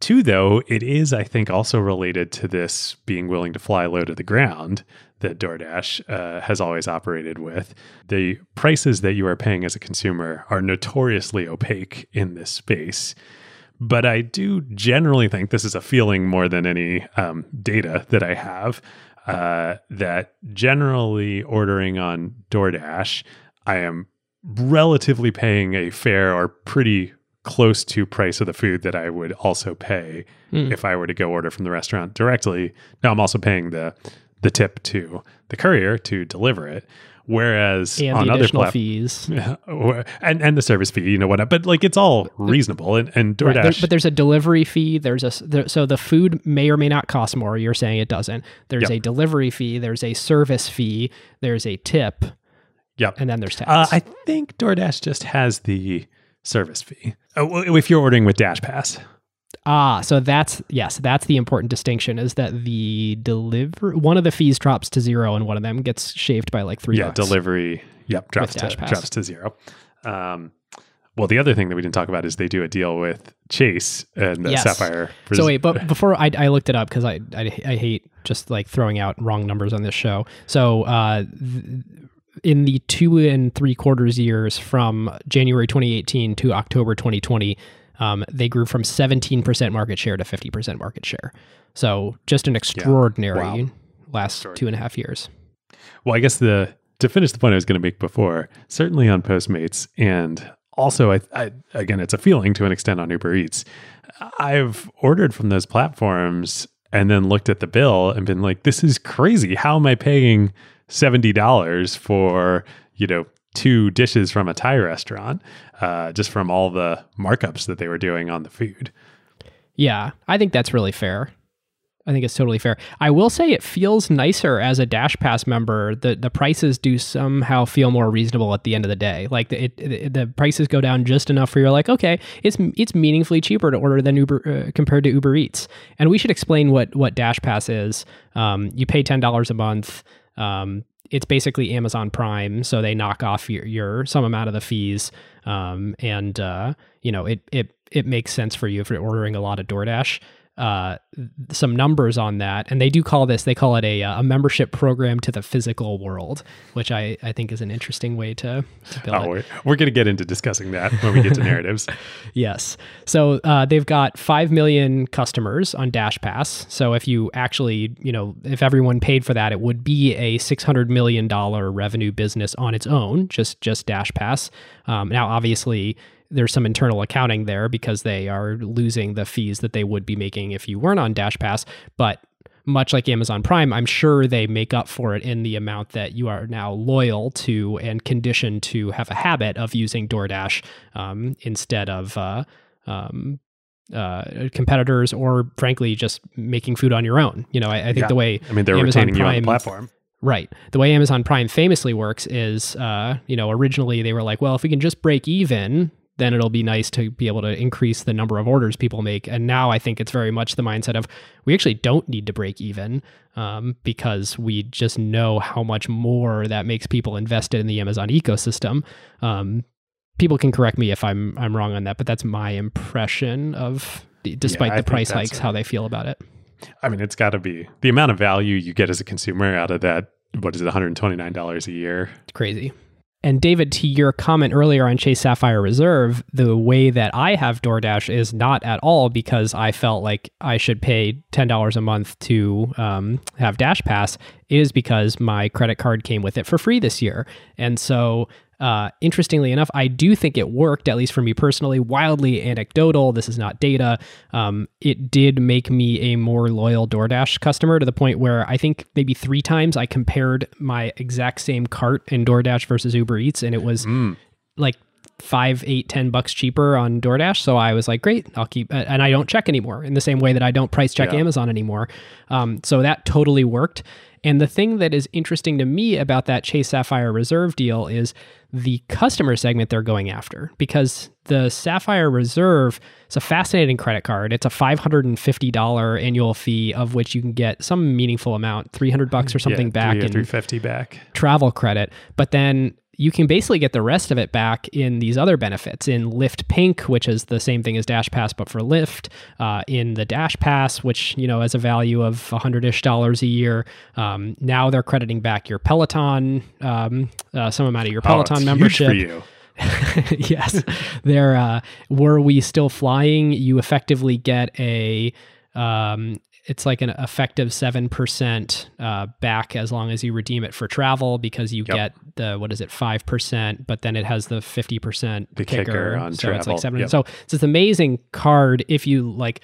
Two, 0.00 0.22
though, 0.22 0.62
it 0.68 0.82
is, 0.82 1.14
I 1.14 1.24
think, 1.24 1.48
also 1.48 1.78
related 1.78 2.30
to 2.32 2.48
this 2.48 2.96
being 3.06 3.28
willing 3.28 3.54
to 3.54 3.58
fly 3.58 3.86
low 3.86 4.02
to 4.02 4.14
the 4.14 4.22
ground 4.22 4.84
that 5.20 5.38
DoorDash 5.38 6.08
uh, 6.08 6.40
has 6.42 6.60
always 6.60 6.86
operated 6.88 7.38
with. 7.38 7.74
The 8.08 8.38
prices 8.54 9.00
that 9.00 9.12
you 9.14 9.26
are 9.26 9.36
paying 9.36 9.64
as 9.64 9.74
a 9.74 9.78
consumer 9.78 10.44
are 10.50 10.60
notoriously 10.60 11.48
opaque 11.48 12.08
in 12.12 12.34
this 12.34 12.50
space. 12.50 13.14
But 13.80 14.04
I 14.04 14.20
do 14.20 14.60
generally 14.60 15.28
think 15.28 15.50
this 15.50 15.64
is 15.64 15.74
a 15.74 15.80
feeling 15.80 16.26
more 16.26 16.48
than 16.48 16.66
any 16.66 17.06
um, 17.16 17.44
data 17.62 18.06
that 18.10 18.22
I 18.22 18.34
have 18.34 18.80
uh, 19.26 19.76
that 19.90 20.34
generally 20.52 21.42
ordering 21.42 21.98
on 21.98 22.34
DoorDash, 22.50 23.24
I 23.66 23.76
am 23.76 24.06
relatively 24.44 25.30
paying 25.30 25.74
a 25.74 25.90
fair 25.90 26.34
or 26.34 26.48
pretty 26.48 27.14
close 27.42 27.84
to 27.84 28.06
price 28.06 28.40
of 28.40 28.46
the 28.46 28.52
food 28.52 28.82
that 28.82 28.94
I 28.94 29.10
would 29.10 29.32
also 29.32 29.74
pay 29.74 30.24
Hmm. 30.50 30.70
if 30.72 30.84
I 30.84 30.94
were 30.94 31.08
to 31.08 31.14
go 31.14 31.30
order 31.30 31.50
from 31.50 31.64
the 31.64 31.70
restaurant 31.72 32.14
directly. 32.14 32.72
Now 33.02 33.10
I'm 33.10 33.18
also 33.18 33.38
paying 33.38 33.70
the 33.70 33.92
the 34.44 34.50
tip 34.50 34.80
to 34.84 35.22
the 35.48 35.56
courier 35.56 35.98
to 35.98 36.24
deliver 36.24 36.68
it. 36.68 36.88
Whereas 37.26 37.98
And 38.00 38.10
on 38.18 38.26
the 38.26 38.32
other 38.34 38.40
additional 38.42 38.62
platforms, 38.64 39.26
fees. 39.26 39.30
and 40.20 40.42
and 40.42 40.58
the 40.58 40.62
service 40.62 40.90
fee, 40.90 41.10
you 41.10 41.16
know 41.16 41.26
what? 41.26 41.48
But 41.48 41.64
like 41.64 41.82
it's 41.82 41.96
all 41.96 42.28
reasonable, 42.36 42.96
and 42.96 43.10
and 43.14 43.34
DoorDash. 43.34 43.46
Right, 43.54 43.62
there- 43.62 43.72
but 43.80 43.88
there's 43.90 44.04
a 44.04 44.10
delivery 44.10 44.64
fee. 44.64 44.98
There's 44.98 45.24
a 45.24 45.32
there, 45.42 45.66
so 45.66 45.86
the 45.86 45.96
food 45.96 46.44
may 46.44 46.68
or 46.70 46.76
may 46.76 46.90
not 46.90 47.06
cost 47.08 47.34
more. 47.34 47.56
You're 47.56 47.72
saying 47.72 47.98
it 47.98 48.08
doesn't. 48.08 48.44
There's 48.68 48.82
Yep. 48.82 48.90
a 48.90 48.98
delivery 49.00 49.48
fee. 49.50 49.78
There's 49.78 50.04
a 50.04 50.12
service 50.12 50.68
fee. 50.68 51.10
There's 51.40 51.64
a 51.64 51.76
tip, 51.78 52.26
yep. 52.98 53.18
and 53.18 53.30
then 53.30 53.40
there's 53.40 53.56
tax. 53.56 53.70
Uh, 53.70 53.86
I 53.90 54.00
think 54.26 54.58
DoorDash 54.58 55.00
just 55.00 55.22
has 55.22 55.60
the 55.60 56.06
service 56.42 56.82
fee. 56.82 57.14
Uh, 57.38 57.46
if 57.74 57.88
you're 57.88 58.00
ordering 58.02 58.26
with 58.26 58.36
Dash 58.36 58.60
Pass, 58.60 58.98
Ah, 59.66 60.02
so 60.02 60.20
that's 60.20 60.60
yes, 60.68 60.98
that's 60.98 61.26
the 61.26 61.36
important 61.36 61.70
distinction 61.70 62.18
is 62.18 62.34
that 62.34 62.64
the 62.64 63.16
deliver 63.22 63.92
one 63.96 64.16
of 64.18 64.24
the 64.24 64.30
fees 64.30 64.58
drops 64.58 64.90
to 64.90 65.00
zero 65.00 65.34
and 65.34 65.46
one 65.46 65.56
of 65.56 65.62
them 65.62 65.80
gets 65.82 66.12
shaved 66.12 66.50
by 66.50 66.62
like 66.62 66.80
three. 66.80 66.98
yeah, 66.98 67.06
bucks. 67.06 67.16
delivery. 67.16 67.82
Yep, 68.06 68.30
drops 68.30 68.54
to 68.54 68.76
Pass. 68.76 68.90
drops 68.90 69.10
to 69.10 69.22
zero. 69.22 69.54
Um, 70.04 70.52
well, 71.16 71.28
the 71.28 71.38
other 71.38 71.54
thing 71.54 71.68
that 71.70 71.76
we 71.76 71.80
didn't 71.82 71.94
talk 71.94 72.08
about 72.08 72.24
is 72.26 72.36
they 72.36 72.48
do 72.48 72.62
a 72.62 72.68
deal 72.68 72.98
with 72.98 73.32
Chase 73.48 74.04
and 74.16 74.44
Yes. 74.50 74.64
Sapphire. 74.64 75.10
Res- 75.30 75.38
So 75.38 75.46
wait, 75.46 75.58
but 75.58 75.86
before 75.86 76.14
I, 76.20 76.30
I 76.36 76.48
looked 76.48 76.68
it 76.68 76.74
up 76.76 76.88
because 76.90 77.04
I, 77.04 77.20
I 77.34 77.44
I 77.64 77.76
hate 77.76 78.04
just 78.24 78.50
like 78.50 78.68
throwing 78.68 78.98
out 78.98 79.14
wrong 79.22 79.46
numbers 79.46 79.72
on 79.72 79.82
this 79.82 79.94
show. 79.94 80.26
So 80.46 80.82
uh, 80.82 81.22
th- 81.22 81.84
in 82.42 82.64
the 82.64 82.80
two 82.88 83.16
and 83.18 83.54
three 83.54 83.74
quarters 83.76 84.18
years 84.18 84.58
from 84.58 85.08
January 85.28 85.66
2018 85.68 86.34
to 86.36 86.52
October 86.52 86.94
2020, 86.96 87.56
um, 87.98 88.24
they 88.30 88.48
grew 88.48 88.66
from 88.66 88.82
17% 88.82 89.72
market 89.72 89.98
share 89.98 90.16
to 90.16 90.24
50% 90.24 90.78
market 90.78 91.04
share. 91.06 91.32
So 91.74 92.16
just 92.26 92.46
an 92.48 92.56
extraordinary 92.56 93.38
Wow. 93.64 93.70
last 94.12 94.46
two 94.54 94.66
and 94.66 94.74
a 94.74 94.78
half 94.78 94.96
years. 94.98 95.28
Well, 96.04 96.14
I 96.14 96.20
guess 96.20 96.38
the 96.38 96.74
to 97.00 97.08
finish 97.08 97.32
the 97.32 97.38
point 97.38 97.52
I 97.52 97.56
was 97.56 97.64
going 97.64 97.80
to 97.80 97.84
make 97.84 97.98
before, 97.98 98.48
certainly 98.68 99.08
on 99.08 99.20
Postmates, 99.22 99.88
and 99.98 100.52
also, 100.76 101.12
I, 101.12 101.20
I 101.34 101.50
again, 101.74 102.00
it's 102.00 102.14
a 102.14 102.18
feeling 102.18 102.54
to 102.54 102.64
an 102.64 102.72
extent 102.72 103.00
on 103.00 103.10
Uber 103.10 103.34
Eats. 103.34 103.64
I've 104.38 104.90
ordered 105.02 105.34
from 105.34 105.48
those 105.48 105.66
platforms 105.66 106.66
and 106.92 107.10
then 107.10 107.28
looked 107.28 107.48
at 107.48 107.60
the 107.60 107.66
bill 107.66 108.10
and 108.10 108.24
been 108.26 108.42
like, 108.42 108.62
"This 108.62 108.82
is 108.84 108.98
crazy. 108.98 109.54
How 109.56 109.76
am 109.76 109.86
I 109.86 109.94
paying 109.96 110.52
seventy 110.88 111.32
dollars 111.32 111.96
for 111.96 112.64
you 112.96 113.06
know 113.06 113.26
two 113.54 113.90
dishes 113.92 114.30
from 114.30 114.48
a 114.48 114.54
Thai 114.54 114.76
restaurant 114.76 115.40
uh, 115.80 116.12
just 116.12 116.30
from 116.30 116.50
all 116.50 116.70
the 116.70 117.04
markups 117.18 117.66
that 117.66 117.78
they 117.78 117.88
were 117.88 117.98
doing 117.98 118.28
on 118.30 118.42
the 118.42 118.50
food?" 118.50 118.92
Yeah, 119.76 120.10
I 120.28 120.38
think 120.38 120.52
that's 120.52 120.72
really 120.72 120.92
fair. 120.92 121.30
I 122.06 122.12
think 122.12 122.22
it's 122.22 122.34
totally 122.34 122.58
fair. 122.58 122.76
I 123.00 123.10
will 123.10 123.30
say 123.30 123.50
it 123.50 123.62
feels 123.62 124.10
nicer 124.10 124.60
as 124.60 124.78
a 124.78 124.84
Dash 124.84 125.16
Pass 125.16 125.46
member. 125.46 125.94
The 125.94 126.14
the 126.14 126.28
prices 126.28 126.76
do 126.76 126.98
somehow 126.98 127.64
feel 127.64 127.90
more 127.90 128.10
reasonable 128.10 128.52
at 128.52 128.64
the 128.64 128.74
end 128.74 128.84
of 128.84 128.90
the 128.90 128.94
day. 128.96 129.26
Like 129.30 129.48
the, 129.48 129.64
it, 129.64 129.72
it- 129.80 130.12
the 130.12 130.26
prices 130.26 130.68
go 130.68 130.82
down 130.82 131.06
just 131.06 131.30
enough 131.30 131.54
where 131.54 131.62
you're 131.62 131.70
like, 131.70 131.88
okay, 131.88 132.20
it's 132.42 132.58
it's 132.76 132.94
meaningfully 132.94 133.40
cheaper 133.40 133.70
to 133.70 133.78
order 133.78 134.02
than 134.02 134.16
Uber 134.16 134.66
uh, 134.68 134.70
compared 134.74 135.04
to 135.04 135.10
Uber 135.10 135.34
Eats. 135.34 135.66
And 135.98 136.10
we 136.10 136.18
should 136.18 136.30
explain 136.30 136.72
what 136.72 136.94
what 136.94 137.14
Dash 137.14 137.38
Pass 137.40 137.70
is. 137.70 138.04
Um, 138.34 138.70
you 138.74 138.84
pay 138.84 139.02
ten 139.02 139.18
dollars 139.20 139.50
a 139.50 139.54
month. 139.54 140.04
Um, 140.36 140.84
it's 141.14 141.24
basically 141.24 141.72
Amazon 141.74 142.10
Prime, 142.10 142.64
so 142.64 142.82
they 142.82 142.92
knock 142.92 143.22
off 143.22 143.48
your, 143.48 143.64
your 143.64 144.04
some 144.04 144.24
amount 144.24 144.48
of 144.48 144.52
the 144.52 144.60
fees, 144.60 145.12
um, 145.46 145.94
and 146.00 146.40
uh, 146.40 146.74
you 147.02 147.12
know 147.12 147.24
it 147.24 147.40
it 147.52 147.72
it 147.92 148.04
makes 148.04 148.32
sense 148.32 148.56
for 148.56 148.66
you 148.66 148.80
if 148.80 148.90
you're 148.90 149.00
ordering 149.00 149.36
a 149.36 149.40
lot 149.40 149.60
of 149.60 149.68
DoorDash. 149.68 150.18
Uh, 150.56 150.98
some 151.50 151.74
numbers 151.74 152.16
on 152.16 152.38
that, 152.38 152.70
and 152.70 152.80
they 152.80 152.88
do 152.88 153.02
call 153.02 153.26
this 153.26 153.42
they 153.42 153.56
call 153.56 153.74
it 153.74 153.84
a 153.84 154.04
uh, 154.04 154.20
a 154.20 154.22
membership 154.22 154.70
program 154.70 155.18
to 155.18 155.32
the 155.32 155.42
physical 155.42 155.98
world, 155.98 156.44
which 156.74 156.92
I 156.92 157.16
I 157.24 157.32
think 157.32 157.50
is 157.50 157.60
an 157.60 157.72
interesting 157.72 158.16
way 158.16 158.34
to, 158.34 158.64
to 158.92 159.00
build 159.00 159.16
Oh, 159.16 159.22
it. 159.22 159.28
we're, 159.28 159.44
we're 159.64 159.76
going 159.76 159.86
to 159.88 159.90
get 159.90 160.06
into 160.06 160.24
discussing 160.24 160.70
that 160.70 160.92
when 161.02 161.14
we 161.14 161.22
get 161.22 161.34
to 161.34 161.42
narratives. 161.44 161.88
Yes. 162.34 162.76
So 163.04 163.40
uh, 163.42 163.64
they've 163.66 163.84
got 163.84 164.16
5 164.16 164.52
million 164.52 165.08
customers 165.08 165.74
on 165.74 165.90
Dash 165.90 166.20
Pass. 166.20 166.66
So 166.68 166.92
if 166.94 167.08
you 167.08 167.32
actually, 167.34 167.96
you 167.98 168.12
know, 168.12 168.36
if 168.44 168.62
everyone 168.62 169.00
paid 169.00 169.24
for 169.24 169.34
that, 169.34 169.50
it 169.50 169.60
would 169.60 169.82
be 169.82 170.14
a 170.14 170.38
$600 170.38 170.88
million 170.88 171.26
revenue 171.28 172.12
business 172.12 172.54
on 172.56 172.74
its 172.74 172.86
own, 172.86 173.26
just, 173.28 173.60
just 173.60 173.86
Dash 173.86 174.12
Pass. 174.14 174.50
Um, 174.86 175.08
now, 175.08 175.26
obviously, 175.26 175.96
there's 176.34 176.52
some 176.52 176.66
internal 176.66 177.00
accounting 177.02 177.44
there 177.44 177.68
because 177.68 178.02
they 178.02 178.28
are 178.28 178.56
losing 178.56 179.14
the 179.14 179.24
fees 179.24 179.60
that 179.60 179.72
they 179.72 179.84
would 179.84 180.04
be 180.04 180.16
making 180.16 180.52
if 180.52 180.68
you 180.68 180.78
weren't 180.78 181.00
on 181.00 181.12
Dash 181.14 181.38
Pass. 181.38 181.64
But 181.96 182.20
much 182.66 182.92
like 182.92 183.08
Amazon 183.08 183.42
Prime, 183.42 183.72
I'm 183.72 183.86
sure 183.86 184.26
they 184.26 184.46
make 184.46 184.72
up 184.72 184.88
for 184.88 185.14
it 185.14 185.22
in 185.22 185.42
the 185.42 185.54
amount 185.56 185.90
that 185.90 186.12
you 186.12 186.28
are 186.28 186.46
now 186.46 186.72
loyal 186.72 187.30
to 187.32 187.78
and 187.78 188.02
conditioned 188.04 188.62
to 188.64 188.90
have 188.92 189.10
a 189.10 189.14
habit 189.14 189.56
of 189.58 189.74
using 189.74 190.08
DoorDash 190.08 190.64
um, 190.94 191.36
instead 191.42 191.90
of 191.90 192.16
uh, 192.16 192.44
um, 192.86 193.38
uh, 193.92 194.48
competitors 194.52 195.12
or, 195.12 195.50
frankly, 195.58 195.94
just 195.94 196.20
making 196.36 196.76
food 196.76 196.92
on 196.92 197.04
your 197.04 197.20
own. 197.20 197.46
You 197.50 197.60
know, 197.60 197.68
I, 197.68 197.80
I 197.80 197.84
think 197.92 197.98
Yeah. 197.98 198.06
the 198.08 198.14
way 198.14 198.40
I 198.48 198.52
mean, 198.54 198.64
they're 198.64 198.76
Amazon 198.78 199.02
retaining 199.08 199.20
you 199.20 199.24
on 199.26 199.34
the 199.34 199.40
Prime- 199.42 199.44
platform. 199.44 199.90
Right. 200.22 200.50
The 200.72 200.78
way 200.78 200.92
Amazon 200.94 201.22
Prime 201.22 201.48
famously 201.48 201.92
works 201.92 202.26
is, 202.28 202.76
uh, 202.76 203.18
you 203.26 203.36
know, 203.36 203.50
originally 203.50 204.00
they 204.00 204.14
were 204.14 204.22
like, 204.22 204.40
well, 204.40 204.54
if 204.54 204.62
we 204.62 204.70
can 204.70 204.80
just 204.80 205.02
break 205.02 205.28
even, 205.28 205.90
then 206.16 206.32
it'll 206.32 206.50
be 206.50 206.62
nice 206.62 206.90
to 206.90 207.10
be 207.10 207.26
able 207.26 207.42
to 207.42 207.60
increase 207.60 208.04
the 208.04 208.12
number 208.12 208.38
of 208.38 208.46
orders 208.46 208.76
people 208.76 209.02
make. 209.02 209.26
And 209.26 209.46
now 209.46 209.70
I 209.70 209.78
think 209.78 210.00
it's 210.00 210.12
very 210.12 210.30
much 210.30 210.54
the 210.56 210.62
mindset 210.62 210.96
of 210.96 211.06
we 211.44 211.54
actually 211.54 211.74
don't 211.74 212.08
need 212.08 212.26
to 212.26 212.32
break 212.32 212.60
even 212.60 213.02
um, 213.36 213.76
because 213.82 214.38
we 214.38 214.62
just 214.64 214.98
know 214.98 215.40
how 215.40 215.62
much 215.62 215.88
more 215.88 216.46
that 216.46 216.66
makes 216.66 216.86
people 216.86 217.16
invested 217.16 217.60
in 217.60 217.66
the 217.66 217.80
Amazon 217.80 218.08
ecosystem. 218.08 218.84
Um, 219.22 219.64
people 220.18 220.38
can 220.38 220.52
correct 220.52 220.78
me 220.78 220.90
if 220.90 221.02
I'm 221.02 221.36
I'm 221.38 221.56
wrong 221.56 221.72
on 221.72 221.84
that, 221.84 221.96
but 221.96 222.06
that's 222.06 222.24
my 222.24 222.50
impression 222.50 223.54
of, 223.54 224.06
despite 224.22 224.72
I 224.72 224.76
the 224.76 224.82
price 224.84 225.10
hikes, 225.10 225.38
how 225.38 225.52
they 225.52 225.64
feel 225.64 225.84
about 225.84 226.06
it. 226.06 226.20
I 226.82 226.88
mean, 226.88 227.00
it's 227.00 227.16
got 227.16 227.30
to 227.30 227.38
be 227.38 227.68
the 227.80 227.88
amount 227.88 228.12
of 228.12 228.18
value 228.18 228.56
you 228.56 228.72
get 228.72 228.88
as 228.88 229.00
a 229.00 229.04
consumer 229.04 229.54
out 229.54 229.70
of 229.70 229.80
that. 229.82 230.10
What 230.40 230.54
is 230.54 230.62
it, 230.62 230.68
$129 230.68 231.66
a 231.66 231.72
year? 231.72 232.10
It's 232.24 232.32
crazy. 232.32 232.72
And 233.24 233.40
David, 233.40 233.72
to 233.72 233.86
your 233.86 234.12
comment 234.12 234.52
earlier 234.52 234.86
on 234.86 234.98
Chase 234.98 235.20
Sapphire 235.20 235.62
Reserve, 235.62 236.22
the 236.34 236.58
way 236.58 236.90
that 236.90 237.14
I 237.14 237.36
have 237.36 237.62
DoorDash 237.62 238.14
is 238.14 238.34
not 238.34 238.62
at 238.64 238.78
all 238.82 239.08
because 239.08 239.54
I 239.54 239.72
felt 239.72 240.04
like 240.04 240.30
I 240.42 240.58
should 240.58 240.82
pay 240.82 241.22
ten 241.32 241.48
dollars 241.48 241.74
a 241.74 241.80
month 241.80 242.18
to 242.18 242.70
um, 242.76 243.18
have 243.38 243.56
Dash 243.56 243.80
Pass. 243.80 244.18
It 244.50 244.60
is 244.60 244.72
because 244.72 245.18
my 245.18 245.48
credit 245.48 245.76
card 245.76 246.04
came 246.04 246.20
with 246.20 246.36
it 246.36 246.44
for 246.44 246.58
free 246.58 246.78
this 246.78 247.00
year, 247.00 247.26
and 247.56 247.80
so 247.80 248.28
uh, 248.60 248.90
interestingly 249.00 249.52
enough, 249.52 249.70
I 249.74 249.86
do 249.88 250.14
think 250.16 250.36
it 250.38 250.50
worked, 250.50 250.88
at 250.88 250.96
least 250.96 251.12
for 251.12 251.22
me 251.22 251.34
personally. 251.34 251.78
Wildly 251.80 252.42
anecdotal. 252.42 253.12
This 253.12 253.28
is 253.28 253.38
not 253.38 253.60
data. 253.60 253.98
Um, 254.32 254.68
it 254.80 255.10
did 255.10 255.40
make 255.40 255.70
me 255.70 256.00
a 256.12 256.16
more 256.16 256.48
loyal 256.48 256.86
DoorDash 256.88 257.40
customer 257.40 257.78
to 257.78 257.86
the 257.86 257.92
point 257.92 258.18
where 258.18 258.48
I 258.48 258.56
think 258.56 258.84
maybe 258.94 259.14
three 259.14 259.42
times 259.42 259.76
I 259.76 259.86
compared 259.86 260.48
my 260.58 260.92
exact 260.96 261.40
same 261.40 261.66
cart 261.66 262.02
in 262.12 262.24
DoorDash 262.24 262.66
versus 262.66 262.94
Uber 262.94 263.18
Eats, 263.18 263.42
and 263.42 263.54
it 263.54 263.62
was 263.62 263.84
Mm. 263.86 264.16
like 264.56 264.76
five, 265.20 265.62
eight, 265.66 265.88
ten 265.88 266.10
bucks 266.10 266.34
cheaper 266.34 266.76
on 266.76 267.00
DoorDash. 267.00 267.38
So 267.38 267.56
I 267.56 267.72
was 267.72 267.86
like, 267.86 268.02
great, 268.02 268.26
I'll 268.36 268.46
keep, 268.46 268.72
uh, 268.74 268.78
and 268.88 269.00
I 269.02 269.10
don't 269.10 269.28
check 269.28 269.48
anymore 269.48 269.84
in 269.84 269.94
the 269.94 270.00
same 270.00 270.18
way 270.18 270.32
that 270.32 270.42
I 270.42 270.50
don't 270.50 270.70
price 270.70 270.92
check 270.92 271.12
Yeah. 271.12 271.20
Amazon 271.20 271.48
anymore. 271.48 271.88
Um, 272.30 272.60
so 272.64 272.82
that 272.82 273.04
totally 273.06 273.44
worked. 273.44 273.84
And 274.24 274.40
the 274.40 274.46
thing 274.46 274.78
that 274.78 274.94
is 274.94 275.08
interesting 275.12 275.58
to 275.58 275.66
me 275.66 275.98
about 275.98 276.24
that 276.26 276.42
Chase 276.42 276.70
Sapphire 276.70 277.12
Reserve 277.12 277.54
deal 277.54 277.86
is 277.86 278.14
the 278.52 278.82
customer 278.88 279.36
segment 279.36 279.68
they're 279.68 279.82
going 279.82 280.10
after 280.10 280.50
because 280.58 281.10
the 281.24 281.50
Sapphire 281.50 282.10
Reserve 282.10 282.80
is 283.08 283.16
a 283.16 283.20
fascinating 283.20 283.76
credit 283.76 284.02
card. 284.02 284.32
It's 284.32 284.46
a 284.46 284.50
$550 284.50 286.02
annual 286.02 286.34
fee 286.34 286.72
of 286.72 286.94
which 286.94 287.14
you 287.14 287.20
can 287.20 287.32
get 287.32 287.62
some 287.62 287.94
meaningful 287.94 288.34
amount, 288.34 288.72
300 288.72 289.10
bucks 289.10 289.34
or 289.34 289.38
something 289.38 289.68
yeah, 289.68 289.72
back 289.72 289.92
three 289.92 290.02
or 290.02 290.06
in 290.06 290.12
350 290.12 290.58
back. 290.58 291.00
travel 291.12 291.52
credit, 291.52 291.92
but 292.16 292.30
then 292.30 292.74
you 292.96 293.10
can 293.10 293.26
basically 293.26 293.58
get 293.58 293.72
the 293.72 293.82
rest 293.82 294.10
of 294.10 294.18
it 294.18 294.32
back 294.32 294.68
in 294.68 294.98
these 294.98 295.16
other 295.18 295.36
benefits 295.36 295.88
in 295.88 296.10
Lyft 296.10 296.48
Pink, 296.48 296.82
which 296.82 297.08
is 297.08 297.24
the 297.24 297.40
same 297.40 297.62
thing 297.62 297.76
as 297.76 297.84
Dash 297.86 298.08
Pass 298.10 298.32
but 298.32 298.48
for 298.48 298.60
Lyft, 298.60 299.08
uh, 299.38 299.62
in 299.66 299.94
the 299.94 300.04
Dash 300.04 300.36
Pass, 300.36 300.82
which 300.84 301.16
you 301.16 301.26
know 301.26 301.40
has 301.40 301.54
a 301.54 301.58
value 301.58 302.02
of 302.02 302.32
a 302.32 302.38
hundred 302.38 302.64
ish 302.64 302.82
dollars 302.82 303.22
a 303.22 303.26
year. 303.26 303.64
Um, 303.96 304.36
now 304.40 304.70
they're 304.70 304.82
crediting 304.82 305.20
back 305.20 305.48
your 305.48 305.58
Peloton, 305.58 306.42
um, 306.60 307.10
uh, 307.32 307.50
some 307.50 307.66
amount 307.66 307.86
of 307.88 307.92
your 307.92 308.02
Oh, 308.04 308.20
it's 308.20 308.30
Peloton 308.30 308.36
huge 308.38 308.46
membership. 308.46 308.88
for 308.88 308.94
you. 308.94 309.22
yes, 310.18 310.62
there. 311.04 311.36
Uh, 311.36 311.60
were 311.88 312.20
we 312.20 312.40
still 312.40 312.68
flying? 312.68 313.32
You 313.32 313.58
effectively 313.58 314.16
get 314.16 314.58
a. 314.58 315.12
Um, 315.54 316.20
it's 316.46 316.66
like 316.66 316.82
an 316.82 316.90
effective 316.90 317.52
seven 317.52 317.88
percent 317.88 318.68
uh, 318.78 319.06
back 319.20 319.56
as 319.56 319.72
long 319.72 319.90
as 319.90 320.04
you 320.04 320.12
redeem 320.12 320.44
it 320.44 320.52
for 320.52 320.68
travel 320.68 321.16
because 321.18 321.52
you 321.54 321.64
Yep. 321.66 321.74
get 321.76 321.94
the 322.16 322.36
what 322.38 322.52
is 322.52 322.60
it 322.60 322.70
five 322.70 323.06
percent, 323.06 323.66
but 323.66 323.82
then 323.82 323.96
it 323.96 324.04
has 324.04 324.26
the 324.26 324.40
fifty 324.42 324.78
percent 324.78 325.34
The 325.36 325.44
kicker 325.44 325.96
on 325.96 326.12
so 326.12 326.30
it's 326.32 326.44
travel. 326.44 326.52
like 326.54 326.60
seven. 326.60 326.80
Yep. 326.80 326.90
So 326.90 327.00
it's 327.22 327.32
this 327.32 327.42
amazing 327.42 327.98
card 328.12 328.64
if 328.68 328.86
you 328.86 329.10
like 329.10 329.40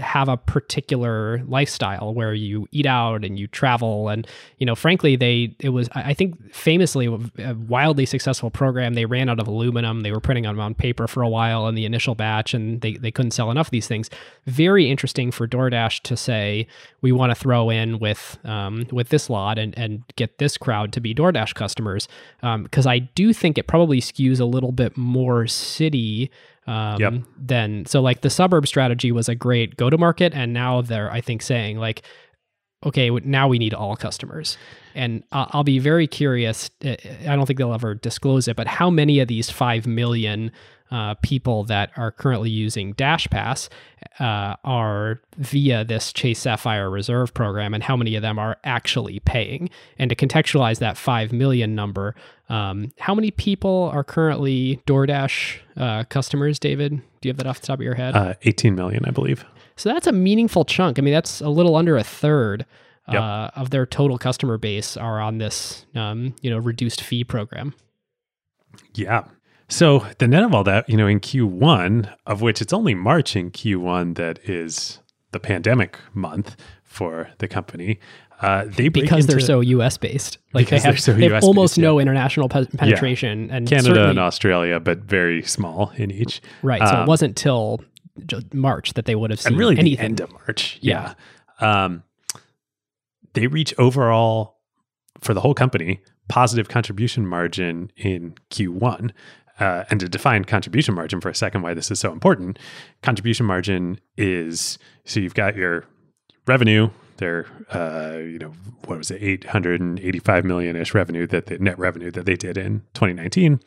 have 0.00 0.28
a 0.28 0.36
particular 0.36 1.42
lifestyle 1.46 2.14
where 2.14 2.32
you 2.32 2.66
eat 2.72 2.86
out 2.86 3.24
and 3.24 3.38
you 3.38 3.46
travel. 3.46 4.08
And 4.08 4.26
you 4.58 4.66
know 4.66 4.74
frankly 4.74 5.16
they 5.16 5.54
it 5.60 5.68
was 5.70 5.88
i 5.94 6.14
think 6.14 6.54
famously 6.54 7.06
a 7.38 7.54
wildly 7.54 8.06
successful 8.06 8.50
program 8.50 8.94
they 8.94 9.04
ran 9.04 9.28
out 9.28 9.38
of 9.38 9.46
aluminum. 9.46 10.00
They 10.00 10.12
were 10.12 10.20
printing 10.20 10.44
them 10.44 10.58
on 10.60 10.74
paper 10.74 11.06
for 11.06 11.22
a 11.22 11.28
while 11.28 11.68
in 11.68 11.74
the 11.74 11.84
initial 11.84 12.14
batch 12.14 12.54
and 12.54 12.80
they, 12.80 12.94
they 12.94 13.10
couldn't 13.10 13.32
sell 13.32 13.50
enough 13.50 13.68
of 13.68 13.70
these 13.70 13.86
things. 13.86 14.08
Very 14.46 14.90
interesting 14.90 15.30
for 15.30 15.46
doordash 15.46 16.00
to 16.02 16.16
say 16.16 16.66
we 17.02 17.12
want 17.12 17.30
to 17.30 17.34
throw 17.34 17.70
in 17.70 17.98
with 17.98 18.38
um, 18.44 18.86
with 18.90 19.10
this 19.10 19.28
lot 19.28 19.58
and, 19.58 19.76
and 19.78 20.04
get 20.16 20.38
this 20.38 20.56
crowd 20.56 20.92
to 20.94 21.00
be 21.00 21.14
doordash 21.14 21.54
customers. 21.54 22.08
Because 22.40 22.86
i 22.86 22.98
do 22.98 23.32
think 23.32 23.58
it 23.58 23.66
probably 23.66 24.00
skews 24.00 24.40
a 24.40 24.44
little 24.44 24.72
bit 24.72 24.96
more 24.96 25.46
city 25.46 26.30
Um, 26.66 27.00
Yep. 27.00 27.12
Then, 27.38 27.86
so 27.86 28.00
like 28.00 28.22
the 28.22 28.30
suburb 28.30 28.66
strategy 28.66 29.12
was 29.12 29.28
a 29.28 29.34
great 29.34 29.76
go 29.76 29.88
to 29.90 29.98
market. 29.98 30.32
And 30.34 30.52
now 30.52 30.82
they're, 30.82 31.10
I 31.12 31.20
think, 31.20 31.42
saying 31.42 31.78
like, 31.78 32.02
okay, 32.84 33.10
now 33.10 33.48
we 33.48 33.58
need 33.58 33.74
all 33.74 33.96
customers. 33.96 34.58
And 34.94 35.22
I- 35.32 35.46
I'll 35.50 35.64
be 35.64 35.78
very 35.78 36.06
curious. 36.06 36.70
uh, 36.84 36.94
I 37.26 37.34
don't 37.36 37.46
think 37.46 37.58
they'll 37.58 37.72
ever 37.72 37.94
disclose 37.94 38.48
it, 38.48 38.56
but 38.56 38.66
how 38.66 38.90
many 38.90 39.18
of 39.20 39.28
these 39.28 39.50
5 39.50 39.86
million 39.86 40.52
uh, 40.92 41.14
people 41.14 41.64
that 41.64 41.90
are 41.96 42.12
currently 42.12 42.48
using 42.50 42.92
Dash 42.92 43.26
Pass 43.28 43.68
uh, 44.20 44.54
are 44.62 45.20
via 45.36 45.84
this 45.84 46.12
Chase 46.12 46.38
Sapphire 46.38 46.88
Reserve 46.88 47.34
program, 47.34 47.74
and 47.74 47.82
how 47.82 47.96
many 47.96 48.14
of 48.14 48.22
them 48.22 48.38
are 48.38 48.56
actually 48.62 49.18
paying? 49.20 49.68
And 49.98 50.08
to 50.10 50.14
contextualize 50.14 50.78
that 50.78 50.96
5 50.96 51.32
million 51.32 51.74
number, 51.74 52.14
um, 52.48 52.92
how 52.98 53.14
many 53.14 53.30
people 53.30 53.90
are 53.92 54.04
currently 54.04 54.80
DoorDash 54.86 55.58
uh, 55.76 56.04
customers, 56.04 56.58
David? 56.58 56.90
Do 57.20 57.28
you 57.28 57.30
have 57.30 57.38
that 57.38 57.46
off 57.46 57.60
the 57.60 57.66
top 57.66 57.78
of 57.78 57.82
your 57.84 57.94
head? 57.94 58.14
Uh, 58.16 58.34
18 58.42 58.74
million, 58.74 59.04
I 59.04 59.10
believe. 59.10 59.44
So 59.76 59.88
that's 59.92 60.06
a 60.06 60.12
meaningful 60.12 60.64
chunk. 60.64 60.98
I 60.98 61.02
mean, 61.02 61.12
that's 61.12 61.40
a 61.40 61.48
little 61.48 61.76
under 61.76 61.96
a 61.96 62.04
third 62.04 62.64
Yep. 63.08 63.22
uh, 63.22 63.50
of 63.54 63.70
their 63.70 63.86
total 63.86 64.18
customer 64.18 64.58
base 64.58 64.96
are 64.96 65.20
on 65.20 65.38
this, 65.38 65.86
um, 65.94 66.34
you 66.42 66.50
know, 66.50 66.58
reduced 66.58 67.00
fee 67.00 67.22
program. 67.22 67.72
Yeah. 68.94 69.26
So 69.68 70.04
the 70.18 70.26
net 70.26 70.42
of 70.42 70.52
all 70.52 70.64
that, 70.64 70.88
you 70.88 70.96
know, 70.96 71.06
in 71.06 71.20
Q1, 71.20 72.12
of 72.26 72.42
which 72.42 72.60
it's 72.60 72.72
only 72.72 72.94
March 72.96 73.36
in 73.36 73.52
Q1 73.52 74.16
that 74.16 74.40
is 74.48 75.00
the 75.30 75.38
pandemic 75.38 75.98
month 76.14 76.56
for 76.86 77.28
the 77.38 77.48
company, 77.48 77.98
uh, 78.40 78.64
they 78.66 78.88
Because 78.88 79.26
they're 79.26 79.40
so 79.40 79.60
U.S. 79.60 79.96
based, 79.96 80.38
like 80.52 80.68
they 80.68 80.78
have, 80.78 81.00
so 81.00 81.12
they 81.12 81.28
have 81.28 81.42
almost 81.42 81.78
yeah. 81.78 81.84
no 81.84 81.98
international 81.98 82.48
pe- 82.48 82.66
penetration, 82.66 83.50
and 83.50 83.68
Canada 83.68 84.08
and 84.10 84.18
Australia, 84.18 84.78
but 84.78 84.98
very 84.98 85.42
small 85.42 85.90
in 85.96 86.10
each. 86.10 86.42
right. 86.62 86.86
So 86.86 86.94
um, 86.94 87.02
it 87.02 87.08
wasn't 87.08 87.36
till 87.36 87.80
March 88.52 88.92
that 88.94 89.06
they 89.06 89.14
would 89.14 89.30
have 89.30 89.40
seen 89.40 89.54
and 89.54 89.58
really 89.58 89.74
the 89.74 89.98
end 89.98 90.20
of 90.20 90.30
March. 90.32 90.78
Yeah. 90.82 91.14
Um, 91.60 92.02
they 93.32 93.46
reach 93.46 93.74
overall 93.78 94.58
for 95.20 95.32
the 95.32 95.40
whole 95.40 95.54
company 95.54 96.00
positive 96.28 96.68
contribution 96.68 97.26
margin 97.26 97.90
in 97.96 98.34
Q1. 98.50 99.12
Uh, 99.58 99.84
and 99.88 100.00
to 100.00 100.08
define 100.08 100.44
contribution 100.44 100.94
margin 100.94 101.18
for 101.20 101.30
a 101.30 101.34
second, 101.34 101.62
why 101.62 101.72
this 101.72 101.90
is 101.90 101.98
so 101.98 102.12
important, 102.12 102.58
contribution 103.02 103.46
margin 103.46 103.98
is 104.18 104.78
so 105.06 105.18
you've 105.18 105.34
got 105.34 105.56
your 105.56 105.86
revenue, 106.46 106.90
their 107.18 107.46
uh, 107.72 108.18
you 108.18 108.38
know 108.38 108.52
what 108.84 108.98
was 108.98 109.10
it, 109.10 109.22
eight 109.22 109.44
hundred 109.44 109.80
and 109.80 109.98
eighty-five 110.00 110.44
million 110.44 110.76
ish 110.76 110.94
revenue 110.94 111.26
that 111.28 111.46
the 111.46 111.58
net 111.58 111.78
revenue 111.78 112.10
that 112.10 112.26
they 112.26 112.36
did 112.36 112.56
in 112.58 112.80
2019. 112.94 113.60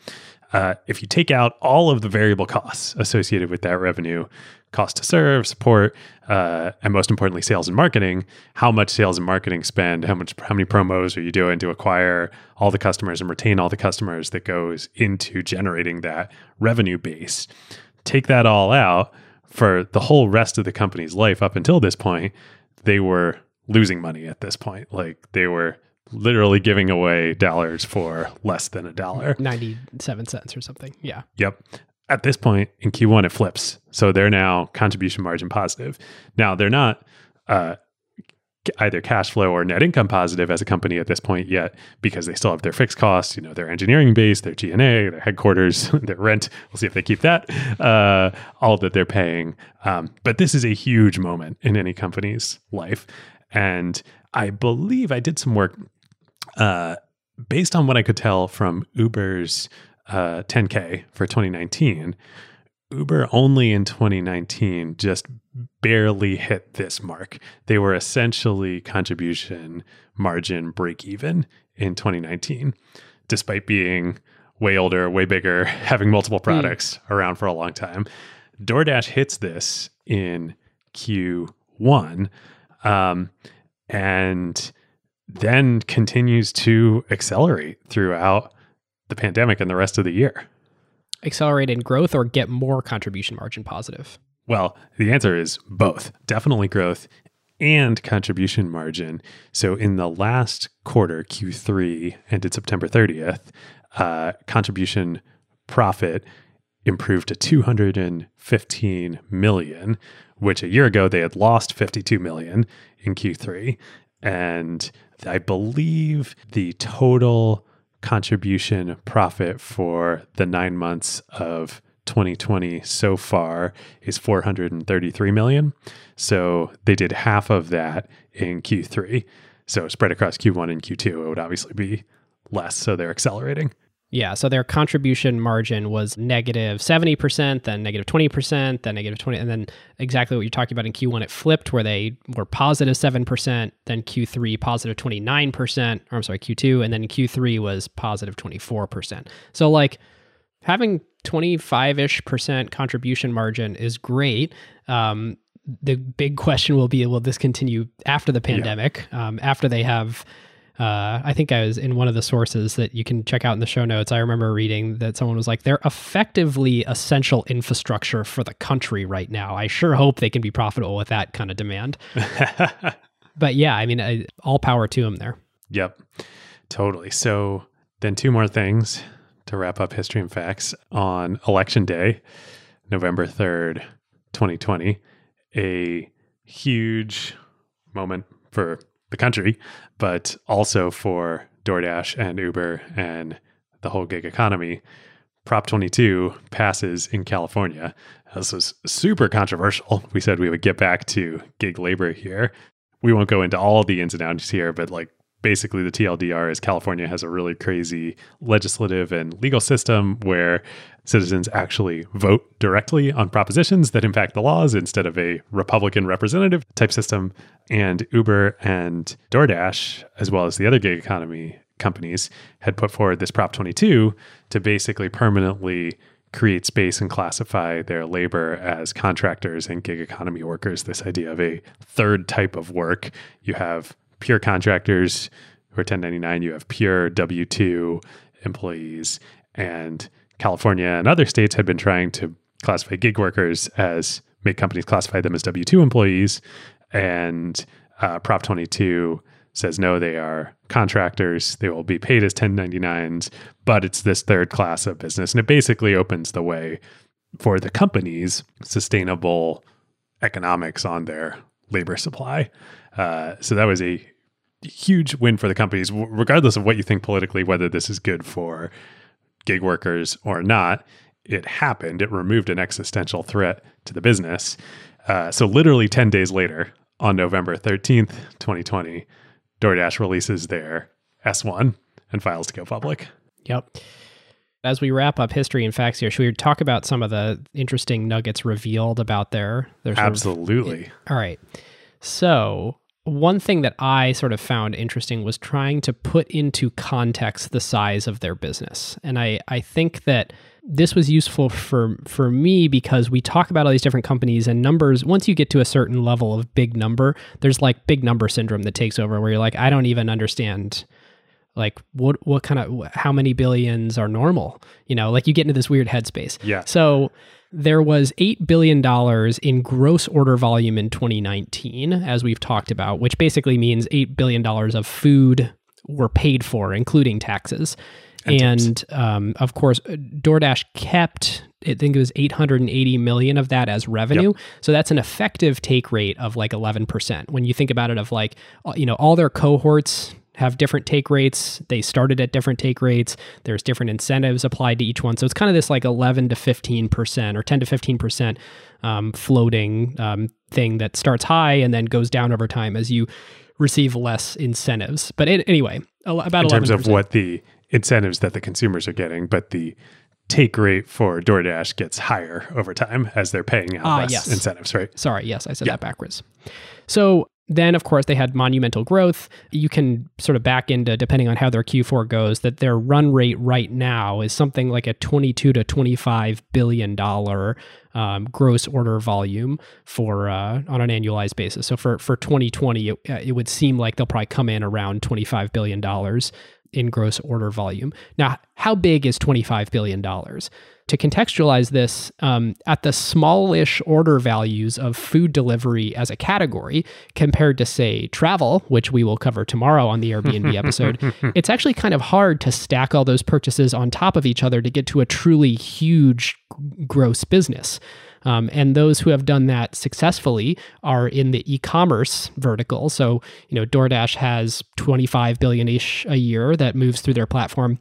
Uh, 0.52 0.74
if 0.88 1.02
you 1.02 1.08
take 1.08 1.30
out 1.30 1.58
all 1.62 1.92
of 1.92 2.02
the 2.02 2.10
variable 2.10 2.48
costs 2.48 2.96
associated 2.98 3.52
with 3.52 3.62
that 3.62 3.78
revenue, 3.78 4.26
cost 4.72 4.98
to 4.98 5.04
serve, 5.04 5.46
support, 5.46 5.96
uh, 6.28 6.72
and 6.82 6.92
most 6.92 7.12
importantly, 7.12 7.42
sales 7.42 7.68
and 7.68 7.76
marketing, 7.76 8.26
how 8.56 8.72
much 8.72 8.90
sales 8.90 9.18
and 9.18 9.26
marketing 9.26 9.64
spend, 9.64 10.06
how 10.06 10.16
much, 10.16 10.34
how 10.40 10.56
many 10.56 10.66
promos 10.66 11.16
are 11.16 11.22
you 11.22 11.32
doing 11.32 11.60
to 11.60 11.70
acquire 11.70 12.32
all 12.58 12.72
the 12.72 12.80
customers 12.80 13.22
and 13.22 13.30
retain 13.30 13.60
all 13.60 13.70
the 13.70 13.78
customers 13.78 14.32
that 14.32 14.44
goes 14.44 14.90
into 14.96 15.44
generating 15.44 16.02
that 16.02 16.32
revenue 16.60 16.98
base. 16.98 17.48
Take 18.04 18.26
that 18.26 18.48
all 18.48 18.72
out 18.72 19.14
for 19.46 19.84
the 19.92 20.00
whole 20.00 20.30
rest 20.30 20.58
of 20.58 20.66
the 20.66 20.72
company's 20.72 21.14
life 21.14 21.44
up 21.44 21.56
until 21.56 21.80
this 21.80 21.96
point, 21.96 22.34
they 22.84 23.00
were 23.00 23.40
losing 23.68 24.02
money 24.02 24.26
at 24.26 24.42
this 24.42 24.56
point. 24.56 24.92
Like 24.94 25.28
they 25.32 25.48
were 25.48 25.78
literally 26.12 26.60
giving 26.60 26.90
away 26.90 27.34
dollars 27.34 27.86
for 27.86 28.32
less 28.44 28.68
than 28.70 28.86
a 28.86 28.92
dollar. 28.92 29.36
Ninety-seven 29.40 30.26
cents 30.26 30.56
or 30.58 30.62
something. 30.62 30.96
Yeah. 31.02 31.24
Yep. 31.38 31.64
At 32.10 32.24
this 32.24 32.38
point 32.38 32.70
in 32.80 32.92
Q1, 32.92 33.26
it 33.26 33.32
flips. 33.32 33.80
So 33.92 34.12
they're 34.12 34.32
now 34.32 34.66
contribution 34.74 35.24
margin 35.24 35.48
positive. 35.50 36.00
Now 36.38 36.56
they're 36.56 36.70
not 36.70 37.06
uh, 37.48 37.76
either 38.80 39.02
cash 39.02 39.32
flow 39.32 39.52
or 39.52 39.64
net 39.64 39.84
income 39.84 40.08
positive 40.08 40.52
as 40.52 40.62
a 40.62 40.66
company 40.66 40.98
at 40.98 41.08
this 41.08 41.20
point 41.20 41.48
yet 41.48 41.74
because 42.02 42.26
they 42.26 42.34
still 42.34 42.52
have 42.52 42.62
their 42.62 42.72
fixed 42.72 42.98
costs, 42.98 43.36
you 43.36 43.42
know, 43.42 43.54
their 43.54 43.70
engineering 43.70 44.14
base, 44.14 44.42
their 44.42 44.54
G&A, 44.54 44.78
their 44.78 45.20
headquarters, 45.20 45.90
their 45.94 46.16
rent. 46.16 46.50
We'll 46.72 46.78
see 46.78 46.86
if 46.86 46.94
they 46.94 47.02
keep 47.02 47.22
that, 47.22 47.50
uh, 47.80 48.32
all 48.62 48.78
that 48.78 48.94
they're 48.94 49.06
paying. 49.06 49.56
Um, 49.86 50.14
but 50.24 50.38
this 50.38 50.54
is 50.54 50.66
a 50.66 50.74
huge 50.74 51.20
moment 51.20 51.58
in 51.62 51.78
any 51.78 51.94
company's 51.94 52.60
life. 52.72 53.08
And 53.52 54.02
I 54.34 54.50
believe 54.50 55.12
I 55.12 55.20
did 55.20 55.40
some 55.40 55.56
work 55.56 55.78
uh, 56.58 56.98
based 57.48 57.76
on 57.76 57.88
what 57.88 57.98
I 57.98 58.04
could 58.04 58.18
tell 58.18 58.48
from 58.48 58.86
Uber's 58.94 59.70
uh, 60.08 60.44
10K 60.44 61.04
for 61.12 61.26
2019, 61.26 62.16
Uber 62.92 63.30
only 63.32 63.72
in 63.72 63.86
2019 63.86 64.96
just 64.98 65.28
barely 65.82 66.38
hit 66.38 66.74
this 66.74 67.04
mark. 67.04 67.38
They 67.68 67.78
were 67.78 67.94
essentially 67.94 68.82
contribution 68.82 69.84
margin 70.18 70.72
break 70.72 71.06
even 71.06 71.46
in 71.76 71.96
2019, 71.96 72.74
despite 73.28 73.68
being 73.68 74.18
way 74.60 74.78
older, 74.78 75.10
way 75.10 75.26
bigger, 75.26 75.66
having 75.66 76.10
multiple 76.10 76.40
products 76.40 77.00
around 77.10 77.36
for 77.36 77.46
a 77.46 77.54
long 77.54 77.74
time. 77.74 78.06
DoorDash 78.62 79.06
hits 79.06 79.38
this 79.38 79.90
in 80.06 80.56
Q1 80.94 82.30
um, 82.84 83.30
and 83.88 84.72
then 85.28 85.82
continues 85.82 86.52
to 86.52 87.06
accelerate 87.12 87.78
throughout 87.88 88.54
the 89.10 89.16
pandemic 89.16 89.60
and 89.60 89.70
the 89.70 89.76
rest 89.76 89.98
of 89.98 90.04
the 90.04 90.12
year. 90.12 90.48
Accelerate 91.24 91.70
in 91.70 91.80
growth 91.80 92.16
or 92.16 92.26
get 92.26 92.50
more 92.50 92.82
contribution 92.82 93.36
margin 93.36 93.64
positive. 93.64 94.20
Well, 94.48 94.76
the 94.98 95.12
answer 95.12 95.36
is 95.36 95.60
both. 95.68 96.12
Definitely 96.26 96.68
growth 96.68 97.08
and 97.60 98.02
contribution 98.04 98.70
margin. 98.70 99.22
So 99.52 99.76
in 99.76 99.98
the 99.98 100.10
last 100.10 100.70
quarter, 100.84 101.24
Q3, 101.24 102.16
ended 102.32 102.54
September 102.54 102.88
30th, 102.88 103.52
uh, 103.98 104.34
contribution 104.48 105.22
profit 105.68 106.24
improved 106.86 107.28
to 107.28 107.36
215 107.36 109.20
million, 109.30 109.98
which 110.38 110.64
a 110.64 110.68
year 110.68 110.86
ago 110.86 111.08
they 111.08 111.20
had 111.20 111.36
lost 111.36 111.74
52 111.74 112.18
million 112.20 112.66
in 113.00 113.14
Q3. 113.14 113.78
And 114.22 114.92
I 115.26 115.38
believe 115.38 116.36
the 116.52 116.74
total 116.74 117.66
contribution 118.02 118.98
profit 119.06 119.60
for 119.60 120.24
the 120.36 120.46
nine 120.46 120.78
months 120.78 121.22
of 121.30 121.82
2020 122.06 122.82
so 122.82 123.16
far 123.16 123.74
is 124.02 124.18
433 124.18 125.32
million. 125.32 125.74
So 126.16 126.72
they 126.86 126.96
did 126.96 127.12
half 127.12 127.50
of 127.50 127.70
that 127.70 128.10
in 128.34 128.62
Q3. 128.62 129.26
So 129.68 129.88
spread 129.88 130.12
across 130.12 130.38
Q1 130.38 130.72
and 130.72 130.82
Q2, 130.82 131.06
it 131.06 131.30
would 131.30 131.40
obviously 131.40 131.74
be 131.74 132.04
less. 132.52 132.76
So 132.76 132.96
they're 132.96 133.12
accelerating. 133.12 133.72
Yeah, 134.12 134.34
so 134.34 134.50
their 134.50 134.64
contribution 134.64 135.40
margin 135.40 135.92
was 135.92 136.18
negative 136.18 136.80
70%, 136.80 137.64
then 137.64 137.84
negative 137.84 138.08
20%, 138.08 138.82
then 138.82 138.96
negative 138.96 139.20
20, 139.20 139.38
and 139.38 139.48
then 139.48 139.68
exactly 140.00 140.36
what 140.36 140.42
you're 140.42 140.50
talking 140.50 140.74
about 140.74 140.88
in 140.88 140.94
Q1, 140.94 141.22
it 141.22 141.30
flipped 141.30 141.72
where 141.72 141.84
they 141.84 142.18
were 142.36 142.46
positive 142.46 142.96
7%, 142.96 143.72
then 143.86 144.02
Q3 144.02 144.60
positive 144.60 144.98
29%, 144.98 146.02
or 146.12 146.16
I'm 146.16 146.24
sorry, 146.24 146.40
Q2, 146.40 146.84
and 146.84 146.92
then 146.92 147.08
Q3 147.08 147.60
was 147.60 147.88
positive 147.88 148.36
24%. 148.36 149.28
So 149.54 149.70
like 149.70 150.00
having 150.64 151.02
25-ish 151.24 152.26
percent 152.26 152.72
contribution 152.72 153.32
margin 153.32 153.76
is 153.76 154.00
great. 154.00 154.56
Um, 154.88 155.38
the 155.84 155.96
big 155.96 156.36
question 156.36 156.76
will 156.76 156.88
be, 156.88 157.06
will 157.06 157.20
this 157.20 157.38
continue 157.38 157.88
after 158.08 158.32
the 158.32 158.42
pandemic, 158.42 159.08
um, 159.14 159.40
after 159.44 159.70
they 159.70 159.84
have 159.84 160.26
uh, 160.80 161.22
I 161.24 161.34
think 161.34 161.52
I 161.52 161.66
was 161.66 161.78
in 161.78 161.96
one 161.96 162.08
of 162.08 162.14
the 162.14 162.22
sources 162.22 162.76
that 162.76 162.96
you 162.96 163.04
can 163.04 163.26
check 163.26 163.44
out 163.44 163.54
in 163.54 163.60
the 163.60 163.66
show 163.66 163.86
notes. 163.86 164.12
I 164.12 164.18
remember 164.20 164.54
reading 164.54 164.98
that 165.00 165.18
someone 165.18 165.36
was 165.36 165.48
like, 165.48 165.64
they're 165.64 165.80
effectively 165.84 166.84
essential 166.86 167.44
infrastructure 167.48 168.24
for 168.24 168.44
the 168.44 168.54
country 168.54 169.06
right 169.06 169.30
now. 169.30 169.56
I 169.56 169.68
sure 169.68 169.96
hope 169.96 170.20
they 170.20 170.30
can 170.30 170.42
be 170.42 170.52
profitable 170.52 170.96
with 170.96 171.10
that 171.10 171.34
kind 171.34 171.52
of 171.52 171.58
demand. 171.58 171.98
But 173.40 173.56
yeah, 173.56 173.76
I 173.76 173.86
mean, 173.86 174.02
I, 174.02 174.26
all 174.44 174.60
power 174.60 174.88
to 174.88 175.02
them 175.02 175.16
there. 175.16 175.38
Yep, 175.70 176.02
totally. 176.68 177.10
So 177.10 177.64
then, 178.02 178.16
two 178.16 178.32
more 178.32 178.48
things 178.48 179.02
to 179.46 179.58
wrap 179.58 179.80
up 179.80 179.94
history 179.94 180.22
and 180.22 180.32
facts. 180.32 180.76
On 180.92 181.40
election 181.48 181.86
day, 181.86 182.22
November 182.92 183.26
3rd, 183.26 183.82
2020, 184.34 185.00
a 185.56 186.12
huge 186.44 187.36
moment 187.94 188.26
for 188.52 188.80
the 189.10 189.18
country, 189.18 189.58
but 190.00 190.36
also 190.48 190.90
for 190.90 191.48
DoorDash 191.66 192.18
and 192.18 192.40
Uber 192.40 192.82
and 192.96 193.40
the 193.82 193.90
whole 193.90 194.06
gig 194.06 194.26
economy. 194.26 194.82
Prop 195.46 195.68
22 195.68 196.34
passes 196.52 197.08
in 197.08 197.24
California. 197.24 197.94
This 198.36 198.52
was 198.52 198.74
super 198.86 199.30
controversial. 199.30 200.04
We 200.14 200.22
said 200.22 200.40
we 200.40 200.50
would 200.50 200.62
get 200.62 200.78
back 200.78 201.06
to 201.08 201.42
gig 201.60 201.78
labor 201.80 202.14
here. 202.14 202.52
We 203.02 203.14
won't 203.14 203.30
go 203.30 203.42
into 203.42 203.58
all 203.58 203.84
the 203.84 204.02
ins 204.02 204.14
and 204.14 204.24
outs 204.24 204.50
here, 204.50 204.74
but 204.74 204.90
like 204.90 205.10
basically 205.42 205.84
the 205.84 205.92
TLDR 205.92 206.52
is 206.52 206.60
California 206.60 207.08
has 207.08 207.24
a 207.24 207.30
really 207.30 207.56
crazy 207.56 208.16
legislative 208.42 209.12
and 209.12 209.42
legal 209.42 209.60
system 209.60 210.20
where 210.22 210.62
citizens 211.06 211.50
actually 211.54 212.06
vote 212.14 212.46
directly 212.60 213.12
on 213.12 213.30
propositions 213.30 213.92
that 213.92 214.06
impact 214.06 214.34
the 214.34 214.42
laws 214.42 214.76
instead 214.76 215.06
of 215.06 215.18
a 215.18 215.42
Republican 215.52 216.06
representative 216.06 216.64
type 216.76 216.92
system. 216.92 217.34
And 217.70 218.06
Uber 218.12 218.58
and 218.62 219.16
DoorDash, 219.32 220.04
as 220.20 220.30
well 220.30 220.46
as 220.46 220.58
the 220.58 220.68
other 220.68 220.80
gig 220.80 221.00
economy 221.00 221.60
companies, 221.80 222.30
had 222.60 222.78
put 222.78 222.92
forward 222.92 223.20
this 223.20 223.32
Prop 223.32 223.54
22 223.54 224.14
to 224.50 224.60
basically 224.60 225.10
permanently 225.10 225.98
create 226.32 226.66
space 226.66 227.02
and 227.02 227.10
classify 227.10 227.82
their 227.82 228.06
labor 228.06 228.56
as 228.58 228.94
contractors 228.94 229.68
and 229.68 229.84
gig 229.84 230.00
economy 230.00 230.44
workers. 230.44 230.84
This 230.84 231.02
idea 231.04 231.32
of 231.32 231.40
a 231.40 231.62
third 231.84 232.28
type 232.28 232.56
of 232.56 232.70
work. 232.70 233.10
You 233.42 233.56
have 233.56 233.96
pure 234.20 234.40
contractors 234.40 235.30
who 235.70 235.76
are 235.76 235.84
1099, 235.84 236.42
you 236.42 236.54
have 236.54 236.68
pure 236.68 237.10
W 237.10 237.46
2 237.46 238.02
employees. 238.46 239.20
And 239.56 240.08
California 240.38 240.88
and 240.88 241.08
other 241.08 241.26
states 241.26 241.56
had 241.56 241.66
been 241.66 241.78
trying 241.78 242.12
to 242.12 242.36
classify 242.64 242.96
gig 242.96 243.20
workers 243.20 243.68
as 243.70 244.22
make 244.44 244.58
companies 244.58 244.86
classify 244.86 245.22
them 245.22 245.36
as 245.36 245.44
W 245.44 245.64
2 245.64 245.82
employees. 245.82 246.42
And 246.92 247.64
uh, 248.02 248.20
Prop 248.20 248.42
22 248.42 249.22
says 249.54 249.80
no, 249.80 250.00
they 250.00 250.18
are 250.18 250.56
contractors. 250.68 251.56
They 251.58 251.70
will 251.70 251.84
be 251.84 252.00
paid 252.00 252.24
as 252.24 252.34
1099s, 252.34 253.30
but 253.66 253.84
it's 253.84 254.02
this 254.02 254.22
third 254.22 254.50
class 254.50 254.88
of 254.88 255.00
business. 255.00 255.34
And 255.34 255.40
it 255.40 255.48
basically 255.48 255.96
opens 255.96 256.32
the 256.32 256.44
way 256.44 256.80
for 257.38 257.60
the 257.60 257.70
companies 257.70 258.44
sustainable 258.64 259.64
economics 260.22 260.86
on 260.86 261.06
their 261.06 261.38
labor 261.72 261.98
supply. 261.98 262.50
Uh, 262.98 263.36
so 263.40 263.56
that 263.56 263.66
was 263.66 263.82
a 263.82 264.06
huge 264.62 265.16
win 265.16 265.38
for 265.38 265.48
the 265.48 265.56
companies, 265.56 265.92
regardless 265.92 266.58
of 266.58 266.64
what 266.64 266.78
you 266.78 266.84
think 266.84 267.04
politically, 267.04 267.44
whether 267.44 267.70
this 267.70 267.90
is 267.90 268.00
good 268.00 268.26
for 268.26 268.72
gig 269.46 269.62
workers 269.62 270.18
or 270.24 270.44
not. 270.44 270.86
It 271.26 271.46
happened. 271.46 272.02
It 272.02 272.12
removed 272.12 272.50
an 272.50 272.60
existential 272.60 273.24
threat 273.24 273.64
to 273.86 273.94
the 273.94 274.02
business. 274.02 274.58
Uh, 275.08 275.32
so, 275.32 275.46
literally 275.46 275.88
10 275.88 276.10
days 276.10 276.32
later, 276.32 276.74
on 277.00 277.16
November 277.16 277.56
13th, 277.56 278.12
2020, 278.40 279.06
DoorDash 279.62 280.00
releases 280.00 280.48
their 280.48 280.90
S1 281.26 281.76
and 282.12 282.24
files 282.24 282.48
to 282.48 282.54
go 282.54 282.66
public. 282.66 283.08
Yep. 283.46 283.78
As 284.64 284.82
we 284.82 284.92
wrap 284.92 285.20
up 285.20 285.32
history 285.32 285.64
and 285.64 285.74
facts 285.74 286.00
here, 286.00 286.12
should 286.12 286.26
we 286.26 286.34
talk 286.34 286.60
about 286.60 286.86
some 286.86 287.02
of 287.02 287.10
the 287.10 287.40
interesting 287.54 288.08
nuggets 288.08 288.44
revealed 288.44 289.00
about 289.00 289.32
their 289.32 289.70
their 289.84 289.98
Absolutely. 289.98 290.86
Of, 290.86 290.92
all 291.12 291.18
right. 291.18 291.40
So, 292.00 292.78
one 293.04 293.40
thing 293.40 293.62
that 293.62 293.76
I 293.80 294.12
sort 294.12 294.34
of 294.34 294.40
found 294.40 294.76
interesting 294.76 295.24
was 295.24 295.38
trying 295.38 295.82
to 295.82 295.94
put 295.94 296.28
into 296.28 296.70
context 296.72 297.52
the 297.52 297.60
size 297.60 298.08
of 298.08 298.20
their 298.20 298.36
business. 298.36 298.98
And 299.04 299.18
I, 299.18 299.40
I 299.48 299.62
think 299.62 300.04
that 300.04 300.34
this 300.64 300.94
was 300.94 301.10
useful 301.10 301.50
for 301.50 301.98
for 302.06 302.30
me 302.30 302.68
because 302.68 303.10
we 303.10 303.22
talk 303.22 303.50
about 303.50 303.66
all 303.66 303.72
these 303.72 303.82
different 303.82 304.06
companies 304.06 304.48
and 304.48 304.62
numbers. 304.62 305.04
Once 305.04 305.28
you 305.28 305.34
get 305.34 305.50
to 305.52 305.60
a 305.60 305.66
certain 305.66 306.04
level 306.04 306.38
of 306.38 306.54
big 306.54 306.78
number 306.78 307.16
there's 307.40 307.62
like 307.62 307.88
big 307.88 308.04
number 308.04 308.28
syndrome 308.28 308.62
that 308.64 308.76
takes 308.76 309.00
over 309.00 309.20
where 309.20 309.32
you're 309.32 309.40
like 309.40 309.56
I 309.56 309.70
don't 309.70 309.88
even 309.88 310.10
understand 310.10 310.86
like 311.56 311.80
what 311.94 312.26
what 312.28 312.44
kind 312.44 312.60
of 312.60 312.94
how 312.94 313.12
many 313.12 313.34
billions 313.34 313.98
are 313.98 314.08
normal? 314.08 314.62
You 314.86 314.96
know 314.96 315.10
like 315.12 315.26
you 315.26 315.34
get 315.34 315.44
into 315.44 315.54
this 315.54 315.70
weird 315.70 315.88
headspace. 315.88 316.38
Yeah. 316.44 316.64
So 316.66 317.12
there 317.52 317.82
was 317.82 318.14
$8 318.20 318.46
billion 318.46 318.86
in 319.42 319.62
gross 319.62 320.08
order 320.08 320.38
volume 320.38 320.78
in 320.78 320.90
2019 320.90 321.94
as 321.94 322.24
we've 322.24 322.40
talked 322.40 322.72
about 322.72 323.00
which 323.00 323.18
basically 323.18 323.58
means 323.58 323.88
$8 323.88 324.16
billion 324.16 324.46
of 324.46 324.86
food 324.86 325.52
were 325.88 326.10
paid 326.10 326.46
for 326.46 326.74
including 326.74 327.20
taxes 327.20 327.76
and, 328.26 328.42
and 328.42 328.86
um, 328.90 329.34
of 329.38 329.54
course, 329.54 329.80
DoorDash 329.80 330.66
kept 330.74 331.44
I 331.68 331.74
think 331.74 331.96
it 331.96 332.00
was 332.00 332.12
880 332.16 332.98
million 333.00 333.38
of 333.38 333.50
that 333.50 333.68
as 333.68 333.86
revenue. 333.86 334.30
Yep. 334.30 334.38
So 334.62 334.72
that's 334.72 334.92
an 334.92 334.98
effective 334.98 335.62
take 335.62 335.92
rate 335.92 336.18
of 336.18 336.38
like 336.38 336.52
11%. 336.52 337.30
When 337.30 337.44
you 337.44 337.54
think 337.54 337.70
about 337.70 337.92
it 337.92 337.98
of 337.98 338.14
like 338.14 338.36
uh, 338.66 338.74
you 338.76 338.86
know 338.86 338.96
all 338.96 339.16
their 339.16 339.30
cohorts 339.30 340.16
have 340.40 340.58
different 340.58 340.86
take 340.86 341.10
rates. 341.10 341.62
They 341.68 341.82
started 341.82 342.22
at 342.22 342.32
different 342.32 342.60
take 342.60 342.82
rates. 342.82 343.18
There's 343.44 343.62
different 343.62 343.90
incentives 343.90 344.46
applied 344.46 344.80
to 344.80 344.86
each 344.86 345.04
one. 345.04 345.18
So 345.18 345.26
it's 345.26 345.34
kind 345.34 345.50
of 345.50 345.54
this 345.54 345.70
like 345.70 345.84
11 345.84 346.30
to 346.30 346.36
15% 346.36 347.36
or 347.36 347.44
10 347.44 347.60
to 347.60 347.66
15% 347.66 348.38
um, 348.82 349.12
floating 349.12 350.00
um, 350.00 350.30
thing 350.50 350.78
that 350.78 350.96
starts 350.96 351.26
high 351.26 351.56
and 351.56 351.74
then 351.74 351.86
goes 351.86 352.10
down 352.10 352.32
over 352.32 352.48
time 352.48 352.78
as 352.78 352.90
you 352.90 353.06
receive 353.58 353.96
less 353.96 354.38
incentives. 354.38 355.12
But 355.12 355.28
it, 355.28 355.44
anyway, 355.46 355.82
about 356.06 356.46
in 356.46 356.50
terms 356.50 356.70
11%. 356.70 356.74
of 356.74 356.88
what 356.88 357.12
the 357.12 357.44
incentives 357.70 358.20
that 358.20 358.32
the 358.32 358.40
consumers 358.40 358.88
are 358.88 358.94
getting, 358.94 359.28
but 359.28 359.50
the 359.50 359.76
take 360.30 360.58
rate 360.58 360.88
for 360.88 361.20
DoorDash 361.20 361.76
gets 361.76 361.98
higher 361.98 362.48
over 362.56 362.74
time 362.74 363.12
as 363.14 363.32
they're 363.32 363.44
paying 363.44 363.78
out 363.78 363.86
uh, 363.86 363.98
less 364.04 364.12
yes. 364.12 364.32
incentives, 364.32 364.74
right? 364.74 364.98
Sorry, 364.98 365.26
yes, 365.26 365.48
I 365.48 365.54
said 365.54 365.68
yeah. 365.68 365.74
that 365.74 365.82
backwards. 365.82 366.24
So 366.88 367.28
then, 367.50 367.74
of 367.74 367.84
course, 367.84 368.06
they 368.06 368.16
had 368.16 368.36
monumental 368.36 368.84
growth. 368.84 369.28
You 369.50 369.70
can 369.70 370.08
sort 370.20 370.36
of 370.36 370.44
back 370.44 370.70
into, 370.70 370.96
depending 370.96 371.28
on 371.28 371.36
how 371.36 371.50
their 371.50 371.64
Q4 371.64 372.08
goes, 372.08 372.42
that 372.42 372.58
their 372.58 372.78
run 372.78 373.12
rate 373.12 373.40
right 373.40 373.72
now 373.72 374.22
is 374.22 374.32
something 374.32 374.70
like 374.70 374.86
a 374.86 374.94
22 374.94 375.54
to 375.54 375.64
25 375.64 376.44
billion 376.54 376.96
dollar 376.96 377.58
um, 377.96 378.26
gross 378.26 378.68
order 378.68 379.00
volume 379.00 379.58
for 379.84 380.30
uh, 380.30 380.62
on 380.68 380.80
an 380.80 380.90
annualized 380.90 381.36
basis. 381.36 381.66
So 381.66 381.76
for 381.76 381.98
for 381.98 382.16
2020, 382.16 382.90
it, 382.90 383.00
uh, 383.10 383.14
it 383.14 383.32
would 383.32 383.48
seem 383.50 383.80
like 383.80 383.96
they'll 383.96 384.06
probably 384.06 384.28
come 384.28 384.48
in 384.48 384.64
around 384.64 385.02
25 385.02 385.52
billion 385.52 385.82
dollars 385.82 386.32
in 386.72 386.92
gross 386.92 387.20
order 387.22 387.50
volume. 387.50 387.92
Now, 388.18 388.38
how 388.54 388.76
big 388.76 389.08
is 389.08 389.18
$25 389.18 389.72
billion? 389.72 390.02
To 390.90 390.98
contextualize 390.98 391.70
this, 391.70 392.12
um, 392.22 392.56
at 392.66 392.82
the 392.82 392.92
smallish 392.92 393.80
order 393.86 394.18
values 394.18 394.80
of 394.80 394.98
food 394.98 395.32
delivery 395.32 395.96
as 395.96 396.10
a 396.10 396.16
category 396.16 396.84
compared 397.14 397.60
to, 397.60 397.66
say, 397.66 398.08
travel, 398.08 398.64
which 398.70 398.92
we 398.92 399.04
will 399.04 399.16
cover 399.16 399.46
tomorrow 399.46 399.88
on 399.88 400.00
the 400.00 400.10
Airbnb 400.10 400.56
episode, 400.58 400.98
it's 401.36 401.48
actually 401.48 401.76
kind 401.76 401.94
of 401.94 402.02
hard 402.02 402.42
to 402.42 402.52
stack 402.52 402.96
all 402.96 403.06
those 403.06 403.22
purchases 403.22 403.72
on 403.72 403.92
top 403.92 404.16
of 404.16 404.26
each 404.26 404.42
other 404.42 404.64
to 404.64 404.70
get 404.72 404.88
to 404.88 405.00
a 405.00 405.06
truly 405.06 405.54
huge 405.54 406.36
gross 406.88 407.24
business. 407.24 407.80
Um, 408.24 408.50
and 408.52 408.76
those 408.76 409.00
who 409.00 409.12
have 409.12 409.26
done 409.26 409.46
that 409.46 409.76
successfully 409.76 410.58
are 410.82 411.08
in 411.08 411.30
the 411.32 411.44
e-commerce 411.54 412.32
vertical. 412.38 412.90
So, 412.90 413.22
you 413.50 413.56
know, 413.56 413.66
DoorDash 413.66 414.16
has 414.16 414.64
25 414.78 415.40
billion 415.40 415.68
ish 415.68 416.06
a 416.10 416.16
year 416.16 416.56
that 416.56 416.76
moves 416.76 417.02
through 417.02 417.14
their 417.14 417.28
platform. 417.28 417.80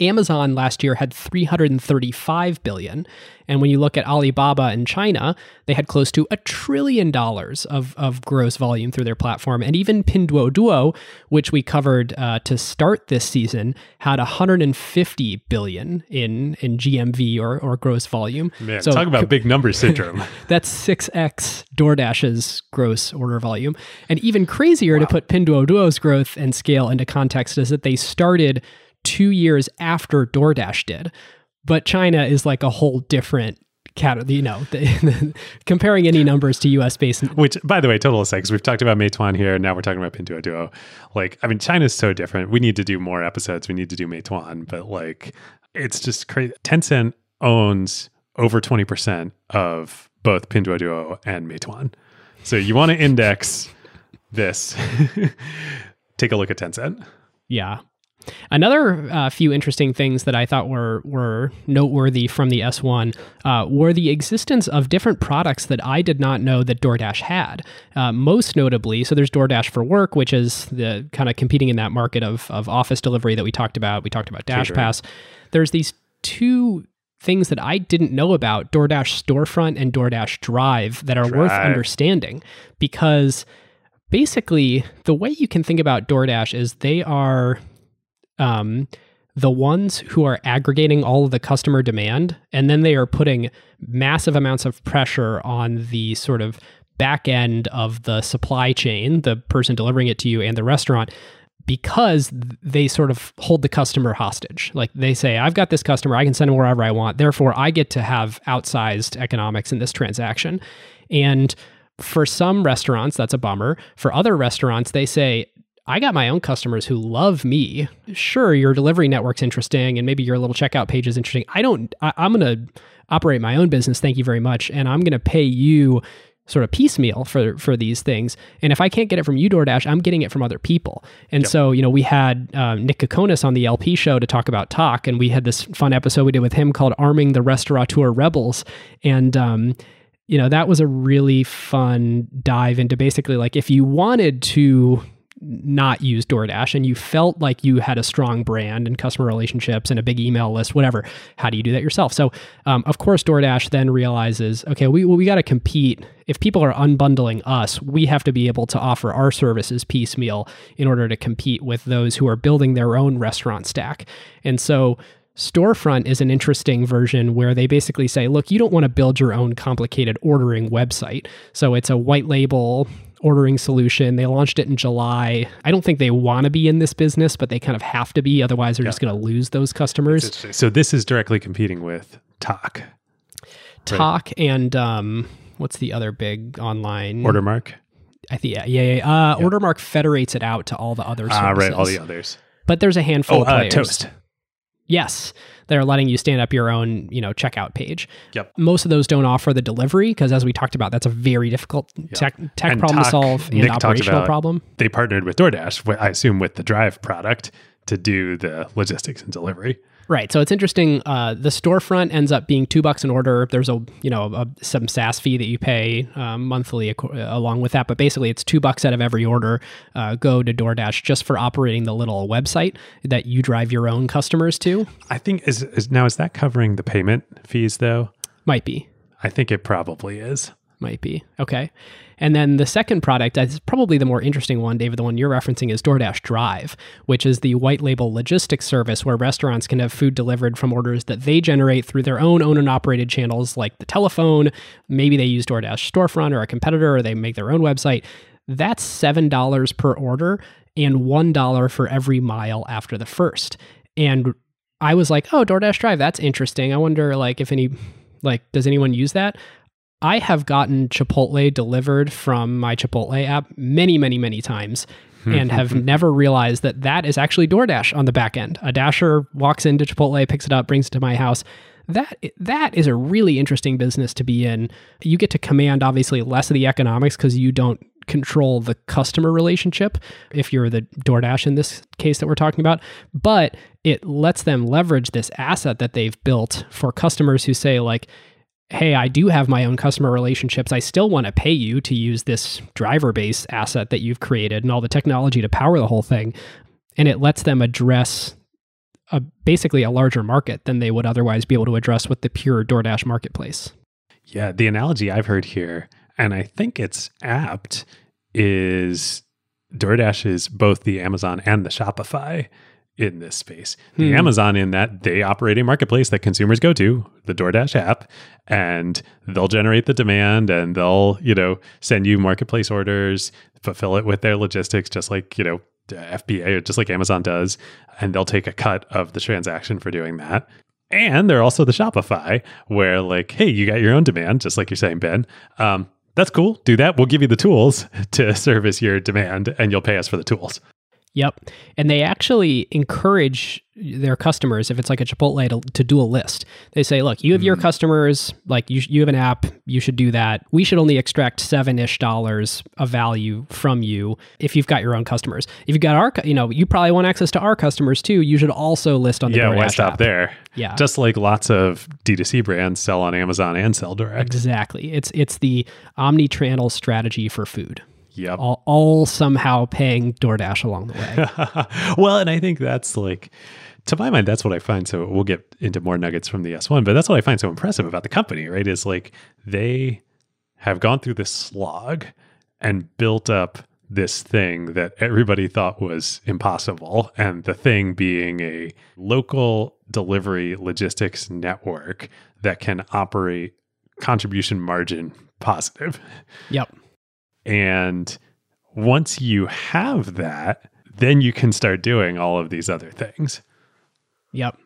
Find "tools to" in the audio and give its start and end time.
337.36-338.34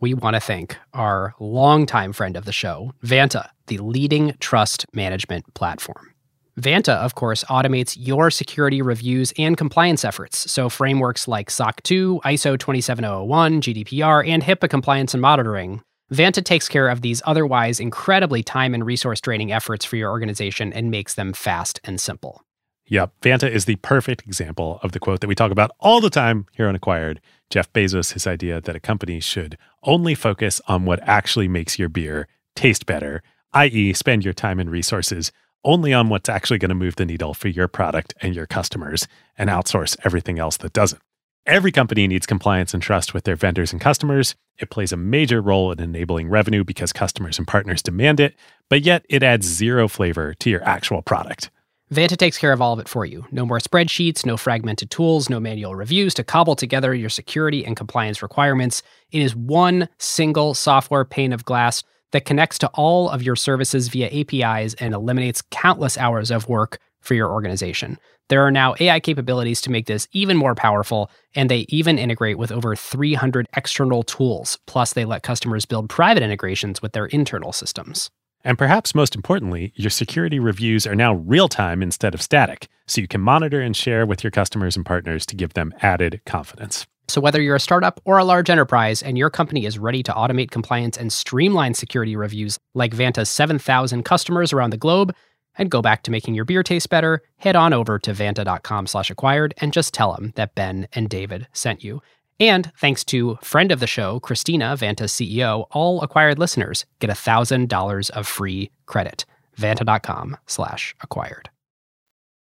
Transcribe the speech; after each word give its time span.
We 0.00 0.14
want 0.14 0.34
to 0.34 0.40
thank 0.40 0.76
our 0.92 1.34
longtime 1.38 2.12
friend 2.12 2.36
of 2.36 2.44
the 2.44 2.52
show, 2.52 2.92
Vanta, 3.04 3.48
the 3.68 3.78
leading 3.78 4.34
trust 4.40 4.84
management 4.92 5.54
platform. 5.54 6.12
Vanta, 6.60 6.96
of 6.96 7.14
course, 7.14 7.44
automates 7.44 7.96
your 7.98 8.30
security 8.30 8.82
reviews 8.82 9.32
and 9.38 9.56
compliance 9.56 10.04
efforts. 10.04 10.50
So, 10.50 10.68
frameworks 10.68 11.26
like 11.26 11.50
SOC 11.50 11.82
2, 11.82 12.20
ISO 12.24 12.58
27001, 12.58 13.62
GDPR, 13.62 14.28
and 14.28 14.42
HIPAA 14.42 14.68
compliance 14.68 15.14
and 15.14 15.22
monitoring. 15.22 15.82
Vanta 16.12 16.44
takes 16.44 16.68
care 16.68 16.88
of 16.88 17.00
these 17.00 17.22
otherwise 17.24 17.80
incredibly 17.80 18.42
time 18.42 18.74
and 18.74 18.84
resource 18.84 19.20
draining 19.20 19.50
efforts 19.50 19.84
for 19.84 19.96
your 19.96 20.10
organization 20.10 20.70
and 20.72 20.90
makes 20.90 21.14
them 21.14 21.32
fast 21.32 21.80
and 21.84 21.98
simple. 21.98 22.44
Yep. 22.86 23.12
Vanta 23.22 23.50
is 23.50 23.64
the 23.64 23.76
perfect 23.76 24.22
example 24.26 24.78
of 24.82 24.92
the 24.92 25.00
quote 25.00 25.20
that 25.20 25.28
we 25.28 25.34
talk 25.34 25.50
about 25.50 25.70
all 25.80 26.02
the 26.02 26.10
time 26.10 26.46
here 26.52 26.68
on 26.68 26.74
Acquired. 26.74 27.20
Jeff 27.48 27.72
Bezos, 27.72 28.12
his 28.12 28.26
idea 28.26 28.60
that 28.60 28.76
a 28.76 28.80
company 28.80 29.20
should 29.20 29.56
only 29.84 30.14
focus 30.14 30.60
on 30.68 30.84
what 30.84 31.00
actually 31.08 31.48
makes 31.48 31.78
your 31.78 31.88
beer 31.88 32.28
taste 32.54 32.84
better, 32.84 33.22
i.e., 33.54 33.94
spend 33.94 34.24
your 34.24 34.34
time 34.34 34.60
and 34.60 34.70
resources 34.70 35.32
only 35.64 35.94
on 35.94 36.10
what's 36.10 36.28
actually 36.28 36.58
going 36.58 36.68
to 36.68 36.74
move 36.74 36.96
the 36.96 37.06
needle 37.06 37.32
for 37.32 37.48
your 37.48 37.68
product 37.68 38.12
and 38.20 38.34
your 38.34 38.46
customers 38.46 39.08
and 39.38 39.48
outsource 39.48 39.96
everything 40.04 40.38
else 40.38 40.58
that 40.58 40.74
doesn't. 40.74 41.00
Every 41.46 41.72
company 41.72 42.06
needs 42.06 42.24
compliance 42.24 42.72
and 42.72 42.80
trust 42.80 43.14
with 43.14 43.24
their 43.24 43.34
vendors 43.34 43.72
and 43.72 43.80
customers. 43.80 44.36
It 44.58 44.70
plays 44.70 44.92
a 44.92 44.96
major 44.96 45.42
role 45.42 45.72
in 45.72 45.80
enabling 45.80 46.28
revenue 46.28 46.62
because 46.62 46.92
customers 46.92 47.36
and 47.36 47.48
partners 47.48 47.82
demand 47.82 48.20
it, 48.20 48.36
but 48.68 48.82
yet 48.82 49.04
it 49.08 49.24
adds 49.24 49.44
zero 49.44 49.88
flavor 49.88 50.34
to 50.34 50.50
your 50.50 50.62
actual 50.62 51.02
product. 51.02 51.50
Vanta 51.92 52.16
takes 52.16 52.38
care 52.38 52.52
of 52.52 52.62
all 52.62 52.72
of 52.72 52.78
it 52.78 52.88
for 52.88 53.04
you. 53.04 53.26
No 53.32 53.44
more 53.44 53.58
spreadsheets, 53.58 54.24
no 54.24 54.36
fragmented 54.36 54.90
tools, 54.90 55.28
no 55.28 55.40
manual 55.40 55.74
reviews 55.74 56.14
to 56.14 56.22
cobble 56.22 56.54
together 56.54 56.94
your 56.94 57.10
security 57.10 57.66
and 57.66 57.76
compliance 57.76 58.22
requirements. 58.22 58.84
It 59.10 59.20
is 59.20 59.34
one 59.34 59.88
single 59.98 60.54
software 60.54 61.04
pane 61.04 61.32
of 61.32 61.44
glass 61.44 61.82
that 62.12 62.24
connects 62.24 62.58
to 62.58 62.68
all 62.68 63.10
of 63.10 63.20
your 63.20 63.36
services 63.36 63.88
via 63.88 64.08
APIs 64.12 64.74
and 64.74 64.94
eliminates 64.94 65.42
countless 65.50 65.98
hours 65.98 66.30
of 66.30 66.48
work 66.48 66.78
for 67.00 67.14
your 67.14 67.32
organization. 67.32 67.98
There 68.32 68.46
are 68.46 68.50
now 68.50 68.74
AI 68.80 68.98
capabilities 68.98 69.60
to 69.60 69.70
make 69.70 69.84
this 69.84 70.08
even 70.12 70.38
more 70.38 70.54
powerful, 70.54 71.10
and 71.34 71.50
they 71.50 71.66
even 71.68 71.98
integrate 71.98 72.38
with 72.38 72.50
over 72.50 72.74
300 72.74 73.46
external 73.54 74.02
tools. 74.02 74.58
Plus, 74.66 74.94
they 74.94 75.04
let 75.04 75.22
customers 75.22 75.66
build 75.66 75.90
private 75.90 76.22
integrations 76.22 76.80
with 76.80 76.92
their 76.92 77.04
internal 77.04 77.52
systems. 77.52 78.10
And 78.42 78.56
perhaps 78.56 78.94
most 78.94 79.14
importantly, 79.14 79.74
your 79.76 79.90
security 79.90 80.38
reviews 80.38 80.86
are 80.86 80.94
now 80.94 81.12
real 81.12 81.46
time 81.46 81.82
instead 81.82 82.14
of 82.14 82.22
static, 82.22 82.68
so 82.86 83.02
you 83.02 83.06
can 83.06 83.20
monitor 83.20 83.60
and 83.60 83.76
share 83.76 84.06
with 84.06 84.24
your 84.24 84.30
customers 84.30 84.76
and 84.76 84.86
partners 84.86 85.26
to 85.26 85.36
give 85.36 85.52
them 85.52 85.74
added 85.82 86.22
confidence. 86.24 86.86
So, 87.08 87.20
whether 87.20 87.42
you're 87.42 87.56
a 87.56 87.60
startup 87.60 88.00
or 88.06 88.16
a 88.16 88.24
large 88.24 88.48
enterprise 88.48 89.02
and 89.02 89.18
your 89.18 89.28
company 89.28 89.66
is 89.66 89.78
ready 89.78 90.02
to 90.04 90.12
automate 90.12 90.50
compliance 90.50 90.96
and 90.96 91.12
streamline 91.12 91.74
security 91.74 92.16
reviews 92.16 92.58
like 92.74 92.94
Vanta's 92.94 93.28
7,000 93.28 94.04
customers 94.04 94.54
around 94.54 94.70
the 94.70 94.78
globe, 94.78 95.14
and 95.56 95.70
go 95.70 95.82
back 95.82 96.02
to 96.02 96.10
making 96.10 96.34
your 96.34 96.44
beer 96.44 96.62
taste 96.62 96.90
better, 96.90 97.22
head 97.36 97.56
on 97.56 97.72
over 97.72 97.98
to 97.98 98.12
vanta.com 98.12 98.86
slash 98.86 99.10
acquired 99.10 99.54
and 99.58 99.72
just 99.72 99.94
tell 99.94 100.14
them 100.14 100.32
that 100.36 100.54
Ben 100.54 100.88
and 100.92 101.08
David 101.08 101.46
sent 101.52 101.84
you. 101.84 102.02
And 102.40 102.72
thanks 102.76 103.04
to 103.04 103.36
friend 103.42 103.70
of 103.70 103.78
the 103.78 103.86
show, 103.86 104.18
Christina, 104.18 104.76
Vanta's 104.76 105.12
CEO, 105.12 105.66
all 105.70 106.00
acquired 106.00 106.38
listeners 106.38 106.86
get 106.98 107.10
$1,000 107.10 108.10
of 108.10 108.26
free 108.26 108.70
credit. 108.86 109.24
Vanta.com 109.56 110.36
slash 110.46 110.94
acquired. 111.02 111.50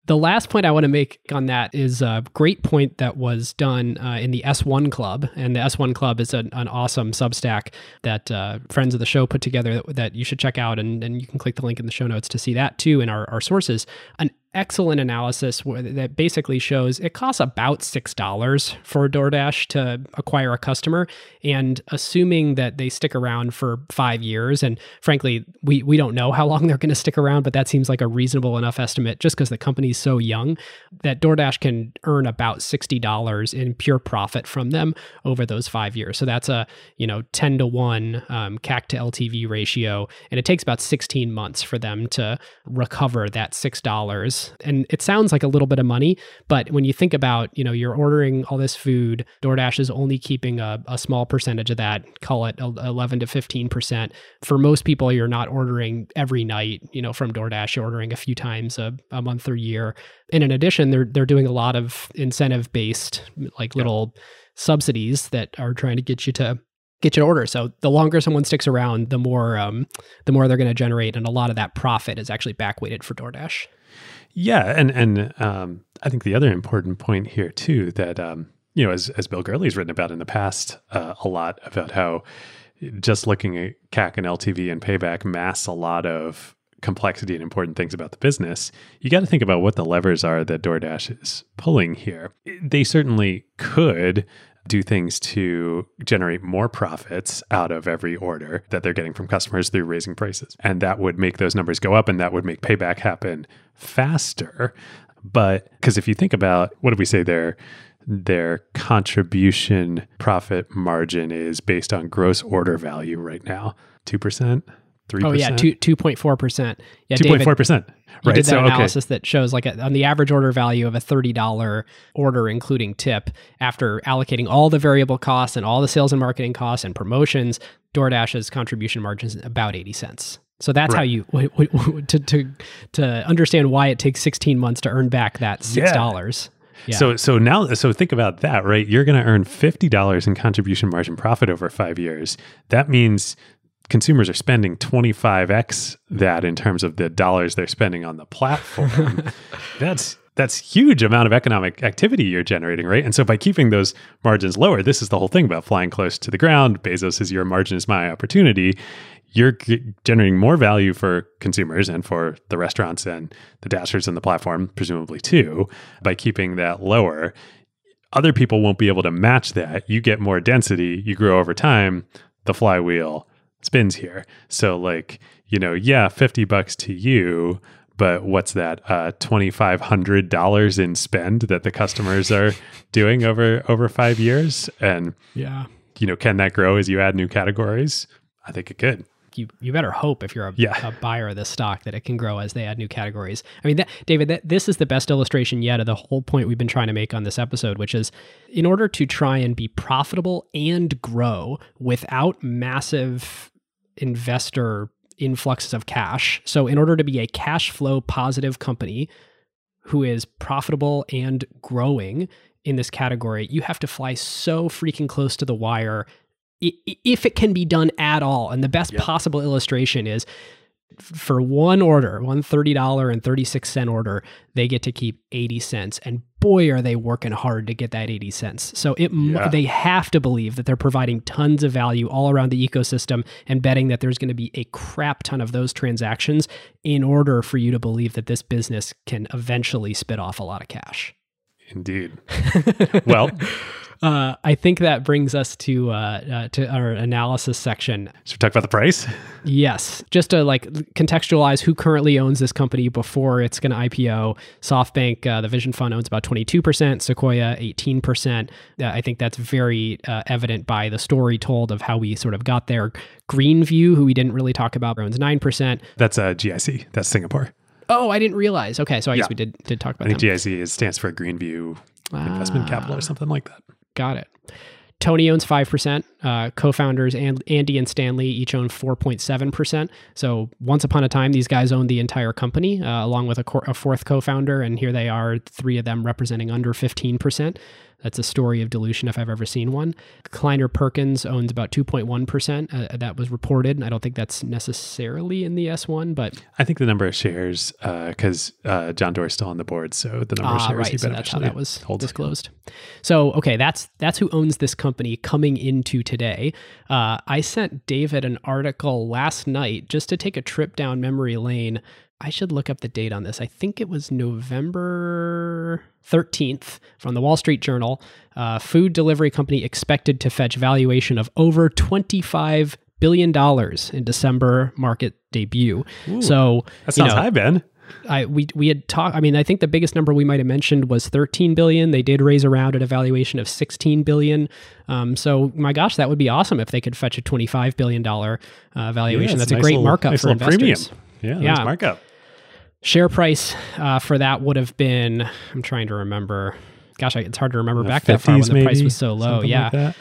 The 0.07 0.17
last 0.17 0.51
point 0.51 0.67
I 0.67 0.73
want 0.73 0.83
to 0.83 0.89
make 0.89 1.21
on 1.31 1.47
that 1.47 1.73
is 1.73 2.03
a 2.03 2.25
great 2.35 2.65
point 2.65 2.99
that 2.99 3.17
was 3.17 3.53
done 3.53 3.99
uh, 3.99 4.19
in 4.21 4.33
the 4.33 4.43
S1 4.45 4.91
Club. 4.91 5.29
And 5.37 5.55
the 5.55 5.61
S1 5.61 5.95
Club 5.95 6.21
is 6.21 6.35
an, 6.35 6.49
an 6.53 6.67
awesome 6.67 7.13
Substack 7.13 7.73
that 8.03 8.29
uh, 8.31 8.59
friends 8.69 8.95
of 8.95 9.01
the 9.01 9.07
show 9.07 9.29
put 9.29 9.41
together 9.43 9.75
that, 9.75 9.97
that, 9.97 10.15
you 10.17 10.25
should 10.25 10.41
check 10.41 10.59
out. 10.59 10.81
And, 10.81 11.05
and 11.05 11.21
you 11.21 11.29
can 11.29 11.39
click 11.39 11.55
the 11.55 11.65
link 11.65 11.79
in 11.79 11.87
the 11.87 11.93
show 11.93 12.09
notes 12.09 12.29
to 12.31 12.39
see 12.39 12.53
that 12.55 12.79
too 12.79 13.01
in 13.01 13.09
our, 13.09 13.31
our 13.31 13.41
sources. 13.41 13.87
An 14.19 14.31
excellent 14.55 15.01
analysis 15.01 15.63
that 15.65 16.15
basically 16.15 16.59
shows 16.59 17.01
it 17.01 17.15
costs 17.15 17.41
about 17.41 17.81
$6 17.81 18.77
for 18.83 19.09
DoorDash 19.09 19.67
to 19.69 20.01
acquire 20.15 20.53
a 20.53 20.59
customer. 20.59 21.07
And 21.43 21.81
assuming 21.89 22.57
that 22.57 22.77
they 22.77 22.91
stick 22.91 23.15
around 23.15 23.55
for 23.55 23.81
five 23.91 24.23
years, 24.23 24.63
and 24.63 24.79
frankly, 25.01 25.45
we, 25.63 25.83
we 25.83 25.97
don't 25.97 26.15
know 26.15 26.33
how 26.33 26.47
long 26.47 26.67
they're 26.67 26.77
going 26.77 26.91
to 26.91 26.95
stick 26.95 27.17
around, 27.17 27.45
but 27.45 27.55
that 27.55 27.67
seems 27.67 27.89
like 27.89 28.03
a 28.03 28.07
reasonable 28.07 28.59
enough 28.59 28.79
estimate 28.79 29.21
just 29.21 29.37
because 29.37 29.49
the 29.49 29.59
company's 29.59 29.97
so 29.97 30.19
young 30.19 30.59
that 31.03 31.21
DoorDash 31.21 31.61
can 31.61 31.93
earn 32.05 32.27
about 32.27 32.59
$60 32.59 33.55
in 33.55 33.75
pure 33.75 33.99
profit 33.99 34.47
from 34.47 34.71
them 34.71 34.95
over 35.25 35.47
those 35.47 35.67
five 35.67 35.97
years. 35.97 36.19
So 36.19 36.27
that's 36.27 36.51
a, 36.51 36.67
you 36.99 37.07
know, 37.07 37.23
10 37.33 37.59
to 37.59 37.67
1 37.67 38.23
um, 38.29 38.59
CAC 38.59 38.87
to 38.89 38.97
LTV 38.97 39.49
ratio. 39.49 40.09
And 40.31 40.39
it 40.39 40.45
takes 40.45 40.63
about 40.63 40.81
16 40.81 41.33
months 41.33 41.63
for 41.63 41.79
them 41.79 42.07
to 42.09 42.39
recover 42.67 43.31
that 43.31 43.53
$6 43.53 44.42
and 44.65 44.87
it 44.91 45.03
sounds 45.03 45.33
like 45.33 45.43
a 45.43 45.49
little 45.49 45.67
bit 45.67 45.79
of 45.79 45.87
money, 45.87 46.17
but 46.49 46.71
when 46.71 46.85
you 46.85 46.93
think 46.93 47.15
about, 47.15 47.51
you 47.57 47.65
know, 47.65 47.73
you're 47.73 47.95
ordering 47.95 48.45
all 48.47 48.59
this 48.59 48.77
food, 48.77 49.25
DoorDash 49.43 49.79
is 49.79 49.91
only 49.91 50.19
keeping 50.19 50.61
a, 50.61 50.83
a 50.87 50.99
small 50.99 51.27
percentage 51.27 51.71
of 51.71 51.77
that, 51.77 52.21
call 52.21 52.47
it 52.47 52.59
11 52.59 53.21
to 53.21 53.27
15%. 53.27 54.13
For 54.43 54.59
most 54.59 54.85
people, 54.85 55.13
you're 55.13 55.29
not 55.29 55.49
ordering 55.49 56.09
every 56.17 56.45
night, 56.45 56.83
you 56.93 57.03
know, 57.03 57.13
from 57.13 57.33
DoorDash, 57.33 57.77
you're 57.77 57.85
ordering 57.85 58.13
a 58.13 58.17
few 58.17 58.35
times 58.35 58.79
a, 58.79 58.93
a 59.11 59.23
month 59.23 59.49
or 59.49 59.57
year. 59.57 59.95
And 60.33 60.43
in 60.43 60.51
addition, 60.51 60.91
they're, 60.91 61.07
they're 61.11 61.27
doing 61.27 61.47
a 61.47 61.53
lot 61.53 61.77
of 61.77 62.11
incentive 62.15 62.73
based, 62.73 63.31
like 63.59 63.75
little 63.75 64.13
yeah. 64.15 64.23
subsidies 64.55 65.29
that 65.29 65.51
are 65.59 65.75
trying 65.75 65.97
to 65.97 66.03
get 66.03 66.27
you 66.27 66.33
to 66.35 66.59
get 67.03 67.17
you 67.17 67.23
to 67.23 67.27
order. 67.27 67.45
So 67.45 67.73
the 67.81 67.91
longer 67.91 68.21
someone 68.21 68.45
sticks 68.45 68.67
around, 68.67 69.11
the 69.11 69.19
more 69.19 69.59
um, 69.59 69.87
the 70.25 70.33
more 70.33 70.49
they're 70.49 70.57
going 70.57 70.69
to 70.69 70.75
generate, 70.75 71.17
and 71.17 71.27
a 71.27 71.31
lot 71.31 71.51
of 71.51 71.57
that 71.57 71.75
profit 71.75 72.19
is 72.19 72.31
actually 72.31 72.55
back 72.55 72.81
weighted 72.81 73.05
for 73.05 73.15
DoorDash. 73.15 73.67
Yeah, 74.35 74.73
and 74.77 74.91
and 74.91 75.35
um, 75.41 75.85
I 76.03 76.09
think 76.09 76.25
the 76.25 76.35
other 76.35 76.51
important 76.53 76.99
point 76.99 77.29
here 77.29 77.51
too 77.51 77.93
that 77.93 78.19
um, 78.19 78.49
you 78.75 78.87
know, 78.87 78.93
as 78.93 79.11
as 79.11 79.27
Bill 79.27 79.43
Gurley's 79.43 79.77
written 79.77 79.91
about 79.91 80.11
in 80.11 80.19
the 80.19 80.27
past 80.27 80.79
uh, 80.91 81.15
a 81.23 81.29
lot 81.29 81.59
about 81.65 81.93
how 81.93 82.23
just 83.01 83.27
looking 83.27 83.57
at 83.57 83.75
CAC 83.91 84.17
and 84.17 84.27
LTV 84.27 84.73
and 84.73 84.81
payback 84.81 85.25
masks 85.25 85.67
a 85.67 85.73
lot 85.73 86.07
of 86.07 86.57
complexity 86.81 87.35
and 87.35 87.43
important 87.43 87.77
things 87.77 87.95
about 87.95 88.11
the 88.11 88.19
business, 88.19 88.73
you 89.01 89.09
got 89.09 89.21
to 89.21 89.27
think 89.27 89.43
about 89.43 89.63
what 89.63 89.77
the 89.77 89.85
levers 89.85 90.25
are 90.25 90.45
that 90.45 90.63
DoorDash 90.63 91.23
is 91.23 91.45
pulling 91.57 91.95
here. 91.95 92.33
They 92.61 92.83
certainly 92.83 93.47
could 93.57 94.27
do 94.69 94.83
things 94.83 95.19
to 95.19 95.87
generate 96.05 96.43
more 96.43 96.69
profits 96.69 97.43
out 97.51 97.71
of 97.73 97.89
every 97.89 98.17
order 98.17 98.65
that 98.71 98.83
they're 98.83 98.93
getting 98.93 99.13
from 99.13 99.27
customers 99.27 99.69
through 99.69 99.85
raising 99.85 100.15
prices. 100.15 100.57
And 100.61 100.81
that 100.81 100.99
would 100.99 101.19
make 101.19 101.39
those 101.39 101.55
numbers 101.55 101.81
go 101.81 101.95
up 101.95 102.09
and 102.09 102.21
that 102.21 102.33
would 102.33 102.45
make 102.45 102.61
payback 102.61 102.99
happen 102.99 103.47
faster. 103.75 104.75
But 105.25 105.71
because 105.73 105.99
if 105.99 106.07
you 106.07 106.15
think 106.15 106.33
about 106.33 106.75
what 106.81 106.91
did 106.91 106.99
we 106.99 107.05
say 107.05 107.23
there? 107.23 107.57
Their 108.07 108.59
contribution 108.75 110.07
profit 110.19 110.75
margin 110.75 111.31
is 111.31 111.61
based 111.61 111.93
on 111.93 112.09
gross 112.09 112.43
order 112.43 112.77
value 112.77 113.19
right 113.19 113.45
now, 113.45 113.77
2%. 114.07 114.63
3%? 115.09 115.25
Oh 115.25 115.33
yeah, 115.33 115.51
two 115.51 115.75
two 115.75 115.97
point 115.97 116.19
four 116.19 116.37
percent. 116.37 116.81
Yeah, 117.09 117.17
two 117.17 117.29
point 117.29 117.43
four 117.43 117.55
percent. 117.55 117.87
Right. 118.25 118.37
did 118.37 118.45
that 118.45 118.51
so, 118.51 118.59
analysis 118.61 119.07
okay. 119.07 119.17
that 119.17 119.27
shows 119.27 119.53
like 119.53 119.67
a, 119.67 119.81
on 119.81 119.93
the 119.93 120.05
average 120.05 120.31
order 120.31 120.53
value 120.53 120.87
of 120.87 120.95
a 120.95 121.01
thirty 121.01 121.33
dollar 121.33 121.87
order, 122.15 122.49
including 122.49 122.95
tip, 122.95 123.31
after 123.61 124.01
allocating 124.07 124.49
all 124.49 124.71
the 124.71 124.79
variable 124.79 125.19
costs 125.19 125.57
and 125.57 125.67
all 125.67 125.81
the 125.81 125.89
sales 125.89 126.13
and 126.13 126.21
marketing 126.21 126.53
costs 126.53 126.85
and 126.85 126.95
promotions, 126.95 127.59
DoorDash's 127.95 128.49
contribution 128.49 129.03
margin 129.03 129.27
is 129.27 129.37
about 129.45 129.75
eighty 129.75 129.93
cents. 129.93 130.39
So 130.61 130.73
that's 130.73 130.95
right. 130.95 130.99
how 130.99 131.03
you 131.03 131.25
to 132.07 132.19
to 132.19 132.51
to 132.93 133.27
understand 133.27 133.71
why 133.71 133.89
it 133.89 133.99
takes 133.99 134.21
sixteen 134.23 134.59
months 134.59 134.81
to 134.83 134.89
earn 134.89 135.09
back 135.09 135.39
that 135.39 135.65
six 135.65 135.93
dollars. 135.93 136.49
Yeah. 136.53 136.59
Yeah. 136.87 136.97
So 136.97 137.17
so 137.17 137.39
now 137.39 137.75
so 137.75 137.93
think 137.93 138.13
about 138.13 138.41
that, 138.41 138.65
right? 138.65 138.87
You're 138.87 139.05
going 139.05 139.21
to 139.21 139.25
earn 139.25 139.45
$50 139.45 140.27
in 140.27 140.35
contribution 140.35 140.91
margin 140.91 141.15
profit 141.15 141.49
over 141.49 141.71
5 141.71 141.99
years. 141.99 142.37
That 142.71 142.89
means 142.89 143.37
consumers 143.93 144.27
are 144.27 144.35
spending 144.35 144.75
25x 144.79 145.99
that 146.09 146.47
in 146.47 146.57
terms 146.57 146.83
of 146.83 146.97
the 146.97 147.11
dollars 147.11 147.55
they're 147.57 147.67
spending 147.67 148.07
on 148.07 148.17
the 148.17 148.25
platform. 148.25 149.23
that's 149.79 150.17
that's 150.35 150.57
huge 150.57 151.03
amount 151.03 151.27
of 151.27 151.33
economic 151.35 151.83
activity 151.83 152.25
you're 152.25 152.43
generating, 152.43 152.87
right? 152.87 153.05
And 153.05 153.15
so 153.15 153.23
by 153.23 153.37
keeping 153.37 153.69
those 153.69 153.93
margins 154.25 154.57
lower, 154.57 154.83
this 154.83 155.03
is 155.03 155.11
the 155.11 155.19
whole 155.19 155.29
thing 155.29 155.45
about 155.45 155.65
flying 155.65 155.91
close 155.91 156.17
to 156.21 156.31
the 156.31 156.39
ground. 156.39 156.83
Bezos 156.83 157.21
is 157.21 157.31
your 157.31 157.45
margin 157.45 157.77
is 157.77 157.87
my 157.87 158.11
opportunity. 158.11 158.79
you're 159.35 159.53
g- 159.53 159.83
generating 160.05 160.39
more 160.39 160.57
value 160.57 160.95
for 160.95 161.29
consumers 161.41 161.91
and 161.91 162.03
for 162.03 162.37
the 162.49 162.57
restaurants 162.57 163.07
and 163.07 163.35
the 163.61 163.69
dashers 163.69 164.09
and 164.09 164.17
the 164.17 164.23
platform, 164.23 164.71
presumably 164.75 165.21
too, 165.21 165.69
by 166.03 166.15
keeping 166.15 166.57
that 166.57 166.83
lower. 166.83 167.35
Other 168.15 168.33
people 168.33 168.63
won't 168.63 168.79
be 168.79 168.89
able 168.89 169.03
to 169.03 169.11
match 169.11 169.53
that. 169.53 169.89
You 169.89 170.01
get 170.01 170.19
more 170.19 170.41
density, 170.41 171.03
you 171.05 171.15
grow 171.15 171.39
over 171.39 171.53
time, 171.53 172.07
the 172.45 172.55
flywheel 172.55 173.27
spins 173.63 173.97
here. 173.97 174.25
So, 174.49 174.77
like, 174.79 175.19
you 175.49 175.59
know, 175.59 175.73
yeah, 175.73 176.09
50 176.09 176.45
bucks 176.45 176.77
to 176.77 176.93
you, 176.93 177.61
but 177.97 178.25
what's 178.25 178.53
that 178.53 178.81
uh, 178.91 179.13
$2500 179.21 180.79
in 180.79 180.95
spend 180.95 181.43
that 181.43 181.63
the 181.63 181.71
customers 181.71 182.31
are 182.31 182.53
doing 182.93 183.25
over 183.25 183.63
over 183.69 183.89
5 183.89 184.19
years 184.19 184.69
and 184.81 185.15
yeah 185.35 185.67
you 185.99 186.07
know 186.07 186.17
can 186.17 186.37
that 186.39 186.53
grow 186.53 186.77
as 186.77 186.89
you 186.89 187.01
add 187.01 187.15
new 187.15 187.29
categories 187.29 188.07
i 188.47 188.53
think 188.53 188.71
it 188.71 188.79
could 188.79 189.05
you 189.35 189.47
you 189.61 189.73
better 189.73 189.91
hope 189.91 190.23
if 190.23 190.35
you're 190.35 190.49
a, 190.49 190.53
Yeah. 190.57 190.87
a 190.87 190.93
buyer 191.01 191.29
of 191.29 191.37
this 191.37 191.49
stock 191.49 191.85
that 191.85 191.95
it 191.95 192.01
can 192.05 192.17
grow 192.19 192.39
as 192.39 192.53
they 192.53 192.65
add 192.67 192.77
new 192.77 192.87
categories. 192.89 193.43
I 193.65 193.67
mean, 193.67 193.79
that, 193.79 193.89
David, 194.05 194.29
that, 194.29 194.47
this 194.47 194.69
is 194.69 194.77
the 194.77 194.85
best 194.85 195.11
illustration 195.11 195.63
yet 195.63 195.81
of 195.81 195.87
the 195.87 195.95
whole 195.95 196.21
point 196.21 196.49
we've 196.49 196.59
been 196.59 196.69
trying 196.69 196.89
to 196.89 196.93
make 196.93 197.15
on 197.15 197.23
this 197.23 197.39
episode, 197.39 197.79
which 197.79 197.95
is 197.95 198.13
in 198.51 198.67
order 198.67 198.89
to 198.89 199.07
try 199.07 199.39
and 199.39 199.57
be 199.57 199.69
profitable 199.69 200.47
and 200.53 201.01
grow 201.01 201.59
without 201.79 202.43
massive 202.43 203.51
investor 203.97 204.89
influxes 205.19 205.73
of 205.75 205.87
cash. 205.87 206.41
So, 206.45 206.67
in 206.67 206.79
order 206.79 206.97
to 206.97 207.05
be 207.05 207.19
a 207.21 207.27
cash 207.27 207.71
flow 207.71 208.01
positive 208.01 208.59
company 208.59 209.09
who 209.83 210.03
is 210.03 210.25
profitable 210.25 211.05
and 211.13 211.45
growing 211.61 212.29
in 212.65 212.77
this 212.77 212.91
category, 212.91 213.47
you 213.51 213.63
have 213.63 213.79
to 213.81 213.87
fly 213.87 214.15
so 214.15 214.69
freaking 214.69 215.09
close 215.09 215.37
to 215.37 215.45
the 215.45 215.55
wire 215.55 216.07
if 216.61 217.27
it 217.27 217.35
can 217.35 217.53
be 217.53 217.65
done 217.65 217.91
at 217.99 218.23
all. 218.23 218.51
And 218.51 218.63
the 218.63 218.69
best 218.69 218.93
Yep. 218.93 219.03
possible 219.03 219.41
illustration 219.41 220.07
is 220.07 220.25
for 221.01 221.41
one 221.41 221.81
order, 221.81 222.21
one 222.23 222.43
$30.36 222.43 223.91
order, 223.91 224.23
they 224.55 224.69
get 224.69 224.83
to 224.83 224.93
keep 224.93 225.21
80 225.33 225.59
cents. 225.61 226.01
And 226.05 226.23
boy, 226.41 226.71
are 226.73 226.83
they 226.83 226.97
working 226.97 227.33
hard 227.33 227.67
to 227.69 227.75
get 227.75 227.93
that 227.93 228.11
80 228.11 228.31
cents. 228.31 228.79
So 228.79 228.95
it 228.99 229.13
Yeah. 229.13 229.49
they 229.49 229.63
have 229.65 230.11
to 230.11 230.21
believe 230.21 230.57
that 230.57 230.67
they're 230.67 230.77
providing 230.77 231.21
tons 231.23 231.63
of 231.63 231.71
value 231.73 232.09
all 232.09 232.31
around 232.31 232.51
the 232.51 232.69
ecosystem 232.69 233.25
and 233.47 233.63
betting 233.63 233.89
that 233.89 234.01
there's 234.01 234.19
going 234.19 234.29
to 234.29 234.35
be 234.35 234.51
a 234.55 234.65
crap 234.65 235.23
ton 235.23 235.41
of 235.41 235.53
those 235.53 235.73
transactions 235.73 236.49
in 236.83 237.05
order 237.05 237.43
for 237.43 237.59
you 237.59 237.71
to 237.71 237.79
believe 237.79 238.15
that 238.15 238.27
this 238.27 238.43
business 238.43 238.93
can 239.07 239.27
eventually 239.33 239.95
spit 239.95 240.19
off 240.19 240.41
a 240.41 240.45
lot 240.45 240.61
of 240.63 240.69
cash. 240.69 241.15
indeed 241.71 242.13
well 243.07 243.31
Uh, 244.03 244.35
I 244.43 244.57
think 244.57 244.81
that 244.81 245.05
brings 245.05 245.33
us 245.33 245.55
to 245.57 245.91
uh, 245.93 245.95
uh, 245.95 246.49
to 246.49 246.67
our 246.69 246.91
analysis 246.91 247.57
section. 247.57 248.11
should 248.25 248.35
we 248.35 248.39
talk 248.39 248.51
about 248.51 248.63
the 248.63 248.69
price 248.69 249.07
Yes, 249.45 250.03
just 250.11 250.31
to 250.31 250.43
like 250.43 250.65
contextualize 250.95 251.61
who 251.61 251.73
currently 251.75 252.19
owns 252.19 252.41
this 252.41 252.51
company 252.53 252.89
before 252.89 253.41
it's 253.41 253.61
going 253.61 253.71
to 253.71 253.77
IPO. 253.77 254.37
SoftBank, 254.61 255.27
uh, 255.27 255.41
the 255.41 255.49
Vision 255.49 255.73
Fund 255.73 255.95
owns 255.95 256.09
about 256.09 256.25
twenty 256.25 256.45
two 256.45 256.61
percent. 256.63 257.01
Sequoia, 257.03 257.55
eighteen 257.59 258.01
percent. 258.01 258.51
Uh, 258.81 258.87
I 258.87 259.01
think 259.01 259.19
that's 259.19 259.37
very 259.37 259.99
uh, 260.09 260.23
evident 260.27 260.67
by 260.67 260.89
the 260.89 260.99
story 260.99 261.39
told 261.39 261.71
of 261.71 261.81
how 261.83 261.97
we 261.97 262.17
sort 262.17 262.35
of 262.35 262.43
got 262.43 262.67
there. 262.67 262.93
Greenview, 263.31 263.95
who 263.95 264.05
we 264.05 264.15
didn't 264.15 264.33
really 264.33 264.53
talk 264.53 264.75
about, 264.75 264.99
owns 264.99 265.19
nine 265.19 265.39
percent. 265.39 265.81
that's 265.97 266.19
uh, 266.19 266.35
gic 266.35 266.87
that's 266.93 267.09
singapore 267.09 267.53
Oh, 267.89 268.11
I 268.11 268.19
didn't 268.19 268.37
realize. 268.37 268.81
Okay, 268.81 269.01
so 269.01 269.13
I 269.13 269.17
guess 269.17 269.29
we 269.29 269.35
did 269.35 269.57
did 269.65 269.81
talk 269.81 269.95
about. 269.95 270.07
i 270.07 270.09
think 270.09 270.21
them. 270.21 270.31
gic 270.31 270.61
is, 270.61 270.73
stands 270.73 270.99
for 270.99 271.13
greenview 271.13 271.77
investment 272.13 272.69
capital 272.69 272.97
or 272.97 273.01
something 273.01 273.29
like 273.29 273.45
that 273.49 273.63
Got 273.95 274.17
it. 274.17 274.29
Tony 275.03 275.29
owns 275.29 275.45
5%. 275.45 276.05
Uh, 276.23 276.51
co 276.51 276.71
founders 276.71 277.17
and 277.17 277.43
Andy 277.49 277.77
and 277.77 277.89
Stanley 277.89 278.29
each 278.29 278.55
own 278.55 278.69
4.7%. 278.69 279.89
So 280.15 280.49
once 280.61 280.85
upon 280.85 281.03
a 281.03 281.09
time, 281.09 281.33
these 281.33 281.49
guys 281.49 281.73
owned 281.73 281.89
the 281.89 281.99
entire 281.99 282.33
company 282.33 282.81
uh, 282.81 283.05
along 283.05 283.27
with 283.27 283.39
a, 283.39 283.45
cor- 283.45 283.65
a 283.67 283.75
fourth 283.75 284.05
co 284.05 284.21
founder. 284.21 284.63
And 284.63 284.79
here 284.79 284.93
they 284.93 285.09
are, 285.09 285.39
three 285.39 285.77
of 285.77 285.85
them 285.85 286.07
representing 286.07 286.53
under 286.53 286.73
15%. 286.73 287.57
That's 288.03 288.19
a 288.19 288.23
story 288.23 288.63
of 288.63 288.71
dilution 288.71 289.09
if 289.09 289.19
I've 289.19 289.29
ever 289.29 289.47
seen 289.47 289.73
one. 289.73 289.95
Kleiner 290.31 290.69
Perkins 290.69 291.25
owns 291.25 291.51
about 291.51 291.71
2.1%. 291.71 292.93
Uh, 292.93 292.97
that 292.97 293.17
was 293.17 293.31
reported. 293.31 293.83
I 293.83 293.89
don't 293.89 294.03
think 294.03 294.15
that's 294.15 294.43
necessarily 294.43 295.45
in 295.45 295.55
the 295.55 295.67
S1, 295.67 296.15
but 296.15 296.43
I 296.59 296.65
think 296.65 296.79
the 296.79 296.87
number 296.87 297.07
of 297.07 297.15
shares, 297.15 297.73
because 297.81 298.53
uh, 298.65 298.93
John 298.93 299.13
Doerr's 299.13 299.35
still 299.35 299.49
on 299.49 299.57
the 299.57 299.65
board, 299.65 299.95
so 299.95 300.25
the 300.25 300.37
number 300.37 300.55
of 300.55 300.61
Ah, 300.63 300.69
shares 300.69 300.89
he 300.89 300.93
right. 300.93 301.01
So 301.01 301.09
that's 301.09 301.31
how 301.31 301.39
that 301.39 301.55
was 301.55 301.85
disclosed. 301.99 302.49
So 303.03 303.33
okay, 303.33 303.57
that's 303.57 303.89
that's 303.99 304.19
who 304.19 304.29
owns 304.31 304.59
this 304.59 304.75
company 304.75 305.17
coming 305.17 305.57
into 305.57 306.03
today. 306.03 306.53
Uh, 306.89 307.19
I 307.27 307.41
sent 307.41 307.87
David 307.87 308.25
an 308.25 308.39
article 308.45 309.09
last 309.09 309.47
night 309.47 309.89
just 309.89 310.09
to 310.11 310.17
take 310.17 310.37
a 310.37 310.43
trip 310.43 310.77
down 310.77 311.01
memory 311.01 311.37
lane. 311.37 311.81
I 312.25 312.31
should 312.31 312.53
look 312.53 312.71
up 312.71 312.81
the 312.81 312.89
date 312.89 313.13
on 313.13 313.25
this. 313.25 313.41
I 313.41 313.47
think 313.47 313.81
it 313.81 313.89
was 313.89 314.11
November 314.13 315.83
13th 316.09 316.79
from 316.99 317.15
the 317.15 317.21
Wall 317.21 317.37
Street 317.37 317.61
Journal. 317.61 318.01
Uh, 318.37 318.59
food 318.59 318.93
delivery 318.93 319.31
company 319.31 319.65
expected 319.65 320.21
to 320.21 320.31
fetch 320.31 320.57
valuation 320.57 321.19
of 321.19 321.31
over 321.37 321.69
25 321.69 322.77
billion 323.01 323.33
dollars 323.33 323.91
in 323.91 324.05
December 324.05 324.73
market 324.77 325.15
debut. 325.33 325.85
so 326.21 326.65
That 326.87 326.97
you 326.97 327.03
sounds 327.03 327.15
know, 327.15 327.21
high, 327.23 327.31
Ben. 327.31 327.63
I 328.09 328.25
we 328.27 328.47
we 328.55 328.69
had 328.69 328.87
talked. 328.89 329.15
I 329.17 329.21
mean, 329.21 329.35
I 329.37 329.43
think 329.43 329.61
the 329.61 329.67
biggest 329.69 329.95
number 329.95 330.15
we 330.15 330.25
might 330.25 330.39
have 330.41 330.47
mentioned 330.47 330.89
was 330.89 331.09
13 331.09 331.55
billion. 331.55 331.91
They 331.91 332.01
did 332.03 332.23
raise 332.23 332.45
around 332.45 332.75
at 332.77 332.81
a 332.83 332.87
valuation 332.87 333.39
of 333.39 333.49
16 333.49 334.03
billion. 334.05 334.49
Um, 334.89 335.15
so 335.17 335.53
my 335.57 335.73
gosh, 335.73 335.97
that 335.97 336.09
would 336.09 336.19
be 336.19 336.29
awesome 336.29 336.59
if 336.61 336.71
they 336.71 336.81
could 336.81 336.97
fetch 336.97 337.19
a 337.19 337.23
25 337.23 337.77
billion 337.77 338.03
dollar 338.03 338.39
uh, 338.77 338.93
valuation. 338.93 339.33
Yeah, 339.37 339.39
That's 339.41 339.51
a, 339.51 339.55
nice 339.57 339.63
great 339.63 339.71
little- 339.73 339.85
markup 339.85 340.13
nice 340.13 340.23
for 340.23 340.31
investors. 340.31 340.89
premium. 340.89 341.41
Yeah, 341.43 341.55
Yeah. 341.57 341.65
markup. 341.65 342.01
Share 342.83 343.09
price 343.09 343.55
uh, 343.79 343.99
for 343.99 344.19
that 344.19 344.43
would 344.43 344.57
have 344.57 344.77
been. 344.77 345.29
I'm 345.53 345.63
trying 345.63 345.87
to 345.89 345.95
remember. 345.95 346.57
Gosh, 346.99 347.17
it's 347.17 347.39
hard 347.39 347.53
to 347.53 347.59
remember 347.59 347.85
back 347.85 348.05
that 348.05 348.21
far 348.21 348.35
when 348.35 348.43
50s 348.43 348.53
the 348.53 348.65
price 348.65 348.83
was 348.83 348.97
so 348.97 349.13
low. 349.15 349.41
Yeah. 349.43 349.71
like 349.73 349.97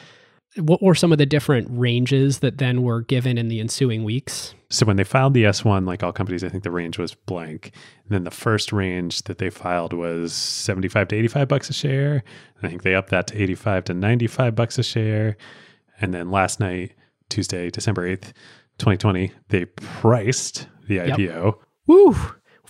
what 0.58 0.82
were 0.82 0.96
some 0.96 1.14
of 1.14 1.18
the 1.18 1.26
different 1.26 1.68
ranges 1.72 2.40
that 2.40 2.58
then 2.58 2.82
were 2.84 3.02
given 3.02 3.38
in 3.38 3.48
the 3.48 3.60
ensuing 3.62 4.04
weeks? 4.04 4.54
So 4.70 4.86
when 4.86 4.98
they 4.98 5.06
filed 5.06 5.34
the 5.34 5.44
S1, 5.46 5.88
like 5.88 6.04
all 6.04 6.12
companies, 6.12 6.44
I 6.44 6.50
think 6.50 6.64
the 6.64 6.72
range 6.72 6.98
was 6.98 7.14
blank. 7.16 7.72
And 8.04 8.12
then 8.12 8.24
the 8.26 8.32
first 8.32 8.74
range 8.74 9.22
that 9.24 9.38
they 9.38 9.50
filed 9.50 9.94
was 9.94 10.34
75 10.34 11.08
to 11.10 11.16
85 11.16 11.48
bucks 11.48 11.70
a 11.70 11.74
share. 11.74 12.14
And 12.58 12.64
I 12.64 12.68
think 12.68 12.84
they 12.84 12.96
upped 12.96 13.12
that 13.12 13.28
to 13.28 13.42
85 13.42 13.86
to 13.86 13.94
95 13.94 14.56
bucks 14.56 14.78
a 14.78 14.84
share. 14.84 15.38
And 16.02 16.14
then 16.14 16.32
last 16.32 16.60
night, 16.60 16.94
Tuesday, 17.30 17.70
December 17.70 18.06
8th, 18.10 18.34
2020, 18.78 19.32
they 19.50 19.66
priced 19.66 20.68
the 20.88 20.96
Yep. 20.96 21.18
IPO. 21.18 21.54
Woo! 21.88 22.16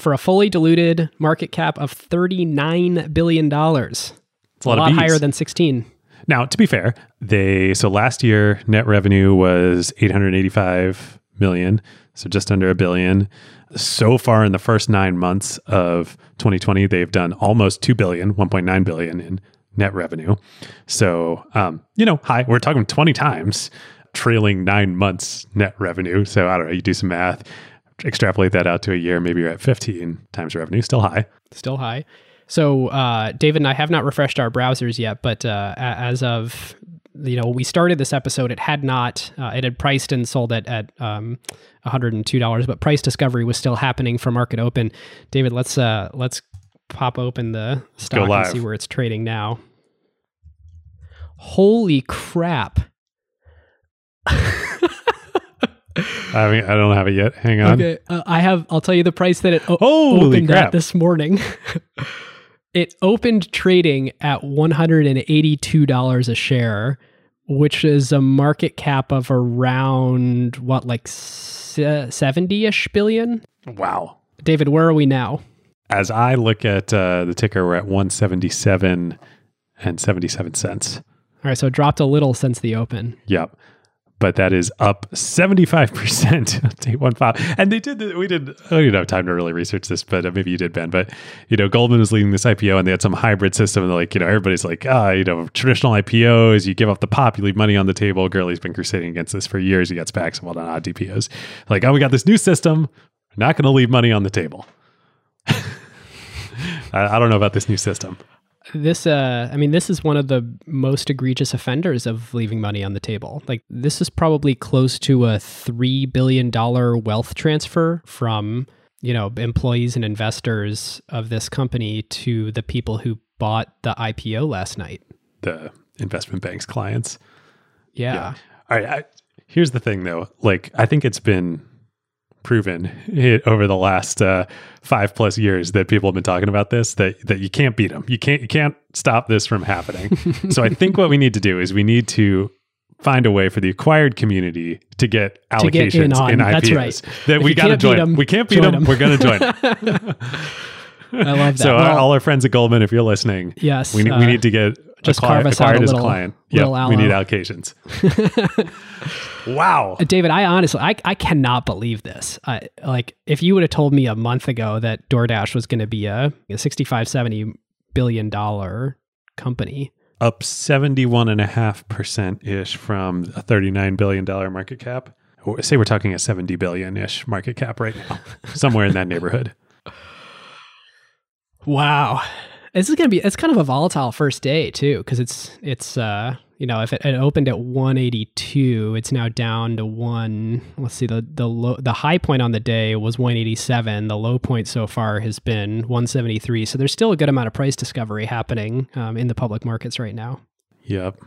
For 0.01 0.13
a 0.13 0.17
fully 0.17 0.49
diluted 0.49 1.11
market 1.19 1.51
cap 1.51 1.77
of 1.77 1.91
39 1.91 3.11
billion 3.13 3.49
dollars. 3.49 4.13
It's 4.57 4.65
a 4.65 4.69
lot, 4.69 4.79
a 4.79 4.81
lot 4.81 4.93
higher 4.93 5.19
than 5.19 5.31
16. 5.31 5.85
Now, 6.27 6.43
to 6.45 6.57
be 6.57 6.65
fair, 6.65 6.95
they 7.21 7.75
so 7.75 7.87
last 7.87 8.23
year 8.23 8.59
net 8.65 8.87
revenue 8.87 9.35
was 9.35 9.93
885 9.99 11.19
million, 11.37 11.83
so 12.15 12.27
just 12.29 12.51
under 12.51 12.71
a 12.71 12.73
billion. 12.73 13.29
So 13.75 14.17
far 14.17 14.43
in 14.43 14.53
the 14.53 14.59
first 14.59 14.89
9 14.89 15.19
months 15.19 15.59
of 15.67 16.17
2020, 16.39 16.87
they've 16.87 17.11
done 17.11 17.33
almost 17.33 17.83
2 17.83 17.93
billion, 17.93 18.33
1.9 18.33 18.83
billion 18.83 19.21
in 19.21 19.39
net 19.77 19.93
revenue. 19.93 20.35
So, 20.87 21.45
um, 21.53 21.79
you 21.95 22.07
know, 22.07 22.19
high, 22.23 22.43
we're 22.47 22.57
talking 22.57 22.87
20 22.87 23.13
times 23.13 23.69
trailing 24.13 24.63
9 24.63 24.95
months 24.95 25.45
net 25.53 25.75
revenue. 25.79 26.25
So, 26.25 26.49
I 26.49 26.57
don't 26.57 26.65
know, 26.65 26.73
you 26.73 26.81
do 26.81 26.93
some 26.95 27.09
math, 27.09 27.43
extrapolate 28.05 28.51
that 28.53 28.67
out 28.67 28.81
to 28.83 28.93
a 28.93 28.95
year, 28.95 29.19
maybe 29.19 29.41
you're 29.41 29.49
at 29.49 29.61
15 29.61 30.19
times 30.31 30.55
revenue, 30.55 30.81
still 30.81 31.01
high. 31.01 31.25
Still 31.51 31.77
high. 31.77 32.05
So, 32.47 32.87
uh, 32.87 33.31
David 33.31 33.61
and 33.61 33.67
I 33.67 33.73
have 33.73 33.89
not 33.89 34.03
refreshed 34.03 34.39
our 34.39 34.49
browsers 34.49 34.99
yet, 34.99 35.21
but 35.21 35.45
uh, 35.45 35.73
as 35.77 36.21
of 36.21 36.75
you 37.15 37.39
know, 37.39 37.47
we 37.49 37.63
started 37.63 37.97
this 37.97 38.13
episode. 38.13 38.51
It 38.51 38.59
had 38.59 38.83
not. 38.83 39.31
Uh, 39.37 39.51
it 39.55 39.63
had 39.63 39.77
priced 39.77 40.11
and 40.11 40.27
sold 40.27 40.51
at 40.51 40.67
at 40.67 40.91
um, 40.99 41.39
$102, 41.85 42.67
but 42.67 42.79
price 42.79 43.01
discovery 43.01 43.43
was 43.43 43.57
still 43.57 43.75
happening 43.75 44.17
for 44.17 44.31
market 44.31 44.59
open. 44.59 44.91
David, 45.29 45.51
let's 45.51 45.77
uh, 45.77 46.09
let's 46.13 46.41
pop 46.89 47.17
open 47.17 47.51
the 47.51 47.83
stock 47.97 48.29
and 48.29 48.47
see 48.47 48.59
where 48.59 48.73
it's 48.73 48.87
trading 48.87 49.23
now. 49.23 49.59
Holy 51.37 52.01
crap! 52.01 52.79
I 56.33 56.51
mean, 56.51 56.63
I 56.63 56.75
don't 56.75 56.95
have 56.95 57.07
it 57.07 57.13
yet. 57.13 57.35
Hang 57.35 57.61
on. 57.61 57.73
Okay, 57.73 57.97
uh, 58.09 58.23
I 58.25 58.39
have. 58.39 58.65
I'll 58.69 58.81
tell 58.81 58.95
you 58.95 59.03
the 59.03 59.11
price 59.11 59.41
that 59.41 59.53
it 59.53 59.69
o- 59.69 59.77
Holy 59.77 60.27
opened 60.27 60.47
crap. 60.49 60.65
at 60.67 60.71
this 60.71 60.93
morning. 60.93 61.39
it 62.73 62.95
opened 63.01 63.51
trading 63.51 64.11
at 64.21 64.43
one 64.43 64.71
hundred 64.71 65.05
and 65.07 65.19
eighty-two 65.27 65.85
dollars 65.85 66.29
a 66.29 66.35
share, 66.35 66.97
which 67.47 67.83
is 67.83 68.11
a 68.11 68.21
market 68.21 68.77
cap 68.77 69.11
of 69.11 69.29
around 69.31 70.57
what, 70.57 70.85
like 70.85 71.07
seventy-ish 71.07 72.87
billion. 72.89 73.43
Wow. 73.67 74.17
David, 74.43 74.69
where 74.69 74.87
are 74.87 74.93
we 74.93 75.05
now? 75.05 75.41
As 75.89 76.09
I 76.09 76.35
look 76.35 76.63
at 76.65 76.93
uh, 76.93 77.25
the 77.25 77.33
ticker, 77.33 77.65
we're 77.65 77.75
at 77.75 77.85
177 77.85 79.19
and 79.83 79.99
77 79.99 80.53
cents. 80.53 80.97
All 80.97 81.03
right, 81.49 81.57
so 81.57 81.67
it 81.67 81.73
dropped 81.73 81.99
a 81.99 82.05
little 82.05 82.33
since 82.33 82.59
the 82.59 82.75
open. 82.75 83.17
Yep. 83.25 83.57
But 84.22 84.35
that 84.35 84.53
is 84.53 84.72
up 84.80 85.10
75% 85.11 86.80
day 86.80 86.95
one 86.95 87.14
five. 87.14 87.35
And 87.57 87.72
they 87.72 87.80
did, 87.80 88.15
we 88.15 88.27
did, 88.27 88.52
I 88.68 88.81
don't 88.81 88.93
have 88.93 89.07
time 89.07 89.26
to 89.26 89.34
really 89.34 89.52
research 89.52 89.88
this, 89.88 90.03
but 90.03 90.26
uh, 90.26 90.31
maybe 90.31 90.52
you 90.52 90.57
did, 90.57 90.72
Ben. 90.72 90.91
But, 90.91 91.10
you 91.49 91.57
know, 91.57 91.68
Goldman 91.68 91.99
was 91.99 92.11
leading 92.11 92.31
this 92.31 92.45
IPO 92.45 92.77
and 92.77 92.88
they 92.88 92.91
had 92.91 93.02
some 93.02 93.14
hybrid 93.14 93.56
system. 93.56 93.84
And 93.84 93.93
like, 93.93 94.14
you 94.14 94.19
know, 94.19 94.27
everybody's 94.27 94.64
like, 94.64 94.85
ah, 94.85 95.10
you 95.10 95.23
know, 95.23 95.48
traditional 95.49 95.93
IPOs, 95.93 96.68
you 96.68 96.76
give 96.76 96.88
up 96.88 96.99
the 96.99 97.07
pop, 97.07 97.38
you 97.38 97.43
leave 97.43 97.57
money 97.57 97.76
on 97.76 97.88
the 97.88 97.93
table. 97.93 98.30
Gurley's 98.30 98.60
been 98.60 98.73
crusading 98.73 99.10
against 99.10 99.34
this 99.34 99.48
for 99.48 99.57
years. 99.57 99.89
He 99.89 99.95
got 99.95 100.07
SPACs 100.07 100.38
and 100.38 100.48
whatnot, 100.48 100.69
odd 100.69 100.84
DPOs. 100.84 101.27
Like, 101.68 101.84
oh, 101.84 101.91
we 101.91 101.99
got 101.99 102.11
this 102.11 102.26
new 102.26 102.38
system. 102.38 102.88
Not 103.35 103.56
going 103.56 103.64
to 103.64 103.72
leave 103.72 103.89
money 103.89 104.11
on 104.11 104.22
the 104.22 104.30
table. 104.30 104.68
I, 105.48 105.65
I 106.93 107.18
don't 107.19 107.30
know 107.30 107.38
about 107.38 107.53
this 107.53 107.68
new 107.68 107.77
system 107.77 108.18
this 108.73 109.06
uh 109.06 109.49
i 109.52 109.57
mean 109.57 109.72
this 109.72 109.89
is 109.89 110.03
one 110.03 110.18
of 110.18 110.27
the 110.27 110.48
most 110.65 111.10
egregious 111.10 111.53
offenders 111.53 112.06
of 112.06 112.34
leaving 112.34 112.61
money 112.61 112.84
on 112.84 112.93
the 112.93 112.99
table. 112.99 113.41
Like 113.48 113.64
this 113.69 114.02
is 114.02 114.10
probably 114.10 114.56
close 114.56 114.99
to 114.99 115.26
a 115.26 115.39
3 115.39 116.06
billion 116.07 116.49
dollar 116.49 116.98
wealth 116.98 117.35
transfer 117.35 118.02
from 118.06 118.68
you 119.02 119.14
know 119.14 119.31
employees 119.38 119.95
and 119.95 120.06
investors 120.06 121.02
of 121.10 121.30
this 121.30 121.49
company 121.49 122.03
to 122.03 122.52
the 122.52 122.64
people 122.64 122.99
who 122.99 123.19
bought 123.39 123.73
the 123.81 123.93
ipo 123.98 124.48
last 124.48 124.77
night. 124.77 125.02
The 125.41 125.72
investment 125.98 126.41
bank's 126.41 126.65
clients? 126.65 127.18
Yeah, 127.93 128.14
yeah. 128.14 128.34
all 128.69 128.77
right 128.77 128.85
I, 128.85 129.03
here's 129.48 129.72
the 129.72 129.80
thing 129.80 130.03
though. 130.03 130.30
Like 130.41 130.72
i 130.76 130.85
think 130.85 131.06
it's 131.06 131.19
been 131.19 131.65
proven 132.43 132.91
it, 133.07 133.41
over 133.47 133.68
the 133.68 133.76
last 133.76 134.22
uh, 134.22 134.45
five 134.81 135.13
plus 135.15 135.38
years 135.38 135.73
that 135.73 135.88
people 135.88 136.09
have 136.09 136.15
been 136.15 136.23
talking 136.23 136.49
about 136.49 136.69
this 136.69 136.95
that 136.95 137.19
that 137.27 137.39
you 137.39 137.49
can't 137.49 137.76
beat 137.76 137.91
them. 137.91 138.03
You 138.07 138.18
can't 138.18 138.41
you 138.41 138.47
can't 138.47 138.76
stop 138.93 139.27
this 139.27 139.45
from 139.45 139.63
happening. 139.63 140.15
so 140.49 140.63
I 140.63 140.69
think 140.69 140.97
what 140.97 141.09
we 141.09 141.18
need 141.18 141.34
to 141.34 141.39
do 141.39 141.59
is 141.59 141.73
we 141.73 141.84
need 141.84 142.07
to 142.09 142.51
find 142.99 143.26
a 143.26 143.31
way 143.31 143.49
for 143.49 143.61
the 143.61 143.69
acquired 143.69 144.15
community 144.15 144.80
to 144.97 145.07
get 145.07 145.39
allocations 145.49 145.63
to 145.63 145.72
get 145.72 145.95
in, 145.95 146.11
in 146.11 146.39
IPOs. 146.39 146.51
That's 146.51 146.72
right. 146.72 147.01
That 147.26 147.38
if 147.38 147.43
we 147.43 147.53
got 147.53 147.69
to 147.69 147.77
join. 147.77 147.97
Them, 147.97 148.15
we 148.15 148.26
can't 148.26 148.47
beat 148.47 148.61
them. 148.61 148.73
them. 148.73 148.84
We're 148.85 148.97
going 148.97 149.18
to 149.18 149.23
join. 149.23 149.41
I 151.13 151.34
love 151.34 151.57
that. 151.57 151.59
So 151.59 151.76
well, 151.76 151.97
all 151.97 152.11
our 152.13 152.19
friends 152.19 152.45
at 152.45 152.51
Goldman, 152.51 152.84
if 152.84 152.91
you're 152.91 153.01
listening, 153.01 153.53
yes, 153.57 153.93
we, 153.93 154.09
uh, 154.09 154.19
we 154.19 154.26
need 154.26 154.41
to 154.43 154.51
get 154.51 154.77
just 155.03 155.19
acquired, 155.19 155.43
carve 155.43 155.45
us 155.47 155.61
out 155.61 155.75
a 155.75 155.79
little, 155.79 155.99
client. 155.99 156.33
Yep, 156.49 156.89
we 156.89 156.95
need 156.95 157.11
allocations. 157.11 157.73
wow, 159.47 159.97
uh, 159.99 160.03
David, 160.03 160.31
I 160.31 160.45
honestly, 160.45 160.79
I, 160.79 160.95
I 161.05 161.15
cannot 161.15 161.65
believe 161.65 162.03
this. 162.03 162.39
I, 162.45 162.69
like, 162.85 163.15
if 163.25 163.41
you 163.41 163.53
would 163.55 163.63
have 163.63 163.69
told 163.69 163.93
me 163.93 164.07
a 164.07 164.15
month 164.15 164.47
ago 164.47 164.79
that 164.79 165.07
DoorDash 165.09 165.55
was 165.55 165.65
going 165.65 165.79
to 165.79 165.87
be 165.87 166.05
a, 166.05 166.33
a 166.49 166.57
65, 166.57 167.07
70 167.07 167.53
billion 167.93 168.29
dollar 168.29 168.97
company, 169.37 169.91
up 170.21 170.41
71.5% 170.41 172.47
ish 172.47 172.75
from 172.75 173.23
a 173.35 173.41
$39 173.41 173.97
billion 173.97 174.23
market 174.53 174.79
cap. 174.79 175.15
Say 175.61 175.77
we're 175.77 175.85
talking 175.85 176.13
a 176.13 176.19
70 176.19 176.55
billion 176.57 176.95
ish 176.95 177.27
market 177.27 177.55
cap 177.55 177.79
right 177.79 177.95
now, 177.95 178.19
somewhere 178.53 178.85
in 178.85 178.93
that 178.93 179.07
neighborhood. 179.07 179.55
Wow. 181.65 182.21
This 182.73 182.89
is 182.89 182.95
gonna 182.95 183.10
be 183.10 183.19
it's 183.19 183.35
kind 183.35 183.52
of 183.52 183.57
a 183.57 183.64
volatile 183.64 184.11
first 184.11 184.41
day 184.41 184.72
too, 184.72 184.99
because 184.99 185.19
it's 185.19 185.57
it's 185.61 185.98
uh 185.98 186.35
you 186.57 186.65
know 186.65 186.81
if 186.81 186.93
it, 186.93 187.03
it, 187.03 187.15
opened 187.15 187.49
at 187.49 187.60
182, 187.60 188.95
it's 188.95 189.11
now 189.11 189.27
down 189.27 189.76
to 189.77 189.85
one. 189.85 190.61
Let's 190.77 190.95
see 190.95 191.06
the 191.06 191.26
the 191.34 191.49
low 191.49 191.76
the 191.77 191.91
high 191.91 192.18
point 192.18 192.41
on 192.41 192.52
the 192.53 192.60
day 192.61 192.95
was 192.95 193.19
187. 193.19 194.07
The 194.07 194.18
low 194.18 194.39
point 194.39 194.68
so 194.68 194.88
far 194.88 195.19
has 195.19 195.39
been 195.39 195.81
173. 195.81 196.65
So 196.65 196.77
there's 196.77 196.93
still 196.93 197.11
a 197.11 197.18
good 197.18 197.30
amount 197.30 197.48
of 197.48 197.53
price 197.53 197.76
discovery 197.76 198.26
happening 198.26 198.88
um, 198.95 199.18
in 199.18 199.27
the 199.27 199.35
public 199.35 199.65
markets 199.65 199.99
right 199.99 200.15
now. 200.15 200.39
Yep. 200.84 201.22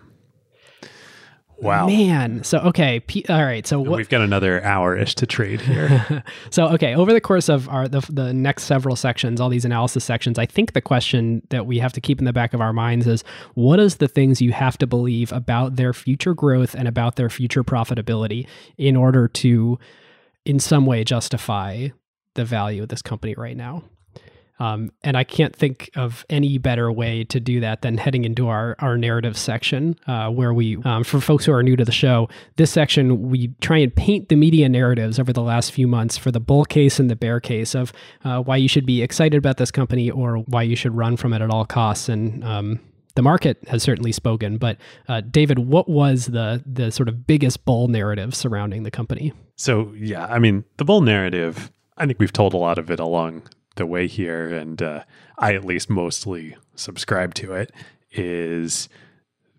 Wow. 1.64 1.86
Man. 1.86 2.44
So, 2.44 2.58
okay. 2.58 3.00
P- 3.00 3.24
all 3.30 3.42
right. 3.42 3.66
So, 3.66 3.80
what, 3.80 3.96
we've 3.96 4.08
got 4.08 4.20
another 4.20 4.62
hour 4.62 4.96
ish 4.96 5.14
to 5.14 5.26
trade 5.26 5.62
here. 5.62 6.22
so, 6.50 6.66
okay. 6.68 6.94
Over 6.94 7.14
the 7.14 7.22
course 7.22 7.48
of 7.48 7.70
our 7.70 7.88
the, 7.88 8.00
the 8.10 8.34
next 8.34 8.64
several 8.64 8.96
sections, 8.96 9.40
all 9.40 9.48
these 9.48 9.64
analysis 9.64 10.04
sections, 10.04 10.38
I 10.38 10.44
think 10.44 10.74
the 10.74 10.82
question 10.82 11.40
that 11.48 11.64
we 11.64 11.78
have 11.78 11.94
to 11.94 12.02
keep 12.02 12.18
in 12.18 12.26
the 12.26 12.34
back 12.34 12.52
of 12.52 12.60
our 12.60 12.74
minds 12.74 13.06
is 13.06 13.24
what 13.54 13.80
is 13.80 13.96
the 13.96 14.08
things 14.08 14.42
you 14.42 14.52
have 14.52 14.76
to 14.78 14.86
believe 14.86 15.32
about 15.32 15.76
their 15.76 15.94
future 15.94 16.34
growth 16.34 16.74
and 16.74 16.86
about 16.86 17.16
their 17.16 17.30
future 17.30 17.64
profitability 17.64 18.46
in 18.76 18.94
order 18.94 19.26
to, 19.28 19.78
in 20.44 20.60
some 20.60 20.84
way, 20.84 21.02
justify 21.02 21.88
the 22.34 22.44
value 22.44 22.82
of 22.82 22.90
this 22.90 23.00
company 23.00 23.34
right 23.38 23.56
now? 23.56 23.82
Um, 24.60 24.92
and 25.02 25.16
I 25.16 25.24
can't 25.24 25.54
think 25.54 25.90
of 25.96 26.24
any 26.30 26.58
better 26.58 26.90
way 26.92 27.24
to 27.24 27.40
do 27.40 27.60
that 27.60 27.82
than 27.82 27.98
heading 27.98 28.24
into 28.24 28.48
our, 28.48 28.76
our 28.78 28.96
narrative 28.96 29.36
section, 29.36 29.96
uh, 30.06 30.30
where 30.30 30.54
we, 30.54 30.76
um, 30.84 31.02
for 31.02 31.20
folks 31.20 31.44
who 31.44 31.52
are 31.52 31.62
new 31.62 31.76
to 31.76 31.84
the 31.84 31.92
show, 31.92 32.28
this 32.56 32.70
section, 32.70 33.30
we 33.30 33.48
try 33.60 33.78
and 33.78 33.94
paint 33.94 34.28
the 34.28 34.36
media 34.36 34.68
narratives 34.68 35.18
over 35.18 35.32
the 35.32 35.42
last 35.42 35.72
few 35.72 35.88
months 35.88 36.16
for 36.16 36.30
the 36.30 36.40
bull 36.40 36.64
case 36.64 37.00
and 37.00 37.10
the 37.10 37.16
bear 37.16 37.40
case 37.40 37.74
of 37.74 37.92
uh, 38.24 38.40
why 38.40 38.56
you 38.56 38.68
should 38.68 38.86
be 38.86 39.02
excited 39.02 39.36
about 39.36 39.56
this 39.56 39.70
company 39.70 40.10
or 40.10 40.36
why 40.38 40.62
you 40.62 40.76
should 40.76 40.96
run 40.96 41.16
from 41.16 41.32
it 41.32 41.42
at 41.42 41.50
all 41.50 41.64
costs. 41.64 42.08
And 42.08 42.44
um, 42.44 42.80
the 43.16 43.22
market 43.22 43.58
has 43.68 43.82
certainly 43.82 44.12
spoken. 44.12 44.58
But 44.58 44.78
uh, 45.08 45.20
David, 45.20 45.58
what 45.60 45.88
was 45.88 46.26
the 46.26 46.62
the 46.66 46.90
sort 46.90 47.08
of 47.08 47.26
biggest 47.26 47.64
bull 47.64 47.88
narrative 47.88 48.34
surrounding 48.34 48.82
the 48.82 48.90
company? 48.90 49.32
So 49.56 49.92
yeah, 49.96 50.26
I 50.26 50.38
mean, 50.38 50.64
the 50.76 50.84
bull 50.84 51.00
narrative. 51.00 51.70
I 51.96 52.06
think 52.06 52.18
we've 52.18 52.32
told 52.32 52.54
a 52.54 52.56
lot 52.56 52.78
of 52.78 52.90
it 52.90 52.98
along 52.98 53.42
the 53.76 53.86
way 53.86 54.06
here, 54.06 54.48
and 54.48 54.80
uh, 54.82 55.04
I 55.38 55.54
at 55.54 55.64
least 55.64 55.90
mostly 55.90 56.56
subscribe 56.74 57.34
to 57.34 57.54
it, 57.54 57.72
is 58.12 58.88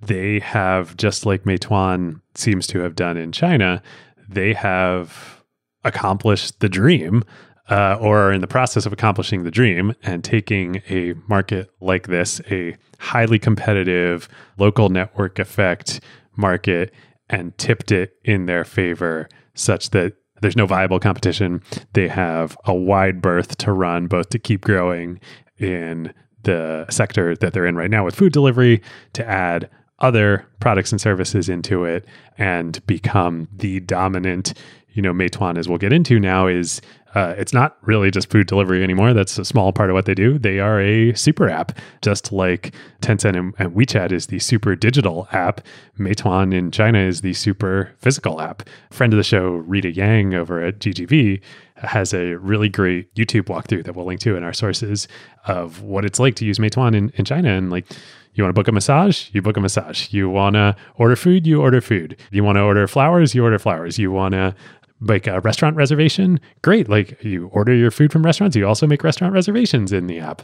they 0.02 0.40
have, 0.40 0.96
just 0.98 1.26
like 1.26 1.44
Meituan 1.44 2.22
seems 2.34 2.68
to 2.68 2.80
have 2.80 2.96
done 2.96 3.18
in 3.18 3.32
China, 3.32 3.82
they 4.28 4.54
have 4.54 5.44
accomplished 5.84 6.60
the 6.60 6.70
dream 6.70 7.24
uh, 7.70 7.98
or 8.00 8.20
are 8.20 8.32
in 8.32 8.42
the 8.42 8.48
process 8.48 8.86
of 8.86 8.94
accomplishing 8.94 9.44
the 9.44 9.52
dream 9.52 9.94
and 10.04 10.24
taking 10.24 10.82
a 10.90 11.14
market 11.28 11.70
like 11.82 12.08
this, 12.08 12.40
a 12.52 12.76
highly 13.00 13.40
competitive 13.40 14.30
local 14.58 14.90
network 14.90 15.40
effect 15.40 16.00
market, 16.36 16.94
and 17.30 17.58
tipped 17.58 17.92
it 17.92 18.14
in 18.24 18.46
their 18.46 18.64
favor 18.64 19.28
such 19.56 19.90
that 19.92 20.14
there's 20.42 20.58
no 20.58 20.66
viable 20.66 21.00
competition. 21.00 21.62
They 21.94 22.08
have 22.08 22.58
a 22.66 22.74
wide 22.74 23.22
berth 23.22 23.58
to 23.58 23.72
run, 23.72 24.08
both 24.08 24.30
to 24.30 24.40
keep 24.40 24.62
growing 24.62 25.20
in 25.58 26.14
the 26.44 26.86
sector 26.90 27.36
that 27.38 27.54
they're 27.54 27.66
in 27.66 27.76
right 27.76 27.90
now 27.90 28.06
with 28.06 28.16
food 28.16 28.34
delivery, 28.34 28.82
to 29.14 29.28
add 29.28 29.70
other 30.00 30.46
products 30.60 30.92
and 30.92 31.00
services 31.00 31.48
into 31.50 31.86
it 31.86 32.06
and 32.38 32.86
become 32.86 33.48
the 33.56 33.80
dominant 33.82 34.54
you 34.92 35.02
know 35.02 35.14
meituan 35.14 35.58
as 35.58 35.70
we'll 35.70 35.78
get 35.78 35.94
into 35.94 36.20
now 36.20 36.48
is 36.48 36.82
uh, 37.16 37.34
it's 37.38 37.54
not 37.54 37.78
really 37.82 38.12
just 38.12 38.30
food 38.30 38.46
delivery 38.46 38.84
anymore. 38.84 39.14
That's 39.14 39.38
a 39.38 39.46
small 39.46 39.72
part 39.72 39.90
of 39.90 39.94
what 39.94 40.06
they 40.06 40.14
do. 40.14 40.38
They 40.38 40.60
are 40.60 40.82
a 40.82 41.14
super 41.14 41.50
app, 41.50 41.72
just 42.02 42.34
like 42.34 42.76
Tencent 43.02 43.38
and, 43.38 43.54
and 43.58 43.74
WeChat 43.74 44.12
is 44.12 44.28
the 44.28 44.40
super 44.40 44.76
digital 44.76 45.28
app. 45.32 45.62
Meituan 45.98 46.54
in 46.54 46.72
China 46.72 47.00
is 47.00 47.22
the 47.22 47.34
super 47.34 47.94
physical 48.00 48.42
app. 48.42 48.64
Friend 48.92 49.14
of 49.14 49.18
the 49.18 49.24
show, 49.24 49.52
Rita 49.52 49.92
Yang 49.92 50.36
over 50.36 50.62
at 50.62 50.80
GGV, 50.80 51.42
has 51.78 52.14
a 52.14 52.36
really 52.36 52.70
great 52.70 53.14
YouTube 53.16 53.44
walkthrough 53.44 53.86
that 53.86 53.96
we'll 53.96 54.06
link 54.06 54.20
to 54.22 54.36
in 54.36 54.44
our 54.44 54.54
sources 54.54 55.08
of 55.46 55.82
what 55.82 56.04
it's 56.04 56.20
like 56.20 56.36
to 56.36 56.46
use 56.46 56.58
Meituan 56.58 56.96
in, 56.96 57.12
in 57.16 57.24
China. 57.24 57.50
And 57.50 57.70
like, 57.70 57.86
you 58.34 58.44
want 58.44 58.54
to 58.54 58.60
book 58.60 58.68
a 58.68 58.74
massage? 58.74 59.30
You 59.32 59.42
book 59.42 59.56
a 59.56 59.62
massage. 59.62 60.12
You 60.12 60.30
want 60.30 60.56
to 60.56 60.76
order 60.96 61.16
food? 61.16 61.48
You 61.48 61.62
order 61.62 61.80
food. 61.80 62.18
You 62.32 62.44
want 62.44 62.58
to 62.58 62.62
order 62.62 62.86
flowers? 62.88 63.34
You 63.34 63.44
order 63.46 63.60
flowers. 63.60 63.98
You 63.98 64.12
want 64.12 64.34
to 64.34 64.54
like 65.02 65.28
a 65.28 65.42
restaurant 65.42 65.76
reservation, 65.76 66.40
great. 66.62 66.90
Like 66.90 67.24
you 67.24 67.48
order 67.48 67.74
your 67.74 67.92
food 67.92 68.12
from 68.12 68.24
restaurants, 68.24 68.56
you 68.56 68.68
also 68.68 68.88
make 68.88 69.04
restaurant 69.04 69.34
reservations 69.34 69.92
in 69.92 70.08
the 70.08 70.20
app. 70.20 70.44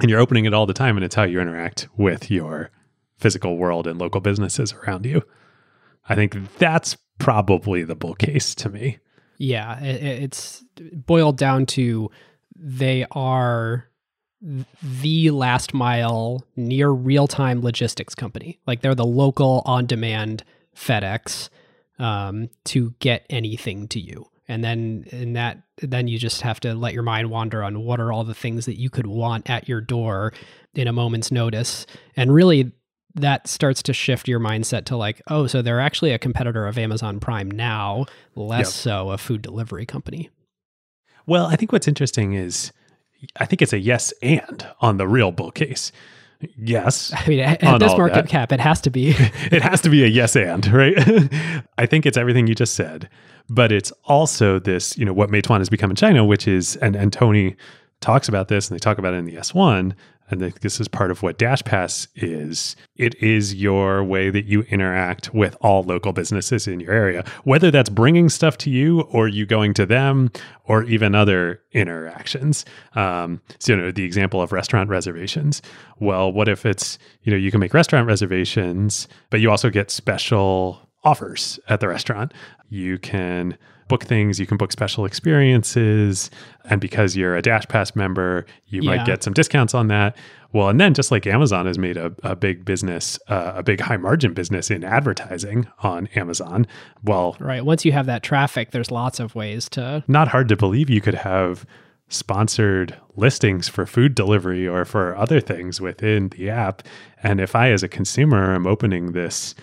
And 0.00 0.10
you're 0.10 0.20
opening 0.20 0.44
it 0.44 0.52
all 0.52 0.66
the 0.66 0.74
time, 0.74 0.96
and 0.96 1.04
it's 1.04 1.14
how 1.14 1.22
you 1.22 1.40
interact 1.40 1.88
with 1.96 2.30
your 2.30 2.70
physical 3.18 3.56
world 3.56 3.86
and 3.86 3.98
local 3.98 4.20
businesses 4.20 4.74
around 4.74 5.06
you. 5.06 5.22
I 6.08 6.14
think 6.14 6.58
that's 6.58 6.96
probably 7.18 7.82
the 7.82 7.94
bull 7.94 8.14
case 8.14 8.54
to 8.56 8.68
me. 8.68 8.98
Yeah, 9.38 9.80
it's 9.80 10.64
boiled 10.76 11.38
down 11.38 11.66
to 11.66 12.10
they 12.54 13.06
are 13.10 13.88
the 14.82 15.30
last 15.30 15.74
mile 15.74 16.46
near 16.56 16.90
real 16.90 17.26
time 17.26 17.62
logistics 17.62 18.14
company. 18.14 18.60
Like 18.66 18.80
they're 18.80 18.94
the 18.94 19.04
local 19.04 19.62
on 19.64 19.86
demand 19.86 20.44
FedEx 20.74 21.48
um, 21.98 22.48
to 22.64 22.94
get 22.98 23.26
anything 23.30 23.88
to 23.88 24.00
you. 24.00 24.26
And 24.48 24.62
then 24.62 25.04
in 25.10 25.32
that 25.32 25.62
then 25.78 26.08
you 26.08 26.18
just 26.18 26.40
have 26.42 26.60
to 26.60 26.74
let 26.74 26.94
your 26.94 27.02
mind 27.02 27.30
wander 27.30 27.62
on 27.62 27.80
what 27.80 28.00
are 28.00 28.12
all 28.12 28.24
the 28.24 28.34
things 28.34 28.64
that 28.66 28.78
you 28.78 28.88
could 28.88 29.06
want 29.06 29.50
at 29.50 29.68
your 29.68 29.80
door 29.80 30.32
in 30.74 30.88
a 30.88 30.92
moment's 30.92 31.30
notice. 31.30 31.86
And 32.16 32.32
really 32.32 32.72
that 33.14 33.48
starts 33.48 33.82
to 33.82 33.92
shift 33.92 34.28
your 34.28 34.40
mindset 34.40 34.84
to 34.86 34.96
like, 34.96 35.20
oh, 35.28 35.46
so 35.46 35.62
they're 35.62 35.80
actually 35.80 36.12
a 36.12 36.18
competitor 36.18 36.66
of 36.66 36.78
Amazon 36.78 37.18
Prime 37.18 37.50
now, 37.50 38.04
less 38.34 38.66
yep. 38.66 38.66
so 38.66 39.10
a 39.10 39.18
food 39.18 39.42
delivery 39.42 39.86
company. 39.86 40.30
Well, 41.26 41.46
I 41.46 41.56
think 41.56 41.72
what's 41.72 41.88
interesting 41.88 42.34
is 42.34 42.72
I 43.36 43.46
think 43.46 43.62
it's 43.62 43.72
a 43.72 43.78
yes 43.78 44.12
and 44.22 44.66
on 44.80 44.98
the 44.98 45.08
real 45.08 45.32
bull 45.32 45.50
case 45.50 45.92
Yes. 46.58 47.12
I 47.14 47.28
mean, 47.28 47.40
at, 47.40 47.60
this 47.80 47.96
market 47.96 48.28
cap, 48.28 48.52
it 48.52 48.60
has 48.60 48.80
to 48.82 48.90
be. 48.90 49.08
it 49.50 49.62
has 49.62 49.80
to 49.82 49.88
be 49.88 50.04
a 50.04 50.06
yes 50.06 50.36
and, 50.36 50.66
right? 50.68 50.94
I 51.78 51.86
think 51.86 52.06
it's 52.06 52.16
everything 52.16 52.46
you 52.46 52.54
just 52.54 52.74
said, 52.74 53.08
but 53.48 53.72
it's 53.72 53.92
also 54.04 54.58
this, 54.58 54.96
you 54.98 55.04
know, 55.04 55.12
what 55.12 55.30
Meituan 55.30 55.58
has 55.58 55.68
become 55.68 55.90
in 55.90 55.96
China, 55.96 56.24
which 56.24 56.46
is, 56.46 56.76
and, 56.76 56.94
and 56.96 57.12
Tony 57.12 57.56
talks 58.00 58.28
about 58.28 58.48
this 58.48 58.68
and 58.68 58.78
they 58.78 58.80
talk 58.80 58.98
about 58.98 59.14
it 59.14 59.18
in 59.18 59.24
the 59.24 59.36
S1. 59.36 59.94
And 60.28 60.40
this 60.40 60.80
is 60.80 60.88
part 60.88 61.10
of 61.10 61.22
what 61.22 61.38
Dash 61.38 61.62
Pass 61.62 62.08
is. 62.16 62.74
It 62.96 63.14
is 63.22 63.54
your 63.54 64.02
way 64.02 64.30
that 64.30 64.46
you 64.46 64.62
interact 64.62 65.32
with 65.32 65.56
all 65.60 65.82
local 65.84 66.12
businesses 66.12 66.66
in 66.66 66.80
your 66.80 66.92
area, 66.92 67.24
whether 67.44 67.70
that's 67.70 67.90
bringing 67.90 68.28
stuff 68.28 68.58
to 68.58 68.70
you 68.70 69.02
or 69.02 69.28
you 69.28 69.46
going 69.46 69.72
to 69.74 69.86
them 69.86 70.30
or 70.64 70.82
even 70.84 71.14
other 71.14 71.60
interactions. 71.72 72.64
Um, 72.94 73.40
so, 73.58 73.74
you 73.74 73.80
know, 73.80 73.92
the 73.92 74.04
example 74.04 74.42
of 74.42 74.52
restaurant 74.52 74.90
reservations. 74.90 75.62
Well, 75.98 76.32
what 76.32 76.48
if 76.48 76.66
it's, 76.66 76.98
you 77.22 77.30
know, 77.30 77.38
you 77.38 77.50
can 77.50 77.60
make 77.60 77.72
restaurant 77.72 78.06
reservations, 78.06 79.06
but 79.30 79.40
you 79.40 79.50
also 79.50 79.70
get 79.70 79.90
special 79.90 80.80
offers 81.04 81.60
at 81.68 81.80
the 81.80 81.88
restaurant. 81.88 82.34
You 82.68 82.98
can 82.98 83.56
book 83.88 84.04
things, 84.04 84.38
you 84.40 84.46
can 84.46 84.56
book 84.56 84.72
special 84.72 85.04
experiences. 85.04 86.30
And 86.64 86.80
because 86.80 87.16
you're 87.16 87.36
a 87.36 87.42
Dash 87.42 87.66
Pass 87.68 87.94
member, 87.94 88.44
you 88.66 88.82
Yeah. 88.82 88.96
might 88.96 89.06
get 89.06 89.22
some 89.22 89.32
discounts 89.32 89.74
on 89.74 89.88
that. 89.88 90.16
Well, 90.52 90.68
and 90.68 90.80
then 90.80 90.94
just 90.94 91.10
like 91.10 91.26
Amazon 91.26 91.66
has 91.66 91.78
made 91.78 91.96
a, 91.96 92.12
a 92.22 92.34
big 92.34 92.64
business, 92.64 93.18
uh, 93.28 93.52
a 93.56 93.62
big 93.62 93.80
high 93.80 93.96
margin 93.98 94.32
business 94.32 94.70
in 94.70 94.84
advertising 94.84 95.66
on 95.82 96.08
Amazon. 96.16 96.66
Well, 97.04 97.36
right. 97.38 97.64
Once 97.64 97.84
you 97.84 97.92
have 97.92 98.06
that 98.06 98.22
traffic, 98.22 98.70
there's 98.70 98.90
lots 98.90 99.20
of 99.20 99.34
ways 99.34 99.68
to. 99.70 100.02
not 100.08 100.28
hard 100.28 100.48
to 100.48 100.56
believe 100.56 100.88
you 100.88 101.00
could 101.00 101.14
have 101.14 101.66
sponsored 102.08 102.96
listings 103.16 103.68
for 103.68 103.84
food 103.84 104.14
delivery 104.14 104.66
or 104.66 104.84
for 104.84 105.16
other 105.16 105.40
things 105.40 105.80
within 105.80 106.28
the 106.30 106.48
app. 106.48 106.82
And 107.22 107.40
if 107.40 107.54
I, 107.56 107.70
as 107.72 107.82
a 107.82 107.88
consumer, 107.88 108.54
am 108.54 108.66
opening 108.66 109.12
this 109.12 109.54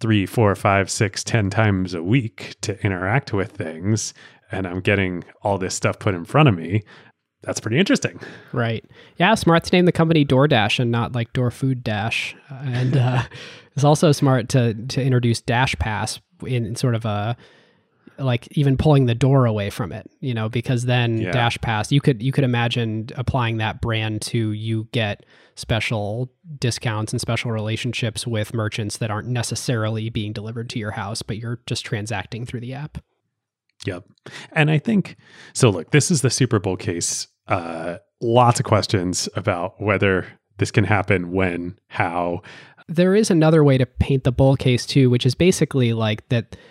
three, 0.00 0.26
four, 0.26 0.54
five, 0.54 0.90
six, 0.90 1.24
ten 1.24 1.50
times 1.50 1.94
a 1.94 2.02
week 2.02 2.56
to 2.62 2.80
interact 2.84 3.32
with 3.32 3.52
things, 3.52 4.14
and 4.52 4.66
I'm 4.66 4.80
getting 4.80 5.24
all 5.42 5.58
this 5.58 5.74
stuff 5.74 5.98
put 5.98 6.14
in 6.14 6.24
front 6.24 6.48
of 6.48 6.56
me, 6.56 6.82
that's 7.42 7.60
pretty 7.60 7.78
interesting. 7.78 8.18
Right. 8.52 8.84
Yeah, 9.18 9.34
smart 9.34 9.64
to 9.64 9.72
name 9.72 9.84
the 9.84 9.92
company 9.92 10.24
DoorDash 10.24 10.80
and 10.80 10.90
not 10.90 11.14
like 11.14 11.32
Door 11.32 11.52
Food 11.52 11.84
Dash. 11.84 12.34
And 12.50 12.96
uh, 12.96 13.22
it's 13.74 13.84
also 13.84 14.12
smart 14.12 14.48
to 14.50 14.74
to 14.74 15.02
introduce 15.02 15.40
Dash 15.40 15.76
Pass 15.76 16.20
in 16.44 16.74
sort 16.76 16.94
of 16.94 17.04
a 17.04 17.36
like 18.18 18.48
even 18.52 18.76
pulling 18.76 19.06
the 19.06 19.14
door 19.14 19.46
away 19.46 19.70
from 19.70 19.92
it, 19.92 20.10
you 20.20 20.34
know, 20.34 20.48
because 20.48 20.84
then 20.84 21.18
Yeah. 21.18 21.32
Dash 21.32 21.58
Pass, 21.60 21.92
you 21.92 22.00
could 22.00 22.22
you 22.22 22.32
could 22.32 22.44
imagine 22.44 23.08
applying 23.16 23.58
that 23.58 23.80
brand 23.80 24.22
to 24.22 24.52
you 24.52 24.88
get 24.92 25.24
special 25.54 26.30
discounts 26.58 27.12
and 27.12 27.20
special 27.20 27.50
relationships 27.50 28.26
with 28.26 28.52
merchants 28.54 28.98
that 28.98 29.10
aren't 29.10 29.28
necessarily 29.28 30.10
being 30.10 30.32
delivered 30.32 30.68
to 30.70 30.78
your 30.78 30.92
house, 30.92 31.22
but 31.22 31.36
you're 31.38 31.60
just 31.66 31.84
transacting 31.84 32.44
through 32.46 32.60
the 32.60 32.74
app. 32.74 32.98
Yep. 33.84 34.04
And 34.52 34.70
I 34.70 34.78
think 34.78 35.16
so. 35.52 35.70
Look, 35.70 35.90
this 35.90 36.10
is 36.10 36.22
the 36.22 36.30
Super 36.30 36.58
Bowl 36.58 36.76
case. 36.76 37.28
Uh, 37.46 37.96
lots 38.20 38.58
of 38.58 38.64
questions 38.64 39.28
about 39.36 39.80
whether 39.80 40.26
this 40.58 40.70
can 40.70 40.84
happen, 40.84 41.32
when, 41.32 41.78
how. 41.88 42.40
there 42.88 43.14
is 43.14 43.30
another 43.30 43.62
way 43.62 43.76
to 43.76 43.84
paint 43.84 44.24
the 44.24 44.32
bull 44.32 44.56
case 44.56 44.86
too, 44.86 45.10
which 45.10 45.26
is 45.26 45.34
basically 45.34 45.92
like 45.92 46.26
that 46.30 46.52
th- 46.52 46.62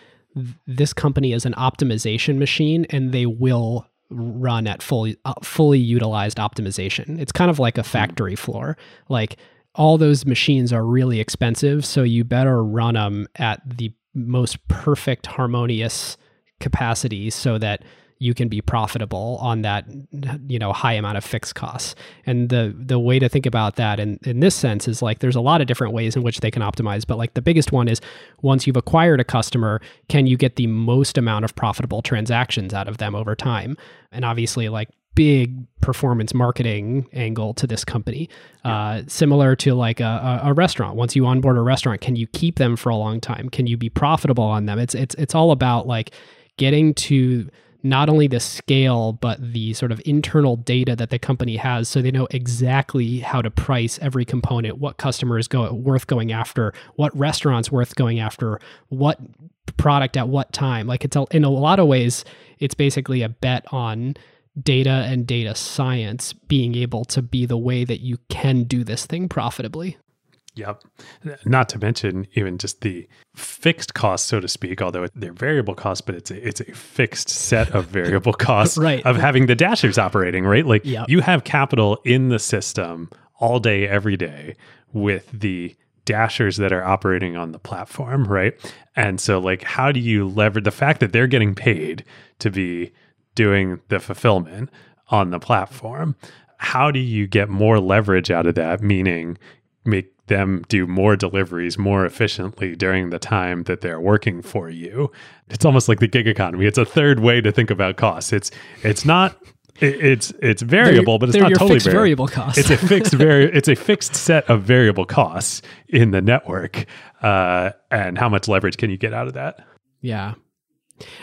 this 0.67 0.93
company 0.93 1.33
is 1.33 1.45
an 1.45 1.53
optimization 1.53 2.37
machine 2.37 2.85
and 2.89 3.11
they 3.11 3.25
will 3.25 3.87
run 4.09 4.67
at 4.67 4.83
fully 4.83 5.17
uh, 5.25 5.33
fully 5.41 5.79
utilized 5.79 6.37
optimization. 6.37 7.19
It's 7.19 7.31
kind 7.31 7.49
of 7.49 7.59
like 7.59 7.77
a 7.77 7.83
factory 7.83 8.35
floor. 8.35 8.77
Like 9.09 9.37
all 9.73 9.97
those 9.97 10.25
machines 10.25 10.71
are 10.71 10.85
really 10.85 11.19
expensive, 11.19 11.85
so 11.85 12.03
you 12.03 12.23
better 12.23 12.63
run 12.63 12.93
them 12.93 13.27
at 13.35 13.61
the 13.77 13.93
most 14.13 14.65
perfect 14.67 15.25
harmonious 15.25 16.17
capacity 16.59 17.29
so 17.29 17.57
that 17.57 17.83
you 18.17 18.33
can 18.33 18.47
be 18.47 18.61
profitable 18.61 19.37
on 19.41 19.61
that 19.61 19.85
you 20.47 20.57
know 20.57 20.71
high 20.71 20.93
amount 20.93 21.17
of 21.17 21.23
fixed 21.23 21.55
costs. 21.55 21.95
And 22.25 22.49
the 22.49 22.73
the 22.77 22.99
way 22.99 23.19
to 23.19 23.27
think 23.27 23.45
about 23.45 23.75
that 23.75 23.99
in 23.99 24.19
in 24.23 24.39
this 24.39 24.55
sense 24.55 24.87
is 24.87 25.01
like 25.01 25.19
there's 25.19 25.35
a 25.35 25.41
lot 25.41 25.61
of 25.61 25.67
different 25.67 25.93
ways 25.93 26.15
in 26.15 26.23
which 26.23 26.39
they 26.39 26.51
can 26.51 26.61
optimize 26.61 27.05
but 27.05 27.17
like 27.17 27.33
the 27.33 27.41
biggest 27.41 27.71
one 27.71 27.87
is 27.87 27.99
once 28.41 28.65
you've 28.65 28.77
acquired 28.77 29.19
a 29.19 29.23
customer 29.23 29.81
can 30.07 30.27
you 30.27 30.37
get 30.37 30.55
the 30.55 30.67
most 30.67 31.17
amount 31.17 31.45
of 31.45 31.55
profitable 31.55 32.01
transactions 32.01 32.73
out 32.73 32.87
of 32.87 32.97
them 32.97 33.15
over 33.15 33.35
time? 33.35 33.77
And 34.11 34.23
obviously 34.23 34.69
like 34.69 34.89
big 35.15 35.65
performance 35.79 36.33
marketing 36.33 37.07
angle 37.13 37.53
to 37.53 37.65
this 37.65 37.85
company. 37.85 38.29
Uh, 38.65 39.01
similar 39.07 39.55
to 39.55 39.73
like 39.73 40.01
a, 40.01 40.41
a, 40.43 40.49
a 40.49 40.53
restaurant. 40.53 40.95
Once 40.95 41.15
you 41.15 41.25
onboard 41.25 41.57
a 41.57 41.61
restaurant 41.61 42.01
can 42.01 42.15
you 42.15 42.27
keep 42.27 42.57
them 42.57 42.75
for 42.75 42.89
a 42.89 42.95
long 42.95 43.19
time? 43.19 43.49
Can 43.49 43.67
you 43.67 43.77
be 43.77 43.89
profitable 43.89 44.43
on 44.43 44.65
them? 44.65 44.77
It's 44.79 44.95
it's 44.95 45.15
it's 45.15 45.33
all 45.33 45.51
about 45.51 45.87
like 45.87 46.11
getting 46.57 46.93
to 46.93 47.49
not 47.85 48.09
only 48.09 48.27
the 48.27 48.39
scale 48.39 49.13
but 49.13 49.39
the 49.53 49.71
sort 49.73 49.91
of 49.91 50.01
internal 50.05 50.55
data 50.55 50.95
that 50.95 51.11
the 51.11 51.19
company 51.19 51.55
has 51.55 51.87
so 51.87 52.01
they 52.01 52.09
know 52.09 52.27
exactly 52.31 53.19
how 53.19 53.43
to 53.43 53.51
price 53.51 53.99
every 54.01 54.25
component 54.25 54.79
what 54.79 54.97
customer 54.97 55.37
is 55.37 55.47
go, 55.47 55.71
worth 55.71 56.07
going 56.07 56.31
after 56.31 56.73
what 56.95 57.15
restaurants 57.15 57.71
worth 57.71 57.95
going 57.95 58.19
after 58.19 58.59
what 58.89 59.19
product 59.77 60.17
at 60.17 60.27
what 60.27 60.51
time. 60.51 60.87
Like 60.87 61.05
it's 61.05 61.15
a, 61.15 61.25
in 61.31 61.43
a 61.43 61.49
lot 61.49 61.79
of 61.79 61.87
ways 61.87 62.25
it's 62.59 62.73
basically 62.73 63.21
a 63.21 63.29
bet 63.29 63.65
on 63.71 64.15
data 64.61 65.05
and 65.07 65.27
data 65.27 65.53
science 65.53 66.33
being 66.33 66.75
able 66.75 67.05
to 67.05 67.21
be 67.21 67.45
the 67.45 67.57
way 67.57 67.83
that 67.83 67.99
you 67.99 68.17
can 68.29 68.63
do 68.63 68.83
this 68.83 69.05
thing 69.05 69.29
profitably 69.29 69.97
Yep. 70.56 70.84
Not 71.45 71.69
to 71.69 71.80
mention 71.80 72.27
even 72.34 72.57
just 72.57 72.82
the 72.82 73.07
fixed 73.36 73.94
costs, 73.94 74.27
so 74.30 74.40
to 74.40 74.48
speak, 74.48 74.82
although 74.82 75.07
they're 75.14 75.34
variable 75.34 75.76
costs, 75.76 76.02
but 76.02 76.15
it's 76.15 76.32
a, 76.32 76.48
it's 76.48 76.61
a 76.61 76.65
fixed 76.73 77.30
set 77.30 77.69
of 77.72 77.88
variable 77.88 78.34
costs 78.49 78.77
Right. 78.77 79.06
of 79.06 79.18
having 79.18 79.48
the 79.48 79.56
dashers 79.56 79.98
operating, 79.98 80.45
right? 80.45 80.65
Like 80.65 80.86
Yep. 80.86 81.10
you 81.10 81.19
have 81.22 81.44
capital 81.44 81.99
in 82.06 82.30
the 82.30 82.40
system 82.40 83.10
all 83.40 83.60
day, 83.60 83.88
every 83.88 84.15
day 84.15 84.56
with 84.94 85.30
the 85.34 85.76
dashers 86.06 86.56
that 86.57 86.72
are 86.72 86.84
operating 86.84 87.36
on 87.36 87.52
the 87.52 87.60
platform, 87.60 88.23
right? 88.26 88.53
And 88.95 89.19
so 89.19 89.40
like 89.40 89.61
how 89.64 89.91
do 89.91 89.99
you 89.99 90.27
leverage 90.30 90.64
the 90.64 90.72
fact 90.72 90.99
that 91.02 91.11
they're 91.11 91.27
getting 91.27 91.53
paid 91.56 92.06
to 92.40 92.49
be 92.49 92.94
doing 93.34 93.82
the 93.90 93.99
fulfillment 93.99 94.69
on 95.10 95.32
the 95.32 95.40
platform? 95.40 96.15
How 96.57 96.91
do 96.91 96.99
you 96.99 97.27
get 97.27 97.49
more 97.49 97.80
leverage 97.82 98.32
out 98.32 98.45
of 98.45 98.56
that? 98.56 98.82
Meaning 98.82 99.38
make 99.84 100.14
them 100.27 100.64
do 100.69 100.88
more 100.88 101.15
deliveries 101.15 101.77
more 101.77 102.06
efficiently 102.06 102.76
during 102.76 103.10
the 103.10 103.19
time 103.19 103.64
that 103.64 103.81
they're 103.81 103.99
working 103.99 104.41
for 104.41 104.69
you. 104.69 105.11
It's 105.49 105.65
almost 105.65 105.88
like 105.88 105.99
the 105.99 106.07
gig 106.07 106.27
economy. 106.27 106.65
It's 106.65 106.77
a 106.77 106.85
third 106.85 107.19
way 107.19 107.41
to 107.41 107.52
think 107.52 107.69
about 107.69 107.97
costs. 107.97 108.34
It's 108.34 108.52
it's 108.84 109.06
not 109.06 109.38
it's 109.81 110.31
it's 110.41 110.61
variable, 110.61 111.19
but 111.19 111.30
it's 111.30 111.38
not 111.38 111.49
totally 111.49 111.80
fixed 111.80 111.88
variable 111.88 112.27
costs. 112.27 112.57
It's 112.57 112.69
a 112.69 112.77
fixed 112.77 113.14
vari- 113.15 113.52
It's 113.53 113.68
a 113.68 113.76
fixed 113.76 114.15
set 114.15 114.49
of 114.49 114.64
variable 114.64 115.06
costs 115.06 115.61
in 115.89 116.11
the 116.11 116.22
network, 116.22 116.85
uh, 117.22 117.72
and 117.91 118.18
how 118.18 118.30
much 118.30 118.47
leverage 118.47 118.77
can 118.77 118.89
you 118.89 118.97
get 118.97 119.14
out 119.14 119.27
of 119.27 119.34
that? 119.34 119.65
Yeah. 120.02 120.35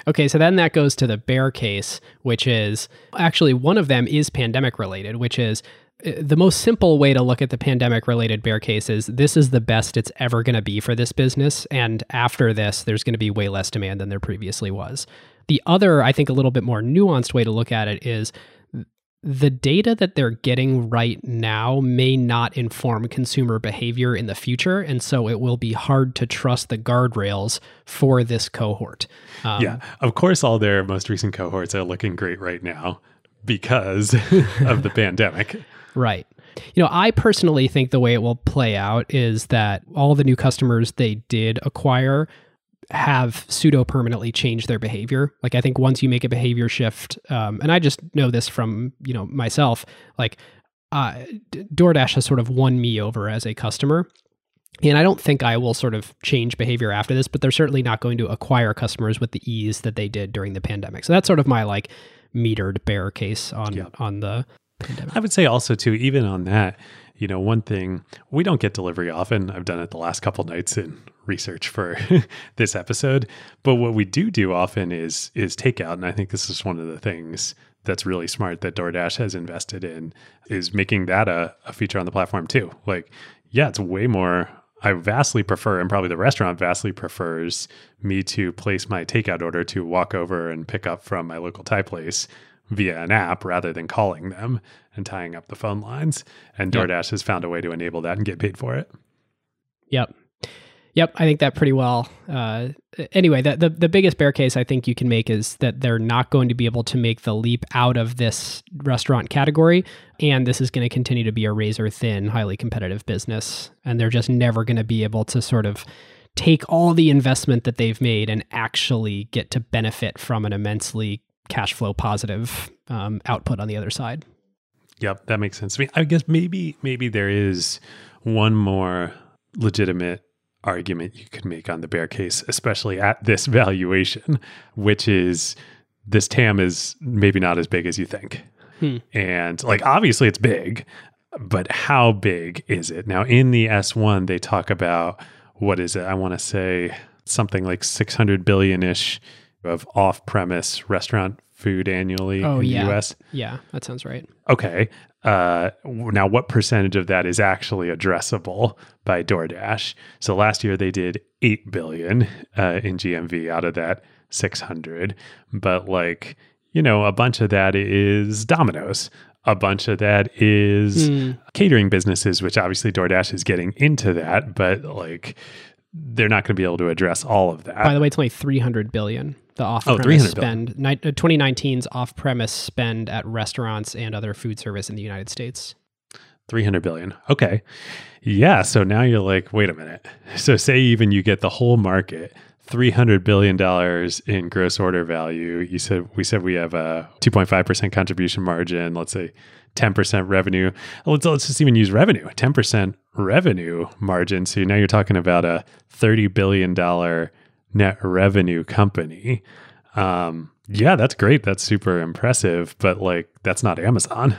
Okay, 0.06 0.28
so 0.28 0.36
then 0.36 0.56
that 0.56 0.74
goes 0.74 0.94
to 0.96 1.06
the 1.06 1.16
bear 1.16 1.50
case, 1.50 2.00
which 2.22 2.46
is 2.46 2.90
actually 3.16 3.54
one 3.54 3.78
of 3.78 3.88
them 3.88 4.06
is 4.06 4.28
pandemic 4.28 4.78
related, 4.78 5.16
which 5.16 5.38
is 5.38 5.62
the 6.02 6.36
most 6.36 6.60
simple 6.60 6.98
way 6.98 7.14
to 7.14 7.22
look 7.22 7.40
at 7.40 7.50
the 7.50 7.58
pandemic 7.58 8.06
related 8.06 8.42
bear 8.42 8.58
case 8.58 8.90
is 8.90 9.06
this 9.06 9.36
is 9.36 9.50
the 9.50 9.60
best 9.60 9.96
it's 9.96 10.10
ever 10.16 10.42
going 10.42 10.54
to 10.54 10.62
be 10.62 10.80
for 10.80 10.94
this 10.94 11.12
business. 11.12 11.66
And 11.66 12.02
after 12.10 12.52
this, 12.52 12.82
there's 12.82 13.04
going 13.04 13.14
to 13.14 13.18
be 13.18 13.30
way 13.30 13.48
less 13.48 13.70
demand 13.70 14.00
than 14.00 14.08
there 14.08 14.20
previously 14.20 14.70
was. 14.70 15.06
The 15.48 15.62
other, 15.66 16.02
I 16.02 16.12
think, 16.12 16.28
a 16.28 16.32
little 16.32 16.50
bit 16.50 16.64
more 16.64 16.82
nuanced 16.82 17.34
way 17.34 17.44
to 17.44 17.50
look 17.50 17.72
at 17.72 17.88
it 17.88 18.04
is 18.06 18.32
the 19.22 19.50
data 19.50 19.94
that 19.94 20.16
they're 20.16 20.30
getting 20.30 20.90
right 20.90 21.22
now 21.22 21.78
may 21.80 22.16
not 22.16 22.56
inform 22.56 23.06
consumer 23.06 23.60
behavior 23.60 24.16
in 24.16 24.26
the 24.26 24.34
future. 24.34 24.80
And 24.80 25.00
so 25.00 25.28
it 25.28 25.38
will 25.38 25.56
be 25.56 25.72
hard 25.72 26.16
to 26.16 26.26
trust 26.26 26.68
the 26.68 26.78
guardrails 26.78 27.60
for 27.84 28.24
this 28.24 28.48
cohort. 28.48 29.06
Um, 29.44 29.62
yeah, 29.62 29.78
of 30.00 30.16
course, 30.16 30.42
all 30.42 30.58
their 30.58 30.82
most 30.82 31.08
recent 31.08 31.34
cohorts 31.34 31.74
are 31.74 31.84
looking 31.84 32.16
great 32.16 32.40
right 32.40 32.62
now 32.62 33.00
because 33.44 34.14
of 34.66 34.82
the 34.82 34.90
pandemic. 34.94 35.62
Right. 35.94 36.26
You 36.74 36.82
know, 36.82 36.88
I 36.90 37.10
personally 37.10 37.68
think 37.68 37.90
the 37.90 38.00
way 38.00 38.14
it 38.14 38.22
will 38.22 38.36
play 38.36 38.76
out 38.76 39.12
is 39.12 39.46
that 39.46 39.82
all 39.94 40.14
the 40.14 40.24
new 40.24 40.36
customers 40.36 40.92
they 40.92 41.16
did 41.28 41.58
acquire 41.62 42.28
have 42.90 43.46
pseudo 43.48 43.84
permanently 43.84 44.32
changed 44.32 44.68
their 44.68 44.78
behavior. 44.78 45.32
Like 45.42 45.54
I 45.54 45.60
think 45.60 45.78
once 45.78 46.02
you 46.02 46.08
make 46.08 46.24
a 46.24 46.28
behavior 46.28 46.68
shift, 46.68 47.18
um, 47.30 47.58
and 47.62 47.72
I 47.72 47.78
just 47.78 48.00
know 48.14 48.30
this 48.30 48.48
from 48.48 48.92
you 49.06 49.14
know 49.14 49.26
myself, 49.26 49.86
like 50.18 50.36
uh, 50.90 51.14
DoorDash 51.52 52.14
has 52.16 52.24
sort 52.26 52.38
of 52.40 52.50
won 52.50 52.80
me 52.80 53.00
over 53.00 53.28
as 53.28 53.46
a 53.46 53.54
customer. 53.54 54.08
And 54.82 54.98
I 54.98 55.02
don't 55.02 55.20
think 55.20 55.42
I 55.42 55.56
will 55.58 55.74
sort 55.74 55.94
of 55.94 56.12
change 56.22 56.58
behavior 56.58 56.90
after 56.90 57.14
this, 57.14 57.28
but 57.28 57.40
they're 57.40 57.50
certainly 57.50 57.82
not 57.82 58.00
going 58.00 58.18
to 58.18 58.26
acquire 58.26 58.74
customers 58.74 59.20
with 59.20 59.30
the 59.30 59.40
ease 59.50 59.82
that 59.82 59.96
they 59.96 60.08
did 60.08 60.32
during 60.32 60.54
the 60.54 60.60
pandemic. 60.60 61.04
So 61.04 61.12
that's 61.12 61.26
sort 61.26 61.38
of 61.38 61.46
my 61.46 61.62
like 61.62 61.88
metered 62.34 62.84
bear 62.84 63.10
case 63.10 63.52
on 63.52 63.74
Yeah. 63.74 63.86
on 63.98 64.20
the 64.20 64.44
pandemic. 64.82 65.16
I 65.16 65.20
would 65.20 65.32
say 65.32 65.46
also 65.46 65.74
too, 65.74 65.94
even 65.94 66.24
on 66.24 66.44
that, 66.44 66.78
you 67.16 67.28
know, 67.28 67.40
one 67.40 67.62
thing 67.62 68.04
we 68.30 68.42
don't 68.42 68.60
get 68.60 68.74
delivery 68.74 69.10
often. 69.10 69.50
I've 69.50 69.64
done 69.64 69.80
it 69.80 69.90
the 69.90 69.98
last 69.98 70.20
couple 70.20 70.44
nights 70.44 70.76
in 70.76 71.00
research 71.26 71.68
for 71.68 71.96
this 72.56 72.74
episode, 72.74 73.28
but 73.62 73.76
what 73.76 73.94
we 73.94 74.04
do 74.04 74.30
do 74.30 74.52
often 74.52 74.92
is 74.92 75.30
is 75.34 75.54
takeout, 75.56 75.94
and 75.94 76.06
I 76.06 76.12
think 76.12 76.30
this 76.30 76.50
is 76.50 76.64
one 76.64 76.78
of 76.78 76.86
the 76.86 76.98
things 76.98 77.54
that's 77.84 78.06
really 78.06 78.28
smart 78.28 78.60
that 78.60 78.76
DoorDash 78.76 79.16
has 79.16 79.34
invested 79.34 79.82
in 79.82 80.12
is 80.48 80.72
making 80.72 81.06
that 81.06 81.28
a, 81.28 81.54
a 81.66 81.72
feature 81.72 81.98
on 81.98 82.06
the 82.06 82.12
platform 82.12 82.46
too. 82.46 82.70
Like, 82.86 83.10
yeah, 83.50 83.68
it's 83.68 83.80
way 83.80 84.06
more 84.06 84.48
I 84.82 84.92
vastly 84.92 85.42
prefer, 85.42 85.80
and 85.80 85.88
probably 85.88 86.08
the 86.08 86.16
restaurant 86.16 86.58
vastly 86.58 86.92
prefers 86.92 87.68
me 88.02 88.22
to 88.24 88.52
place 88.52 88.88
my 88.88 89.04
takeout 89.04 89.42
order 89.42 89.62
to 89.64 89.84
walk 89.84 90.14
over 90.14 90.50
and 90.50 90.66
pick 90.66 90.86
up 90.86 91.04
from 91.04 91.28
my 91.28 91.38
local 91.38 91.62
Thai 91.62 91.82
place 91.82 92.26
via 92.74 93.02
an 93.02 93.10
app 93.10 93.44
rather 93.44 93.72
than 93.72 93.86
calling 93.86 94.30
them 94.30 94.60
and 94.96 95.06
tying 95.06 95.34
up 95.34 95.48
the 95.48 95.56
phone 95.56 95.80
lines. 95.80 96.24
And 96.58 96.72
DoorDash 96.72 96.88
yep. 96.88 97.10
has 97.10 97.22
found 97.22 97.44
a 97.44 97.48
way 97.48 97.60
to 97.60 97.72
enable 97.72 98.00
that 98.02 98.16
and 98.16 98.26
get 98.26 98.38
paid 98.38 98.56
for 98.56 98.74
it. 98.74 98.90
Yep. 99.88 100.14
Yep, 100.94 101.12
I 101.14 101.24
think 101.24 101.40
that 101.40 101.54
pretty 101.54 101.72
well. 101.72 102.06
Uh, 102.28 102.68
anyway, 103.12 103.40
the, 103.40 103.56
the, 103.56 103.70
the 103.70 103.88
biggest 103.88 104.18
bear 104.18 104.30
case 104.30 104.58
I 104.58 104.64
think 104.64 104.86
you 104.86 104.94
can 104.94 105.08
make 105.08 105.30
is 105.30 105.56
that 105.56 105.80
they're 105.80 105.98
not 105.98 106.28
going 106.28 106.50
to 106.50 106.54
be 106.54 106.66
able 106.66 106.84
to 106.84 106.98
make 106.98 107.22
the 107.22 107.34
leap 107.34 107.64
out 107.72 107.96
of 107.96 108.18
this 108.18 108.62
restaurant 108.82 109.30
category, 109.30 109.86
and 110.20 110.46
this 110.46 110.60
is 110.60 110.70
going 110.70 110.84
to 110.84 110.92
continue 110.92 111.24
to 111.24 111.32
be 111.32 111.46
a 111.46 111.52
razor 111.52 111.88
thin, 111.88 112.28
highly 112.28 112.58
competitive 112.58 113.06
business, 113.06 113.70
and 113.86 113.98
they're 113.98 114.10
just 114.10 114.28
never 114.28 114.64
going 114.64 114.76
to 114.76 114.84
be 114.84 115.02
able 115.02 115.24
to 115.24 115.40
sort 115.40 115.64
of 115.64 115.86
take 116.36 116.68
all 116.68 116.92
the 116.92 117.08
investment 117.08 117.64
that 117.64 117.78
they've 117.78 118.00
made 118.02 118.28
and 118.28 118.44
actually 118.52 119.24
get 119.24 119.50
to 119.50 119.60
benefit 119.60 120.18
from 120.18 120.44
an 120.44 120.52
immensely 120.52 121.22
cash 121.52 121.74
flow 121.74 121.92
positive 121.92 122.70
um, 122.88 123.20
output 123.26 123.60
on 123.60 123.68
the 123.68 123.76
other 123.76 123.90
side. 123.90 124.24
Yep, 125.00 125.26
that 125.26 125.38
makes 125.38 125.58
sense 125.58 125.74
to 125.74 125.82
me. 125.82 125.88
I 125.94 126.04
guess 126.04 126.26
maybe 126.26 126.76
maybe 126.82 127.08
there 127.08 127.28
is 127.28 127.78
one 128.22 128.54
more 128.54 129.12
legitimate 129.56 130.22
argument 130.64 131.14
you 131.14 131.26
could 131.30 131.44
make 131.44 131.68
on 131.68 131.82
the 131.82 131.88
bear 131.88 132.08
case, 132.08 132.42
especially 132.48 132.98
at 133.00 133.22
this 133.22 133.46
valuation, 133.60 134.40
which 134.76 135.06
is 135.06 135.54
this 136.06 136.26
TAM 136.26 136.58
is 136.58 136.96
maybe 137.00 137.38
not 137.38 137.58
as 137.58 137.66
big 137.66 137.84
as 137.84 137.98
you 137.98 138.06
think. 138.06 138.42
Hmm. 138.80 138.98
And 139.12 139.62
like 139.62 139.84
obviously 139.84 140.28
it's 140.28 140.38
big, 140.38 140.86
but 141.38 141.70
how 141.70 142.12
big 142.12 142.64
is 142.66 142.90
it? 142.90 143.06
Now 143.06 143.24
in 143.24 143.50
the 143.50 143.66
S1 143.66 144.26
they 144.26 144.38
talk 144.38 144.70
about 144.70 145.22
what 145.56 145.78
is 145.78 145.96
it? 145.96 146.04
I 146.04 146.14
want 146.14 146.32
to 146.32 146.38
say 146.38 146.96
something 147.24 147.62
like 147.64 147.84
600 147.84 148.44
billion 148.44 148.82
ish 148.82 149.20
of 149.64 149.86
off-premise 149.94 150.88
restaurant 150.88 151.40
food 151.50 151.88
annually 151.88 152.44
oh, 152.44 152.60
in 152.60 152.66
yeah. 152.66 152.84
the 152.84 152.92
US. 152.92 153.14
Yeah, 153.32 153.58
that 153.72 153.84
sounds 153.84 154.04
right. 154.04 154.28
Okay. 154.48 154.88
Uh, 155.24 155.70
now, 155.84 156.26
what 156.26 156.48
percentage 156.48 156.96
of 156.96 157.06
that 157.06 157.26
is 157.26 157.38
actually 157.38 157.88
addressable 157.88 158.76
by 159.04 159.22
DoorDash? 159.22 159.94
So 160.18 160.34
last 160.34 160.64
year 160.64 160.76
they 160.76 160.90
did 160.90 161.20
eight 161.42 161.70
billion 161.70 162.26
uh, 162.58 162.80
in 162.82 162.98
GMV 162.98 163.48
out 163.48 163.64
of 163.64 163.74
that 163.74 164.02
six 164.30 164.60
hundred, 164.60 165.14
but 165.52 165.88
like 165.88 166.36
you 166.72 166.82
know, 166.82 167.04
a 167.04 167.12
bunch 167.12 167.40
of 167.40 167.50
that 167.50 167.74
is 167.74 168.44
Domino's. 168.44 169.10
A 169.44 169.56
bunch 169.56 169.88
of 169.88 169.98
that 169.98 170.30
is 170.40 171.10
mm. 171.10 171.38
catering 171.52 171.88
businesses, 171.88 172.40
which 172.42 172.56
obviously 172.56 172.92
DoorDash 172.92 173.34
is 173.34 173.42
getting 173.42 173.72
into 173.76 174.12
that, 174.12 174.54
but 174.54 174.84
like 174.84 175.36
they're 175.92 176.28
not 176.28 176.44
going 176.44 176.54
to 176.54 176.60
be 176.60 176.64
able 176.64 176.78
to 176.78 176.88
address 176.88 177.24
all 177.24 177.50
of 177.50 177.64
that. 177.64 177.82
By 177.82 177.92
the 177.92 178.00
way, 178.00 178.06
it's 178.06 178.18
only 178.18 178.28
300 178.28 178.92
billion 178.92 179.36
the 179.56 179.64
off-premise 179.64 180.24
oh, 180.24 180.28
spend. 180.28 180.78
Ni- 180.78 180.96
2019's 180.96 181.86
uh, 181.86 181.90
off-premise 181.92 182.52
spend 182.52 183.08
at 183.08 183.24
restaurants 183.26 183.94
and 183.94 184.14
other 184.14 184.34
food 184.34 184.58
service 184.58 184.88
in 184.88 184.96
the 184.96 185.02
United 185.02 185.28
States. 185.28 185.74
300 186.48 186.82
billion. 186.82 187.14
Okay. 187.30 187.62
Yeah, 188.22 188.62
so 188.62 188.84
now 188.84 189.02
you're 189.02 189.20
like, 189.20 189.52
wait 189.52 189.70
a 189.70 189.74
minute. 189.74 190.06
So 190.36 190.56
say 190.56 190.78
even 190.78 191.12
you 191.12 191.22
get 191.22 191.40
the 191.40 191.48
whole 191.48 191.76
market, 191.76 192.34
300 192.64 193.24
billion 193.24 193.56
dollars 193.56 194.20
in 194.20 194.48
gross 194.48 194.78
order 194.78 195.04
value. 195.04 195.58
You 195.58 195.78
said 195.78 196.08
we 196.14 196.24
said 196.24 196.42
we 196.42 196.54
have 196.54 196.74
a 196.74 197.08
2.5% 197.20 197.92
contribution 197.92 198.42
margin, 198.42 198.94
let's 198.94 199.12
say 199.12 199.32
10% 199.76 200.28
revenue. 200.28 200.70
Let's 201.06 201.24
let's 201.24 201.46
just 201.46 201.60
even 201.60 201.74
use 201.74 201.90
revenue. 201.90 202.28
10% 202.28 202.94
revenue 203.16 203.86
margin. 203.98 204.46
So 204.46 204.62
now 204.62 204.76
you're 204.76 204.86
talking 204.86 205.16
about 205.16 205.44
a 205.44 205.64
30 205.90 206.28
billion 206.28 206.74
dollar 206.74 207.32
net 207.74 207.98
revenue 208.02 208.64
company. 208.64 209.42
Um, 209.96 210.50
yeah, 210.68 210.96
that's 210.96 211.14
great. 211.14 211.42
That's 211.42 211.62
super 211.62 212.00
impressive, 212.00 212.76
but 212.78 213.00
like 213.00 213.28
that's 213.42 213.62
not 213.62 213.78
Amazon. 213.78 214.36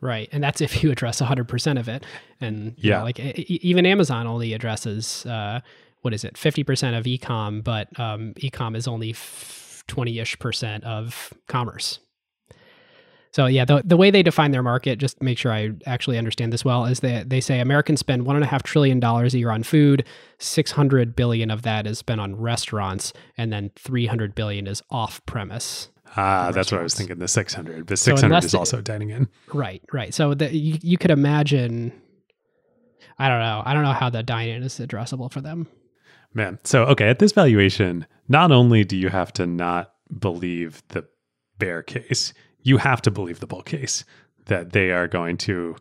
Right. 0.00 0.28
And 0.32 0.42
that's 0.42 0.60
if 0.60 0.82
you 0.82 0.90
address 0.90 1.20
100% 1.20 1.78
of 1.78 1.88
it. 1.88 2.04
And 2.40 2.74
yeah, 2.78 2.98
know, 2.98 3.04
like 3.04 3.18
even 3.20 3.84
Amazon 3.84 4.26
only 4.26 4.54
addresses, 4.54 5.26
uh, 5.26 5.60
what 6.00 6.14
is 6.14 6.24
it, 6.24 6.34
50% 6.34 6.96
of 6.98 7.04
ecom, 7.04 7.62
but 7.62 7.88
um, 8.00 8.32
ecom 8.38 8.74
is 8.76 8.88
only 8.88 9.14
20 9.88 10.18
ish 10.18 10.38
percent 10.38 10.84
of 10.84 11.34
commerce. 11.48 11.98
So 13.32 13.46
yeah, 13.46 13.64
the, 13.64 13.82
the 13.84 13.96
way 13.96 14.10
they 14.10 14.24
define 14.24 14.50
their 14.50 14.62
market, 14.62 14.98
just 14.98 15.22
make 15.22 15.38
sure 15.38 15.52
I 15.52 15.70
actually 15.86 16.18
understand 16.18 16.52
this 16.52 16.64
well, 16.64 16.84
is 16.86 17.00
that 17.00 17.30
they 17.30 17.40
say 17.40 17.60
Americans 17.60 18.00
spend 18.00 18.26
one 18.26 18.34
and 18.34 18.44
a 18.44 18.48
half 18.48 18.64
trillion 18.64 18.98
dollars 18.98 19.34
a 19.34 19.38
year 19.38 19.50
on 19.50 19.62
food, 19.62 20.04
six 20.38 20.72
hundred 20.72 21.14
billion 21.14 21.50
of 21.50 21.62
that 21.62 21.86
is 21.86 21.98
spent 21.98 22.20
on 22.20 22.34
restaurants, 22.34 23.12
and 23.36 23.52
then 23.52 23.70
three 23.76 24.06
hundred 24.06 24.34
billion 24.34 24.66
is 24.66 24.82
off 24.90 25.24
premise. 25.26 25.90
Ah, 26.16 26.50
that's 26.52 26.72
what 26.72 26.80
I 26.80 26.82
was 26.82 26.94
thinking. 26.94 27.20
The 27.20 27.28
six 27.28 27.54
hundred, 27.54 27.86
but 27.86 27.98
six 28.00 28.20
hundred 28.20 28.42
so 28.42 28.46
is 28.46 28.54
also 28.54 28.80
dining 28.80 29.10
in. 29.10 29.28
Right, 29.54 29.80
right. 29.92 30.12
So 30.12 30.34
the, 30.34 30.52
you 30.52 30.78
you 30.82 30.98
could 30.98 31.12
imagine. 31.12 31.92
I 33.16 33.28
don't 33.28 33.40
know. 33.40 33.62
I 33.64 33.74
don't 33.74 33.84
know 33.84 33.92
how 33.92 34.10
the 34.10 34.22
dine-in 34.22 34.62
is 34.62 34.78
addressable 34.80 35.30
for 35.30 35.40
them. 35.40 35.68
Man, 36.34 36.58
so 36.64 36.84
okay, 36.86 37.08
at 37.08 37.20
this 37.20 37.32
valuation, 37.32 38.06
not 38.28 38.50
only 38.50 38.82
do 38.82 38.96
you 38.96 39.08
have 39.08 39.32
to 39.34 39.46
not 39.46 39.92
believe 40.18 40.82
the 40.88 41.06
bear 41.58 41.82
case, 41.82 42.32
you 42.62 42.78
have 42.78 43.02
to 43.02 43.10
believe 43.10 43.40
the 43.40 43.46
bull 43.46 43.62
case 43.62 44.04
that 44.46 44.72
they 44.72 44.90
are 44.90 45.08
going 45.08 45.36
to 45.36 45.76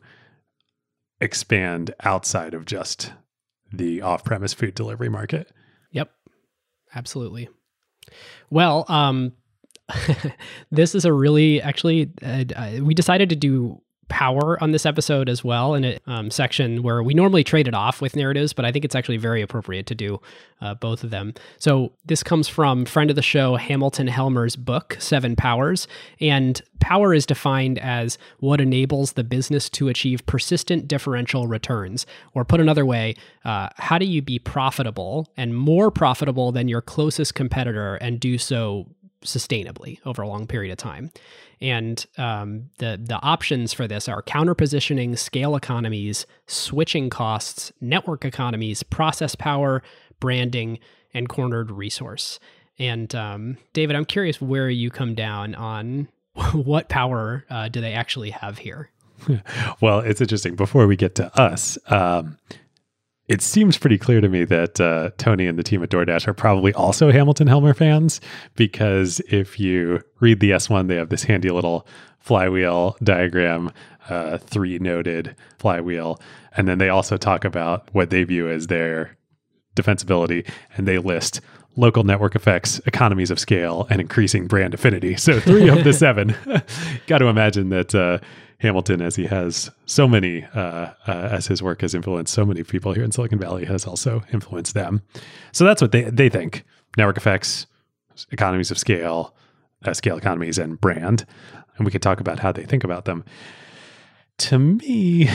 expand 1.22 1.94
outside 2.04 2.54
of 2.54 2.66
just 2.66 3.14
the 3.72 4.02
off-premise 4.02 4.54
food 4.54 4.76
delivery 4.76 5.10
market. 5.10 5.52
Yep. 5.92 6.12
Absolutely. 6.96 7.50
Well, 8.50 8.86
um 8.88 9.34
this 10.72 10.94
is 10.94 11.04
a 11.06 11.12
really 11.12 11.62
actually 11.62 12.12
uh, 12.24 12.46
uh, 12.56 12.72
we 12.82 12.94
decided 12.94 13.30
to 13.30 13.36
do 13.36 13.82
power 14.10 14.62
on 14.62 14.72
this 14.72 14.86
episode 14.86 15.30
as 15.30 15.44
well 15.44 15.74
in 15.76 15.86
a 15.86 16.00
um, 16.08 16.30
section 16.30 16.84
where 16.84 17.02
we 17.02 17.14
normally 17.14 17.44
trade 17.44 17.68
it 17.68 17.74
off 17.74 18.02
with 18.02 18.16
narratives, 18.16 18.52
but 18.52 18.66
I 18.66 18.72
think 18.72 18.84
it's 18.84 18.96
actually 18.96 19.18
very 19.18 19.42
appropriate 19.42 19.86
to 19.88 19.96
do 19.96 20.20
uh, 20.62 20.74
both 20.74 21.04
of 21.04 21.12
them. 21.12 21.34
So 21.58 21.92
this 22.06 22.22
comes 22.24 22.48
from 22.48 22.86
friend 22.86 23.10
of 23.10 23.16
the 23.16 23.22
show 23.22 23.56
Hamilton 23.56 24.08
Helmer's 24.08 24.56
book 24.56 24.98
Seven 25.00 25.36
Powers, 25.36 25.88
and 26.20 26.62
power 26.80 27.14
is 27.14 27.26
defined 27.26 27.80
as 27.80 28.18
what 28.40 28.60
enables 28.60 29.14
the 29.14 29.24
business 29.24 29.70
to 29.70 29.88
achieve 29.88 30.26
persistent 30.26 30.88
differential 30.88 31.48
returns, 31.48 32.06
or 32.34 32.44
put 32.44 32.60
another 32.60 32.86
way, 32.86 33.16
uh, 33.46 33.70
how 33.78 33.98
do 33.98 34.06
you 34.06 34.22
be 34.22 34.40
profitable 34.40 35.28
and 35.38 35.56
more 35.56 35.92
profitable 35.92 36.52
than 36.52 36.68
your 36.68 36.82
closest 36.82 37.36
competitor 37.36 37.96
and 37.96 38.20
do 38.20 38.38
so 38.38 38.88
sustainably 39.24 40.00
over 40.06 40.22
a 40.22 40.28
long 40.28 40.48
period 40.48 40.72
of 40.72 40.78
time. 40.78 41.12
And 41.62 42.06
um, 42.18 42.70
the 42.78 43.00
the 43.02 43.20
options 43.22 43.74
for 43.74 43.88
this 43.88 44.08
are 44.08 44.22
counter 44.22 44.56
positioning, 44.56 45.16
scale 45.16 45.56
economies, 45.56 46.26
switching 46.48 47.10
costs, 47.10 47.72
network 47.82 48.24
economies, 48.26 48.84
process 48.84 49.36
power, 49.36 49.84
branding, 50.20 50.80
and 51.14 51.28
cornered 51.28 51.72
resource. 51.72 52.40
And 52.78 53.14
um, 53.14 53.58
David, 53.74 53.96
I'm 53.96 54.06
curious 54.06 54.40
where 54.40 54.70
you 54.70 54.90
come 54.90 55.16
down 55.16 55.54
on 55.56 56.08
what 56.54 56.88
power 56.88 57.46
uh, 57.50 57.68
do 57.68 57.82
they 57.82 57.94
actually 57.94 58.32
have 58.32 58.60
here. 58.60 58.90
well, 59.82 60.00
it's 60.00 60.22
interesting. 60.22 60.56
Before 60.56 60.88
we 60.88 60.96
get 60.96 61.16
to 61.16 61.40
us, 61.40 61.78
um, 61.88 62.38
it 63.30 63.44
seems 63.44 63.78
pretty 63.78 64.00
clear 64.00 64.20
to 64.22 64.28
me 64.28 64.44
that 64.44 64.82
uh, 64.82 65.12
Tony 65.18 65.46
and 65.46 65.58
the 65.58 65.64
team 65.64 65.84
at 65.84 65.90
DoorDash 65.90 66.28
are 66.28 66.34
probably 66.34 66.74
also 66.74 67.12
Hamilton 67.12 67.46
Helmer 67.46 67.76
fans 67.76 68.20
because 68.56 69.22
if 69.30 69.60
you 69.60 70.02
read 70.20 70.40
the 70.40 70.50
S1, 70.50 70.88
they 70.88 70.96
have 70.96 71.10
this 71.10 71.24
handy 71.24 71.52
little 71.52 71.88
flywheel 72.18 72.98
diagram, 73.04 73.72
uh, 74.10 74.40
three 74.40 74.80
noted 74.80 75.36
flywheel. 75.60 76.20
And 76.58 76.68
then 76.68 76.80
they 76.80 76.90
also 76.90 77.18
talk 77.18 77.46
about 77.46 77.88
what 77.94 78.10
they 78.10 78.24
view 78.24 78.50
as 78.50 78.66
their 78.66 79.16
defensibility 79.76 80.50
and 80.76 80.88
they 80.88 80.98
list 80.98 81.40
local 81.76 82.04
network 82.04 82.36
effects, 82.36 82.80
economies 82.88 83.30
of 83.30 83.40
scale, 83.40 83.86
and 83.92 84.02
increasing 84.02 84.48
brand 84.48 84.74
affinity. 84.74 85.16
So 85.16 85.40
three 85.40 85.70
of 85.70 85.84
the 85.84 85.94
seven. 85.94 86.36
Got 87.08 87.20
to 87.20 87.28
imagine 87.28 87.70
that 87.70 87.94
uh, 87.94 88.18
Hamilton, 88.60 89.02
as 89.02 89.16
he 89.16 89.26
has 89.26 89.72
so 89.86 90.08
many, 90.08 90.44
uh, 90.54 90.92
uh, 91.08 91.30
as 91.32 91.48
his 91.48 91.64
work 91.64 91.82
has 91.82 91.94
influenced 91.96 92.34
so 92.34 92.46
many 92.46 92.64
people 92.64 92.94
here 92.94 93.04
in 93.04 93.12
Silicon 93.12 93.40
Valley, 93.40 93.66
has 93.66 93.86
also 93.86 94.24
influenced 94.34 94.74
them. 94.74 95.02
So 95.52 95.64
that's 95.64 95.82
what 95.82 95.92
they 95.92 96.04
they 96.04 96.30
think: 96.30 96.66
network 96.98 97.18
effects, 97.18 97.68
economies 98.32 98.72
of 98.72 98.78
scale, 98.78 99.34
uh, 99.86 99.94
scale 99.94 100.18
economies, 100.18 100.58
and 100.58 100.80
brand. 100.80 101.26
And 101.78 101.86
we 101.86 101.92
could 101.92 102.02
talk 102.02 102.20
about 102.20 102.40
how 102.40 102.52
they 102.52 102.66
think 102.66 102.84
about 102.84 103.06
them. 103.06 103.24
to 104.40 104.60
me, 104.60 105.30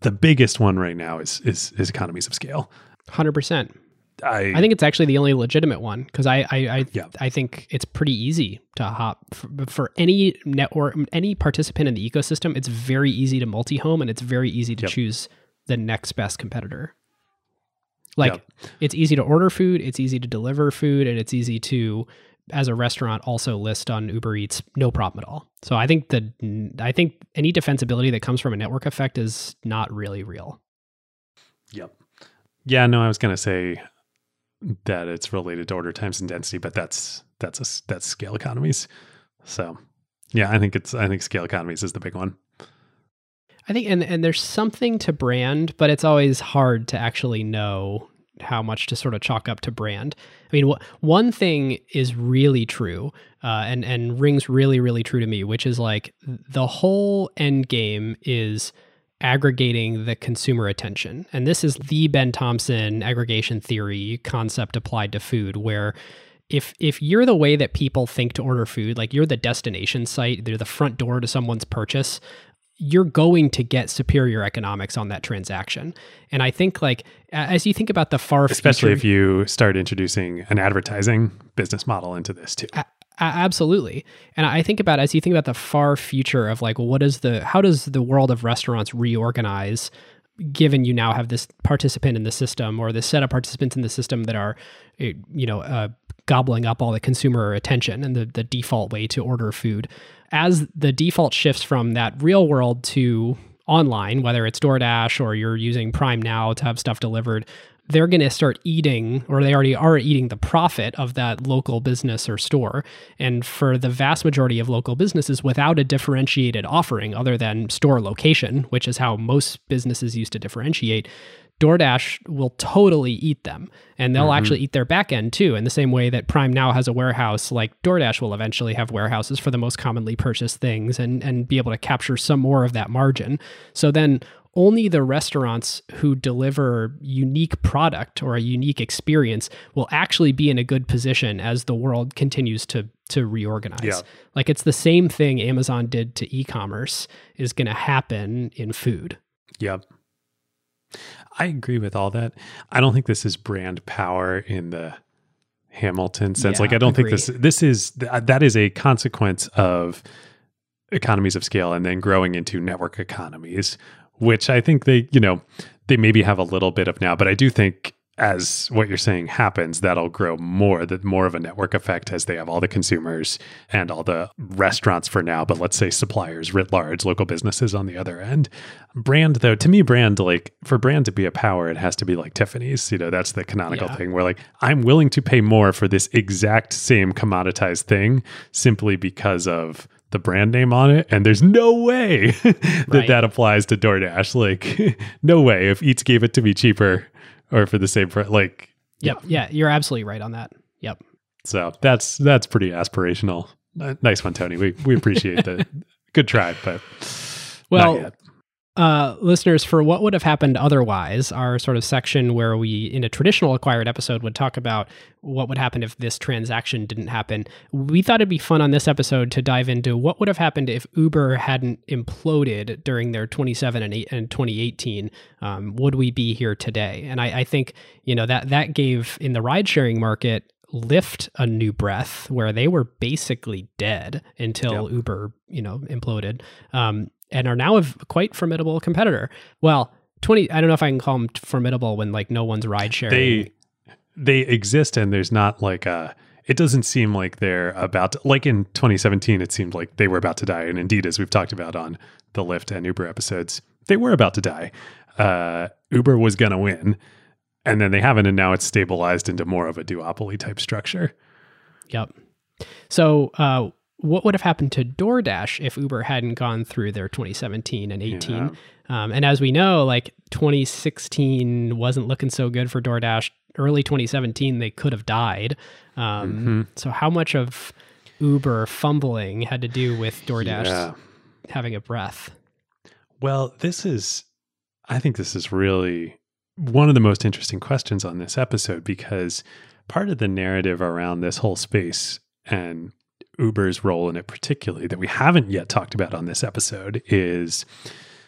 the 0.00 0.12
biggest 0.12 0.60
one 0.60 0.78
right 0.78 0.96
now 0.96 1.18
is 1.18 1.40
is, 1.44 1.72
is 1.78 1.88
economies 1.88 2.26
of 2.26 2.34
scale. 2.34 2.70
Hundred 3.08 3.32
percent. 3.32 3.79
I, 4.22 4.52
I 4.54 4.60
think 4.60 4.72
it's 4.72 4.82
actually 4.82 5.06
the 5.06 5.18
only 5.18 5.34
legitimate 5.34 5.80
one 5.80 6.04
because 6.04 6.26
I 6.26 6.46
I 6.50 6.56
I, 6.68 6.84
Yeah. 6.92 7.06
I 7.20 7.28
think 7.30 7.66
it's 7.70 7.84
pretty 7.84 8.12
easy 8.14 8.60
to 8.76 8.84
hop 8.84 9.18
for, 9.34 9.48
for 9.66 9.92
any 9.96 10.34
network 10.44 10.96
any 11.12 11.34
participant 11.34 11.88
in 11.88 11.94
the 11.94 12.08
ecosystem. 12.10 12.56
It's 12.56 12.68
very 12.68 13.10
easy 13.10 13.38
to 13.40 13.46
multi-home 13.46 14.00
and 14.00 14.10
it's 14.10 14.22
very 14.22 14.50
easy 14.50 14.74
to 14.76 14.82
Yep. 14.82 14.90
choose 14.90 15.28
the 15.66 15.76
next 15.76 16.12
best 16.12 16.38
competitor. 16.38 16.94
Like 18.16 18.32
Yep. 18.32 18.46
it's 18.80 18.94
easy 18.94 19.16
to 19.16 19.22
order 19.22 19.50
food, 19.50 19.80
it's 19.80 20.00
easy 20.00 20.18
to 20.18 20.26
deliver 20.28 20.70
food, 20.70 21.06
and 21.06 21.18
it's 21.18 21.32
easy 21.32 21.58
to 21.60 22.06
as 22.52 22.66
a 22.66 22.74
restaurant 22.74 23.22
also 23.26 23.56
list 23.56 23.90
on 23.90 24.08
Uber 24.08 24.34
Eats 24.34 24.60
no 24.76 24.90
problem 24.90 25.22
at 25.22 25.28
all. 25.28 25.48
So 25.62 25.76
I 25.76 25.86
think 25.86 26.08
that 26.08 26.24
I 26.80 26.90
think 26.90 27.14
any 27.36 27.52
defensibility 27.52 28.10
that 28.10 28.20
comes 28.22 28.40
from 28.40 28.52
a 28.52 28.56
network 28.56 28.86
effect 28.86 29.18
is 29.18 29.54
not 29.64 29.92
really 29.92 30.24
real. 30.24 30.60
Yep. 31.72 31.94
Yeah, 32.66 32.86
no, 32.88 33.02
I 33.02 33.08
was 33.08 33.18
gonna 33.18 33.36
say 33.36 33.80
that 34.84 35.08
it's 35.08 35.32
related 35.32 35.68
to 35.68 35.74
order 35.74 35.92
times 35.92 36.20
and 36.20 36.28
density, 36.28 36.58
but 36.58 36.74
that's 36.74 37.24
that's 37.38 37.60
a 37.60 37.82
that's 37.88 38.06
scale 38.06 38.34
economies. 38.34 38.88
So 39.44 39.78
yeah, 40.32 40.50
I 40.50 40.58
think 40.58 40.76
it's 40.76 40.94
I 40.94 41.08
think 41.08 41.22
scale 41.22 41.44
economies 41.44 41.82
is 41.82 41.92
the 41.92 42.00
big 42.00 42.14
one. 42.14 42.36
I 43.68 43.72
think, 43.72 43.88
and 43.88 44.02
and 44.02 44.24
there's 44.24 44.40
something 44.40 44.98
to 45.00 45.12
brand, 45.12 45.76
but 45.76 45.90
it's 45.90 46.04
always 46.04 46.40
hard 46.40 46.88
to 46.88 46.98
actually 46.98 47.44
know 47.44 48.08
how 48.40 48.62
much 48.62 48.86
to 48.86 48.96
sort 48.96 49.14
of 49.14 49.20
chalk 49.20 49.48
up 49.48 49.60
to 49.60 49.70
brand. 49.70 50.14
I 50.50 50.56
mean, 50.56 50.70
wh- 50.70 51.04
one 51.04 51.30
thing 51.30 51.78
is 51.92 52.14
really 52.14 52.66
true, 52.66 53.12
uh, 53.42 53.64
and 53.66 53.84
and 53.84 54.20
rings 54.20 54.48
really 54.48 54.80
really 54.80 55.02
true 55.02 55.20
to 55.20 55.26
me, 55.26 55.44
which 55.44 55.66
is 55.66 55.78
like 55.78 56.14
the 56.26 56.66
whole 56.66 57.30
end 57.36 57.68
game 57.68 58.16
is 58.22 58.72
aggregating 59.20 60.04
the 60.04 60.16
consumer 60.16 60.66
attention, 60.66 61.26
and 61.32 61.46
this 61.46 61.64
is 61.64 61.74
the 61.76 62.08
Ben 62.08 62.32
Thompson 62.32 63.02
aggregation 63.02 63.60
theory 63.60 64.18
concept 64.24 64.76
applied 64.76 65.12
to 65.12 65.20
food, 65.20 65.56
where 65.56 65.94
if 66.48 66.74
if 66.80 67.00
you're 67.00 67.24
the 67.24 67.36
way 67.36 67.56
that 67.56 67.72
people 67.74 68.06
think 68.06 68.32
to 68.34 68.42
order 68.42 68.66
food, 68.66 68.98
like 68.98 69.14
you're 69.14 69.26
the 69.26 69.36
destination 69.36 70.04
site, 70.06 70.44
they're 70.44 70.58
the 70.58 70.64
front 70.64 70.96
door 70.96 71.20
to 71.20 71.26
someone's 71.26 71.64
purchase, 71.64 72.20
you're 72.76 73.04
going 73.04 73.50
to 73.50 73.62
get 73.62 73.90
superior 73.90 74.42
economics 74.42 74.96
on 74.96 75.08
that 75.08 75.22
transaction. 75.22 75.94
And 76.32 76.42
I 76.42 76.50
think 76.50 76.82
like 76.82 77.04
as 77.32 77.66
you 77.66 77.74
think 77.74 77.90
about 77.90 78.10
the 78.10 78.18
far 78.18 78.46
Especially 78.46 78.88
future, 78.88 78.98
if 78.98 79.04
you 79.04 79.46
start 79.46 79.76
introducing 79.76 80.40
an 80.48 80.58
advertising 80.58 81.30
business 81.56 81.86
model 81.86 82.14
into 82.14 82.32
this 82.32 82.56
too. 82.56 82.66
Absolutely. 83.20 84.04
And 84.36 84.46
I 84.46 84.62
think 84.62 84.80
about 84.80 84.98
as 84.98 85.14
you 85.14 85.20
think 85.20 85.34
about 85.34 85.44
the 85.44 85.54
far 85.54 85.96
future 85.96 86.48
of 86.48 86.62
like 86.62 86.78
what 86.78 87.02
is 87.02 87.20
the 87.20 87.44
how 87.44 87.60
does 87.60 87.84
the 87.84 88.02
world 88.02 88.30
of 88.30 88.44
restaurants 88.44 88.94
reorganize 88.94 89.90
given 90.52 90.86
you 90.86 90.94
now 90.94 91.12
have 91.12 91.28
this 91.28 91.46
participant 91.62 92.16
in 92.16 92.22
the 92.22 92.32
system 92.32 92.80
or 92.80 92.92
this 92.92 93.04
set 93.04 93.22
of 93.22 93.28
participants 93.28 93.76
in 93.76 93.82
the 93.82 93.90
system 93.90 94.24
that 94.24 94.34
are 94.34 94.56
eh, 94.98 95.12
you 95.34 95.44
know 95.44 95.60
uh, 95.60 95.88
gobbling 96.24 96.64
up 96.64 96.80
all 96.80 96.92
the 96.92 97.00
consumer 97.00 97.52
attention 97.52 98.02
and 98.02 98.16
the, 98.16 98.24
the 98.24 98.44
default 98.44 98.90
way 98.90 99.06
to 99.06 99.22
order 99.22 99.52
food 99.52 99.86
as 100.32 100.66
the 100.74 100.92
default 100.92 101.34
shifts 101.34 101.62
from 101.62 101.92
that 101.92 102.14
real 102.22 102.48
world 102.48 102.82
to 102.82 103.36
online 103.66 104.22
whether 104.22 104.46
it's 104.46 104.58
DoorDash 104.58 105.20
or 105.20 105.34
you're 105.34 105.56
using 105.56 105.92
Prime 105.92 106.22
Now 106.22 106.54
to 106.54 106.64
have 106.64 106.78
stuff 106.78 107.00
delivered 107.00 107.44
they're 107.90 108.06
going 108.06 108.20
to 108.20 108.30
start 108.30 108.58
eating 108.64 109.24
or 109.28 109.42
they 109.42 109.54
already 109.54 109.74
are 109.74 109.98
eating 109.98 110.28
the 110.28 110.36
profit 110.36 110.94
of 110.96 111.14
that 111.14 111.46
local 111.46 111.80
business 111.80 112.28
or 112.28 112.38
store. 112.38 112.84
And 113.18 113.44
for 113.44 113.76
the 113.76 113.90
vast 113.90 114.24
majority 114.24 114.58
of 114.58 114.68
local 114.68 114.96
businesses 114.96 115.44
without 115.44 115.78
a 115.78 115.84
differentiated 115.84 116.64
offering 116.66 117.14
other 117.14 117.36
than 117.36 117.68
store 117.70 118.00
location 118.00 118.64
which 118.70 118.88
is 118.88 118.98
how 118.98 119.16
most 119.16 119.66
businesses 119.68 120.16
used 120.16 120.32
to 120.32 120.38
differentiate 120.38 121.08
DoorDash 121.60 122.26
will 122.26 122.50
totally 122.56 123.12
eat 123.12 123.44
them. 123.44 123.70
And 123.98 124.16
they'll 124.16 124.24
mm-hmm. 124.24 124.38
actually 124.38 124.60
eat 124.60 124.72
their 124.72 124.86
back 124.86 125.12
end 125.12 125.34
too 125.34 125.54
in 125.54 125.64
the 125.64 125.70
same 125.70 125.92
way 125.92 126.08
that 126.08 126.26
Prime 126.26 126.52
now 126.52 126.72
has 126.72 126.88
a 126.88 126.92
warehouse 126.92 127.52
like 127.52 127.80
DoorDash 127.82 128.22
will 128.22 128.32
eventually 128.32 128.72
have 128.72 128.90
warehouses 128.90 129.38
for 129.38 129.50
the 129.50 129.58
most 129.58 129.76
commonly 129.76 130.16
purchased 130.16 130.56
things 130.56 130.98
and 130.98 131.22
and 131.22 131.46
be 131.46 131.58
able 131.58 131.70
to 131.70 131.78
capture 131.78 132.16
some 132.16 132.40
more 132.40 132.64
of 132.64 132.72
that 132.72 132.88
margin. 132.88 133.38
So 133.74 133.90
then 133.90 134.20
only 134.54 134.88
the 134.88 135.02
restaurants 135.02 135.80
who 135.94 136.14
deliver 136.14 136.96
unique 137.00 137.60
product 137.62 138.22
or 138.22 138.34
a 138.34 138.40
unique 138.40 138.80
experience 138.80 139.48
will 139.74 139.88
actually 139.92 140.32
be 140.32 140.50
in 140.50 140.58
a 140.58 140.64
good 140.64 140.88
position 140.88 141.38
as 141.38 141.64
the 141.64 141.74
world 141.74 142.14
continues 142.14 142.66
to 142.66 142.88
to 143.10 143.26
reorganize. 143.26 143.80
Yeah. 143.82 144.00
Like 144.34 144.48
it's 144.48 144.62
the 144.62 144.72
same 144.72 145.08
thing 145.08 145.40
Amazon 145.40 145.86
did 145.86 146.14
to 146.16 146.36
e-commerce 146.36 147.08
is 147.36 147.52
going 147.52 147.66
to 147.66 147.74
happen 147.74 148.52
in 148.54 148.72
food. 148.72 149.18
Yep. 149.58 149.84
I 151.38 151.46
agree 151.46 151.78
with 151.78 151.96
all 151.96 152.10
that. 152.10 152.34
I 152.70 152.80
don't 152.80 152.92
think 152.92 153.06
this 153.06 153.24
is 153.24 153.36
brand 153.36 153.84
power 153.86 154.38
in 154.38 154.70
the 154.70 154.94
Hamilton 155.68 156.34
sense. 156.34 156.58
Yeah, 156.58 156.62
like 156.62 156.72
I 156.72 156.78
don't 156.78 156.96
agree. 156.98 157.10
think 157.10 157.26
this 157.26 157.40
this 157.40 157.62
is 157.62 157.92
uh, 158.08 158.20
that 158.20 158.42
is 158.42 158.56
a 158.56 158.70
consequence 158.70 159.46
of 159.48 160.02
economies 160.92 161.36
of 161.36 161.44
scale 161.44 161.72
and 161.72 161.86
then 161.86 162.00
growing 162.00 162.34
into 162.34 162.60
network 162.60 162.98
economies, 162.98 163.78
which 164.20 164.48
I 164.48 164.60
think 164.60 164.84
they, 164.84 165.08
you 165.10 165.20
know, 165.20 165.42
they 165.88 165.96
maybe 165.96 166.22
have 166.22 166.38
a 166.38 166.44
little 166.44 166.70
bit 166.70 166.86
of 166.88 167.00
now, 167.00 167.16
but 167.16 167.26
I 167.26 167.34
do 167.34 167.50
think 167.50 167.94
as 168.18 168.68
what 168.70 168.86
you're 168.86 168.98
saying 168.98 169.28
happens, 169.28 169.80
that'll 169.80 170.10
grow 170.10 170.36
more, 170.36 170.84
that 170.84 171.02
more 171.02 171.24
of 171.24 171.34
a 171.34 171.40
network 171.40 171.72
effect 171.72 172.12
as 172.12 172.26
they 172.26 172.36
have 172.36 172.50
all 172.50 172.60
the 172.60 172.68
consumers 172.68 173.38
and 173.72 173.90
all 173.90 174.02
the 174.02 174.28
restaurants 174.38 175.08
for 175.08 175.22
now, 175.22 175.42
but 175.42 175.58
let's 175.58 175.74
say 175.76 175.88
suppliers 175.88 176.52
writ 176.52 176.70
large, 176.70 177.06
local 177.06 177.24
businesses 177.24 177.74
on 177.74 177.86
the 177.86 177.96
other 177.96 178.20
end. 178.20 178.50
Brand 178.94 179.36
though, 179.36 179.54
to 179.54 179.68
me, 179.70 179.80
brand 179.80 180.18
like 180.18 180.52
for 180.64 180.76
brand 180.76 181.06
to 181.06 181.12
be 181.12 181.24
a 181.24 181.30
power, 181.30 181.70
it 181.70 181.78
has 181.78 181.96
to 181.96 182.04
be 182.04 182.14
like 182.14 182.34
Tiffany's. 182.34 182.92
You 182.92 182.98
know, 182.98 183.08
that's 183.08 183.32
the 183.32 183.42
canonical 183.44 183.86
Yeah. 183.88 183.96
thing 183.96 184.12
where 184.12 184.24
like 184.24 184.38
I'm 184.60 184.82
willing 184.82 185.08
to 185.10 185.22
pay 185.22 185.40
more 185.40 185.72
for 185.72 185.88
this 185.88 186.10
exact 186.12 186.74
same 186.74 187.12
commoditized 187.14 187.84
thing 187.84 188.22
simply 188.52 188.96
because 188.96 189.48
of 189.48 189.88
the 190.10 190.18
brand 190.18 190.52
name 190.52 190.72
on 190.72 190.90
it. 190.90 191.06
And 191.10 191.24
there's 191.24 191.42
no 191.42 191.74
way 191.82 192.30
that 192.42 192.86
Right. 192.88 193.08
that 193.08 193.24
applies 193.24 193.66
to 193.66 193.76
DoorDash. 193.76 194.34
Like, 194.34 194.98
no 195.22 195.40
way. 195.40 195.68
If 195.70 195.82
Eats 195.82 196.02
gave 196.02 196.22
it 196.22 196.32
to 196.34 196.42
me 196.42 196.54
cheaper 196.54 197.06
or 197.52 197.66
for 197.66 197.78
the 197.78 197.88
same 197.88 198.08
price, 198.08 198.28
like, 198.28 198.68
Yep. 199.00 199.18
Yeah, 199.26 199.48
you're 199.50 199.70
absolutely 199.70 200.04
right 200.04 200.20
on 200.20 200.32
that. 200.32 200.52
Yep. 200.80 201.02
so 201.44 201.72
that's 201.80 202.18
that's 202.18 202.46
pretty 202.46 202.70
aspirational. 202.70 203.48
Nice 203.74 204.22
one, 204.24 204.34
Tony. 204.34 204.56
We 204.56 204.72
we 204.84 204.94
appreciate 204.96 205.44
the 205.44 205.66
good 206.12 206.28
try, 206.28 206.54
but 206.64 206.80
Well. 207.70 208.10
Uh, 208.76 209.16
listeners, 209.20 209.64
for 209.64 209.82
what 209.82 210.00
would 210.02 210.12
have 210.12 210.22
happened 210.22 210.56
otherwise, 210.56 211.32
our 211.32 211.58
sort 211.58 211.76
of 211.76 211.84
section 211.84 212.34
where 212.34 212.56
we, 212.56 212.86
in 212.86 213.02
a 213.02 213.08
traditional 213.08 213.54
acquired 213.54 213.88
episode, 213.88 214.22
would 214.22 214.34
talk 214.34 214.56
about 214.56 214.88
what 215.22 215.48
would 215.48 215.58
happen 215.58 215.82
if 215.82 215.96
this 215.98 216.18
transaction 216.18 216.86
didn't 216.86 217.08
happen. 217.08 217.44
We 217.72 218.00
thought 218.00 218.20
it'd 218.20 218.28
be 218.28 218.38
fun 218.38 218.62
on 218.62 218.70
this 218.70 218.86
episode 218.86 219.30
to 219.32 219.42
dive 219.42 219.68
into 219.68 219.96
what 219.96 220.20
would 220.20 220.28
have 220.28 220.38
happened 220.38 220.70
if 220.70 220.86
Uber 220.94 221.36
hadn't 221.36 221.84
imploded 221.88 222.84
during 222.84 223.12
their 223.12 223.26
27 223.26 223.82
and, 223.82 223.92
8, 223.92 224.08
and 224.12 224.30
2018. 224.30 225.10
Um, 225.42 225.74
would 225.76 225.96
we 225.96 226.10
be 226.10 226.32
here 226.32 226.54
today? 226.54 227.06
And 227.08 227.20
I, 227.20 227.40
I 227.40 227.44
think 227.44 227.74
you 228.04 228.14
know 228.14 228.26
that 228.26 228.50
that 228.50 228.72
gave 228.74 229.18
in 229.20 229.32
the 229.32 229.42
ride 229.42 229.68
sharing 229.68 229.98
market 229.98 230.52
Lyft 230.72 231.28
a 231.36 231.46
new 231.46 231.72
breath 231.72 232.30
where 232.30 232.52
they 232.52 232.68
were 232.68 232.84
basically 232.84 233.68
dead 233.76 234.22
until 234.38 234.84
Yep. 234.84 234.92
Uber, 234.92 235.32
you 235.48 235.62
know, 235.62 235.78
imploded, 235.80 236.42
um, 236.72 237.10
and 237.32 237.46
are 237.46 237.56
now 237.56 237.76
a 237.76 237.84
quite 238.08 238.34
formidable 238.34 238.80
competitor. 238.80 239.30
Well, 239.60 239.92
twenty. 240.20 240.50
I 240.50 240.60
don't 240.60 240.68
know 240.68 240.74
if 240.74 240.82
I 240.82 240.88
can 240.90 240.98
call 240.98 241.18
them 241.18 241.28
formidable 241.36 241.96
when 241.96 242.12
like 242.12 242.30
no 242.30 242.44
one's 242.44 242.66
ride 242.66 242.92
sharing. 242.94 243.14
they 243.14 243.52
they 244.16 244.40
exist 244.40 244.96
and 244.96 245.12
there's 245.12 245.32
not 245.32 245.62
like 245.62 245.86
a 245.86 246.14
it 246.46 246.56
doesn't 246.56 246.82
seem 246.82 247.14
like 247.14 247.36
they're 247.36 247.70
about 247.72 248.12
to, 248.12 248.20
like 248.24 248.44
in 248.44 248.64
2017 248.74 249.40
it 249.40 249.52
seemed 249.52 249.72
like 249.72 249.96
they 249.96 250.08
were 250.08 250.18
about 250.18 250.36
to 250.38 250.44
die 250.44 250.64
and 250.64 250.78
indeed 250.78 251.06
as 251.06 251.18
we've 251.18 251.30
talked 251.30 251.52
about 251.52 251.76
on 251.76 251.96
the 252.32 252.44
lyft 252.44 252.74
and 252.74 252.84
uber 252.84 253.06
episodes 253.06 253.62
they 253.86 253.96
were 253.96 254.12
about 254.12 254.34
to 254.34 254.40
die 254.40 254.72
uh 255.18 255.68
uber 255.90 256.18
was 256.18 256.34
gonna 256.34 256.58
win 256.58 256.96
and 257.64 257.80
then 257.80 257.92
they 257.92 258.00
haven't 258.00 258.26
and 258.26 258.36
now 258.36 258.52
it's 258.52 258.64
stabilized 258.64 259.28
into 259.28 259.44
more 259.44 259.68
of 259.68 259.78
a 259.78 259.84
duopoly 259.84 260.36
type 260.36 260.58
structure 260.58 261.14
Yep. 261.90 262.12
So, 262.88 263.30
uh, 263.38 263.70
what 264.00 264.24
would 264.24 264.34
have 264.34 264.42
happened 264.42 264.72
to 264.72 264.84
DoorDash 264.84 265.64
if 265.64 265.76
Uber 265.76 266.02
hadn't 266.02 266.34
gone 266.34 266.64
through 266.64 266.92
their 266.92 267.08
2017 267.08 267.90
and 267.92 268.02
18? 268.02 268.36
Yeah. 268.36 268.50
Um, 268.88 269.12
and 269.12 269.24
as 269.24 269.40
we 269.40 269.52
know, 269.52 269.84
like 269.84 270.14
2016 270.30 271.76
wasn't 271.76 272.06
looking 272.08 272.30
so 272.30 272.48
good 272.50 272.70
for 272.70 272.80
DoorDash. 272.80 273.30
Early 273.58 273.82
2017, 273.82 274.58
they 274.58 274.70
could 274.70 274.92
have 274.92 275.04
died. 275.06 275.56
Um, 275.96 276.66
Mhm. 276.74 276.78
So, 276.78 276.90
how 276.90 277.10
much 277.10 277.34
of 277.34 277.72
Uber 278.20 278.66
fumbling 278.66 279.42
had 279.42 279.60
to 279.62 279.68
do 279.68 279.98
with 279.98 280.22
DoorDash 280.26 280.64
Yeah. 280.66 280.92
having 281.48 281.74
a 281.74 281.80
breath? 281.80 282.30
Well, 283.20 283.54
this 283.58 283.84
is, 283.84 284.24
I 284.88 284.98
think 284.98 285.16
this 285.16 285.34
is 285.36 285.52
really 285.52 286.16
one 286.56 286.88
of 286.88 286.94
the 286.94 287.00
most 287.00 287.24
interesting 287.24 287.60
questions 287.60 288.04
on 288.04 288.18
this 288.18 288.38
episode 288.38 288.84
because 288.84 289.42
part 289.88 290.08
of 290.08 290.18
the 290.18 290.28
narrative 290.28 290.80
around 290.80 291.20
this 291.20 291.38
whole 291.38 291.56
space 291.56 292.20
and 292.46 292.92
Uber's 293.40 293.82
role 293.84 294.08
in 294.08 294.16
it, 294.16 294.26
particularly 294.26 294.86
that 294.86 294.98
we 294.98 295.06
haven't 295.06 295.50
yet 295.50 295.68
talked 295.68 295.94
about 295.94 296.14
on 296.14 296.26
this 296.26 296.44
episode, 296.44 297.02
is 297.06 297.64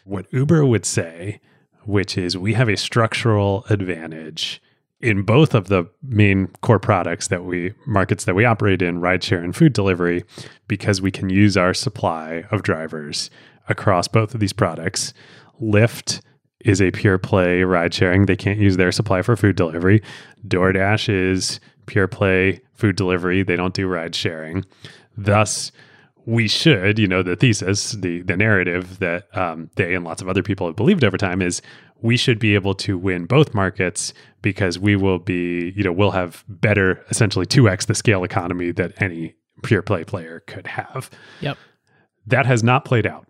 what 0.04 0.32
Uber 0.32 0.64
would 0.64 0.84
say, 0.84 1.40
which 1.84 2.16
is 2.16 2.36
we 2.36 2.54
have 2.54 2.68
a 2.68 2.76
structural 2.76 3.64
advantage 3.68 4.60
in 5.00 5.22
both 5.22 5.52
of 5.52 5.66
the 5.66 5.84
main 6.02 6.46
core 6.60 6.78
products 6.78 7.28
that 7.28 7.44
we 7.44 7.74
markets 7.86 8.24
that 8.24 8.34
we 8.34 8.44
operate 8.44 8.80
in, 8.80 9.00
rideshare 9.00 9.42
and 9.42 9.54
food 9.54 9.72
delivery, 9.72 10.24
because 10.68 11.02
we 11.02 11.10
can 11.10 11.28
use 11.28 11.56
our 11.56 11.74
supply 11.74 12.44
of 12.50 12.62
drivers 12.62 13.28
across 13.68 14.08
both 14.08 14.32
of 14.32 14.40
these 14.40 14.52
products. 14.52 15.12
Lyft 15.60 16.20
is 16.60 16.80
a 16.80 16.92
pure 16.92 17.18
play 17.18 17.64
ride 17.64 17.92
sharing. 17.92 18.26
They 18.26 18.36
can't 18.36 18.60
use 18.60 18.76
their 18.76 18.92
supply 18.92 19.22
for 19.22 19.36
food 19.36 19.56
delivery. 19.56 20.02
DoorDash 20.46 21.08
is 21.08 21.58
pure 21.86 22.06
play 22.06 22.60
food 22.74 22.96
delivery. 22.96 23.42
They 23.42 23.56
don't 23.56 23.74
do 23.74 23.88
ride 23.88 24.14
sharing. 24.14 24.64
Thus, 25.16 25.72
we 26.24 26.48
should, 26.48 26.98
you 26.98 27.06
know, 27.06 27.22
the 27.22 27.36
thesis, 27.36 27.92
the 27.92 28.22
the 28.22 28.36
narrative 28.36 28.98
that 28.98 29.34
um, 29.36 29.70
they 29.76 29.94
and 29.94 30.04
lots 30.04 30.22
of 30.22 30.28
other 30.28 30.42
people 30.42 30.66
have 30.66 30.76
believed 30.76 31.04
over 31.04 31.16
time 31.16 31.42
is 31.42 31.62
we 32.00 32.16
should 32.16 32.38
be 32.38 32.54
able 32.54 32.74
to 32.74 32.98
win 32.98 33.26
both 33.26 33.54
markets 33.54 34.12
because 34.42 34.78
we 34.78 34.96
will 34.96 35.18
be, 35.18 35.72
you 35.76 35.84
know, 35.84 35.92
we'll 35.92 36.10
have 36.10 36.44
better, 36.48 37.04
essentially 37.10 37.46
two 37.46 37.68
x 37.68 37.86
the 37.86 37.94
scale 37.94 38.24
economy 38.24 38.72
that 38.72 38.92
any 39.00 39.34
pure 39.62 39.82
play 39.82 40.04
player 40.04 40.40
could 40.46 40.66
have. 40.66 41.10
Yep. 41.40 41.56
That 42.26 42.46
has 42.46 42.62
not 42.62 42.84
played 42.84 43.06
out. 43.06 43.26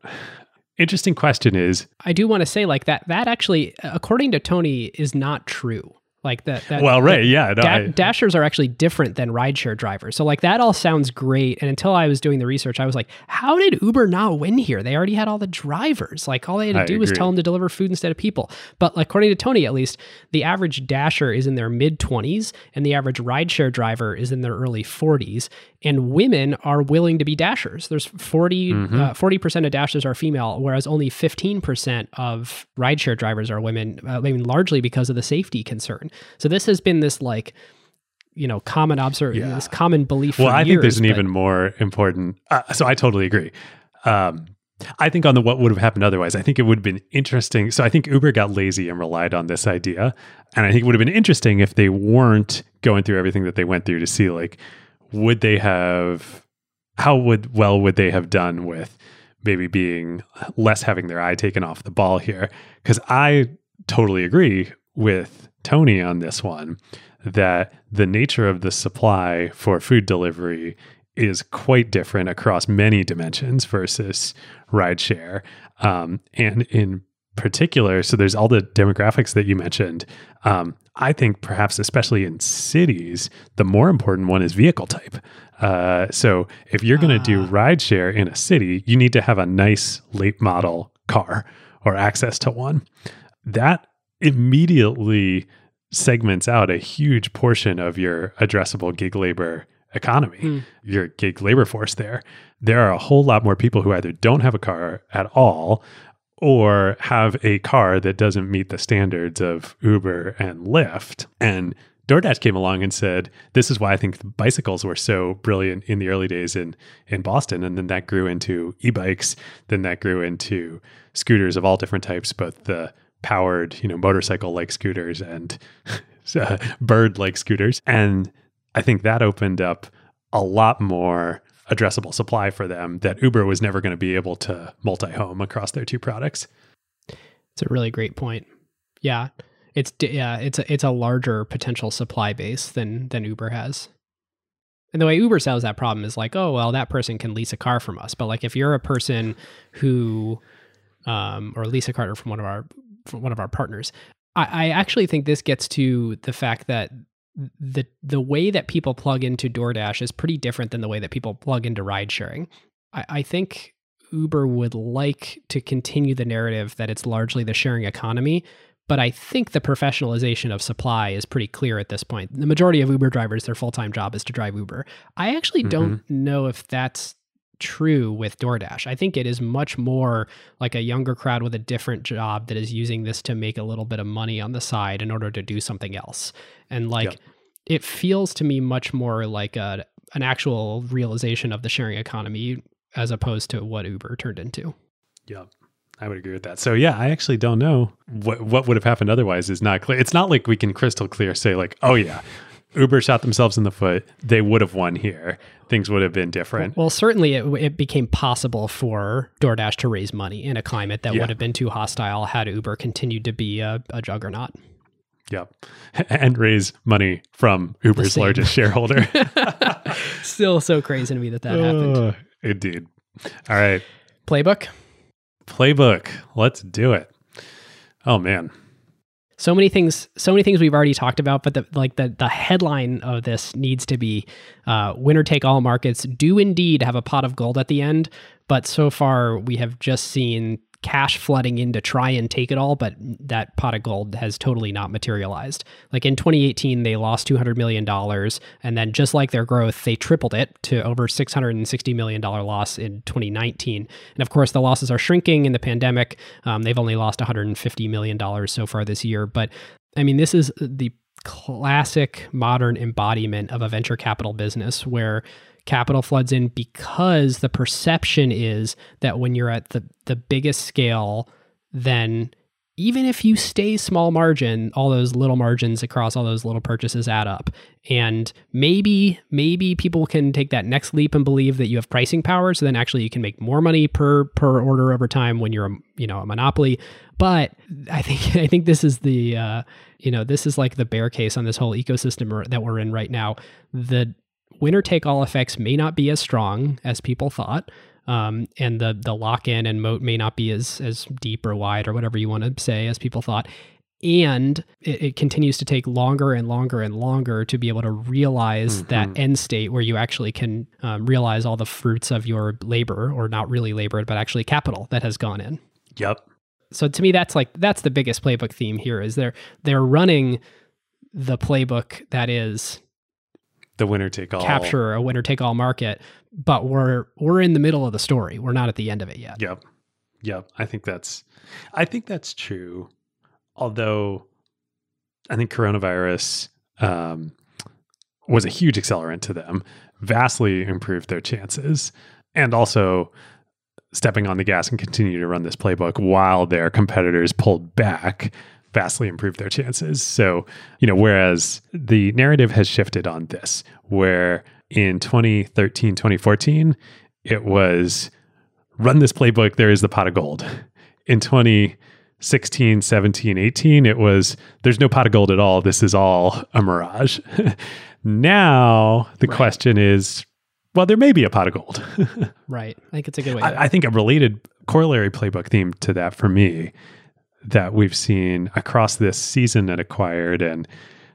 Interesting 0.79 1.15
question 1.15 1.55
is 1.55 1.87
I 2.05 2.13
do 2.13 2.27
want 2.27 2.41
to 2.41 2.47
say 2.47 2.67
like 2.67 2.87
that 2.87 3.07
that 3.09 3.29
actually 3.29 3.75
according 3.83 4.33
to 4.33 4.41
Tony 4.41 4.87
is 4.95 5.15
not 5.15 5.47
true. 5.47 5.95
Like 6.25 6.45
that. 6.45 6.63
that 6.69 6.83
well, 6.83 7.03
right, 7.03 7.17
that 7.17 7.25
yeah. 7.27 7.49
No, 7.49 7.63
da- 7.63 7.69
I- 7.69 7.87
dashers 7.89 8.37
are 8.37 8.45
actually 8.45 8.69
different 8.69 9.17
than 9.17 9.31
rideshare 9.31 9.77
drivers. 9.77 10.15
So 10.15 10.25
like 10.25 10.41
that 10.43 10.61
all 10.61 10.73
sounds 10.73 11.11
great. 11.11 11.59
And 11.61 11.69
until 11.69 11.95
I 11.97 12.07
was 12.07 12.21
doing 12.21 12.39
the 12.39 12.47
research, 12.47 12.79
I 12.79 12.87
was 12.87 12.95
like, 12.95 13.09
how 13.27 13.59
did 13.59 13.83
Uber 13.83 14.07
not 14.07 14.39
win 14.39 14.57
here? 14.57 14.85
They 14.85 14.95
already 14.97 15.15
had 15.15 15.27
all 15.27 15.39
the 15.39 15.49
drivers. 15.49 16.29
Like 16.29 16.49
all 16.49 16.59
they 16.59 16.69
had 16.69 16.75
to 16.77 16.83
I 16.83 16.87
do 16.87 17.01
was 17.01 17.11
tell 17.11 17.27
them 17.27 17.35
to 17.37 17.43
deliver 17.43 17.69
food 17.69 17.91
instead 17.91 18.13
of 18.13 18.17
people. 18.17 18.51
But 18.79 18.97
like, 18.97 19.09
according 19.09 19.31
to 19.31 19.35
Tony, 19.35 19.67
at 19.67 19.75
least, 19.75 19.99
the 20.31 20.45
average 20.45 20.87
dasher 20.87 21.33
is 21.33 21.49
in 21.49 21.57
their 21.57 21.69
mid 21.69 21.99
20s 21.99 22.53
and 22.75 22.87
the 22.87 22.95
average 22.95 23.19
rideshare 23.19 23.73
driver 23.73 24.15
is 24.15 24.31
in 24.31 24.43
their 24.43 24.55
early 24.55 24.85
40s. 24.85 25.49
And 25.85 26.11
women 26.13 26.55
are 26.63 26.81
willing 26.83 27.19
to 27.19 27.25
be 27.25 27.35
dashers. 27.35 27.89
There's 27.89 28.07
40 28.07 28.73
Mm-hmm. 28.73 29.01
uh, 29.01 29.11
40% 29.15 29.65
of 29.67 29.73
dashers 29.73 30.05
are 30.05 30.15
female, 30.15 30.61
whereas 30.61 30.87
only 30.87 31.11
15% 31.11 32.07
of 32.15 32.67
rideshare 32.79 33.17
drivers 33.19 33.51
are 33.51 33.61
women. 33.61 33.99
Uh, 34.07 34.19
I 34.19 34.21
mean, 34.21 34.45
largely 34.45 34.81
because 34.81 35.11
of 35.11 35.17
the 35.17 35.23
safety 35.23 35.65
concern. 35.65 36.11
So 36.39 36.49
this 36.49 36.67
has 36.67 36.81
been 36.81 37.01
this 37.01 37.21
like, 37.23 37.55
you 38.35 38.49
know, 38.49 38.61
common 38.61 38.99
observation, 38.99 39.49
Yeah. 39.49 39.55
this 39.55 39.69
common 39.69 40.05
belief. 40.05 40.39
well, 40.39 40.49
I 40.49 40.65
think 40.65 40.81
there's 40.81 40.95
years, 40.97 40.99
an 41.01 41.05
even 41.07 41.29
more 41.29 41.75
important. 41.79 42.39
Uh, 42.51 42.63
so 42.73 42.87
I 42.87 42.95
totally 42.95 43.27
agree. 43.27 43.51
Um, 44.05 44.47
I 44.99 45.11
think 45.11 45.25
on 45.27 45.35
the 45.37 45.41
what 45.41 45.59
would 45.61 45.71
have 45.71 45.79
happened 45.79 46.03
otherwise, 46.03 46.35
I 46.35 46.43
think 46.43 46.59
it 46.59 46.63
would 46.63 46.79
have 46.79 46.83
been 46.83 47.01
interesting. 47.13 47.71
So 47.71 47.85
I 47.85 47.89
think 47.89 48.07
Uber 48.09 48.33
got 48.33 48.51
lazy 48.51 48.89
and 48.89 48.99
relied 48.99 49.33
on 49.35 49.47
this 49.47 49.67
idea, 49.67 50.15
and 50.57 50.67
I 50.67 50.71
think 50.73 50.83
it 50.83 50.87
would 50.87 50.95
have 50.95 51.05
been 51.05 51.15
interesting 51.15 51.61
if 51.61 51.75
they 51.75 51.89
weren't 51.89 52.63
going 52.81 53.05
through 53.05 53.19
everything 53.19 53.45
that 53.45 53.55
they 53.55 53.65
went 53.65 53.85
through 53.85 54.01
to 54.01 54.07
see 54.09 54.29
like, 54.31 54.57
would 55.13 55.41
they 55.41 55.59
have, 55.59 56.45
how 56.99 57.17
would 57.17 57.55
well 57.55 57.81
would 57.81 57.95
they 57.97 58.11
have 58.11 58.29
done 58.29 58.65
with 58.65 58.97
maybe 59.45 59.67
being 59.69 60.23
less 60.57 60.83
having 60.83 61.07
their 61.07 61.21
eye 61.21 61.35
taken 61.37 61.63
off 61.63 61.85
the 61.85 61.91
ball 61.93 62.19
here? 62.19 62.51
Because 62.83 62.99
I 63.09 63.51
totally 63.87 64.25
agree 64.25 64.73
with 64.97 65.49
Tony 65.63 66.01
on 66.01 66.19
this 66.19 66.43
one 66.43 66.79
that 67.25 67.73
the 67.91 68.07
nature 68.07 68.49
of 68.49 68.61
the 68.63 68.71
supply 68.71 69.51
for 69.55 69.81
food 69.81 70.07
delivery 70.07 70.77
is 71.15 71.43
quite 71.43 71.91
different 71.91 72.29
across 72.29 72.67
many 72.69 73.05
dimensions 73.05 73.65
versus 73.65 74.35
rideshare. 74.73 75.43
Um, 75.81 76.21
and 76.35 76.63
in 76.63 77.03
particular, 77.37 78.03
so 78.03 78.17
there's 78.17 78.35
all 78.35 78.49
the 78.49 78.61
demographics 78.63 79.35
that 79.35 79.47
you 79.47 79.55
mentioned. 79.57 80.05
Um, 80.45 80.75
I 80.97 81.13
think 81.13 81.41
perhaps, 81.41 81.79
especially 81.79 82.25
in 82.25 82.41
cities, 82.41 83.31
the 83.57 83.65
more 83.65 83.89
important 83.89 84.29
one 84.29 84.43
is 84.43 84.53
vehicle 84.53 84.87
type. 84.87 85.17
Uh, 85.61 86.09
so 86.11 86.49
if 86.71 86.83
you're 86.83 86.99
going 86.99 87.17
to 87.17 87.25
do 87.25 87.45
Ah. 87.45 87.49
rideshare 87.49 88.13
in 88.13 88.27
a 88.29 88.35
city, 88.37 88.83
you 88.87 88.97
need 88.97 89.13
to 89.13 89.21
have 89.21 89.39
a 89.39 89.47
nice 89.47 90.03
late 90.13 90.41
model 90.41 90.93
car 91.09 91.45
or 91.85 91.97
access 91.97 92.39
to 92.41 92.51
one. 92.51 92.83
That 93.45 93.87
immediately 94.23 95.47
segments 95.91 96.49
out 96.49 96.71
a 96.71 96.79
huge 96.79 97.33
portion 97.33 97.79
of 97.79 97.99
your 97.99 98.33
addressable 98.41 98.97
gig 98.97 99.15
labor 99.15 99.67
economy, 99.95 100.39
Hmm. 100.39 100.59
your 100.83 101.09
gig 101.09 101.43
labor 101.43 101.67
force 101.67 101.95
there. 101.95 102.23
There 102.61 102.81
are 102.81 102.93
a 102.93 102.99
whole 102.99 103.25
lot 103.25 103.45
more 103.45 103.57
people 103.57 103.83
who 103.83 103.93
either 103.93 104.13
don't 104.13 104.41
have 104.41 104.55
a 104.55 104.59
car 104.59 105.03
at 105.13 105.27
all 105.35 105.83
or 106.39 106.97
have 107.01 107.37
a 107.45 107.59
car 107.59 108.01
that 108.01 108.17
doesn't 108.17 108.51
meet 108.51 108.71
the 108.71 108.79
standards 108.79 109.41
of 109.41 109.77
Uber 109.83 110.35
and 110.39 110.67
Lyft. 110.67 111.27
And 111.41 111.75
DoorDash 112.09 112.41
came 112.41 112.57
along 112.57 112.83
and 112.83 112.93
said, 112.93 113.31
"This 113.53 113.71
is 113.71 113.79
why 113.79 113.93
I 113.93 113.97
think 113.97 114.19
the 114.19 114.27
bicycles 114.27 114.85
were 114.85 114.97
so 114.97 115.35
brilliant 115.35 115.85
in 115.85 115.99
the 115.99 116.09
early 116.09 116.27
days 116.27 116.57
in 116.57 116.75
in 117.07 117.21
Boston." 117.23 117.63
And 117.63 117.77
then 117.77 117.87
that 117.89 118.07
grew 118.07 118.27
into 118.27 118.75
e-bikes. 118.81 119.37
Then 119.69 119.83
that 119.83 120.01
grew 120.01 120.21
into 120.23 120.81
scooters 121.13 121.57
of 121.57 121.65
all 121.65 121.77
different 121.77 122.03
types, 122.03 122.33
both 122.33 122.65
the 122.65 122.93
powered, 123.23 123.77
you 123.83 123.89
know, 123.89 123.97
motorcycle-like 123.97 124.73
scooters 124.73 125.21
and 125.21 125.59
uh, 126.41 126.57
bird-like 126.81 127.37
scooters. 127.37 127.81
And 127.87 128.33
I 128.75 128.83
think 128.83 129.03
that 129.03 129.23
opened 129.23 129.61
up 129.61 129.87
a 130.33 130.43
lot 130.43 130.81
more 130.81 131.43
addressable 131.71 132.13
supply 132.13 132.51
for 132.51 132.67
them 132.67 132.99
that 132.99 133.23
Uber 133.23 133.45
was 133.45 133.63
never 133.63 133.81
going 133.81 133.93
to 133.93 133.97
be 133.97 134.15
able 134.15 134.37
to 134.37 134.75
multi-home 134.83 135.41
across 135.41 135.71
their 135.71 135.85
two 135.85 135.99
products. 135.99 136.47
It's 137.09 137.63
a 137.63 137.67
really 137.71 137.91
great 137.91 138.17
point. 138.17 138.47
Yeah, 139.01 139.29
it's 139.75 139.93
yeah, 140.01 140.39
it's 140.39 140.59
a, 140.59 140.73
it's 140.73 140.85
a 140.85 140.91
larger 140.91 141.45
potential 141.45 141.91
supply 141.91 142.33
base 142.33 142.69
than 142.69 143.09
than 143.09 143.25
Uber 143.25 143.51
has. 143.51 143.89
And 144.93 145.01
the 145.01 145.07
way 145.07 145.17
Uber 145.17 145.39
solves 145.39 145.63
that 145.63 145.77
problem 145.77 146.05
is 146.05 146.17
like, 146.17 146.37
oh 146.37 146.53
well, 146.53 146.73
that 146.73 146.91
person 146.91 147.19
can 147.19 147.35
lease 147.35 147.53
a 147.53 147.57
car 147.57 147.81
from 147.81 147.99
us. 147.99 148.15
But 148.15 148.27
like, 148.27 148.45
if 148.45 148.55
you're 148.55 148.75
a 148.75 148.81
person 148.81 149.35
who, 149.73 150.41
um, 151.07 151.55
or 151.57 151.67
lease 151.67 151.89
a 151.89 151.93
car 151.93 152.15
from 152.15 152.31
one 152.31 152.41
of 152.41 152.47
our 152.47 152.67
from 153.07 153.23
one 153.23 153.33
of 153.33 153.41
our 153.41 153.49
partners, 153.49 153.93
I, 154.37 154.67
I 154.67 154.69
actually 154.71 155.07
think 155.07 155.27
this 155.27 155.43
gets 155.43 155.69
to 155.69 156.17
the 156.23 156.33
fact 156.33 156.67
that 156.67 156.91
the 157.59 157.87
the 158.03 158.21
way 158.21 158.51
that 158.51 158.69
people 158.69 158.95
plug 158.95 159.25
into 159.25 159.49
DoorDash 159.49 160.03
is 160.03 160.13
pretty 160.13 160.37
different 160.37 160.71
than 160.71 160.81
the 160.81 160.89
way 160.89 160.99
that 160.99 161.11
people 161.11 161.35
plug 161.35 161.67
into 161.67 161.83
ride 161.83 162.13
sharing. 162.13 162.49
I, 162.93 163.05
I 163.09 163.23
think 163.23 163.75
Uber 164.13 164.47
would 164.47 164.75
like 164.75 165.43
to 165.49 165.61
continue 165.61 166.15
the 166.15 166.25
narrative 166.25 166.77
that 166.77 166.91
it's 166.91 167.07
largely 167.07 167.45
the 167.45 167.55
sharing 167.55 167.85
economy, 167.85 168.45
but 168.89 168.99
I 168.99 169.11
think 169.11 169.53
the 169.53 169.61
professionalization 169.61 170.53
of 170.55 170.61
supply 170.61 171.11
is 171.11 171.25
pretty 171.25 171.47
clear 171.47 171.79
at 171.79 171.89
this 171.89 172.05
point. 172.05 172.39
The 172.39 172.47
majority 172.47 172.83
of 172.83 172.91
Uber 172.91 173.11
drivers, 173.11 173.45
their 173.45 173.55
full 173.55 173.71
time 173.71 173.93
job 173.93 174.15
is 174.15 174.25
to 174.25 174.33
drive 174.33 174.55
Uber. 174.55 174.85
I 175.17 175.35
actually 175.35 175.63
don't 175.63 175.97
mm-hmm. 175.97 176.25
know 176.25 176.47
if 176.47 176.67
that's 176.69 177.15
true 177.63 178.13
with 178.13 178.39
DoorDash. 178.39 178.87
I 178.87 178.95
think 178.95 179.17
it 179.17 179.27
is 179.27 179.41
much 179.41 179.79
more 179.79 180.29
like 180.61 180.75
a 180.75 180.81
younger 180.83 181.15
crowd 181.15 181.43
with 181.43 181.55
a 181.55 181.59
different 181.59 182.03
job 182.03 182.49
that 182.49 182.57
is 182.57 182.73
using 182.73 183.05
this 183.05 183.23
to 183.23 183.35
make 183.35 183.57
a 183.57 183.63
little 183.63 183.85
bit 183.85 183.99
of 184.01 184.07
money 184.07 184.41
on 184.41 184.53
the 184.53 184.61
side 184.61 185.01
in 185.01 185.11
order 185.11 185.31
to 185.31 185.43
do 185.43 185.61
something 185.61 185.97
else. 185.97 186.33
And 186.69 186.91
like 186.91 187.11
Yep. 187.11 187.21
it 187.67 187.85
feels 187.85 188.35
to 188.35 188.45
me 188.45 188.61
much 188.61 188.93
more 188.93 189.27
like 189.27 189.57
a 189.57 189.87
an 190.15 190.23
actual 190.23 190.83
realization 190.91 191.53
of 191.53 191.63
the 191.63 191.71
sharing 191.71 191.97
economy 191.97 192.63
as 192.95 193.11
opposed 193.11 193.49
to 193.51 193.65
what 193.65 193.87
Uber 193.87 194.17
turned 194.17 194.39
into. 194.39 194.75
Yep. 195.27 195.49
I 196.01 196.09
would 196.09 196.19
agree 196.19 196.33
with 196.33 196.43
that. 196.43 196.59
So 196.59 196.75
yeah, 196.75 196.99
I 196.99 197.11
actually 197.11 197.37
don't 197.39 197.59
know 197.59 197.93
what 198.09 198.41
what 198.43 198.67
would 198.67 198.77
have 198.77 198.85
happened 198.85 199.09
otherwise 199.09 199.49
is 199.49 199.63
not 199.63 199.81
clear. 199.83 199.99
It's 199.99 200.13
not 200.13 200.29
like 200.29 200.47
we 200.47 200.57
can 200.57 200.75
crystal 200.75 201.09
clear 201.09 201.35
say 201.35 201.55
like, 201.55 201.77
oh 201.83 201.95
yeah, 201.95 202.21
Uber 202.75 203.01
shot 203.01 203.23
themselves 203.23 203.59
in 203.59 203.65
the 203.65 203.71
foot. 203.71 204.07
They 204.23 204.41
would 204.41 204.61
have 204.61 204.75
won 204.75 204.97
here. 204.97 205.39
Things 205.69 205.89
would 205.91 206.03
have 206.03 206.13
been 206.13 206.31
different. 206.31 206.77
Well, 206.77 206.91
certainly 206.91 207.35
it, 207.35 207.45
it 207.55 207.77
became 207.77 208.07
possible 208.07 208.69
for 208.69 209.31
DoorDash 209.41 209.77
to 209.77 209.89
raise 209.89 210.13
money 210.13 210.45
in 210.45 210.57
a 210.57 210.63
climate 210.63 211.03
that 211.03 211.15
Yeah. 211.15 211.21
would 211.21 211.29
have 211.31 211.39
been 211.39 211.53
too 211.53 211.71
hostile 211.71 212.25
had 212.27 212.47
Uber 212.49 212.77
continued 212.77 213.25
to 213.27 213.33
be 213.33 213.61
a, 213.61 213.83
a 213.91 214.03
juggernaut. 214.03 214.51
Yep. 215.31 215.55
And 216.09 216.37
raise 216.39 216.73
money 216.85 217.23
from 217.33 217.77
Uber's 217.83 218.17
largest 218.17 218.53
shareholder. 218.53 219.07
Still 220.23 220.61
so 220.61 220.81
crazy 220.83 221.15
to 221.15 221.21
me 221.21 221.29
that 221.31 221.43
that 221.43 221.59
happened. 221.59 221.97
Uh, 221.97 222.13
indeed. 222.43 222.87
All 223.49 223.57
right. 223.57 223.83
Playbook. 224.27 224.69
Playbook. 225.47 226.09
Let's 226.35 226.63
do 226.63 226.93
it. 226.95 227.11
Oh 228.07 228.19
man. 228.19 228.51
So 229.43 229.57
many 229.57 229.69
things 229.69 230.09
so 230.17 230.33
many 230.33 230.45
things 230.45 230.61
we've 230.61 230.73
already 230.73 230.95
talked 230.95 231.19
about 231.19 231.43
but 231.43 231.55
the 231.55 231.67
like 231.75 231.97
the 231.97 232.15
the 232.17 232.29
headline 232.29 233.01
of 233.03 233.25
this 233.25 233.57
needs 233.57 233.85
to 233.85 233.99
be 233.99 234.25
uh, 234.69 234.95
winner 234.97 235.25
take 235.25 235.45
all 235.45 235.61
markets. 235.61 236.05
Do 236.05 236.39
indeed 236.39 236.83
have 236.83 236.95
a 236.95 237.03
pot 237.03 237.25
of 237.25 237.35
gold 237.35 237.59
at 237.59 237.67
the 237.67 237.83
end 237.83 238.09
but 238.47 238.67
so 238.67 238.89
far 238.89 239.39
we 239.41 239.57
have 239.57 239.81
just 239.81 240.09
seen 240.09 240.61
cash 240.83 241.17
flooding 241.17 241.59
in 241.59 241.73
to 241.73 241.81
try 241.81 242.11
and 242.11 242.31
take 242.31 242.51
it 242.51 242.59
all, 242.59 242.77
but 242.77 242.95
that 242.99 243.57
pot 243.57 243.75
of 243.75 243.83
gold 243.83 244.15
has 244.17 244.37
totally 244.37 244.73
not 244.73 244.91
materialized. 244.91 245.65
Like 245.93 246.05
in 246.05 246.17
2018, 246.17 246.83
they 246.83 246.97
lost 246.97 247.29
$200 247.29 247.57
million. 247.57 247.89
And 248.63 248.77
then 248.77 248.93
just 248.93 249.15
like 249.15 249.31
their 249.31 249.45
growth, 249.45 249.85
they 249.85 249.97
tripled 249.97 250.35
it 250.35 250.57
to 250.63 250.83
over 250.83 251.07
$660 251.07 251.95
million 251.95 252.21
loss 252.21 252.79
in 252.79 253.03
2019. 253.07 253.89
And 254.15 254.23
of 254.23 254.31
course, 254.31 254.53
the 254.53 254.61
losses 254.61 254.91
are 254.91 254.99
shrinking 254.99 255.47
in 255.47 255.53
the 255.53 255.59
pandemic. 255.59 256.19
Um, 256.45 256.63
they've 256.63 256.79
only 256.79 256.97
lost 256.97 257.21
$150 257.21 257.89
million 257.89 258.49
so 258.49 258.67
far 258.67 258.85
this 258.85 259.05
year. 259.05 259.27
But 259.27 259.51
I 259.97 260.03
mean, 260.03 260.17
this 260.17 260.35
is 260.35 260.53
the 260.61 260.93
classic 261.25 262.29
modern 262.33 262.77
embodiment 262.77 263.53
of 263.53 263.63
a 263.63 263.69
venture 263.69 263.97
capital 263.97 264.33
business 264.33 264.87
where 264.87 265.23
capital 265.65 266.03
floods 266.03 266.33
in 266.33 266.49
because 266.49 267.39
the 267.39 267.49
perception 267.49 268.33
is 268.33 268.77
that 269.01 269.19
when 269.19 269.35
you're 269.35 269.51
at 269.51 269.71
the, 269.71 269.83
the 270.07 270.17
biggest 270.17 270.63
scale, 270.63 271.29
then 271.73 272.31
even 272.77 273.05
if 273.05 273.25
you 273.25 273.37
stay 273.37 273.77
small 273.77 274.11
margin, 274.11 274.73
all 274.75 274.89
those 274.89 275.15
little 275.15 275.37
margins 275.37 275.83
across 275.83 276.17
all 276.17 276.25
those 276.25 276.45
little 276.45 276.61
purchases 276.61 277.07
add 277.07 277.27
up. 277.27 277.51
And 277.91 278.33
maybe, 278.53 279.21
maybe 279.31 279.75
people 279.75 280.07
can 280.07 280.33
take 280.33 280.51
that 280.51 280.65
next 280.65 280.95
leap 280.95 281.15
and 281.15 281.25
believe 281.25 281.59
that 281.59 281.67
you 281.67 281.77
have 281.77 281.91
pricing 281.91 282.23
power. 282.23 282.55
So 282.55 282.65
then 282.65 282.75
actually 282.75 283.03
you 283.03 283.11
can 283.11 283.21
make 283.21 283.41
more 283.41 283.61
money 283.61 283.89
per 283.89 284.25
per 284.25 284.61
order 284.61 284.93
over 284.93 285.07
time 285.07 285.39
when 285.39 285.53
you're 285.53 285.67
a 285.67 285.77
you 285.97 286.07
know 286.07 286.21
a 286.21 286.27
monopoly. 286.27 286.79
But 287.19 287.53
I 287.91 288.01
think 288.01 288.37
I 288.37 288.47
think 288.47 288.65
this 288.65 288.85
is 288.85 289.01
the 289.01 289.37
uh, 289.37 289.63
you 289.99 290.11
know 290.11 290.25
this 290.25 290.47
is 290.47 290.57
like 290.57 290.77
the 290.77 290.87
bear 290.87 291.11
case 291.11 291.37
on 291.37 291.45
this 291.45 291.59
whole 291.59 291.75
ecosystem 291.75 292.49
that 292.49 292.63
we're 292.63 292.79
in 292.79 292.91
right 292.91 293.11
now. 293.11 293.37
The 293.75 294.15
winner 294.63 294.81
take 294.81 295.05
all 295.05 295.23
effects 295.23 295.59
may 295.59 295.77
not 295.77 295.95
be 295.95 296.09
as 296.09 296.21
strong 296.21 296.79
as 296.85 297.01
people 297.03 297.29
thought. 297.29 297.71
Um, 298.07 298.49
and 298.59 298.81
the 298.81 298.99
the 298.99 299.15
lock 299.15 299.47
in 299.47 299.67
and 299.67 299.83
moat 299.83 300.03
may 300.03 300.17
not 300.17 300.37
be 300.37 300.51
as 300.51 300.81
as 300.81 301.05
deep 301.21 301.45
or 301.45 301.55
wide 301.55 301.87
or 301.87 301.93
whatever 301.93 302.19
you 302.19 302.29
want 302.29 302.45
to 302.45 302.63
say 302.63 302.87
as 302.87 302.99
people 302.99 303.23
thought. 303.23 303.47
And 304.03 304.65
it, 304.81 305.03
it 305.03 305.17
continues 305.17 305.59
to 305.59 305.65
take 305.65 305.87
longer 305.87 306.33
and 306.33 306.49
longer 306.49 306.83
and 306.83 306.97
longer 306.97 307.45
to 307.45 307.59
be 307.59 307.69
able 307.69 307.83
to 307.83 307.91
realize 307.93 308.79
mm-hmm. 308.79 308.89
that 308.89 309.17
end 309.17 309.39
state 309.39 309.71
where 309.71 309.83
you 309.83 309.97
actually 309.97 310.33
can 310.33 310.67
um, 310.83 311.07
realize 311.07 311.47
all 311.47 311.57
the 311.57 311.67
fruits 311.67 312.11
of 312.11 312.27
your 312.27 312.59
labor, 312.65 313.13
or 313.13 313.29
not 313.29 313.49
really 313.49 313.73
labor, 313.73 314.05
but 314.05 314.17
actually 314.17 314.43
capital 314.43 314.89
that 314.91 315.05
has 315.05 315.17
gone 315.17 315.41
in. 315.41 315.61
Yep. 315.97 316.29
So 316.73 316.89
to 316.89 317.03
me, 317.03 317.13
that's 317.13 317.37
like 317.37 317.51
that's 317.55 317.83
the 317.83 317.91
biggest 317.91 318.25
playbook 318.25 318.53
theme 318.53 318.79
here. 318.79 319.01
Is 319.01 319.15
they're 319.15 319.35
they're 319.63 319.85
running 319.85 320.41
the 321.15 321.39
playbook 321.39 322.03
that 322.11 322.29
is 322.29 322.81
the 323.79 323.87
winner 323.87 324.09
take 324.09 324.35
all. 324.35 324.43
capture 324.43 324.93
a 324.93 325.01
winner 325.01 325.23
take 325.23 325.41
all 325.41 325.55
market 325.55 326.01
but 326.33 326.67
we're 326.67 327.07
we're 327.19 327.41
in 327.41 327.53
the 327.53 327.61
middle 327.61 327.87
of 327.87 327.93
the 327.93 327.99
story. 327.99 328.39
We're 328.39 328.53
not 328.53 328.69
at 328.69 328.77
the 328.77 328.91
end 328.91 329.03
of 329.03 329.09
it 329.09 329.19
yet. 329.19 329.41
Yep. 329.41 329.65
Yep. 330.23 330.49
I 330.59 330.65
think 330.65 330.85
that's 330.85 331.25
i 331.75 331.85
think 331.85 332.07
that's 332.07 332.35
true. 332.35 332.89
Although 333.55 334.27
i 335.31 335.37
think 335.37 335.53
coronavirus 335.53 336.49
um, 336.81 337.33
was 338.29 338.45
a 338.45 338.49
huge 338.49 338.77
accelerant 338.77 339.21
to 339.23 339.33
them 339.33 339.63
vastly 340.01 340.63
improved 340.63 341.09
their 341.09 341.21
chances 341.21 341.93
and 342.35 342.55
also 342.55 343.13
stepping 343.93 344.27
on 344.27 344.37
the 344.39 344.45
gas 344.45 344.69
and 344.69 344.79
continue 344.79 345.21
to 345.21 345.27
run 345.27 345.43
this 345.43 345.55
playbook 345.55 345.99
while 346.01 346.47
their 346.47 346.71
competitors 346.71 347.33
pulled 347.33 347.77
back 347.77 348.33
vastly 348.73 349.09
improved 349.09 349.39
their 349.39 349.49
chances. 349.49 350.03
So, 350.03 350.47
you 350.79 350.87
know, 350.87 350.95
whereas 350.95 351.61
the 351.73 352.13
narrative 352.13 352.51
has 352.53 352.69
shifted 352.69 353.07
on 353.07 353.27
this, 353.27 353.65
where 353.85 354.45
in 354.71 354.99
2013, 354.99 355.95
2014, 355.95 356.77
it 357.25 357.45
was 357.45 358.11
run 358.79 358.99
this 358.99 359.13
playbook, 359.13 359.57
there 359.57 359.71
is 359.71 359.81
the 359.81 359.89
pot 359.89 360.09
of 360.09 360.15
gold. 360.15 360.45
In 361.07 361.21
2016, 361.21 362.83
17, 362.83 363.39
18, 363.39 363.87
it 363.87 363.99
was 363.99 364.37
there's 364.63 364.81
no 364.81 364.89
pot 364.89 365.07
of 365.07 365.13
gold 365.13 365.31
at 365.31 365.39
all. 365.39 365.61
This 365.61 365.83
is 365.83 365.95
all 365.95 366.43
a 366.55 366.63
mirage. 366.63 367.21
now 368.05 369.09
the 369.19 369.27
right. 369.27 369.37
question 369.37 369.79
is, 369.79 370.25
well, 370.75 370.87
there 370.87 370.97
may 370.97 371.13
be 371.13 371.25
a 371.25 371.31
pot 371.31 371.49
of 371.49 371.55
gold. 371.55 371.85
right. 372.49 372.79
I 372.89 372.91
think 372.91 373.09
it's 373.09 373.19
a 373.19 373.23
good 373.23 373.35
way. 373.35 373.43
I, 373.43 373.65
I 373.65 373.69
think 373.69 373.85
a 373.85 373.91
related 373.91 374.41
corollary 374.67 375.11
playbook 375.11 375.49
theme 375.49 375.75
to 375.75 375.93
that 375.93 376.15
for 376.15 376.29
me 376.29 376.73
that 377.45 377.75
we've 377.75 377.97
seen 377.97 378.51
across 378.55 378.97
this 378.97 379.19
season 379.19 379.71
at 379.71 379.81
Acquired 379.81 380.43
and 380.43 380.67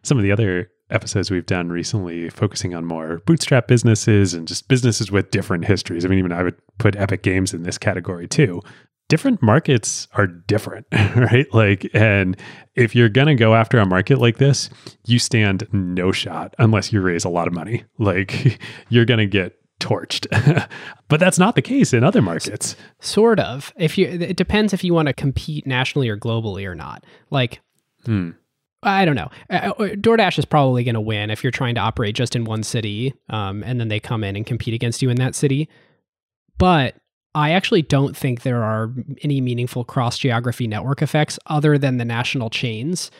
some 0.03 0.17
of 0.17 0.23
the 0.23 0.31
other 0.31 0.69
episodes 0.89 1.29
we've 1.29 1.45
done 1.45 1.69
recently 1.69 2.29
focusing 2.29 2.73
on 2.73 2.85
more 2.85 3.21
bootstrap 3.25 3.67
businesses 3.67 4.33
and 4.33 4.47
just 4.47 4.67
businesses 4.67 5.11
with 5.11 5.31
different 5.31 5.65
histories. 5.65 6.05
I 6.05 6.07
mean, 6.07 6.19
even 6.19 6.31
I 6.31 6.43
would 6.43 6.55
put 6.77 6.95
Epic 6.95 7.23
Games 7.23 7.53
in 7.53 7.63
this 7.63 7.77
category 7.77 8.27
too. 8.27 8.61
Different 9.09 9.41
markets 9.41 10.07
are 10.13 10.27
different, 10.27 10.85
right? 10.93 11.47
Like, 11.53 11.89
and 11.93 12.35
if 12.75 12.93
you're 12.93 13.09
going 13.09 13.27
to 13.27 13.35
go 13.35 13.55
after 13.55 13.79
a 13.79 13.85
market 13.85 14.19
like 14.19 14.37
this, 14.37 14.69
you 15.05 15.17
stand 15.17 15.67
no 15.71 16.11
shot 16.11 16.53
unless 16.59 16.91
you 16.91 17.01
raise 17.01 17.23
a 17.23 17.29
lot 17.29 17.47
of 17.47 17.53
money. 17.53 17.85
Like, 17.99 18.59
you're 18.89 19.05
going 19.05 19.19
to 19.19 19.25
get 19.25 19.53
torched. 19.79 20.27
but 21.07 21.19
that's 21.19 21.39
not 21.39 21.55
the 21.55 21.61
case 21.61 21.93
in 21.93 22.03
other 22.03 22.21
markets. 22.21 22.75
Sort 22.99 23.39
of. 23.39 23.73
If 23.77 23.97
you 23.97 24.07
it 24.07 24.37
depends 24.37 24.73
if 24.73 24.83
you 24.83 24.93
want 24.93 25.07
to 25.07 25.13
compete 25.13 25.67
nationally 25.67 26.09
or 26.09 26.17
globally 26.17 26.65
or 26.65 26.75
not. 26.75 27.03
Like 27.29 27.61
hmm. 28.05 28.31
I 28.83 29.05
don't 29.05 29.15
know. 29.15 29.29
Uh, 29.49 29.73
uh 29.77 29.87
DoorDash 29.95 30.39
is 30.39 30.45
probably 30.45 30.83
going 30.83 30.95
to 30.95 31.01
win 31.01 31.29
if 31.29 31.43
you're 31.43 31.51
trying 31.51 31.75
to 31.75 31.81
operate 31.81 32.15
just 32.15 32.35
in 32.35 32.45
one 32.45 32.63
city 32.63 33.13
um, 33.29 33.63
and 33.63 33.79
then 33.79 33.87
they 33.87 33.99
come 33.99 34.23
in 34.23 34.35
and 34.35 34.45
compete 34.45 34.73
against 34.73 35.01
you 35.01 35.09
in 35.09 35.17
that 35.17 35.35
city. 35.35 35.69
But 36.57 36.95
I 37.35 37.51
actually 37.51 37.83
don't 37.83 38.17
think 38.17 38.41
there 38.41 38.63
are 38.63 38.91
any 39.21 39.41
meaningful 39.41 39.83
cross 39.83 40.17
geography 40.17 40.65
network 40.67 41.01
effects 41.01 41.37
other 41.45 41.77
than 41.77 41.97
the 41.97 42.05
national 42.05 42.49
chains 42.49 43.11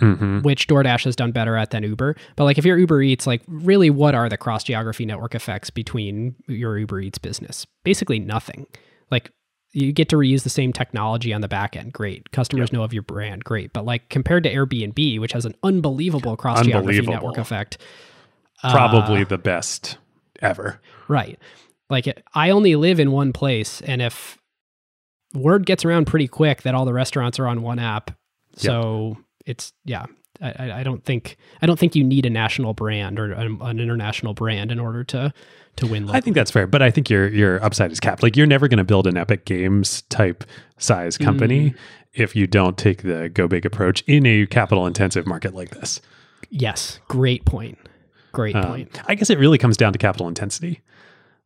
mm-hmm. 0.00 0.40
which 0.40 0.68
DoorDash 0.68 1.04
has 1.04 1.16
done 1.16 1.32
better 1.32 1.56
at 1.56 1.70
than 1.70 1.82
Uber. 1.82 2.16
But 2.36 2.44
like 2.44 2.58
if 2.58 2.64
you're 2.64 2.78
Uber 2.78 3.02
Eats, 3.02 3.26
like 3.26 3.42
really 3.46 3.90
what 3.90 4.14
are 4.14 4.28
the 4.28 4.36
cross 4.36 4.64
geography 4.64 5.04
network 5.04 5.34
effects 5.34 5.70
between 5.70 6.36
your 6.46 6.78
Uber 6.78 7.00
Eats 7.00 7.18
business? 7.18 7.66
Basically 7.84 8.18
nothing. 8.18 8.66
Like 9.10 9.32
you 9.72 9.92
get 9.92 10.08
to 10.10 10.16
reuse 10.16 10.42
the 10.42 10.50
same 10.50 10.72
technology 10.72 11.32
on 11.32 11.40
the 11.40 11.48
back 11.48 11.76
end. 11.76 11.92
Great. 11.92 12.30
Customers 12.30 12.68
yep. 12.68 12.72
know 12.72 12.82
of 12.82 12.92
your 12.92 13.02
brand. 13.02 13.44
Great. 13.44 13.72
But 13.72 13.84
like 13.84 14.08
compared 14.08 14.44
to 14.44 14.52
Airbnb, 14.52 15.20
which 15.20 15.32
has 15.32 15.44
an 15.44 15.54
unbelievable 15.62 16.36
cross 16.36 16.64
geography 16.64 17.02
network 17.02 17.38
effect. 17.38 17.78
Probably 18.62 19.22
uh, 19.22 19.26
the 19.26 19.38
best 19.38 19.98
ever. 20.40 20.80
Right. 21.06 21.38
Like 21.90 22.22
I 22.34 22.50
only 22.50 22.76
live 22.76 23.00
in 23.00 23.12
one 23.12 23.32
place 23.32 23.80
and 23.82 24.02
if 24.02 24.38
word 25.34 25.66
gets 25.66 25.84
around 25.84 26.06
pretty 26.06 26.28
quick 26.28 26.62
that 26.62 26.74
all 26.74 26.84
the 26.84 26.92
restaurants 26.92 27.38
are 27.38 27.46
on 27.46 27.62
one 27.62 27.78
app. 27.78 28.10
So 28.56 29.16
yep 29.16 29.24
it's 29.48 29.72
yeah. 29.84 30.06
I, 30.40 30.70
I 30.70 30.82
don't 30.84 31.04
think 31.04 31.36
I 31.60 31.66
don't 31.66 31.78
think 31.78 31.96
you 31.96 32.04
need 32.04 32.24
a 32.24 32.30
national 32.30 32.72
brand 32.72 33.18
or 33.18 33.32
an, 33.32 33.58
an 33.60 33.80
international 33.80 34.34
brand 34.34 34.70
in 34.70 34.78
order 34.78 35.02
to 35.04 35.32
to 35.76 35.86
win. 35.86 36.04
Locally. 36.04 36.18
I 36.18 36.20
think 36.20 36.36
that's 36.36 36.50
fair, 36.50 36.68
but 36.68 36.80
I 36.80 36.92
think 36.92 37.10
your 37.10 37.26
your 37.28 37.64
upside 37.64 37.90
is 37.90 37.98
capped. 37.98 38.22
Like 38.22 38.36
you're 38.36 38.46
never 38.46 38.68
going 38.68 38.78
to 38.78 38.84
build 38.84 39.08
an 39.08 39.16
Epic 39.16 39.46
Games 39.46 40.02
type 40.02 40.44
size 40.76 41.18
company 41.18 41.70
mm. 41.70 41.76
if 42.12 42.36
you 42.36 42.46
don't 42.46 42.78
take 42.78 43.02
the 43.02 43.28
go 43.30 43.48
big 43.48 43.66
approach 43.66 44.02
in 44.06 44.26
a 44.26 44.46
capital 44.46 44.86
intensive 44.86 45.26
market 45.26 45.54
like 45.54 45.70
this. 45.70 46.00
Yes, 46.50 47.00
great 47.08 47.44
point. 47.44 47.78
Great 48.30 48.54
um, 48.54 48.64
point. 48.64 49.00
I 49.08 49.16
guess 49.16 49.30
it 49.30 49.38
really 49.38 49.58
comes 49.58 49.76
down 49.76 49.92
to 49.92 49.98
capital 49.98 50.28
intensity. 50.28 50.82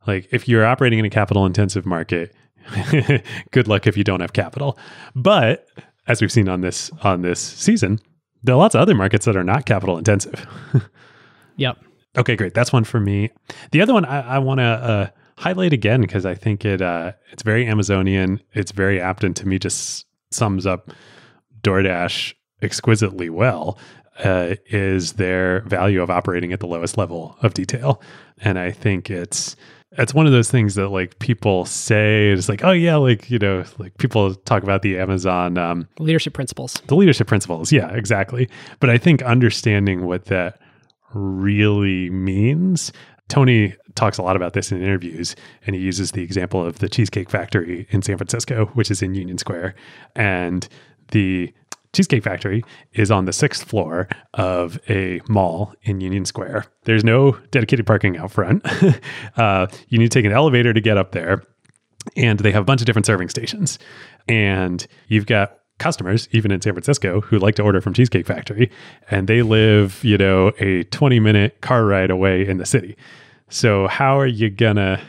Like 0.07 0.29
if 0.33 0.49
you're 0.49 0.67
operating 0.67 0.99
in 0.99 1.05
a 1.05 1.11
capital 1.11 1.47
intensive 1.47 1.87
market, 1.87 2.35
good 3.53 3.69
luck 3.69 3.87
if 3.87 3.97
you 3.97 4.05
don't 4.05 4.21
have 4.21 4.33
capital. 4.33 4.79
But 5.15 5.67
as 6.07 6.21
we've 6.21 6.33
seen 6.33 6.49
on 6.49 6.61
this 6.61 6.91
on 7.03 7.23
this 7.23 7.41
season, 7.41 8.01
there 8.43 8.55
are 8.55 8.59
lots 8.59 8.75
of 8.75 8.81
other 8.81 8.95
markets 8.95 9.25
that 9.27 9.37
are 9.37 9.45
not 9.45 9.67
capital 9.67 9.99
intensive. 9.99 10.47
yep. 11.57 11.79
Okay, 12.17 12.37
great. 12.37 12.55
That's 12.55 12.73
one 12.73 12.85
for 12.85 13.01
me. 13.01 13.31
The 13.71 13.81
other 13.81 13.95
one 13.95 14.05
I, 14.05 14.37
I 14.37 14.39
want 14.39 14.59
to 14.59 14.65
uh, 14.65 15.07
highlight 15.39 15.73
again 15.73 16.01
because 16.01 16.27
I 16.27 16.35
think 16.35 16.65
it 16.65 16.83
uh, 16.83 17.13
it's 17.31 17.43
very 17.43 17.67
Amazonian. 17.67 18.41
It's 18.53 18.73
very 18.73 19.01
apt, 19.01 19.25
and 19.25 19.35
to 19.37 19.47
me, 19.47 19.59
just 19.59 20.07
sums 20.31 20.67
up 20.67 20.91
DoorDash 21.63 22.35
exquisitely 22.61 23.31
well. 23.31 23.79
Uh, 24.23 24.57
is 24.67 25.15
their 25.15 25.61
value 25.63 26.03
of 26.03 26.11
operating 26.11 26.53
at 26.53 26.61
the 26.61 26.67
lowest 26.67 26.99
level 26.99 27.35
of 27.41 27.55
detail, 27.55 28.03
and 28.43 28.59
I 28.59 28.71
think 28.71 29.09
it's 29.09 29.57
it's 29.99 30.15
one 30.15 30.27
of 30.27 30.33
those 30.33 30.51
things 30.51 30.75
that 30.75 30.89
like 30.89 31.19
people 31.19 31.65
say 31.65 32.31
it's 32.31 32.49
like 32.49 32.65
oh 32.65 32.71
yeah 32.71 32.97
like 32.97 33.31
you 33.31 33.39
know 33.39 33.65
like 33.79 33.97
people 33.99 34.35
talk 34.35 34.63
about 34.63 34.83
the 34.83 34.99
amazon 34.99 35.59
um, 35.59 35.89
leadership 35.99 36.33
principles. 36.33 36.75
the 36.87 36.97
leadership 36.97 37.27
principles. 37.27 37.73
Yeah 37.73 37.93
exactly. 37.93 38.49
But 38.81 38.91
i 38.91 38.99
think 38.99 39.23
understanding 39.23 40.07
what 40.07 40.27
that 40.27 40.59
really 41.15 42.11
means 42.11 42.93
tony 43.29 43.75
talks 43.95 44.17
a 44.17 44.23
lot 44.23 44.37
about 44.37 44.55
this 44.55 44.73
in 44.73 44.83
interviews 44.83 45.37
and 45.67 45.77
he 45.77 45.83
uses 45.83 46.13
the 46.13 46.23
example 46.23 46.65
of 46.65 46.79
the 46.79 46.89
cheesecake 46.89 47.29
factory 47.29 47.87
in 47.91 48.01
san 48.01 48.17
francisco 48.17 48.67
which 48.75 48.91
is 48.91 49.03
in 49.03 49.15
union 49.15 49.37
square 49.37 49.75
and 50.17 50.69
the 51.11 51.53
Cheesecake 51.93 52.23
Factory 52.23 52.65
is 52.95 53.11
on 53.11 53.27
the 53.27 53.33
sixth 53.33 53.69
floor 53.69 54.09
of 54.35 54.79
a 54.89 55.21
mall 55.29 55.75
in 55.83 56.01
Union 56.01 56.25
Square. 56.25 56.65
There's 56.85 57.05
no 57.05 57.33
dedicated 57.51 57.87
parking 57.87 58.17
out 58.17 58.31
front. 58.31 58.65
uh, 59.37 59.67
you 59.89 59.99
need 59.99 60.11
to 60.11 60.19
take 60.19 60.25
an 60.25 60.33
elevator 60.33 60.73
to 60.73 60.81
get 60.81 60.97
up 60.97 61.13
there. 61.13 61.43
and 62.17 62.39
they 62.41 62.51
have 62.51 62.63
a 62.63 62.65
bunch 62.65 62.81
of 62.81 62.87
different 62.87 63.07
serving 63.07 63.29
stations. 63.29 63.79
And 64.27 64.87
you've 65.09 65.27
got 65.27 65.59
customers, 65.79 66.29
even 66.33 66.51
in 66.51 66.61
San 66.61 66.73
Francisco, 66.73 67.21
who 67.21 67.39
like 67.39 67.57
to 67.57 67.63
order 67.63 67.81
from 67.81 67.93
Cheesecake 67.93 68.27
Factory, 68.27 68.71
and 69.11 69.29
they 69.29 69.43
live, 69.43 70.03
you 70.03 70.17
know, 70.17 70.53
a 70.59 70.85
20 70.85 71.21
minute 71.21 71.61
car 71.61 71.85
ride 71.85 72.11
away 72.11 72.47
in 72.47 72.59
the 72.59 72.67
city. 72.67 72.97
So 73.49 73.87
how 73.87 74.19
are 74.19 74.27
you 74.27 74.49
gonna 74.49 75.01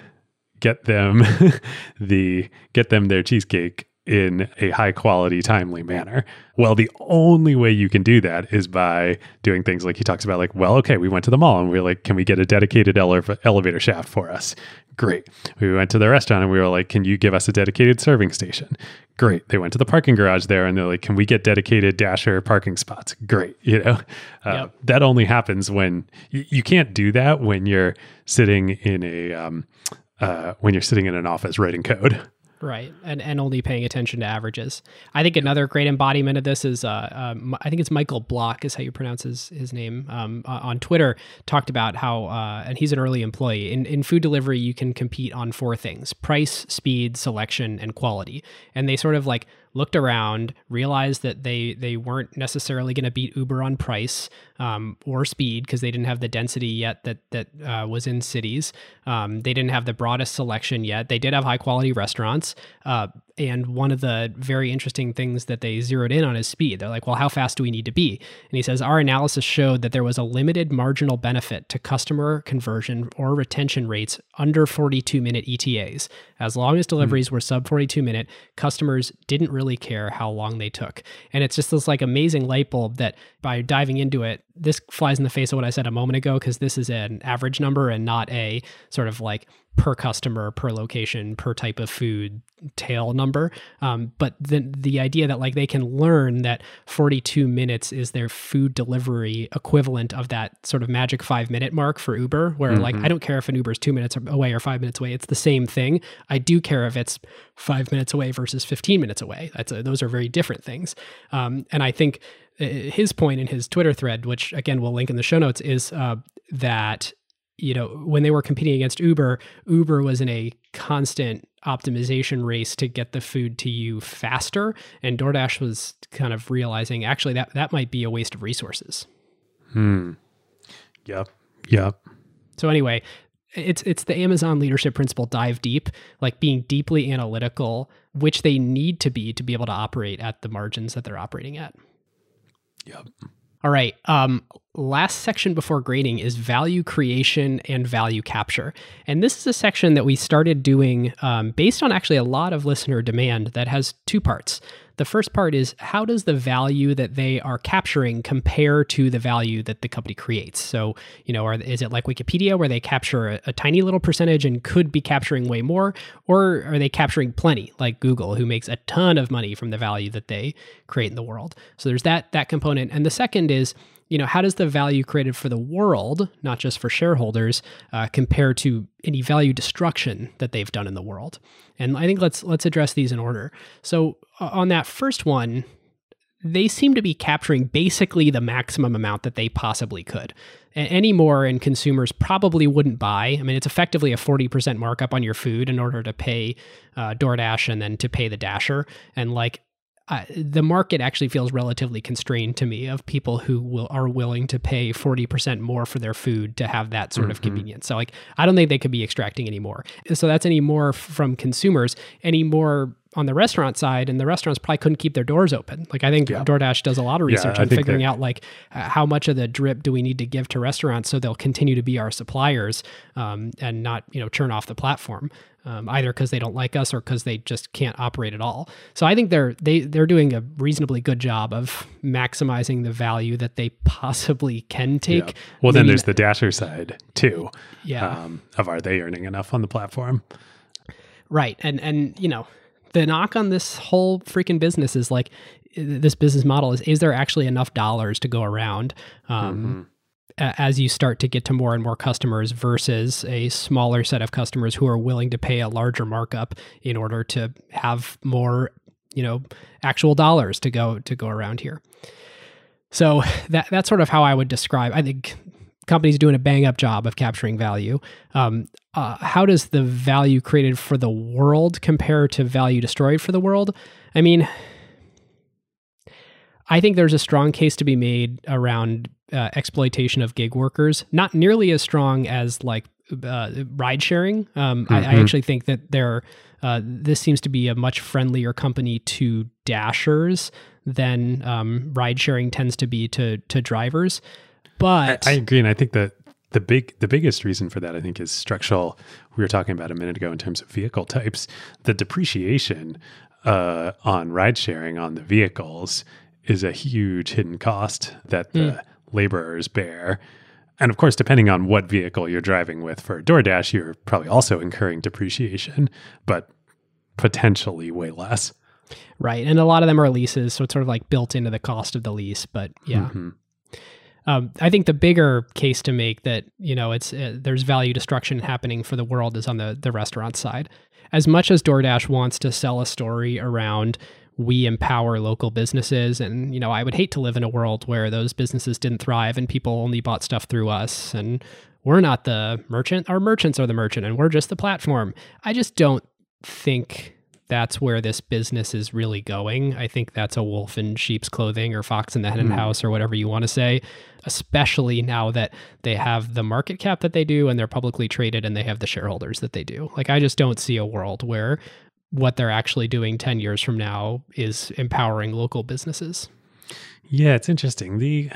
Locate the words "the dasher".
198.28-198.86, 236.04-236.52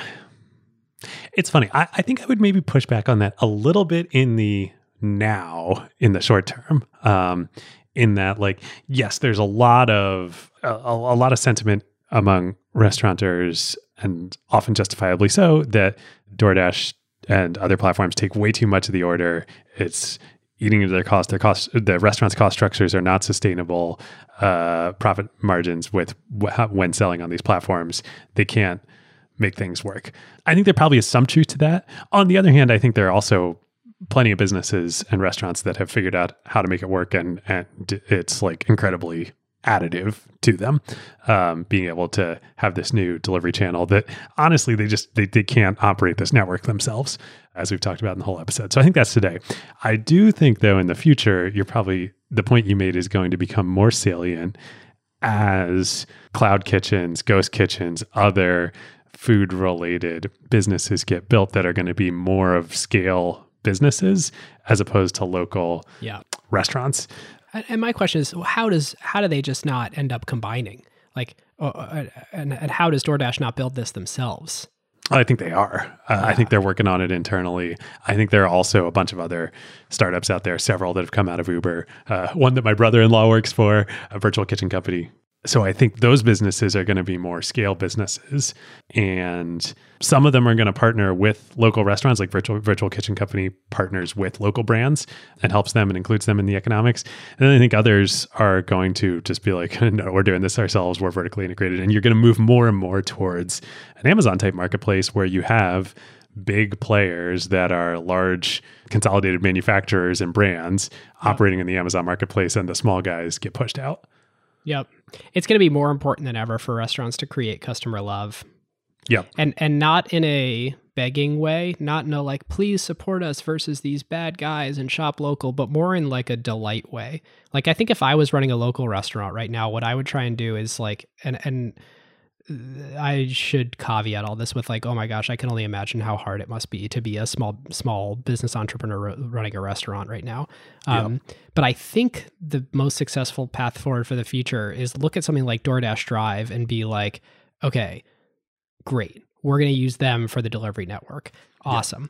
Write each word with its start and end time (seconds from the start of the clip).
it's 1.33 1.49
funny. 1.49 1.69
I, 1.73 1.87
I 1.93 2.01
think 2.01 2.21
I 2.21 2.25
would 2.25 2.41
maybe 2.41 2.59
push 2.59 2.85
back 2.85 3.07
on 3.07 3.19
that 3.19 3.35
a 3.37 3.45
little 3.45 3.85
bit 3.85 4.07
in 4.11 4.35
the 4.35 4.71
now 4.99 5.87
in 5.99 6.13
the 6.13 6.21
short 6.21 6.47
term. 6.47 6.85
Um, 7.03 7.49
in 7.97 8.13
that 8.13 8.39
like 8.39 8.59
yes 8.87 9.17
there's 9.17 9.39
a 9.39 9.43
lot 9.43 9.89
of 9.89 10.51
a, 10.63 10.69
a 10.69 11.15
lot 11.15 11.33
of 11.33 11.39
sentiment 11.39 11.83
among 12.11 12.55
restaurateurs 12.73 13.75
and 13.97 14.37
often 14.49 14.73
justifiably 14.73 15.27
so 15.27 15.63
that 15.63 15.97
DoorDash 16.35 16.93
and 17.27 17.57
other 17.57 17.77
platforms 17.77 18.15
take 18.15 18.35
way 18.35 18.51
too 18.51 18.67
much 18.67 18.87
of 18.87 18.93
the 18.93 19.03
order. 19.03 19.45
It's 19.75 20.19
eating 20.59 20.81
into 20.81 20.93
their 20.93 21.03
cost. 21.03 21.29
Their 21.29 21.39
cost, 21.39 21.69
the 21.73 21.99
restaurant's 21.99 22.35
cost 22.35 22.53
structures 22.53 22.95
are 22.95 23.01
not 23.01 23.23
sustainable. 23.23 23.99
Uh, 24.39 24.93
profit 24.93 25.27
margins 25.41 25.91
with 25.91 26.15
when 26.29 26.93
selling 26.93 27.21
on 27.21 27.29
these 27.29 27.41
platforms, 27.41 28.03
they 28.35 28.45
can't 28.45 28.81
make 29.39 29.55
things 29.55 29.83
work. 29.83 30.11
I 30.45 30.53
think 30.53 30.65
there 30.65 30.73
probably 30.73 30.97
is 30.97 31.07
some 31.07 31.25
truth 31.25 31.47
to 31.47 31.57
that. 31.59 31.87
On 32.11 32.27
the 32.27 32.37
other 32.37 32.51
hand, 32.51 32.71
I 32.71 32.77
think 32.77 32.95
there 32.95 33.07
are 33.07 33.11
also 33.11 33.59
plenty 34.09 34.31
of 34.31 34.37
businesses 34.37 35.03
and 35.11 35.21
restaurants 35.21 35.63
that 35.63 35.77
have 35.77 35.89
figured 35.89 36.15
out 36.15 36.33
how 36.45 36.61
to 36.61 36.67
make 36.67 36.81
it 36.81 36.89
work 36.89 37.13
and 37.13 37.41
and 37.47 37.65
it's 38.07 38.41
like 38.41 38.65
incredibly 38.69 39.31
additive 39.65 40.19
to 40.41 40.53
them 40.53 40.81
um, 41.27 41.63
being 41.63 41.87
able 41.87 42.07
to 42.07 42.39
have 42.55 42.75
this 42.75 42.93
new 42.93 43.19
delivery 43.19 43.51
channel 43.51 43.85
that 43.85 44.05
honestly 44.37 44.75
they 44.75 44.87
just 44.87 45.13
they, 45.15 45.25
they 45.25 45.43
can't 45.43 45.83
operate 45.83 46.17
this 46.17 46.31
network 46.31 46.63
themselves 46.63 47.17
as 47.55 47.71
we've 47.71 47.79
talked 47.79 47.99
about 47.99 48.13
in 48.13 48.19
the 48.19 48.25
whole 48.25 48.39
episode. 48.39 48.71
So 48.71 48.79
i 48.79 48.83
think 48.83 48.95
that's 48.95 49.13
today. 49.13 49.39
I 49.83 49.95
do 49.95 50.31
think 50.31 50.59
though 50.59 50.79
in 50.79 50.87
the 50.87 50.95
future 50.95 51.49
you're 51.49 51.65
probably 51.65 52.11
the 52.31 52.43
point 52.43 52.65
you 52.65 52.75
made 52.75 52.95
is 52.95 53.07
going 53.07 53.31
to 53.31 53.37
become 53.37 53.67
more 53.67 53.91
salient 53.91 54.57
as 55.21 56.05
cloud 56.33 56.63
kitchens 56.65 57.21
ghost 57.21 57.51
kitchens 57.51 58.03
other 58.13 58.71
food 59.11 59.51
related 59.51 60.29
businesses 60.49 61.03
get 61.03 61.27
built 61.27 61.53
that 61.53 61.65
are 61.65 61.73
going 61.73 61.87
to 61.87 61.95
be 61.95 62.11
more 62.11 62.55
of 62.55 62.75
scale 62.75 63.46
businesses 63.67 64.31
as 64.69 64.79
opposed 64.79 65.13
to 65.15 65.25
local 65.25 65.83
yeah. 65.99 66.21
restaurants. 66.51 67.05
And 67.67 67.81
my 67.81 67.91
question 67.91 68.21
is, 68.21 68.33
how 68.45 68.69
does 68.69 68.95
how 69.01 69.19
do 69.19 69.27
they 69.27 69.41
just 69.41 69.65
not 69.65 69.97
end 69.97 70.13
up 70.13 70.25
combining? 70.25 70.83
Like, 71.17 71.35
uh, 71.59 71.67
uh, 71.67 72.05
and, 72.31 72.53
and 72.53 72.71
how 72.71 72.89
does 72.89 73.03
DoorDash 73.03 73.41
not 73.41 73.57
build 73.57 73.75
this 73.75 73.91
themselves? 73.91 74.67
I 75.11 75.23
think 75.23 75.39
they 75.39 75.51
are. 75.51 75.99
Uh, 76.07 76.13
yeah. 76.13 76.25
I 76.25 76.33
think 76.33 76.49
they're 76.49 76.61
working 76.61 76.87
on 76.87 77.01
it 77.01 77.11
internally. 77.11 77.75
I 78.07 78.15
think 78.15 78.31
there 78.31 78.43
are 78.43 78.47
also 78.47 78.87
a 78.87 78.91
bunch 78.91 79.11
of 79.11 79.19
other 79.19 79.51
startups 79.89 80.29
out 80.29 80.45
there, 80.45 80.57
several 80.59 80.93
that 80.93 81.01
have 81.01 81.11
come 81.11 81.27
out 81.27 81.41
of 81.41 81.49
Uber. 81.49 81.87
Uh, 82.07 82.27
one 82.33 82.53
that 82.53 82.63
my 82.63 82.73
brother 82.73 83.01
in 83.01 83.09
law 83.09 83.27
works 83.27 83.51
for, 83.51 83.85
a 84.11 84.19
virtual 84.19 84.45
kitchen 84.45 84.69
company 84.69 85.11
so 85.47 85.63
I 85.63 85.71
think 85.71 86.01
those 86.01 86.23
businesses 86.23 86.75
are 86.75 86.83
going 86.83 86.97
to 86.97 87.03
be 87.03 87.17
more 87.17 87.41
scale 87.41 87.73
businesses, 87.73 88.53
and 88.91 89.73
some 90.01 90.25
of 90.25 90.33
them 90.33 90.47
are 90.47 90.55
going 90.55 90.67
to 90.67 90.73
partner 90.73 91.13
with 91.13 91.53
local 91.55 91.85
restaurants, 91.85 92.19
like 92.19 92.29
virtual 92.29 92.59
virtual 92.59 92.89
kitchen 92.89 93.15
company 93.15 93.49
partners 93.69 94.15
with 94.15 94.39
local 94.39 94.63
brands 94.63 95.07
and 95.41 95.51
helps 95.51 95.73
them 95.73 95.89
and 95.89 95.97
includes 95.97 96.25
them 96.25 96.39
in 96.39 96.45
the 96.45 96.55
economics. 96.55 97.03
And 97.39 97.47
then 97.47 97.55
I 97.55 97.59
think 97.59 97.73
others 97.73 98.27
are 98.35 98.61
going 98.61 98.93
to 98.95 99.21
just 99.21 99.43
be 99.43 99.53
like, 99.53 99.81
no, 99.81 100.11
we're 100.11 100.23
doing 100.23 100.41
this 100.41 100.59
ourselves. 100.59 100.99
We're 100.99 101.11
vertically 101.11 101.45
integrated, 101.45 101.79
and 101.79 101.91
you're 101.91 102.01
going 102.01 102.15
to 102.15 102.19
move 102.19 102.39
more 102.39 102.67
and 102.67 102.77
more 102.77 103.01
towards 103.01 103.61
an 103.97 104.07
Amazon 104.07 104.37
type 104.37 104.53
marketplace 104.53 105.15
where 105.15 105.25
you 105.25 105.41
have 105.43 105.95
big 106.43 106.79
players 106.79 107.47
that 107.47 107.71
are 107.71 107.97
large 107.97 108.61
consolidated 108.89 109.41
manufacturers 109.41 110.21
and 110.21 110.33
brands 110.33 110.89
operating 111.23 111.59
in 111.59 111.65
the 111.67 111.77
Amazon 111.77 112.05
marketplace, 112.05 112.55
and 112.55 112.67
the 112.67 112.75
small 112.75 113.01
guys 113.01 113.37
get 113.37 113.53
pushed 113.53 113.79
out. 113.79 114.05
Yep. 114.67 114.89
It's 115.33 115.47
going 115.47 115.55
to 115.55 115.59
be 115.59 115.69
more 115.69 115.91
important 115.91 116.25
than 116.25 116.35
ever 116.35 116.59
for 116.59 116.75
restaurants 116.75 117.15
to 117.17 117.25
create 117.25 117.61
customer 117.61 118.01
love. 118.01 118.43
Yep. 119.07 119.27
And 119.37 119.53
and 119.55 119.79
not 119.79 120.11
in 120.11 120.25
a 120.25 120.75
begging 120.93 121.39
way, 121.39 121.75
not 121.79 122.03
in 122.03 122.13
a 122.13 122.21
like 122.21 122.49
please 122.49 122.81
support 122.81 123.23
us 123.23 123.39
versus 123.39 123.79
these 123.79 124.03
bad 124.03 124.37
guys 124.37 124.77
and 124.77 124.91
shop 124.91 125.21
local, 125.21 125.53
but 125.53 125.69
more 125.69 125.95
in 125.95 126.09
like 126.09 126.29
a 126.29 126.35
delight 126.35 126.91
way. 126.91 127.21
Like 127.53 127.69
I 127.69 127.73
think 127.73 127.89
if 127.89 128.03
I 128.03 128.15
was 128.15 128.33
running 128.33 128.51
a 128.51 128.57
local 128.57 128.89
restaurant 128.89 129.33
right 129.33 129.49
now, 129.49 129.69
what 129.69 129.85
I 129.85 129.95
would 129.95 130.05
try 130.05 130.23
and 130.23 130.35
do 130.35 130.57
is 130.57 130.81
like 130.81 131.05
and 131.23 131.39
and 131.45 131.79
I 132.97 133.27
should 133.29 133.77
caveat 133.77 134.23
all 134.23 134.35
this 134.35 134.55
with 134.55 134.69
like, 134.69 134.85
oh 134.85 134.95
my 134.95 135.07
gosh, 135.07 135.29
I 135.29 135.35
can 135.35 135.49
only 135.49 135.63
imagine 135.63 135.99
how 135.99 136.15
hard 136.15 136.39
it 136.39 136.47
must 136.47 136.69
be 136.69 136.87
to 136.89 137.01
be 137.01 137.17
a 137.17 137.27
small 137.27 137.57
small 137.71 138.15
business 138.15 138.55
entrepreneur 138.55 139.15
running 139.17 139.55
a 139.55 139.59
restaurant 139.59 140.09
right 140.09 140.23
now. 140.23 140.47
Um, 140.85 141.21
But 141.55 141.63
I 141.63 141.73
think 141.73 142.27
the 142.39 142.65
most 142.71 142.95
successful 142.95 143.47
path 143.47 143.77
forward 143.77 144.07
for 144.07 144.15
the 144.15 144.23
future 144.23 144.71
is 144.71 144.95
look 144.97 145.17
at 145.17 145.23
something 145.23 145.45
like 145.45 145.63
DoorDash 145.63 146.05
Drive 146.05 146.51
and 146.51 146.67
be 146.67 146.85
like, 146.85 147.21
okay, 147.63 148.03
great, 148.85 149.23
we're 149.43 149.59
going 149.59 149.73
to 149.73 149.77
use 149.77 149.97
them 149.97 150.27
for 150.27 150.41
the 150.41 150.49
delivery 150.49 150.85
network. 150.85 151.31
Awesome. 151.65 152.09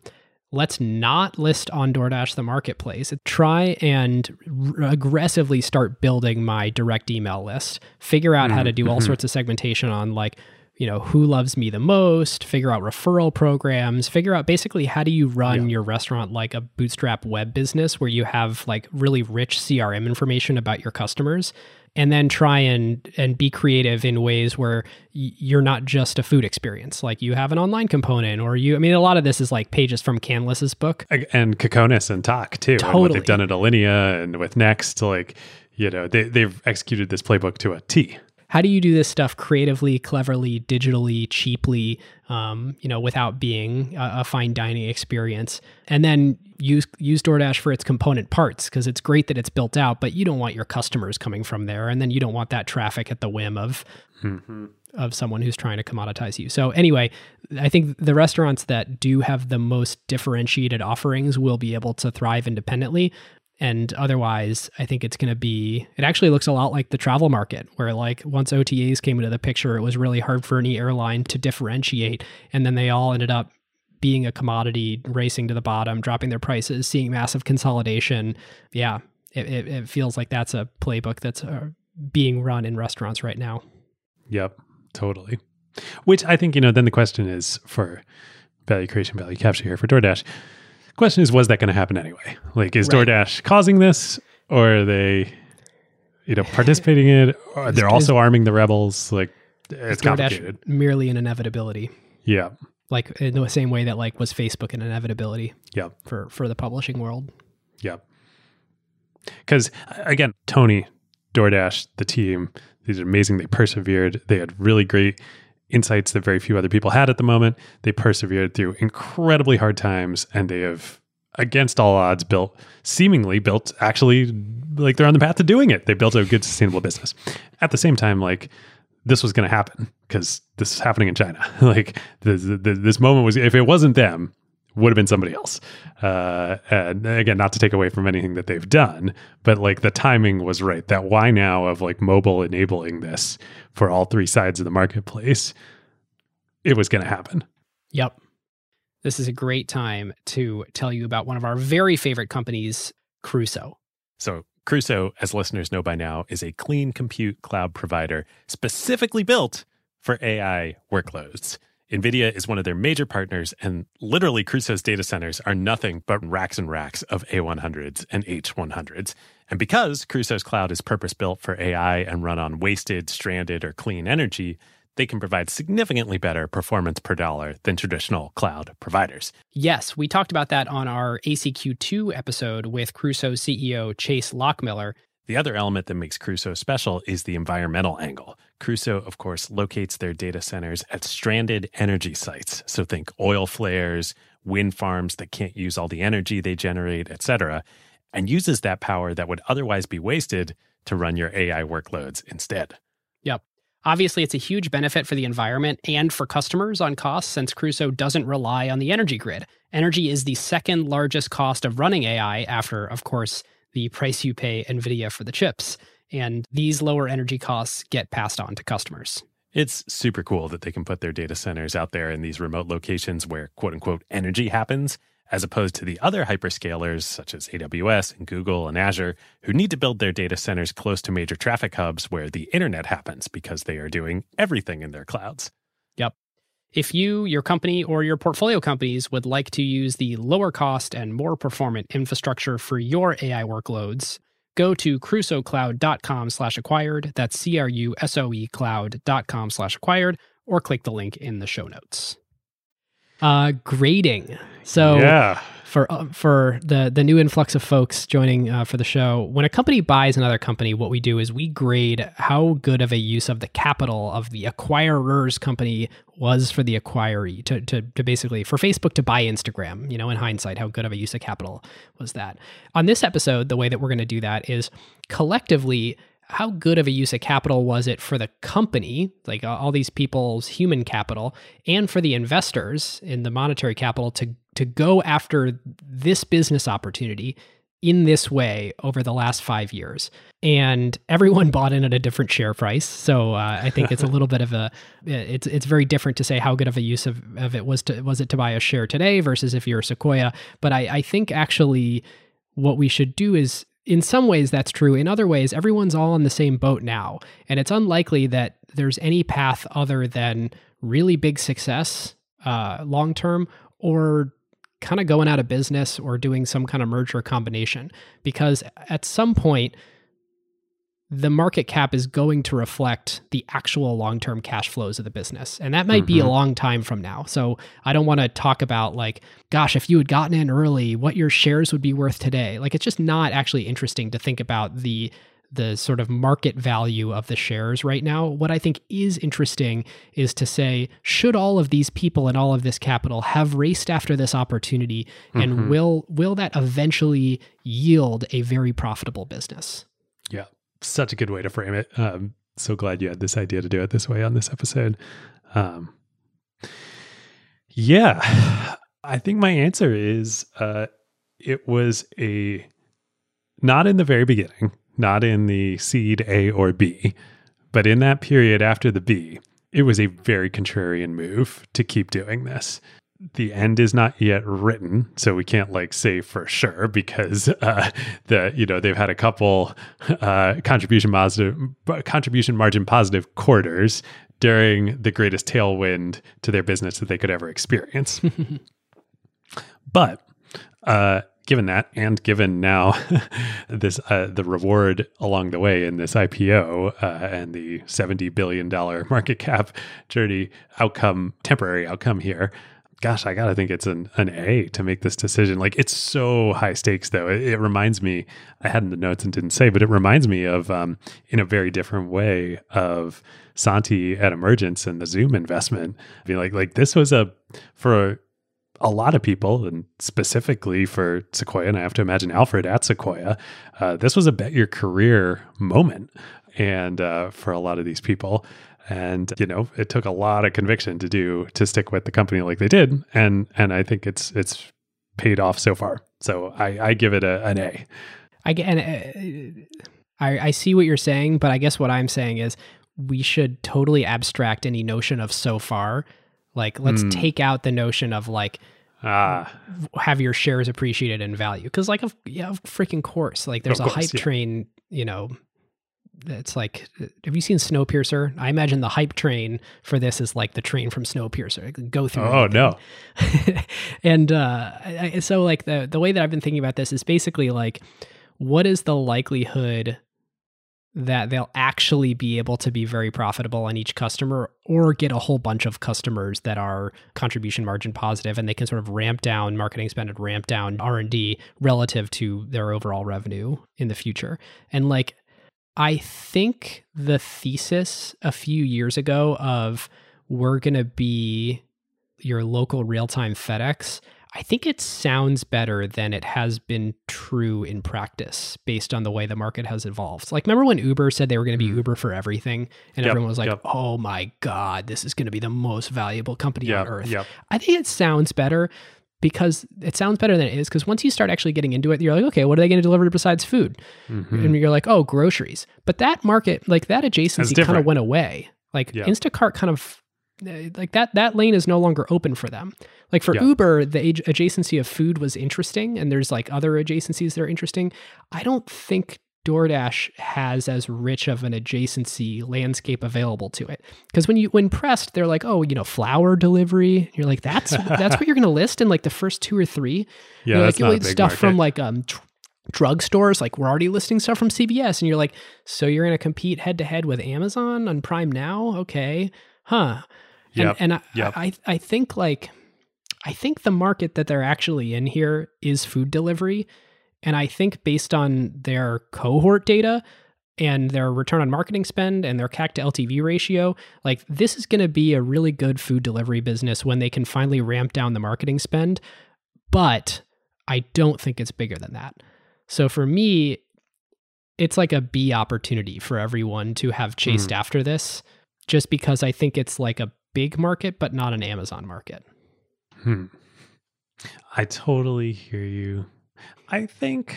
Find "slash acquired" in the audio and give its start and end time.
246.29-247.11, 249.49-250.19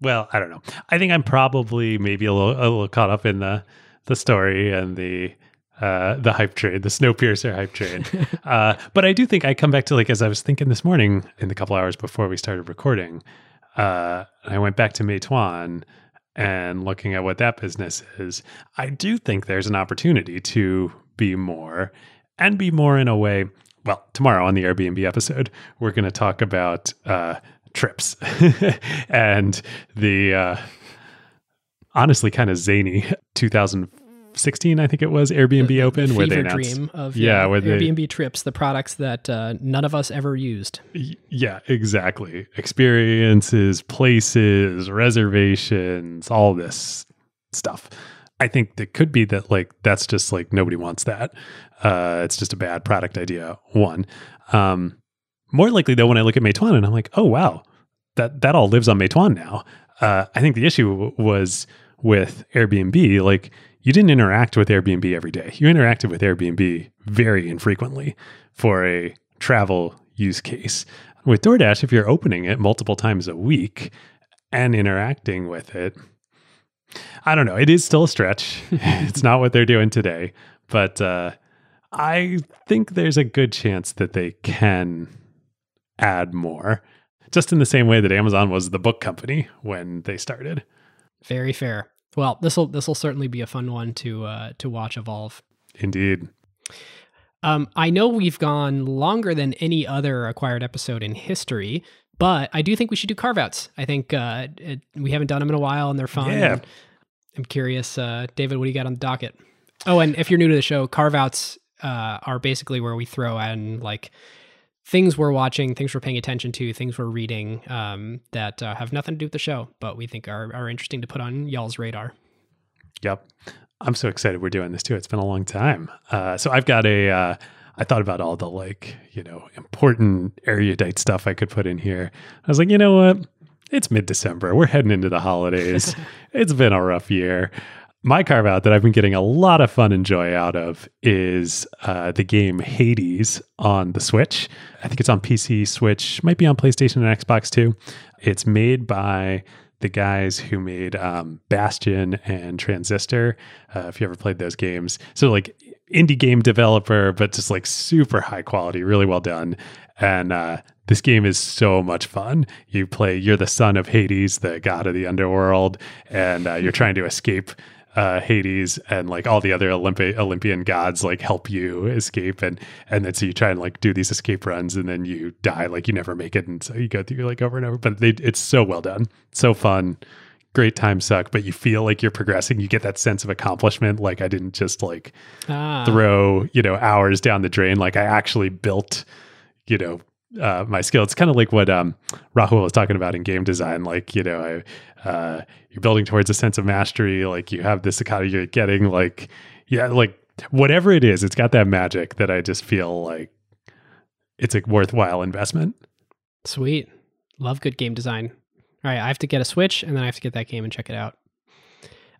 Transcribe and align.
well, 0.00 0.28
I 0.32 0.40
don't 0.40 0.50
know. 0.50 0.60
I 0.88 0.98
think 0.98 1.12
I'm 1.12 1.22
probably 1.22 1.98
maybe 1.98 2.26
a 2.26 2.32
little, 2.32 2.50
a 2.50 2.66
little 2.66 2.88
caught 2.88 3.10
up 3.10 3.24
in 3.24 3.38
the 3.38 3.62
the 4.06 4.16
story 4.16 4.72
and 4.72 4.96
the 4.96 5.32
uh, 5.80 6.16
the 6.16 6.32
hype 6.32 6.54
train, 6.54 6.80
the 6.80 6.88
Snowpiercer 6.88 7.54
hype 7.54 7.74
train. 7.74 8.04
uh, 8.44 8.74
but 8.92 9.04
I 9.04 9.12
do 9.12 9.24
think 9.24 9.44
I 9.44 9.54
come 9.54 9.70
back 9.70 9.84
to 9.84 9.94
like 9.94 10.10
as 10.10 10.20
I 10.20 10.26
was 10.26 10.42
thinking 10.42 10.68
this 10.68 10.84
morning 10.84 11.24
in 11.38 11.46
the 11.46 11.54
couple 11.54 11.76
hours 11.76 11.94
before 11.94 12.26
we 12.26 12.36
started 12.36 12.68
recording. 12.68 13.22
Uh, 13.76 14.24
I 14.44 14.58
went 14.58 14.74
back 14.74 14.94
to 14.94 15.04
Meituan 15.04 15.84
and 16.34 16.82
looking 16.82 17.14
at 17.14 17.22
what 17.22 17.38
that 17.38 17.60
business 17.60 18.02
is. 18.18 18.42
I 18.76 18.88
do 18.88 19.16
think 19.16 19.46
there's 19.46 19.68
an 19.68 19.76
opportunity 19.76 20.40
to 20.40 20.90
be 21.20 21.36
more 21.36 21.92
and 22.38 22.58
be 22.58 22.70
more 22.70 22.98
in 22.98 23.06
a 23.06 23.16
way. 23.16 23.44
Well, 23.84 24.02
tomorrow 24.14 24.46
on 24.46 24.54
the 24.54 24.64
Airbnb 24.64 25.06
episode, 25.06 25.50
we're 25.78 25.92
going 25.92 26.06
to 26.06 26.10
talk 26.10 26.40
about 26.42 26.92
uh, 27.04 27.36
trips 27.74 28.16
and 29.08 29.60
the 29.94 30.34
uh, 30.34 30.56
honestly 31.94 32.30
kind 32.30 32.48
of 32.48 32.56
zany 32.56 33.04
2016, 33.34 34.80
I 34.80 34.86
think 34.86 35.02
it 35.02 35.10
was 35.10 35.30
Airbnb 35.30 35.68
the, 35.68 35.82
Open, 35.82 36.08
the 36.08 36.14
where 36.14 36.26
they 36.26 36.40
announced, 36.40 36.74
dream 36.74 36.90
of 36.94 37.16
yeah, 37.16 37.42
yeah 37.42 37.46
where 37.46 37.60
Airbnb 37.60 37.96
they, 37.96 38.06
trips, 38.06 38.42
the 38.42 38.52
products 38.52 38.94
that 38.94 39.28
uh, 39.28 39.54
none 39.60 39.84
of 39.84 39.94
us 39.94 40.10
ever 40.10 40.34
used. 40.34 40.80
Yeah, 41.28 41.60
exactly. 41.68 42.46
Experiences, 42.56 43.82
places, 43.82 44.90
reservations, 44.90 46.30
all 46.30 46.54
this 46.54 47.04
stuff. 47.52 47.90
I 48.40 48.48
think 48.48 48.80
it 48.80 48.94
could 48.94 49.12
be 49.12 49.24
that 49.26 49.50
like 49.50 49.70
that's 49.82 50.06
just 50.06 50.32
like 50.32 50.52
nobody 50.52 50.76
wants 50.76 51.04
that. 51.04 51.32
Uh, 51.82 52.22
it's 52.24 52.36
just 52.36 52.52
a 52.52 52.56
bad 52.56 52.84
product 52.84 53.18
idea. 53.18 53.58
One, 53.72 54.06
um, 54.52 54.96
more 55.52 55.70
likely 55.70 55.94
though, 55.94 56.06
when 56.06 56.18
I 56.18 56.22
look 56.22 56.36
at 56.36 56.42
Meituan 56.42 56.74
and 56.74 56.84
I'm 56.84 56.92
like, 56.92 57.10
oh 57.14 57.24
wow, 57.24 57.62
that 58.16 58.40
that 58.40 58.54
all 58.54 58.68
lives 58.68 58.88
on 58.88 58.98
Meituan 58.98 59.34
now. 59.34 59.64
Uh, 60.00 60.26
I 60.34 60.40
think 60.40 60.54
the 60.56 60.66
issue 60.66 60.90
w- 60.90 61.12
was 61.18 61.66
with 62.02 62.44
Airbnb. 62.54 63.20
Like 63.22 63.50
you 63.82 63.92
didn't 63.92 64.10
interact 64.10 64.56
with 64.56 64.68
Airbnb 64.68 65.14
every 65.14 65.30
day. 65.30 65.52
You 65.54 65.66
interacted 65.68 66.10
with 66.10 66.20
Airbnb 66.22 66.90
very 67.06 67.48
infrequently 67.48 68.16
for 68.52 68.86
a 68.86 69.14
travel 69.38 69.94
use 70.14 70.40
case. 70.40 70.84
With 71.24 71.42
DoorDash, 71.42 71.84
if 71.84 71.92
you're 71.92 72.08
opening 72.08 72.44
it 72.46 72.58
multiple 72.58 72.96
times 72.96 73.28
a 73.28 73.36
week 73.36 73.92
and 74.52 74.74
interacting 74.74 75.48
with 75.48 75.74
it, 75.74 75.96
I 77.24 77.34
don't 77.34 77.46
know. 77.46 77.56
It 77.56 77.70
is 77.70 77.84
still 77.84 78.04
a 78.04 78.08
stretch. 78.08 78.62
it's 78.70 79.22
not 79.22 79.40
what 79.40 79.52
they're 79.52 79.66
doing 79.66 79.90
today, 79.90 80.32
but 80.68 81.00
uh, 81.00 81.32
I 81.92 82.38
think 82.66 82.94
there's 82.94 83.16
a 83.16 83.24
good 83.24 83.52
chance 83.52 83.92
that 83.92 84.12
they 84.12 84.32
can 84.42 85.08
add 85.98 86.32
more, 86.34 86.82
just 87.30 87.52
in 87.52 87.58
the 87.58 87.66
same 87.66 87.86
way 87.86 88.00
that 88.00 88.12
Amazon 88.12 88.50
was 88.50 88.70
the 88.70 88.78
book 88.78 89.00
company 89.00 89.48
when 89.62 90.02
they 90.02 90.16
started. 90.16 90.64
Very 91.24 91.52
fair. 91.52 91.90
Well, 92.16 92.38
this 92.40 92.56
will 92.56 92.66
this 92.66 92.88
will 92.88 92.94
certainly 92.94 93.28
be 93.28 93.40
a 93.40 93.46
fun 93.46 93.72
one 93.72 93.94
to 93.94 94.24
uh, 94.24 94.52
to 94.58 94.68
watch 94.68 94.96
evolve. 94.96 95.42
Indeed. 95.76 96.28
Um, 97.42 97.68
I 97.74 97.88
know 97.88 98.08
we've 98.08 98.38
gone 98.38 98.84
longer 98.84 99.34
than 99.34 99.54
any 99.54 99.86
other 99.86 100.26
acquired 100.26 100.62
episode 100.62 101.02
in 101.02 101.14
history, 101.14 101.82
but 102.20 102.50
I 102.52 102.60
do 102.60 102.76
think 102.76 102.90
we 102.90 102.96
should 102.96 103.08
do 103.08 103.14
carve 103.14 103.38
outs. 103.38 103.70
I 103.78 103.86
think 103.86 104.12
uh, 104.12 104.48
it, 104.58 104.82
we 104.94 105.10
haven't 105.10 105.28
done 105.28 105.40
them 105.40 105.48
in 105.48 105.54
a 105.54 105.58
while, 105.58 105.88
and 105.88 105.98
they're 105.98 106.06
fun. 106.06 106.30
Yeah. 106.30 106.52
and 106.52 106.66
I'm 107.36 107.46
curious, 107.46 107.96
uh, 107.96 108.26
David, 108.36 108.58
what 108.58 108.66
do 108.66 108.68
you 108.68 108.74
got 108.74 108.84
on 108.84 108.92
the 108.92 108.98
docket? 108.98 109.34
Oh, 109.86 110.00
and 110.00 110.14
if 110.16 110.30
you're 110.30 110.38
new 110.38 110.48
to 110.48 110.54
the 110.54 110.60
show, 110.60 110.86
carve 110.86 111.14
outs 111.14 111.58
uh, 111.82 112.18
are 112.22 112.38
basically 112.38 112.78
where 112.78 112.94
we 112.94 113.06
throw 113.06 113.38
in 113.38 113.80
like 113.80 114.10
things 114.84 115.16
we're 115.16 115.32
watching, 115.32 115.74
things 115.74 115.94
we're 115.94 116.00
paying 116.00 116.18
attention 116.18 116.52
to, 116.52 116.74
things 116.74 116.98
we're 116.98 117.06
reading 117.06 117.62
um, 117.68 118.20
that 118.32 118.62
uh, 118.62 118.74
have 118.74 118.92
nothing 118.92 119.14
to 119.14 119.18
do 119.18 119.24
with 119.24 119.32
the 119.32 119.38
show, 119.38 119.68
but 119.80 119.96
we 119.96 120.06
think 120.06 120.28
are, 120.28 120.54
are 120.54 120.68
interesting 120.68 121.00
to 121.00 121.06
put 121.06 121.22
on 121.22 121.48
y'all's 121.48 121.78
radar. 121.78 122.12
Yep. 123.00 123.26
I'm 123.80 123.94
so 123.94 124.08
excited 124.08 124.42
we're 124.42 124.50
doing 124.50 124.72
this 124.72 124.82
too. 124.82 124.94
It's 124.94 125.06
been 125.06 125.20
a 125.20 125.24
long 125.24 125.46
time. 125.46 125.90
Uh, 126.10 126.36
so 126.36 126.50
I've 126.50 126.66
got 126.66 126.84
a, 126.84 127.08
uh, 127.08 127.36
I 127.80 127.84
thought 127.84 128.02
about 128.02 128.20
all 128.20 128.36
the 128.36 128.48
like, 128.48 128.94
you 129.12 129.22
know, 129.22 129.48
important 129.56 130.38
erudite 130.46 130.98
stuff 130.98 131.26
I 131.26 131.32
could 131.32 131.48
put 131.48 131.66
in 131.66 131.78
here. 131.78 132.12
I 132.44 132.46
was 132.46 132.58
like, 132.58 132.68
you 132.68 132.76
know 132.76 132.94
what? 132.94 133.26
It's 133.70 133.90
mid 133.90 134.04
December. 134.04 134.54
We're 134.54 134.66
heading 134.66 134.90
into 134.90 135.08
the 135.08 135.18
holidays. 135.18 135.96
it's 136.32 136.52
been 136.52 136.74
a 136.74 136.82
rough 136.82 137.10
year. 137.10 137.50
My 138.02 138.22
carve 138.22 138.44
out 138.44 138.64
that 138.64 138.74
I've 138.74 138.82
been 138.82 138.92
getting 138.92 139.14
a 139.14 139.22
lot 139.22 139.62
of 139.62 139.70
fun 139.70 139.92
and 139.92 140.04
joy 140.04 140.34
out 140.34 140.56
of 140.56 140.90
is 141.02 141.66
uh, 141.82 142.12
the 142.12 142.24
game 142.24 142.58
Hades 142.58 143.40
on 143.58 143.92
the 143.92 144.00
Switch. 144.00 144.50
I 144.84 144.88
think 144.88 145.00
it's 145.00 145.08
on 145.08 145.20
PC, 145.20 145.66
Switch, 145.66 146.22
might 146.22 146.36
be 146.36 146.46
on 146.46 146.56
PlayStation 146.56 146.96
and 146.96 147.18
Xbox 147.18 147.48
too. 147.48 147.74
It's 148.20 148.46
made 148.46 148.86
by 148.86 149.42
the 149.80 149.88
guys 149.88 150.38
who 150.38 150.60
made 150.60 150.96
um, 150.96 151.40
Bastion 151.48 152.14
and 152.26 152.58
Transistor. 152.58 153.38
Uh, 153.74 153.86
if 153.88 154.00
you 154.00 154.06
ever 154.06 154.16
played 154.16 154.38
those 154.38 154.56
games, 154.56 154.98
so 155.14 155.30
like 155.30 155.56
indie 155.92 156.18
game 156.18 156.40
developer, 156.40 157.12
but 157.12 157.32
just 157.32 157.50
like 157.50 157.66
super 157.66 158.20
high 158.20 158.42
quality, 158.42 158.82
really 158.82 159.06
well 159.06 159.20
done. 159.20 159.56
And 160.00 160.32
uh, 160.32 160.62
this 160.86 161.00
game 161.00 161.26
is 161.26 161.38
so 161.38 161.82
much 161.82 162.06
fun. 162.06 162.46
You 162.68 162.86
play, 162.86 163.16
you're 163.16 163.36
the 163.36 163.46
son 163.46 163.76
of 163.76 163.88
Hades, 163.88 164.38
the 164.38 164.60
god 164.60 164.86
of 164.86 164.94
the 164.94 165.06
underworld, 165.06 165.78
and 166.08 166.46
uh, 166.46 166.54
you're 166.54 166.72
trying 166.72 166.94
to 166.94 167.04
escape 167.04 167.50
uh, 167.96 168.20
Hades 168.20 168.78
and 168.88 169.10
like 169.10 169.26
all 169.26 169.40
the 169.40 169.52
other 169.52 169.68
Olympi- 169.68 170.16
Olympian 170.16 170.62
gods 170.62 171.02
like 171.02 171.20
help 171.20 171.50
you 171.50 171.86
escape. 171.86 172.40
And 172.40 172.60
and 172.88 173.04
then 173.04 173.14
so 173.14 173.26
you 173.26 173.32
try 173.32 173.50
and 173.50 173.60
like 173.60 173.80
do 173.80 173.92
these 173.92 174.10
escape 174.10 174.46
runs 174.46 174.76
and 174.76 174.88
then 174.88 175.04
you 175.04 175.32
die 175.42 175.66
like 175.66 175.88
you 175.88 175.94
never 175.94 176.14
make 176.14 176.36
it. 176.36 176.46
And 176.46 176.62
so 176.62 176.74
you 176.74 176.88
go 176.88 177.02
through 177.02 177.26
like 177.26 177.42
over 177.42 177.56
and 177.56 177.66
over. 177.66 177.78
But 177.78 177.98
they, 177.98 178.10
it's 178.10 178.40
so 178.40 178.62
well 178.62 178.80
done. 178.80 179.06
So 179.32 179.54
fun 179.54 179.96
great 180.52 180.74
time 180.74 181.00
suck 181.00 181.30
but 181.30 181.44
you 181.44 181.52
feel 181.52 181.84
like 181.84 182.02
you're 182.02 182.10
progressing 182.10 182.58
you 182.58 182.66
get 182.66 182.82
that 182.82 182.98
sense 182.98 183.22
of 183.22 183.30
accomplishment 183.30 184.00
like 184.00 184.20
I 184.20 184.28
didn't 184.28 184.52
just 184.52 184.82
like 184.82 185.12
Ah, 185.48 185.84
throw 185.86 186.48
you 186.52 186.62
know 186.62 186.74
hours 186.76 187.20
down 187.20 187.42
the 187.42 187.48
drain 187.48 187.78
like 187.78 187.96
I 187.96 188.02
actually 188.02 188.48
built 188.48 189.04
you 189.66 189.78
know 189.78 190.00
uh, 190.38 190.64
my 190.68 190.80
skill. 190.80 191.02
It's 191.02 191.14
kind 191.14 191.30
of 191.30 191.36
like 191.36 191.52
what 191.52 191.68
um, 191.68 191.94
Rahul 192.36 192.62
was 192.62 192.72
talking 192.72 192.96
about 192.96 193.14
in 193.14 193.22
game 193.22 193.44
design. 193.44 193.84
Like, 193.84 194.14
you 194.14 194.22
know, 194.22 194.62
I, 195.04 195.08
uh, 195.08 195.42
you're 195.70 195.80
building 195.80 196.04
towards 196.04 196.30
a 196.30 196.34
sense 196.34 196.58
of 196.58 196.64
mastery. 196.64 197.24
Like 197.24 197.50
you 197.50 197.62
have 197.62 197.82
this 197.82 198.00
economy, 198.00 198.30
you're 198.30 198.46
getting 198.46 198.90
like, 198.90 199.28
yeah, 199.66 199.86
like 199.88 200.16
whatever 200.50 200.92
it 200.92 201.04
is, 201.04 201.24
it's 201.24 201.34
got 201.34 201.52
that 201.52 201.66
magic 201.66 202.16
that 202.16 202.30
I 202.30 202.40
just 202.40 202.64
feel 202.64 203.02
like 203.02 203.32
it's 204.38 204.54
a 204.54 204.62
worthwhile 204.66 205.22
investment. 205.22 205.74
Sweet. 206.44 206.88
Love 207.38 207.60
good 207.60 207.76
game 207.76 207.94
design. 207.94 208.32
All 208.84 208.90
right, 208.90 208.98
I 208.98 209.08
have 209.08 209.18
to 209.18 209.26
get 209.26 209.40
a 209.40 209.44
Switch 209.44 209.82
and 209.82 209.96
then 209.96 210.02
I 210.02 210.06
have 210.06 210.14
to 210.16 210.20
get 210.20 210.32
that 210.34 210.48
game 210.48 210.64
and 210.64 210.72
check 210.72 210.88
it 210.88 210.94
out. 210.94 211.16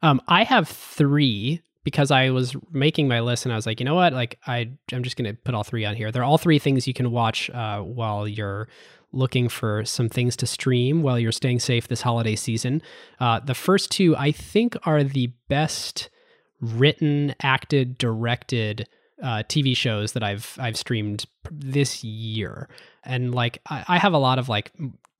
Um, 0.03 0.21
I 0.29 0.45
have 0.45 0.69
three 0.69 1.63
because 1.85 2.11
I 2.11 2.31
was 2.31 2.55
making 2.71 3.09
my 3.09 3.21
list 3.21 3.45
and 3.45 3.53
I 3.53 3.57
was 3.57 3.67
like, 3.67 3.81
you 3.81 3.85
know 3.85 3.95
what? 3.95 4.13
Like, 4.13 4.39
I 4.47 4.71
I'm 4.93 5.03
just 5.03 5.17
gonna 5.17 5.35
put 5.35 5.55
all 5.55 5.65
three 5.65 5.85
on 5.85 5.97
here. 5.97 6.13
They're 6.13 6.25
all 6.25 6.39
three 6.39 6.59
things 6.59 6.87
you 6.87 6.95
can 6.95 7.11
watch 7.11 7.51
uh, 7.51 7.81
while 7.81 8.29
you're 8.29 8.69
looking 9.13 9.49
for 9.49 9.85
some 9.85 10.09
things 10.09 10.37
to 10.37 10.47
stream 10.47 11.03
while 11.03 11.19
you're 11.19 11.33
staying 11.33 11.59
safe 11.59 11.89
this 11.89 12.03
holiday 12.03 12.37
season. 12.37 12.81
Uh, 13.19 13.41
the 13.41 13.55
first 13.55 13.91
two, 13.91 14.17
I 14.17 14.31
think, 14.31 14.77
are 14.85 15.03
the 15.03 15.33
best 15.49 16.11
written, 16.61 17.35
acted, 17.43 17.99
directed 17.99 18.87
uh, 19.23 19.43
TV 19.49 19.77
shows 19.77 20.13
that 20.13 20.23
I've 20.23 20.57
I've 20.59 20.77
streamed 20.77 21.27
this 21.51 22.05
year, 22.05 22.69
and 23.05 23.35
like 23.35 23.61
I, 23.69 23.85
I 23.89 23.99
have 23.99 24.13
a 24.13 24.19
lot 24.19 24.39
of 24.39 24.49
like 24.49 24.73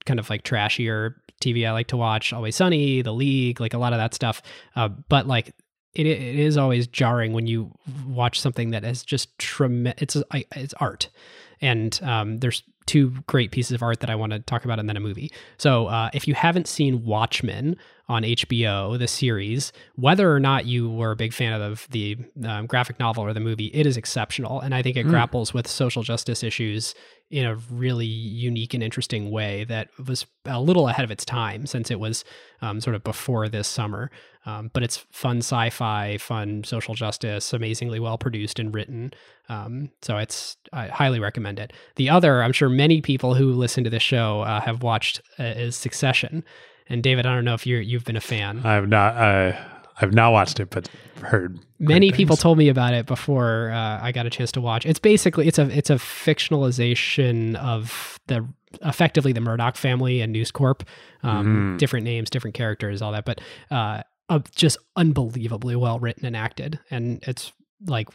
kind 0.05 0.19
of 0.19 0.29
like 0.29 0.43
trashier 0.43 1.15
TV 1.41 1.67
I 1.67 1.71
like 1.71 1.87
to 1.87 1.97
watch. 1.97 2.33
Always 2.33 2.55
Sunny, 2.55 3.01
The 3.01 3.13
League, 3.13 3.59
like 3.59 3.73
a 3.73 3.77
lot 3.77 3.93
of 3.93 3.99
that 3.99 4.13
stuff. 4.13 4.41
Uh, 4.75 4.87
but 4.87 5.27
like 5.27 5.53
it 5.93 6.05
it 6.05 6.39
is 6.39 6.57
always 6.57 6.87
jarring 6.87 7.33
when 7.33 7.47
you 7.47 7.71
watch 8.07 8.39
something 8.39 8.71
that 8.71 8.83
is 8.83 9.03
just 9.03 9.37
tremendous. 9.37 10.01
It's 10.01 10.23
it's 10.55 10.73
art, 10.75 11.09
and 11.59 11.99
um, 12.03 12.39
there's 12.39 12.63
two 12.85 13.11
great 13.27 13.51
pieces 13.51 13.71
of 13.73 13.83
art 13.83 13.99
that 13.99 14.09
I 14.09 14.15
want 14.15 14.31
to 14.33 14.39
talk 14.39 14.65
about, 14.65 14.79
and 14.79 14.89
then 14.89 14.97
a 14.97 15.01
movie. 15.01 15.31
So 15.57 15.87
uh, 15.87 16.09
if 16.13 16.27
you 16.27 16.33
haven't 16.33 16.67
seen 16.67 17.05
Watchmen 17.05 17.77
on 18.09 18.23
HBO, 18.23 18.97
the 18.99 19.07
series, 19.07 19.71
whether 19.95 20.33
or 20.33 20.39
not 20.39 20.65
you 20.65 20.89
were 20.89 21.11
a 21.11 21.15
big 21.15 21.31
fan 21.33 21.61
of 21.61 21.87
the 21.91 22.17
um, 22.45 22.65
graphic 22.65 22.99
novel 22.99 23.23
or 23.23 23.33
the 23.33 23.39
movie, 23.39 23.67
it 23.73 23.85
is 23.85 23.95
exceptional, 23.97 24.59
and 24.59 24.75
I 24.75 24.81
think 24.81 24.97
it 24.97 25.05
Mm. 25.05 25.09
grapples 25.09 25.53
with 25.53 25.67
social 25.67 26.03
justice 26.03 26.43
issues 26.43 26.93
in 27.29 27.45
a 27.45 27.55
really 27.55 28.05
unique 28.05 28.73
and 28.73 28.83
interesting 28.83 29.31
way 29.31 29.63
that 29.63 29.87
was 30.05 30.25
a 30.45 30.59
little 30.59 30.89
ahead 30.89 31.05
of 31.05 31.11
its 31.11 31.23
time 31.23 31.65
since 31.65 31.89
it 31.89 31.97
was 31.99 32.25
um, 32.61 32.81
sort 32.81 32.93
of 32.95 33.03
before 33.05 33.47
this 33.47 33.67
summer. 33.69 34.11
Um, 34.45 34.71
but 34.73 34.81
it's 34.83 34.97
fun 35.11 35.37
sci-fi, 35.37 36.17
fun 36.17 36.63
social 36.63 36.95
justice, 36.95 37.53
amazingly 37.53 37.99
well 37.99 38.17
produced 38.17 38.57
and 38.59 38.73
written. 38.73 39.11
Um, 39.49 39.91
so 40.01 40.17
it's 40.17 40.57
I 40.73 40.87
highly 40.87 41.19
recommend 41.19 41.59
it. 41.59 41.73
The 41.95 42.09
other, 42.09 42.41
I'm 42.41 42.51
sure 42.53 42.69
many 42.69 43.01
people 43.01 43.35
who 43.35 43.51
listen 43.53 43.83
to 43.83 43.89
this 43.89 44.01
show 44.03 44.41
uh, 44.41 44.59
have 44.61 44.81
watched 44.83 45.21
uh, 45.39 45.43
is 45.43 45.75
Succession. 45.75 46.43
And 46.89 47.03
David, 47.03 47.25
I 47.25 47.35
don't 47.35 47.45
know 47.45 47.53
if 47.53 47.67
you 47.67 47.77
you've 47.77 48.03
been 48.05 48.15
a 48.17 48.21
fan. 48.21 48.65
I've 48.65 48.89
not, 48.89 49.15
uh, 49.15 49.53
I've 50.01 50.13
not 50.13 50.31
watched 50.31 50.59
it, 50.59 50.69
but 50.71 50.89
heard 51.21 51.59
Many 51.77 52.11
people 52.11 52.35
told 52.35 52.57
me 52.57 52.69
about 52.69 52.93
it 52.93 53.05
before 53.05 53.71
uh, 53.71 53.99
I 54.01 54.11
got 54.11 54.25
a 54.25 54.29
chance 54.29 54.51
to 54.53 54.61
watch. 54.61 54.85
It's 54.85 54.99
basically 54.99 55.47
it's 55.47 55.59
a 55.59 55.69
it's 55.77 55.89
a 55.89 55.95
fictionalization 55.95 57.55
of 57.55 58.19
the 58.27 58.47
effectively 58.83 59.33
the 59.33 59.41
Murdoch 59.41 59.75
family 59.75 60.21
and 60.21 60.31
News 60.31 60.51
Corp, 60.51 60.83
um, 61.23 61.75
Mhm. 61.75 61.77
different 61.79 62.03
names, 62.05 62.29
different 62.29 62.55
characters, 62.55 63.01
all 63.01 63.11
that, 63.11 63.25
but 63.25 63.41
uh, 63.69 64.01
uh, 64.31 64.39
just 64.55 64.77
unbelievably 64.95 65.75
well 65.75 65.99
written 65.99 66.25
and 66.25 66.35
acted, 66.35 66.79
and 66.89 67.23
it's 67.27 67.51
like 67.85 68.07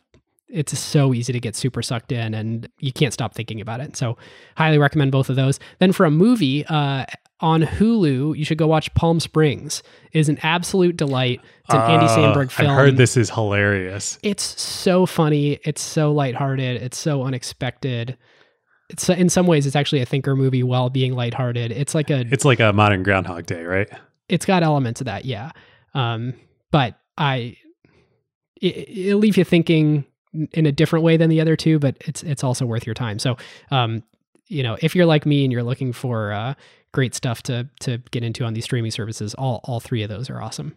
it's 0.49 0.79
so 0.79 1.13
easy 1.13 1.33
to 1.33 1.41
get 1.41 1.55
super 1.57 1.83
sucked 1.83 2.11
in, 2.13 2.33
and 2.35 2.69
you 2.81 2.93
can't 2.93 3.13
stop 3.13 3.35
thinking 3.35 3.61
about 3.61 3.81
it. 3.81 3.97
So, 3.97 4.17
highly 4.57 4.79
recommend 4.79 5.13
both 5.13 5.29
of 5.31 5.37
those. 5.37 5.61
Then 5.79 5.93
for 5.93 6.07
a 6.07 6.11
movie. 6.11 6.65
Uh, 6.67 7.05
on 7.41 7.61
Hulu, 7.61 8.35
you 8.35 8.47
should 8.47 8.57
go 8.57 8.67
watch 8.67 8.93
Palm 8.95 9.21
Springs. 9.21 9.83
It 10.13 10.21
is 10.21 10.31
an 10.31 10.39
absolute 10.43 10.97
delight. 10.97 11.43
It's 11.67 11.75
an 11.75 11.83
Andy 11.83 12.07
Uh, 12.07 12.17
Samberg 12.17 12.51
film. 12.51 12.71
I've 12.71 12.77
heard 12.79 12.97
this 12.97 13.15
is 13.15 13.29
hilarious. 13.29 14.19
It's 14.23 14.59
so 14.59 15.05
funny. 15.05 15.59
It's 15.63 15.83
so 15.83 16.13
lighthearted. 16.13 16.81
It's 16.81 16.97
so 16.97 17.25
unexpected. 17.25 18.17
It's 18.89 19.11
in 19.11 19.29
some 19.29 19.47
ways 19.47 19.67
it's 19.67 19.77
actually 19.77 20.01
a 20.01 20.07
thinker 20.07 20.35
movie 20.35 20.63
while 20.63 20.89
being 20.89 21.13
lighthearted. 21.13 21.73
It's 21.73 21.95
like 21.95 22.09
a 22.09 22.21
It's 22.31 22.47
like 22.47 22.59
a 22.61 22.73
modern 22.73 23.03
Groundhog 23.03 23.45
Day, 23.45 23.65
right? 23.65 23.89
it's 24.31 24.47
got 24.47 24.63
elements 24.63 25.03
of 25.03 25.05
that, 25.05 25.27
yeah. 25.27 25.51
Um, 25.95 26.35
but 26.71 26.99
I 27.17 27.57
it, 28.61 28.89
it'll 28.89 29.21
leave 29.21 29.37
you 29.37 29.45
thinking 29.45 30.05
in 30.53 30.67
a 30.67 30.73
different 30.73 31.05
way 31.05 31.17
than 31.17 31.31
the 31.31 31.41
other 31.41 31.57
two, 31.57 31.79
but 31.79 31.97
it's 32.01 32.23
it's 32.23 32.45
also 32.45 32.67
worth 32.67 32.87
your 32.87 32.95
time. 32.95 33.19
So, 33.19 33.37
um, 33.71 34.03
you 34.49 34.63
know, 34.63 34.77
if 34.81 34.95
you're 34.95 35.07
like 35.07 35.27
me 35.27 35.45
and 35.45 35.53
you're 35.53 35.63
looking 35.63 35.93
for 35.93 36.33
uh, 36.33 36.55
great 36.93 37.15
stuff 37.15 37.43
to 37.45 37.69
to 37.81 37.99
get 38.11 38.23
into 38.23 38.45
on 38.45 38.55
these 38.55 38.65
streaming 38.65 38.91
services, 38.91 39.35
all 39.35 39.61
all 39.65 39.81
three 39.81 40.03
of 40.03 40.09
those 40.09 40.31
are 40.31 40.43
awesome. 40.43 40.77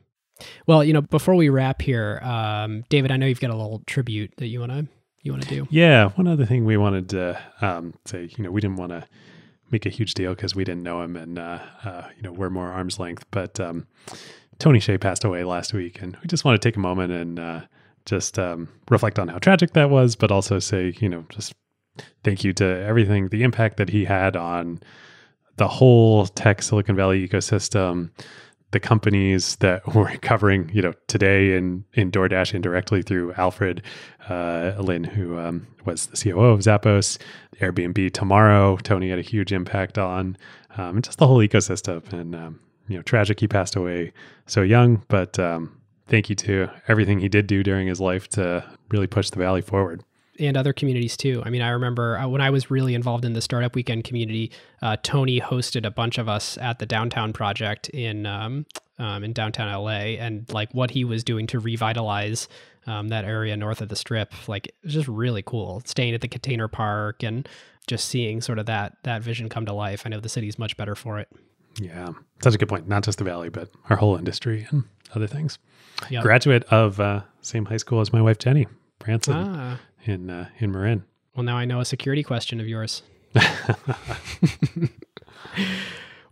Well, 0.68 0.84
you 0.84 0.94
know, 0.94 1.02
before 1.02 1.36
we 1.36 1.50
wrap 1.50 1.82
here, 1.82 2.20
um, 2.24 2.86
David, 2.90 3.12
I 3.12 3.18
know 3.18 3.26
you've 3.26 3.42
got 3.42 3.50
a 3.50 3.56
little 3.56 3.84
tribute 3.86 4.34
that 4.38 4.48
you 4.48 4.62
wanna 4.62 4.88
you 5.22 5.34
wanna 5.34 5.46
do. 5.46 5.68
Yeah. 5.70 6.10
One 6.10 6.28
other 6.28 6.46
thing 6.46 6.66
we 6.66 6.78
wanted 6.78 7.10
to 7.10 7.42
um, 7.62 7.94
say, 8.06 8.30
you 8.38 8.44
know, 8.44 8.52
we 8.52 8.62
didn't 8.62 8.78
want 8.78 8.92
to 8.92 9.06
make 9.72 9.86
a 9.86 9.90
huge 9.90 10.14
deal 10.14 10.34
because 10.34 10.56
we 10.56 10.64
didn't 10.64 10.84
know 10.84 11.02
him 11.02 11.16
and, 11.16 11.38
uh, 11.38 11.60
uh, 11.84 12.08
you 12.16 12.24
know, 12.24 12.32
we're 12.32 12.50
more 12.50 12.70
arm's 12.70 13.00
length. 13.00 13.26
But 13.30 13.60
um, 13.60 13.86
Tony 14.60 14.80
Hsieh 14.80 15.00
passed 15.00 15.24
away 15.24 15.44
last 15.44 15.74
week, 15.74 16.02
and 16.02 16.18
we 16.22 16.28
just 16.28 16.44
want 16.44 16.62
to 16.62 16.68
take 16.68 16.76
a 16.76 16.80
moment 16.80 17.12
and 17.12 17.40
uh, 17.40 17.62
just 18.06 18.38
um, 18.38 18.68
reflect 18.90 19.18
on 19.18 19.30
how 19.30 19.38
tragic 19.38 19.74
that 19.74 19.90
was, 19.90 20.16
but 20.16 20.32
also 20.32 20.60
say, 20.60 20.94
you 21.00 21.08
know, 21.08 21.26
just 21.30 21.54
thank 22.24 22.44
you 22.44 22.54
to 22.54 22.66
everything, 22.66 23.30
the 23.30 23.44
impact 23.44 23.78
that 23.78 23.90
he 23.90 24.06
had 24.06 24.36
on 24.36 24.82
the 25.56 25.68
whole 25.68 26.26
tech 26.26 26.62
Silicon 26.62 26.96
Valley 26.96 27.28
ecosystem, 27.28 28.10
the 28.72 28.80
companies 28.80 29.56
that 29.58 29.82
we're 29.96 30.18
covering, 30.18 30.70
you 30.74 30.82
know, 30.82 30.94
today 31.08 31.56
in 31.56 31.86
in 31.94 32.12
DoorDash 32.12 32.54
indirectly 32.54 33.02
through 33.02 33.34
Alfred 33.34 33.82
uh, 34.28 34.74
Lin, 34.80 35.04
who 35.04 35.38
um, 35.38 35.68
was 35.86 36.08
the 36.08 36.18
COO 36.18 36.46
of 36.46 36.60
Zappos, 36.60 37.18
Airbnb 37.62 38.12
tomorrow. 38.14 38.78
Tony 38.78 39.10
had 39.10 39.20
a 39.20 39.24
huge 39.24 39.54
impact 39.54 39.98
on, 39.98 40.38
um, 40.78 41.02
just 41.02 41.18
the 41.18 41.28
whole 41.28 41.40
ecosystem. 41.40 42.12
And 42.14 42.36
um, 42.36 42.60
you 42.90 42.98
know, 42.98 43.02
tragic 43.04 43.40
he 43.40 43.48
passed 43.48 43.76
away 43.76 44.12
so 44.48 44.62
young, 44.62 45.04
but 45.08 45.40
um, 45.40 45.80
thank 46.08 46.30
you 46.30 46.36
to 46.36 46.70
everything 46.88 47.20
he 47.20 47.30
did 47.30 47.48
do 47.48 47.64
during 47.64 47.88
his 47.88 48.02
life 48.02 48.28
to 48.30 48.66
really 48.90 49.08
push 49.08 49.30
the 49.30 49.40
valley 49.40 49.62
forward 49.62 50.04
and 50.40 50.56
other 50.56 50.74
communities 50.74 51.18
too. 51.18 51.44
I 51.46 51.50
mean, 51.50 51.62
I 51.62 51.70
remember 51.70 52.18
uh, 52.18 52.28
when 52.28 52.42
I 52.42 52.50
was 52.50 52.72
really 52.72 52.96
involved 52.96 53.26
in 53.26 53.34
the 53.34 53.42
startup 53.42 53.76
weekend 53.76 54.06
community, 54.06 54.52
uh, 54.82 54.98
Tony 55.04 55.40
hosted 55.40 55.86
a 55.86 55.92
bunch 55.92 56.18
of 56.18 56.30
us 56.30 56.58
at 56.60 56.80
the 56.80 56.86
downtown 56.86 57.34
project 57.34 57.90
in 57.90 58.26
um, 58.26 58.66
um, 58.98 59.24
in 59.24 59.34
downtown 59.34 59.72
LA, 59.74 60.18
and 60.20 60.52
like 60.52 60.74
what 60.74 60.92
he 60.92 61.04
was 61.04 61.24
doing 61.24 61.48
to 61.48 61.60
revitalize 61.60 62.48
um, 62.88 63.10
that 63.10 63.24
area 63.26 63.56
north 63.56 63.82
of 63.82 63.90
the 63.90 63.96
Strip, 63.96 64.34
like 64.48 64.68
it 64.68 64.76
was 64.84 64.94
just 64.94 65.08
really 65.08 65.42
cool. 65.42 65.82
Staying 65.86 66.14
at 66.14 66.22
the 66.22 66.28
container 66.28 66.68
park 66.68 67.24
and 67.24 67.48
just 67.88 68.08
seeing 68.08 68.42
sort 68.42 68.60
of 68.60 68.66
that 68.66 68.98
that 69.04 69.22
vision 69.22 69.50
come 69.50 69.66
to 69.66 69.74
life. 69.74 70.04
I 70.06 70.10
know 70.10 70.20
the 70.20 70.30
city's 70.30 70.60
much 70.60 70.78
better 70.78 70.96
for 70.96 71.20
it. 71.20 71.30
Yeah, 71.76 72.10
such 72.42 72.56
a 72.56 72.58
good 72.58 72.70
point. 72.70 72.88
Not 72.88 73.04
just 73.04 73.18
the 73.18 73.24
valley, 73.24 73.50
but 73.50 73.70
our 73.90 73.96
whole 73.98 74.18
industry 74.18 74.68
and 74.70 74.84
other 75.16 75.28
things. 75.28 75.60
Yep. 76.10 76.24
Graduate 76.24 76.64
of 76.66 77.00
uh, 77.00 77.22
same 77.42 77.66
high 77.66 77.78
school 77.78 78.02
as 78.02 78.14
my 78.14 78.22
wife 78.22 78.38
Jenny 78.38 78.68
Branson. 79.00 79.36
Ah, 79.36 79.80
in 80.06 80.30
uh, 80.30 80.50
in 80.60 80.72
Marin. 80.72 81.04
Well, 81.36 81.44
now 81.44 81.58
I 81.58 81.66
know 81.66 81.80
a 81.80 81.86
security 81.86 82.24
question 82.24 82.60
of 82.60 82.68
yours. 82.68 83.04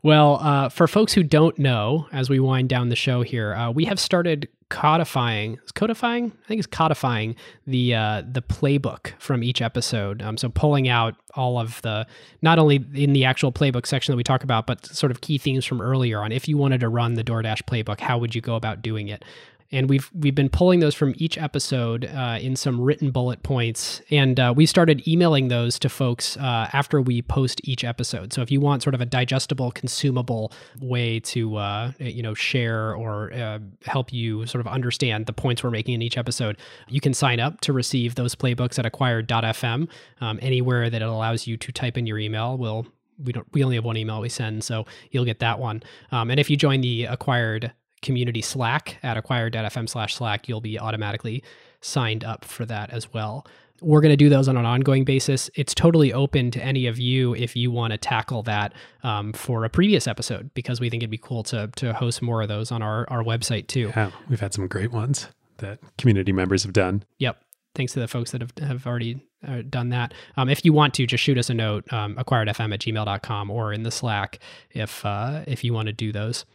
well, 0.08 0.40
uh, 0.42 0.70
for 0.70 0.88
folks 0.88 1.12
who 1.12 1.22
don't 1.22 1.60
know, 1.60 2.08
as 2.14 2.30
we 2.30 2.40
wind 2.40 2.70
down 2.70 2.88
the 2.88 2.96
show 2.96 3.24
here, 3.24 3.54
uh, 3.54 3.72
we 3.72 3.84
have 3.84 4.00
started 4.00 4.48
codifying. 4.70 5.60
Codifying? 5.76 6.32
I 6.46 6.48
think 6.48 6.60
it's 6.60 6.68
codifying 6.68 7.36
the 7.66 7.94
uh, 7.94 8.24
the 8.26 8.42
playbook 8.42 9.12
from 9.20 9.44
each 9.44 9.62
episode. 9.62 10.22
Um, 10.22 10.38
so 10.38 10.48
pulling 10.48 10.88
out 10.88 11.16
all 11.34 11.60
of 11.60 11.82
the 11.82 12.08
not 12.42 12.58
only 12.58 12.86
in 12.94 13.12
the 13.12 13.26
actual 13.26 13.52
playbook 13.52 13.86
section 13.86 14.14
that 14.14 14.16
we 14.16 14.24
talk 14.24 14.46
about, 14.46 14.66
but 14.66 14.86
sort 14.86 15.12
of 15.12 15.20
key 15.20 15.38
themes 15.38 15.66
from 15.66 15.82
earlier 15.82 16.22
on. 16.22 16.32
If 16.32 16.48
you 16.48 16.58
wanted 16.58 16.80
to 16.80 16.88
run 16.88 17.16
the 17.16 17.24
DoorDash 17.26 17.64
playbook, 17.64 18.00
how 18.00 18.18
would 18.18 18.34
you 18.34 18.40
go 18.40 18.56
about 18.56 18.82
doing 18.82 19.10
it? 19.10 19.26
And 19.72 19.90
we've 19.90 20.10
we've 20.14 20.36
been 20.36 20.50
pulling 20.50 20.80
those 20.80 20.96
from 20.96 21.14
each 21.18 21.38
episode 21.38 22.06
uh, 22.06 22.38
in 22.40 22.56
some 22.56 22.80
written 22.80 23.12
bullet 23.12 23.44
points, 23.44 24.02
and 24.10 24.40
uh, 24.40 24.54
we 24.56 24.66
started 24.66 25.08
emailing 25.08 25.50
those 25.50 25.78
to 25.80 25.90
folks 25.90 26.38
uh, 26.38 26.70
after 26.74 27.02
we 27.02 27.22
post 27.22 27.60
each 27.64 27.84
episode. 27.84 28.34
So 28.34 28.42
if 28.42 28.52
you 28.52 28.62
want 28.62 28.84
sort 28.84 28.96
of 28.96 29.02
a 29.02 29.06
digestible, 29.06 29.72
consumable 29.72 30.52
way 30.80 31.20
to 31.22 31.58
uh, 31.58 31.92
you 32.00 32.24
know 32.24 32.34
share 32.34 32.96
or 32.96 33.34
uh, 33.34 33.60
help 33.86 34.14
you 34.14 34.46
sort 34.46 34.66
of 34.66 34.68
understand 34.68 35.26
the 35.26 35.34
points 35.34 35.64
we're 35.64 35.72
making 35.72 35.96
in 35.96 36.02
each 36.02 36.18
episode, 36.18 36.58
you 36.88 37.02
can 37.02 37.14
sign 37.14 37.40
up 37.40 37.62
to 37.62 37.74
receive 37.74 38.16
those 38.16 38.36
playbooks 38.36 38.80
at 38.80 38.86
acquired.fm. 38.86 39.90
Um, 40.22 40.40
anywhere 40.42 40.90
that 40.90 41.02
it 41.02 41.08
allows 41.08 41.48
you 41.48 41.58
to 41.58 41.72
type 41.72 41.98
in 41.98 42.08
your 42.08 42.20
email 42.20 42.58
will 42.58 42.88
we 43.24 43.34
don't 43.34 43.48
we 43.54 43.64
only 43.64 43.76
have 43.76 43.86
one 43.86 43.98
email 43.98 44.22
we 44.22 44.30
send 44.30 44.64
so 44.64 44.86
you'll 45.12 45.26
get 45.26 45.40
that 45.40 45.60
one 45.60 45.82
um, 46.12 46.30
and 46.30 46.40
if 46.40 46.50
you 46.50 46.58
join 46.58 46.82
the 46.82 47.06
acquired 47.06 47.72
community 48.02 48.42
Slack 48.42 48.98
at 49.04 49.18
acquired.fm 49.18 49.90
slash 49.90 50.16
Slack, 50.16 50.48
you'll 50.48 50.62
be 50.62 50.80
automatically 50.80 51.44
signed 51.82 52.24
up 52.24 52.46
for 52.46 52.66
that 52.66 52.90
as 52.92 53.14
well. 53.14 53.46
We're 53.80 54.02
going 54.02 54.12
to 54.12 54.18
do 54.18 54.30
those 54.30 54.48
on 54.48 54.58
an 54.58 54.66
ongoing 54.66 55.04
basis. 55.04 55.52
It's 55.54 55.76
totally 55.76 56.12
open 56.12 56.50
to 56.52 56.64
any 56.64 56.88
of 56.88 56.98
you 56.98 57.36
if 57.36 57.56
you 57.56 57.70
want 57.70 57.92
to 57.92 57.98
tackle 57.98 58.42
that 58.44 58.74
um, 59.04 59.34
for 59.34 59.66
a 59.66 59.70
previous 59.70 60.08
episode 60.08 60.52
because 60.56 60.80
we 60.80 60.90
think 60.90 61.04
it'd 61.04 61.12
be 61.12 61.20
cool 61.20 61.44
to 61.44 61.70
to 61.76 61.94
host 61.94 62.24
more 62.24 62.42
of 62.42 62.48
those 62.48 62.72
on 62.72 62.82
our, 62.82 63.08
our 63.10 63.24
website 63.24 63.68
too. 63.68 63.92
Yeah, 63.96 64.10
we've 64.30 64.40
had 64.40 64.54
some 64.54 64.68
great 64.68 64.92
ones 64.92 65.28
that 65.58 65.80
community 65.98 66.32
members 66.32 66.64
have 66.64 66.74
done. 66.74 67.04
Yep. 67.20 67.40
Thanks 67.76 67.94
to 67.94 68.00
the 68.00 68.08
folks 68.08 68.32
that 68.32 68.42
have, 68.42 68.58
have 68.58 68.88
already 68.88 69.22
uh, 69.48 69.62
done 69.70 69.90
that. 69.90 70.14
Um, 70.36 70.50
if 70.50 70.66
you 70.66 70.74
want 70.74 70.96
to, 70.96 71.06
just 71.06 71.24
shoot 71.24 71.38
us 71.38 71.50
a 71.52 71.54
note, 71.54 71.92
um, 71.94 72.16
acquiredfm 72.16 72.74
at 72.74 72.80
gmail.com 72.80 73.52
or 73.52 73.72
in 73.72 73.84
the 73.84 73.92
Slack 73.92 74.40
if, 74.72 75.06
uh, 75.06 75.44
if 75.46 75.64
you 75.64 75.74
want 75.74 75.86
to 75.86 75.94
do 75.94 76.12
those. 76.12 76.46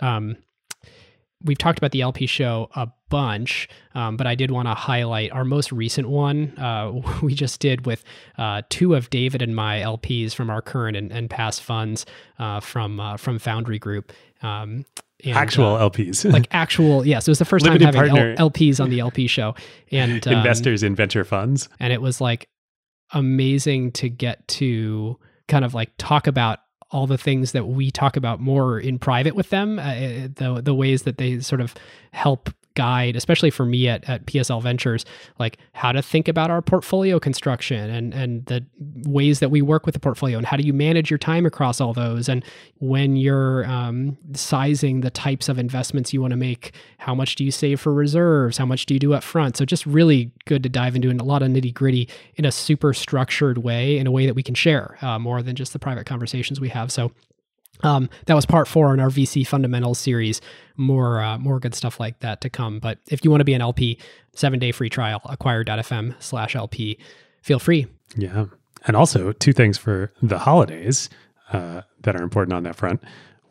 Um, 0.00 0.38
we've 1.42 1.58
talked 1.58 1.78
about 1.78 1.92
the 1.92 2.02
LP 2.02 2.26
show 2.26 2.68
a 2.74 2.88
bunch, 3.08 3.68
um, 3.94 4.16
but 4.16 4.26
I 4.26 4.34
did 4.34 4.50
want 4.50 4.68
to 4.68 4.74
highlight 4.74 5.32
our 5.32 5.44
most 5.44 5.72
recent 5.72 6.08
one. 6.08 6.56
Uh, 6.58 7.00
we 7.22 7.34
just 7.34 7.60
did 7.60 7.86
with 7.86 8.04
uh, 8.38 8.62
two 8.68 8.94
of 8.94 9.10
David 9.10 9.42
and 9.42 9.54
my 9.54 9.78
LPs 9.78 10.34
from 10.34 10.50
our 10.50 10.62
current 10.62 10.96
and, 10.96 11.10
and 11.12 11.30
past 11.30 11.62
funds 11.62 12.06
uh, 12.38 12.60
from 12.60 13.00
uh, 13.00 13.16
from 13.16 13.38
Foundry 13.38 13.78
Group. 13.78 14.12
Um, 14.42 14.84
and, 15.22 15.36
actual 15.36 15.76
uh, 15.76 15.90
LPs, 15.90 16.30
like 16.30 16.48
actual, 16.50 17.06
yes, 17.06 17.28
it 17.28 17.30
was 17.30 17.38
the 17.38 17.44
first 17.44 17.66
time 17.66 17.78
having 17.78 18.00
L- 18.00 18.50
LPs 18.50 18.80
on 18.80 18.88
the 18.88 19.00
LP 19.00 19.26
show, 19.26 19.54
and 19.90 20.26
um, 20.26 20.34
investors 20.34 20.82
in 20.82 20.94
venture 20.94 21.24
funds, 21.24 21.68
and 21.78 21.92
it 21.92 22.00
was 22.00 22.20
like 22.22 22.48
amazing 23.12 23.92
to 23.92 24.08
get 24.08 24.46
to 24.48 25.18
kind 25.46 25.64
of 25.64 25.74
like 25.74 25.90
talk 25.98 26.26
about 26.26 26.60
all 26.90 27.06
the 27.06 27.18
things 27.18 27.52
that 27.52 27.66
we 27.66 27.90
talk 27.90 28.16
about 28.16 28.40
more 28.40 28.78
in 28.78 28.98
private 28.98 29.34
with 29.34 29.50
them, 29.50 29.78
uh, 29.78 29.94
the 30.34 30.60
the 30.62 30.74
ways 30.74 31.02
that 31.02 31.18
they 31.18 31.40
sort 31.40 31.60
of 31.60 31.74
help 32.12 32.50
guide, 32.74 33.16
especially 33.16 33.50
for 33.50 33.64
me 33.64 33.88
at, 33.88 34.08
at 34.08 34.26
PSL 34.26 34.62
Ventures, 34.62 35.04
like 35.38 35.58
how 35.72 35.92
to 35.92 36.02
think 36.02 36.28
about 36.28 36.50
our 36.50 36.62
portfolio 36.62 37.18
construction 37.18 37.90
and 37.90 38.14
and 38.14 38.46
the 38.46 38.64
ways 39.06 39.40
that 39.40 39.50
we 39.50 39.62
work 39.62 39.86
with 39.86 39.94
the 39.94 40.00
portfolio 40.00 40.38
and 40.38 40.46
how 40.46 40.56
do 40.56 40.62
you 40.62 40.72
manage 40.72 41.10
your 41.10 41.18
time 41.18 41.46
across 41.46 41.80
all 41.80 41.92
those 41.92 42.28
and 42.28 42.44
when 42.78 43.16
you're 43.16 43.66
um, 43.66 44.16
sizing 44.34 45.02
the 45.02 45.10
types 45.10 45.48
of 45.48 45.58
investments 45.58 46.12
you 46.12 46.20
want 46.20 46.32
to 46.32 46.36
make, 46.36 46.72
how 46.98 47.14
much 47.14 47.34
do 47.34 47.44
you 47.44 47.50
save 47.50 47.80
for 47.80 47.92
reserves, 47.92 48.56
how 48.56 48.66
much 48.66 48.86
do 48.86 48.94
you 48.94 49.00
do 49.00 49.12
up 49.12 49.22
front? 49.22 49.56
So 49.56 49.64
just 49.64 49.84
really 49.84 50.30
good 50.46 50.62
to 50.62 50.68
dive 50.68 50.96
into 50.96 51.10
a 51.10 51.12
lot 51.12 51.42
of 51.42 51.50
nitty 51.50 51.74
gritty 51.74 52.08
in 52.36 52.44
a 52.44 52.52
super 52.52 52.94
structured 52.94 53.58
way, 53.58 53.98
in 53.98 54.06
a 54.06 54.10
way 54.10 54.26
that 54.26 54.34
we 54.34 54.42
can 54.42 54.54
share 54.54 54.96
uh, 55.02 55.18
more 55.18 55.42
than 55.42 55.56
just 55.56 55.72
the 55.72 55.78
private 55.78 56.06
conversations 56.06 56.60
we 56.60 56.70
have. 56.70 56.90
So 56.90 57.12
um, 57.82 58.08
that 58.26 58.34
was 58.34 58.46
part 58.46 58.68
four 58.68 58.92
in 58.94 59.00
our 59.00 59.08
VC 59.08 59.46
fundamentals 59.46 59.98
series. 59.98 60.40
More, 60.76 61.20
uh, 61.20 61.38
more 61.38 61.60
good 61.60 61.74
stuff 61.74 62.00
like 62.00 62.20
that 62.20 62.40
to 62.40 62.50
come. 62.50 62.78
But 62.78 62.98
if 63.08 63.24
you 63.24 63.30
want 63.30 63.40
to 63.40 63.44
be 63.44 63.54
an 63.54 63.60
LP, 63.60 63.98
seven 64.34 64.58
day 64.58 64.72
free 64.72 64.88
trial, 64.88 65.20
acquired.fm 65.24 66.14
slash 66.20 66.56
LP. 66.56 66.98
Feel 67.42 67.58
free. 67.58 67.86
Yeah. 68.16 68.46
And 68.86 68.96
also, 68.96 69.32
two 69.32 69.52
things 69.52 69.76
for 69.76 70.12
the 70.22 70.38
holidays 70.38 71.10
uh, 71.52 71.82
that 72.02 72.16
are 72.16 72.22
important 72.22 72.54
on 72.54 72.62
that 72.62 72.76
front. 72.76 73.02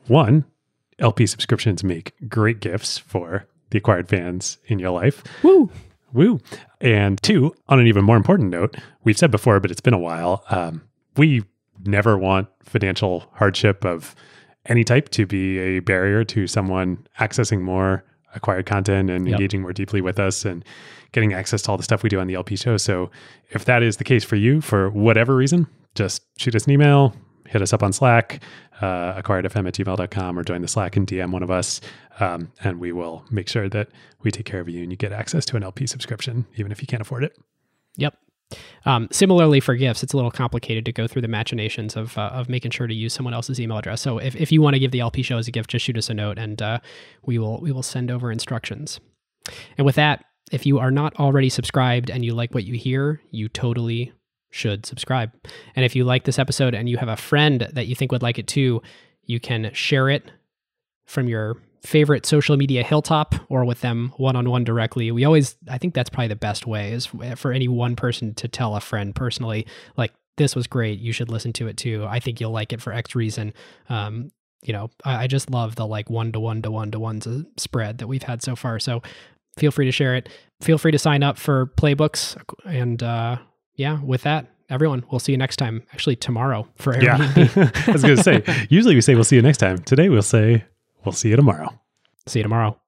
One, 0.07 0.45
LP 0.97 1.27
subscriptions 1.27 1.83
make 1.83 2.13
great 2.27 2.59
gifts 2.59 2.97
for 2.97 3.45
the 3.69 3.77
acquired 3.77 4.09
fans 4.09 4.57
in 4.65 4.79
your 4.79 4.89
life. 4.89 5.23
Woo! 5.43 5.69
Woo. 6.13 6.39
And 6.81 7.21
two, 7.21 7.55
on 7.67 7.79
an 7.79 7.87
even 7.87 8.03
more 8.03 8.17
important 8.17 8.49
note, 8.49 8.77
we've 9.03 9.17
said 9.17 9.31
before, 9.31 9.59
but 9.59 9.69
it's 9.69 9.81
been 9.81 9.93
a 9.93 9.99
while. 9.99 10.43
Um, 10.49 10.81
we 11.15 11.43
never 11.85 12.17
want 12.17 12.47
financial 12.63 13.29
hardship 13.33 13.85
of 13.85 14.15
any 14.65 14.83
type 14.83 15.09
to 15.09 15.25
be 15.25 15.57
a 15.59 15.79
barrier 15.79 16.23
to 16.23 16.47
someone 16.47 17.07
accessing 17.19 17.61
more 17.61 18.03
acquired 18.35 18.65
content 18.65 19.09
and 19.09 19.27
yep. 19.27 19.33
engaging 19.33 19.61
more 19.61 19.73
deeply 19.73 20.01
with 20.01 20.19
us 20.19 20.45
and 20.45 20.63
getting 21.11 21.33
access 21.33 21.63
to 21.63 21.71
all 21.71 21.77
the 21.77 21.83
stuff 21.83 22.03
we 22.03 22.09
do 22.09 22.19
on 22.19 22.27
the 22.27 22.35
LP 22.35 22.55
show. 22.55 22.77
So 22.77 23.09
if 23.49 23.65
that 23.65 23.81
is 23.81 23.97
the 23.97 24.03
case 24.03 24.23
for 24.23 24.35
you 24.35 24.61
for 24.61 24.89
whatever 24.91 25.35
reason, 25.35 25.67
just 25.95 26.21
shoot 26.37 26.53
us 26.53 26.65
an 26.65 26.71
email, 26.71 27.15
hit 27.47 27.61
us 27.61 27.73
up 27.73 27.81
on 27.81 27.91
Slack, 27.91 28.43
uh, 28.81 29.19
acquiredfm 29.21 29.67
at 29.67 29.73
gmail.com, 29.73 30.39
or 30.39 30.43
join 30.43 30.61
the 30.61 30.67
Slack 30.67 30.95
and 30.95 31.07
DM 31.07 31.31
one 31.31 31.41
of 31.41 31.49
us. 31.49 31.81
Um, 32.19 32.51
and 32.63 32.79
we 32.79 32.91
will 32.91 33.25
make 33.31 33.49
sure 33.49 33.69
that 33.69 33.89
we 34.21 34.31
take 34.31 34.45
care 34.45 34.59
of 34.59 34.69
you 34.69 34.83
and 34.83 34.91
you 34.91 34.97
get 34.97 35.11
access 35.11 35.45
to 35.45 35.57
an 35.57 35.63
LP 35.63 35.87
subscription, 35.87 36.45
even 36.57 36.71
if 36.71 36.81
you 36.81 36.87
can't 36.87 37.01
afford 37.01 37.23
it. 37.23 37.35
Yep. 37.97 38.15
Um, 38.85 39.07
similarly, 39.11 39.59
for 39.59 39.75
gifts, 39.75 40.01
it's 40.03 40.13
a 40.13 40.15
little 40.15 40.31
complicated 40.31 40.85
to 40.85 40.91
go 40.91 41.07
through 41.07 41.21
the 41.21 41.27
machinations 41.27 41.95
of 41.95 42.17
uh, 42.17 42.31
of 42.33 42.49
making 42.49 42.71
sure 42.71 42.87
to 42.87 42.93
use 42.93 43.13
someone 43.13 43.33
else's 43.33 43.59
email 43.59 43.77
address. 43.77 44.01
So 44.01 44.17
if, 44.17 44.35
if 44.35 44.51
you 44.51 44.61
want 44.61 44.73
to 44.73 44.79
give 44.79 44.91
the 44.91 45.01
LP 45.01 45.21
show 45.21 45.37
as 45.37 45.47
a 45.47 45.51
gift, 45.51 45.69
just 45.69 45.85
shoot 45.85 45.97
us 45.97 46.09
a 46.09 46.13
note, 46.13 46.37
and 46.37 46.61
uh, 46.61 46.79
we 47.25 47.37
will 47.37 47.59
we 47.61 47.71
will 47.71 47.83
send 47.83 48.09
over 48.09 48.31
instructions. 48.31 48.99
And 49.77 49.85
with 49.85 49.95
that, 49.95 50.25
if 50.51 50.65
you 50.65 50.79
are 50.79 50.91
not 50.91 51.15
already 51.19 51.49
subscribed 51.49 52.09
and 52.09 52.25
you 52.25 52.33
like 52.33 52.53
what 52.53 52.65
you 52.65 52.75
hear, 52.75 53.21
you 53.31 53.49
totally 53.49 54.13
should 54.51 54.85
subscribe. 54.85 55.31
And 55.75 55.85
if 55.85 55.95
you 55.95 56.03
like 56.03 56.23
this 56.23 56.39
episode 56.39 56.73
and 56.73 56.89
you 56.89 56.97
have 56.97 57.09
a 57.09 57.15
friend 57.15 57.67
that 57.73 57.87
you 57.87 57.95
think 57.95 58.11
would 58.11 58.23
like 58.23 58.39
it 58.39 58.47
too, 58.47 58.81
you 59.25 59.39
can 59.39 59.71
share 59.73 60.09
it 60.09 60.31
from 61.05 61.27
your 61.27 61.57
favorite 61.81 62.25
social 62.25 62.57
media 62.57 62.83
hilltop 62.83 63.35
or 63.49 63.65
with 63.65 63.81
them 63.81 64.13
one 64.17 64.35
on 64.35 64.49
one 64.49 64.63
directly. 64.63 65.11
We 65.11 65.25
always, 65.25 65.55
I 65.67 65.77
think 65.77 65.93
that's 65.93 66.09
probably 66.09 66.27
the 66.27 66.35
best 66.35 66.67
way 66.67 66.91
is 66.91 67.09
for 67.35 67.51
any 67.51 67.67
one 67.67 67.95
person 67.95 68.33
to 68.35 68.47
tell 68.47 68.75
a 68.75 68.81
friend 68.81 69.15
personally, 69.15 69.65
like, 69.97 70.13
this 70.37 70.55
was 70.55 70.67
great. 70.67 70.99
You 70.99 71.11
should 71.11 71.29
listen 71.29 71.51
to 71.53 71.67
it 71.67 71.75
too. 71.75 72.05
I 72.07 72.21
think 72.21 72.39
you'll 72.39 72.51
like 72.51 72.71
it 72.71 72.81
for 72.81 72.93
X 72.93 73.13
reason. 73.13 73.53
Um, 73.89 74.31
you 74.63 74.73
know, 74.73 74.89
I, 75.03 75.23
I 75.23 75.27
just 75.27 75.51
love 75.51 75.75
the 75.75 75.85
like 75.85 76.09
one 76.09 76.31
to 76.31 76.39
one 76.39 76.61
to 76.63 76.71
one 76.71 76.91
to 76.91 76.99
ones 76.99 77.27
spread 77.57 77.99
that 77.99 78.07
we've 78.07 78.23
had 78.23 78.41
so 78.41 78.55
far. 78.55 78.79
So 78.79 79.01
feel 79.57 79.71
free 79.71 79.85
to 79.85 79.91
share 79.91 80.15
it. 80.15 80.29
Feel 80.61 80.77
free 80.77 80.91
to 80.91 80.99
sign 80.99 81.23
up 81.23 81.37
for 81.37 81.67
playbooks. 81.77 82.41
And 82.65 83.03
uh, 83.03 83.37
yeah, 83.75 84.01
with 84.01 84.23
that, 84.23 84.47
everyone, 84.69 85.03
we'll 85.11 85.19
see 85.19 85.33
you 85.33 85.37
next 85.37 85.57
time. 85.57 85.83
Actually, 85.93 86.15
tomorrow 86.15 86.67
for 86.75 86.93
Airbnb. 86.93 87.55
Yeah. 87.55 87.71
I 87.87 87.91
was 87.91 88.01
going 88.01 88.17
to 88.17 88.23
say, 88.23 88.43
usually 88.69 88.95
we 88.95 89.01
say 89.01 89.15
we'll 89.15 89.23
see 89.23 89.35
you 89.35 89.41
next 89.41 89.57
time. 89.57 89.79
Today 89.79 90.09
we'll 90.09 90.21
say 90.21 90.63
we'll 91.03 91.13
see 91.13 91.29
you 91.29 91.35
tomorrow. 91.35 91.79
See 92.27 92.39
you 92.39 92.43
tomorrow. 92.43 92.79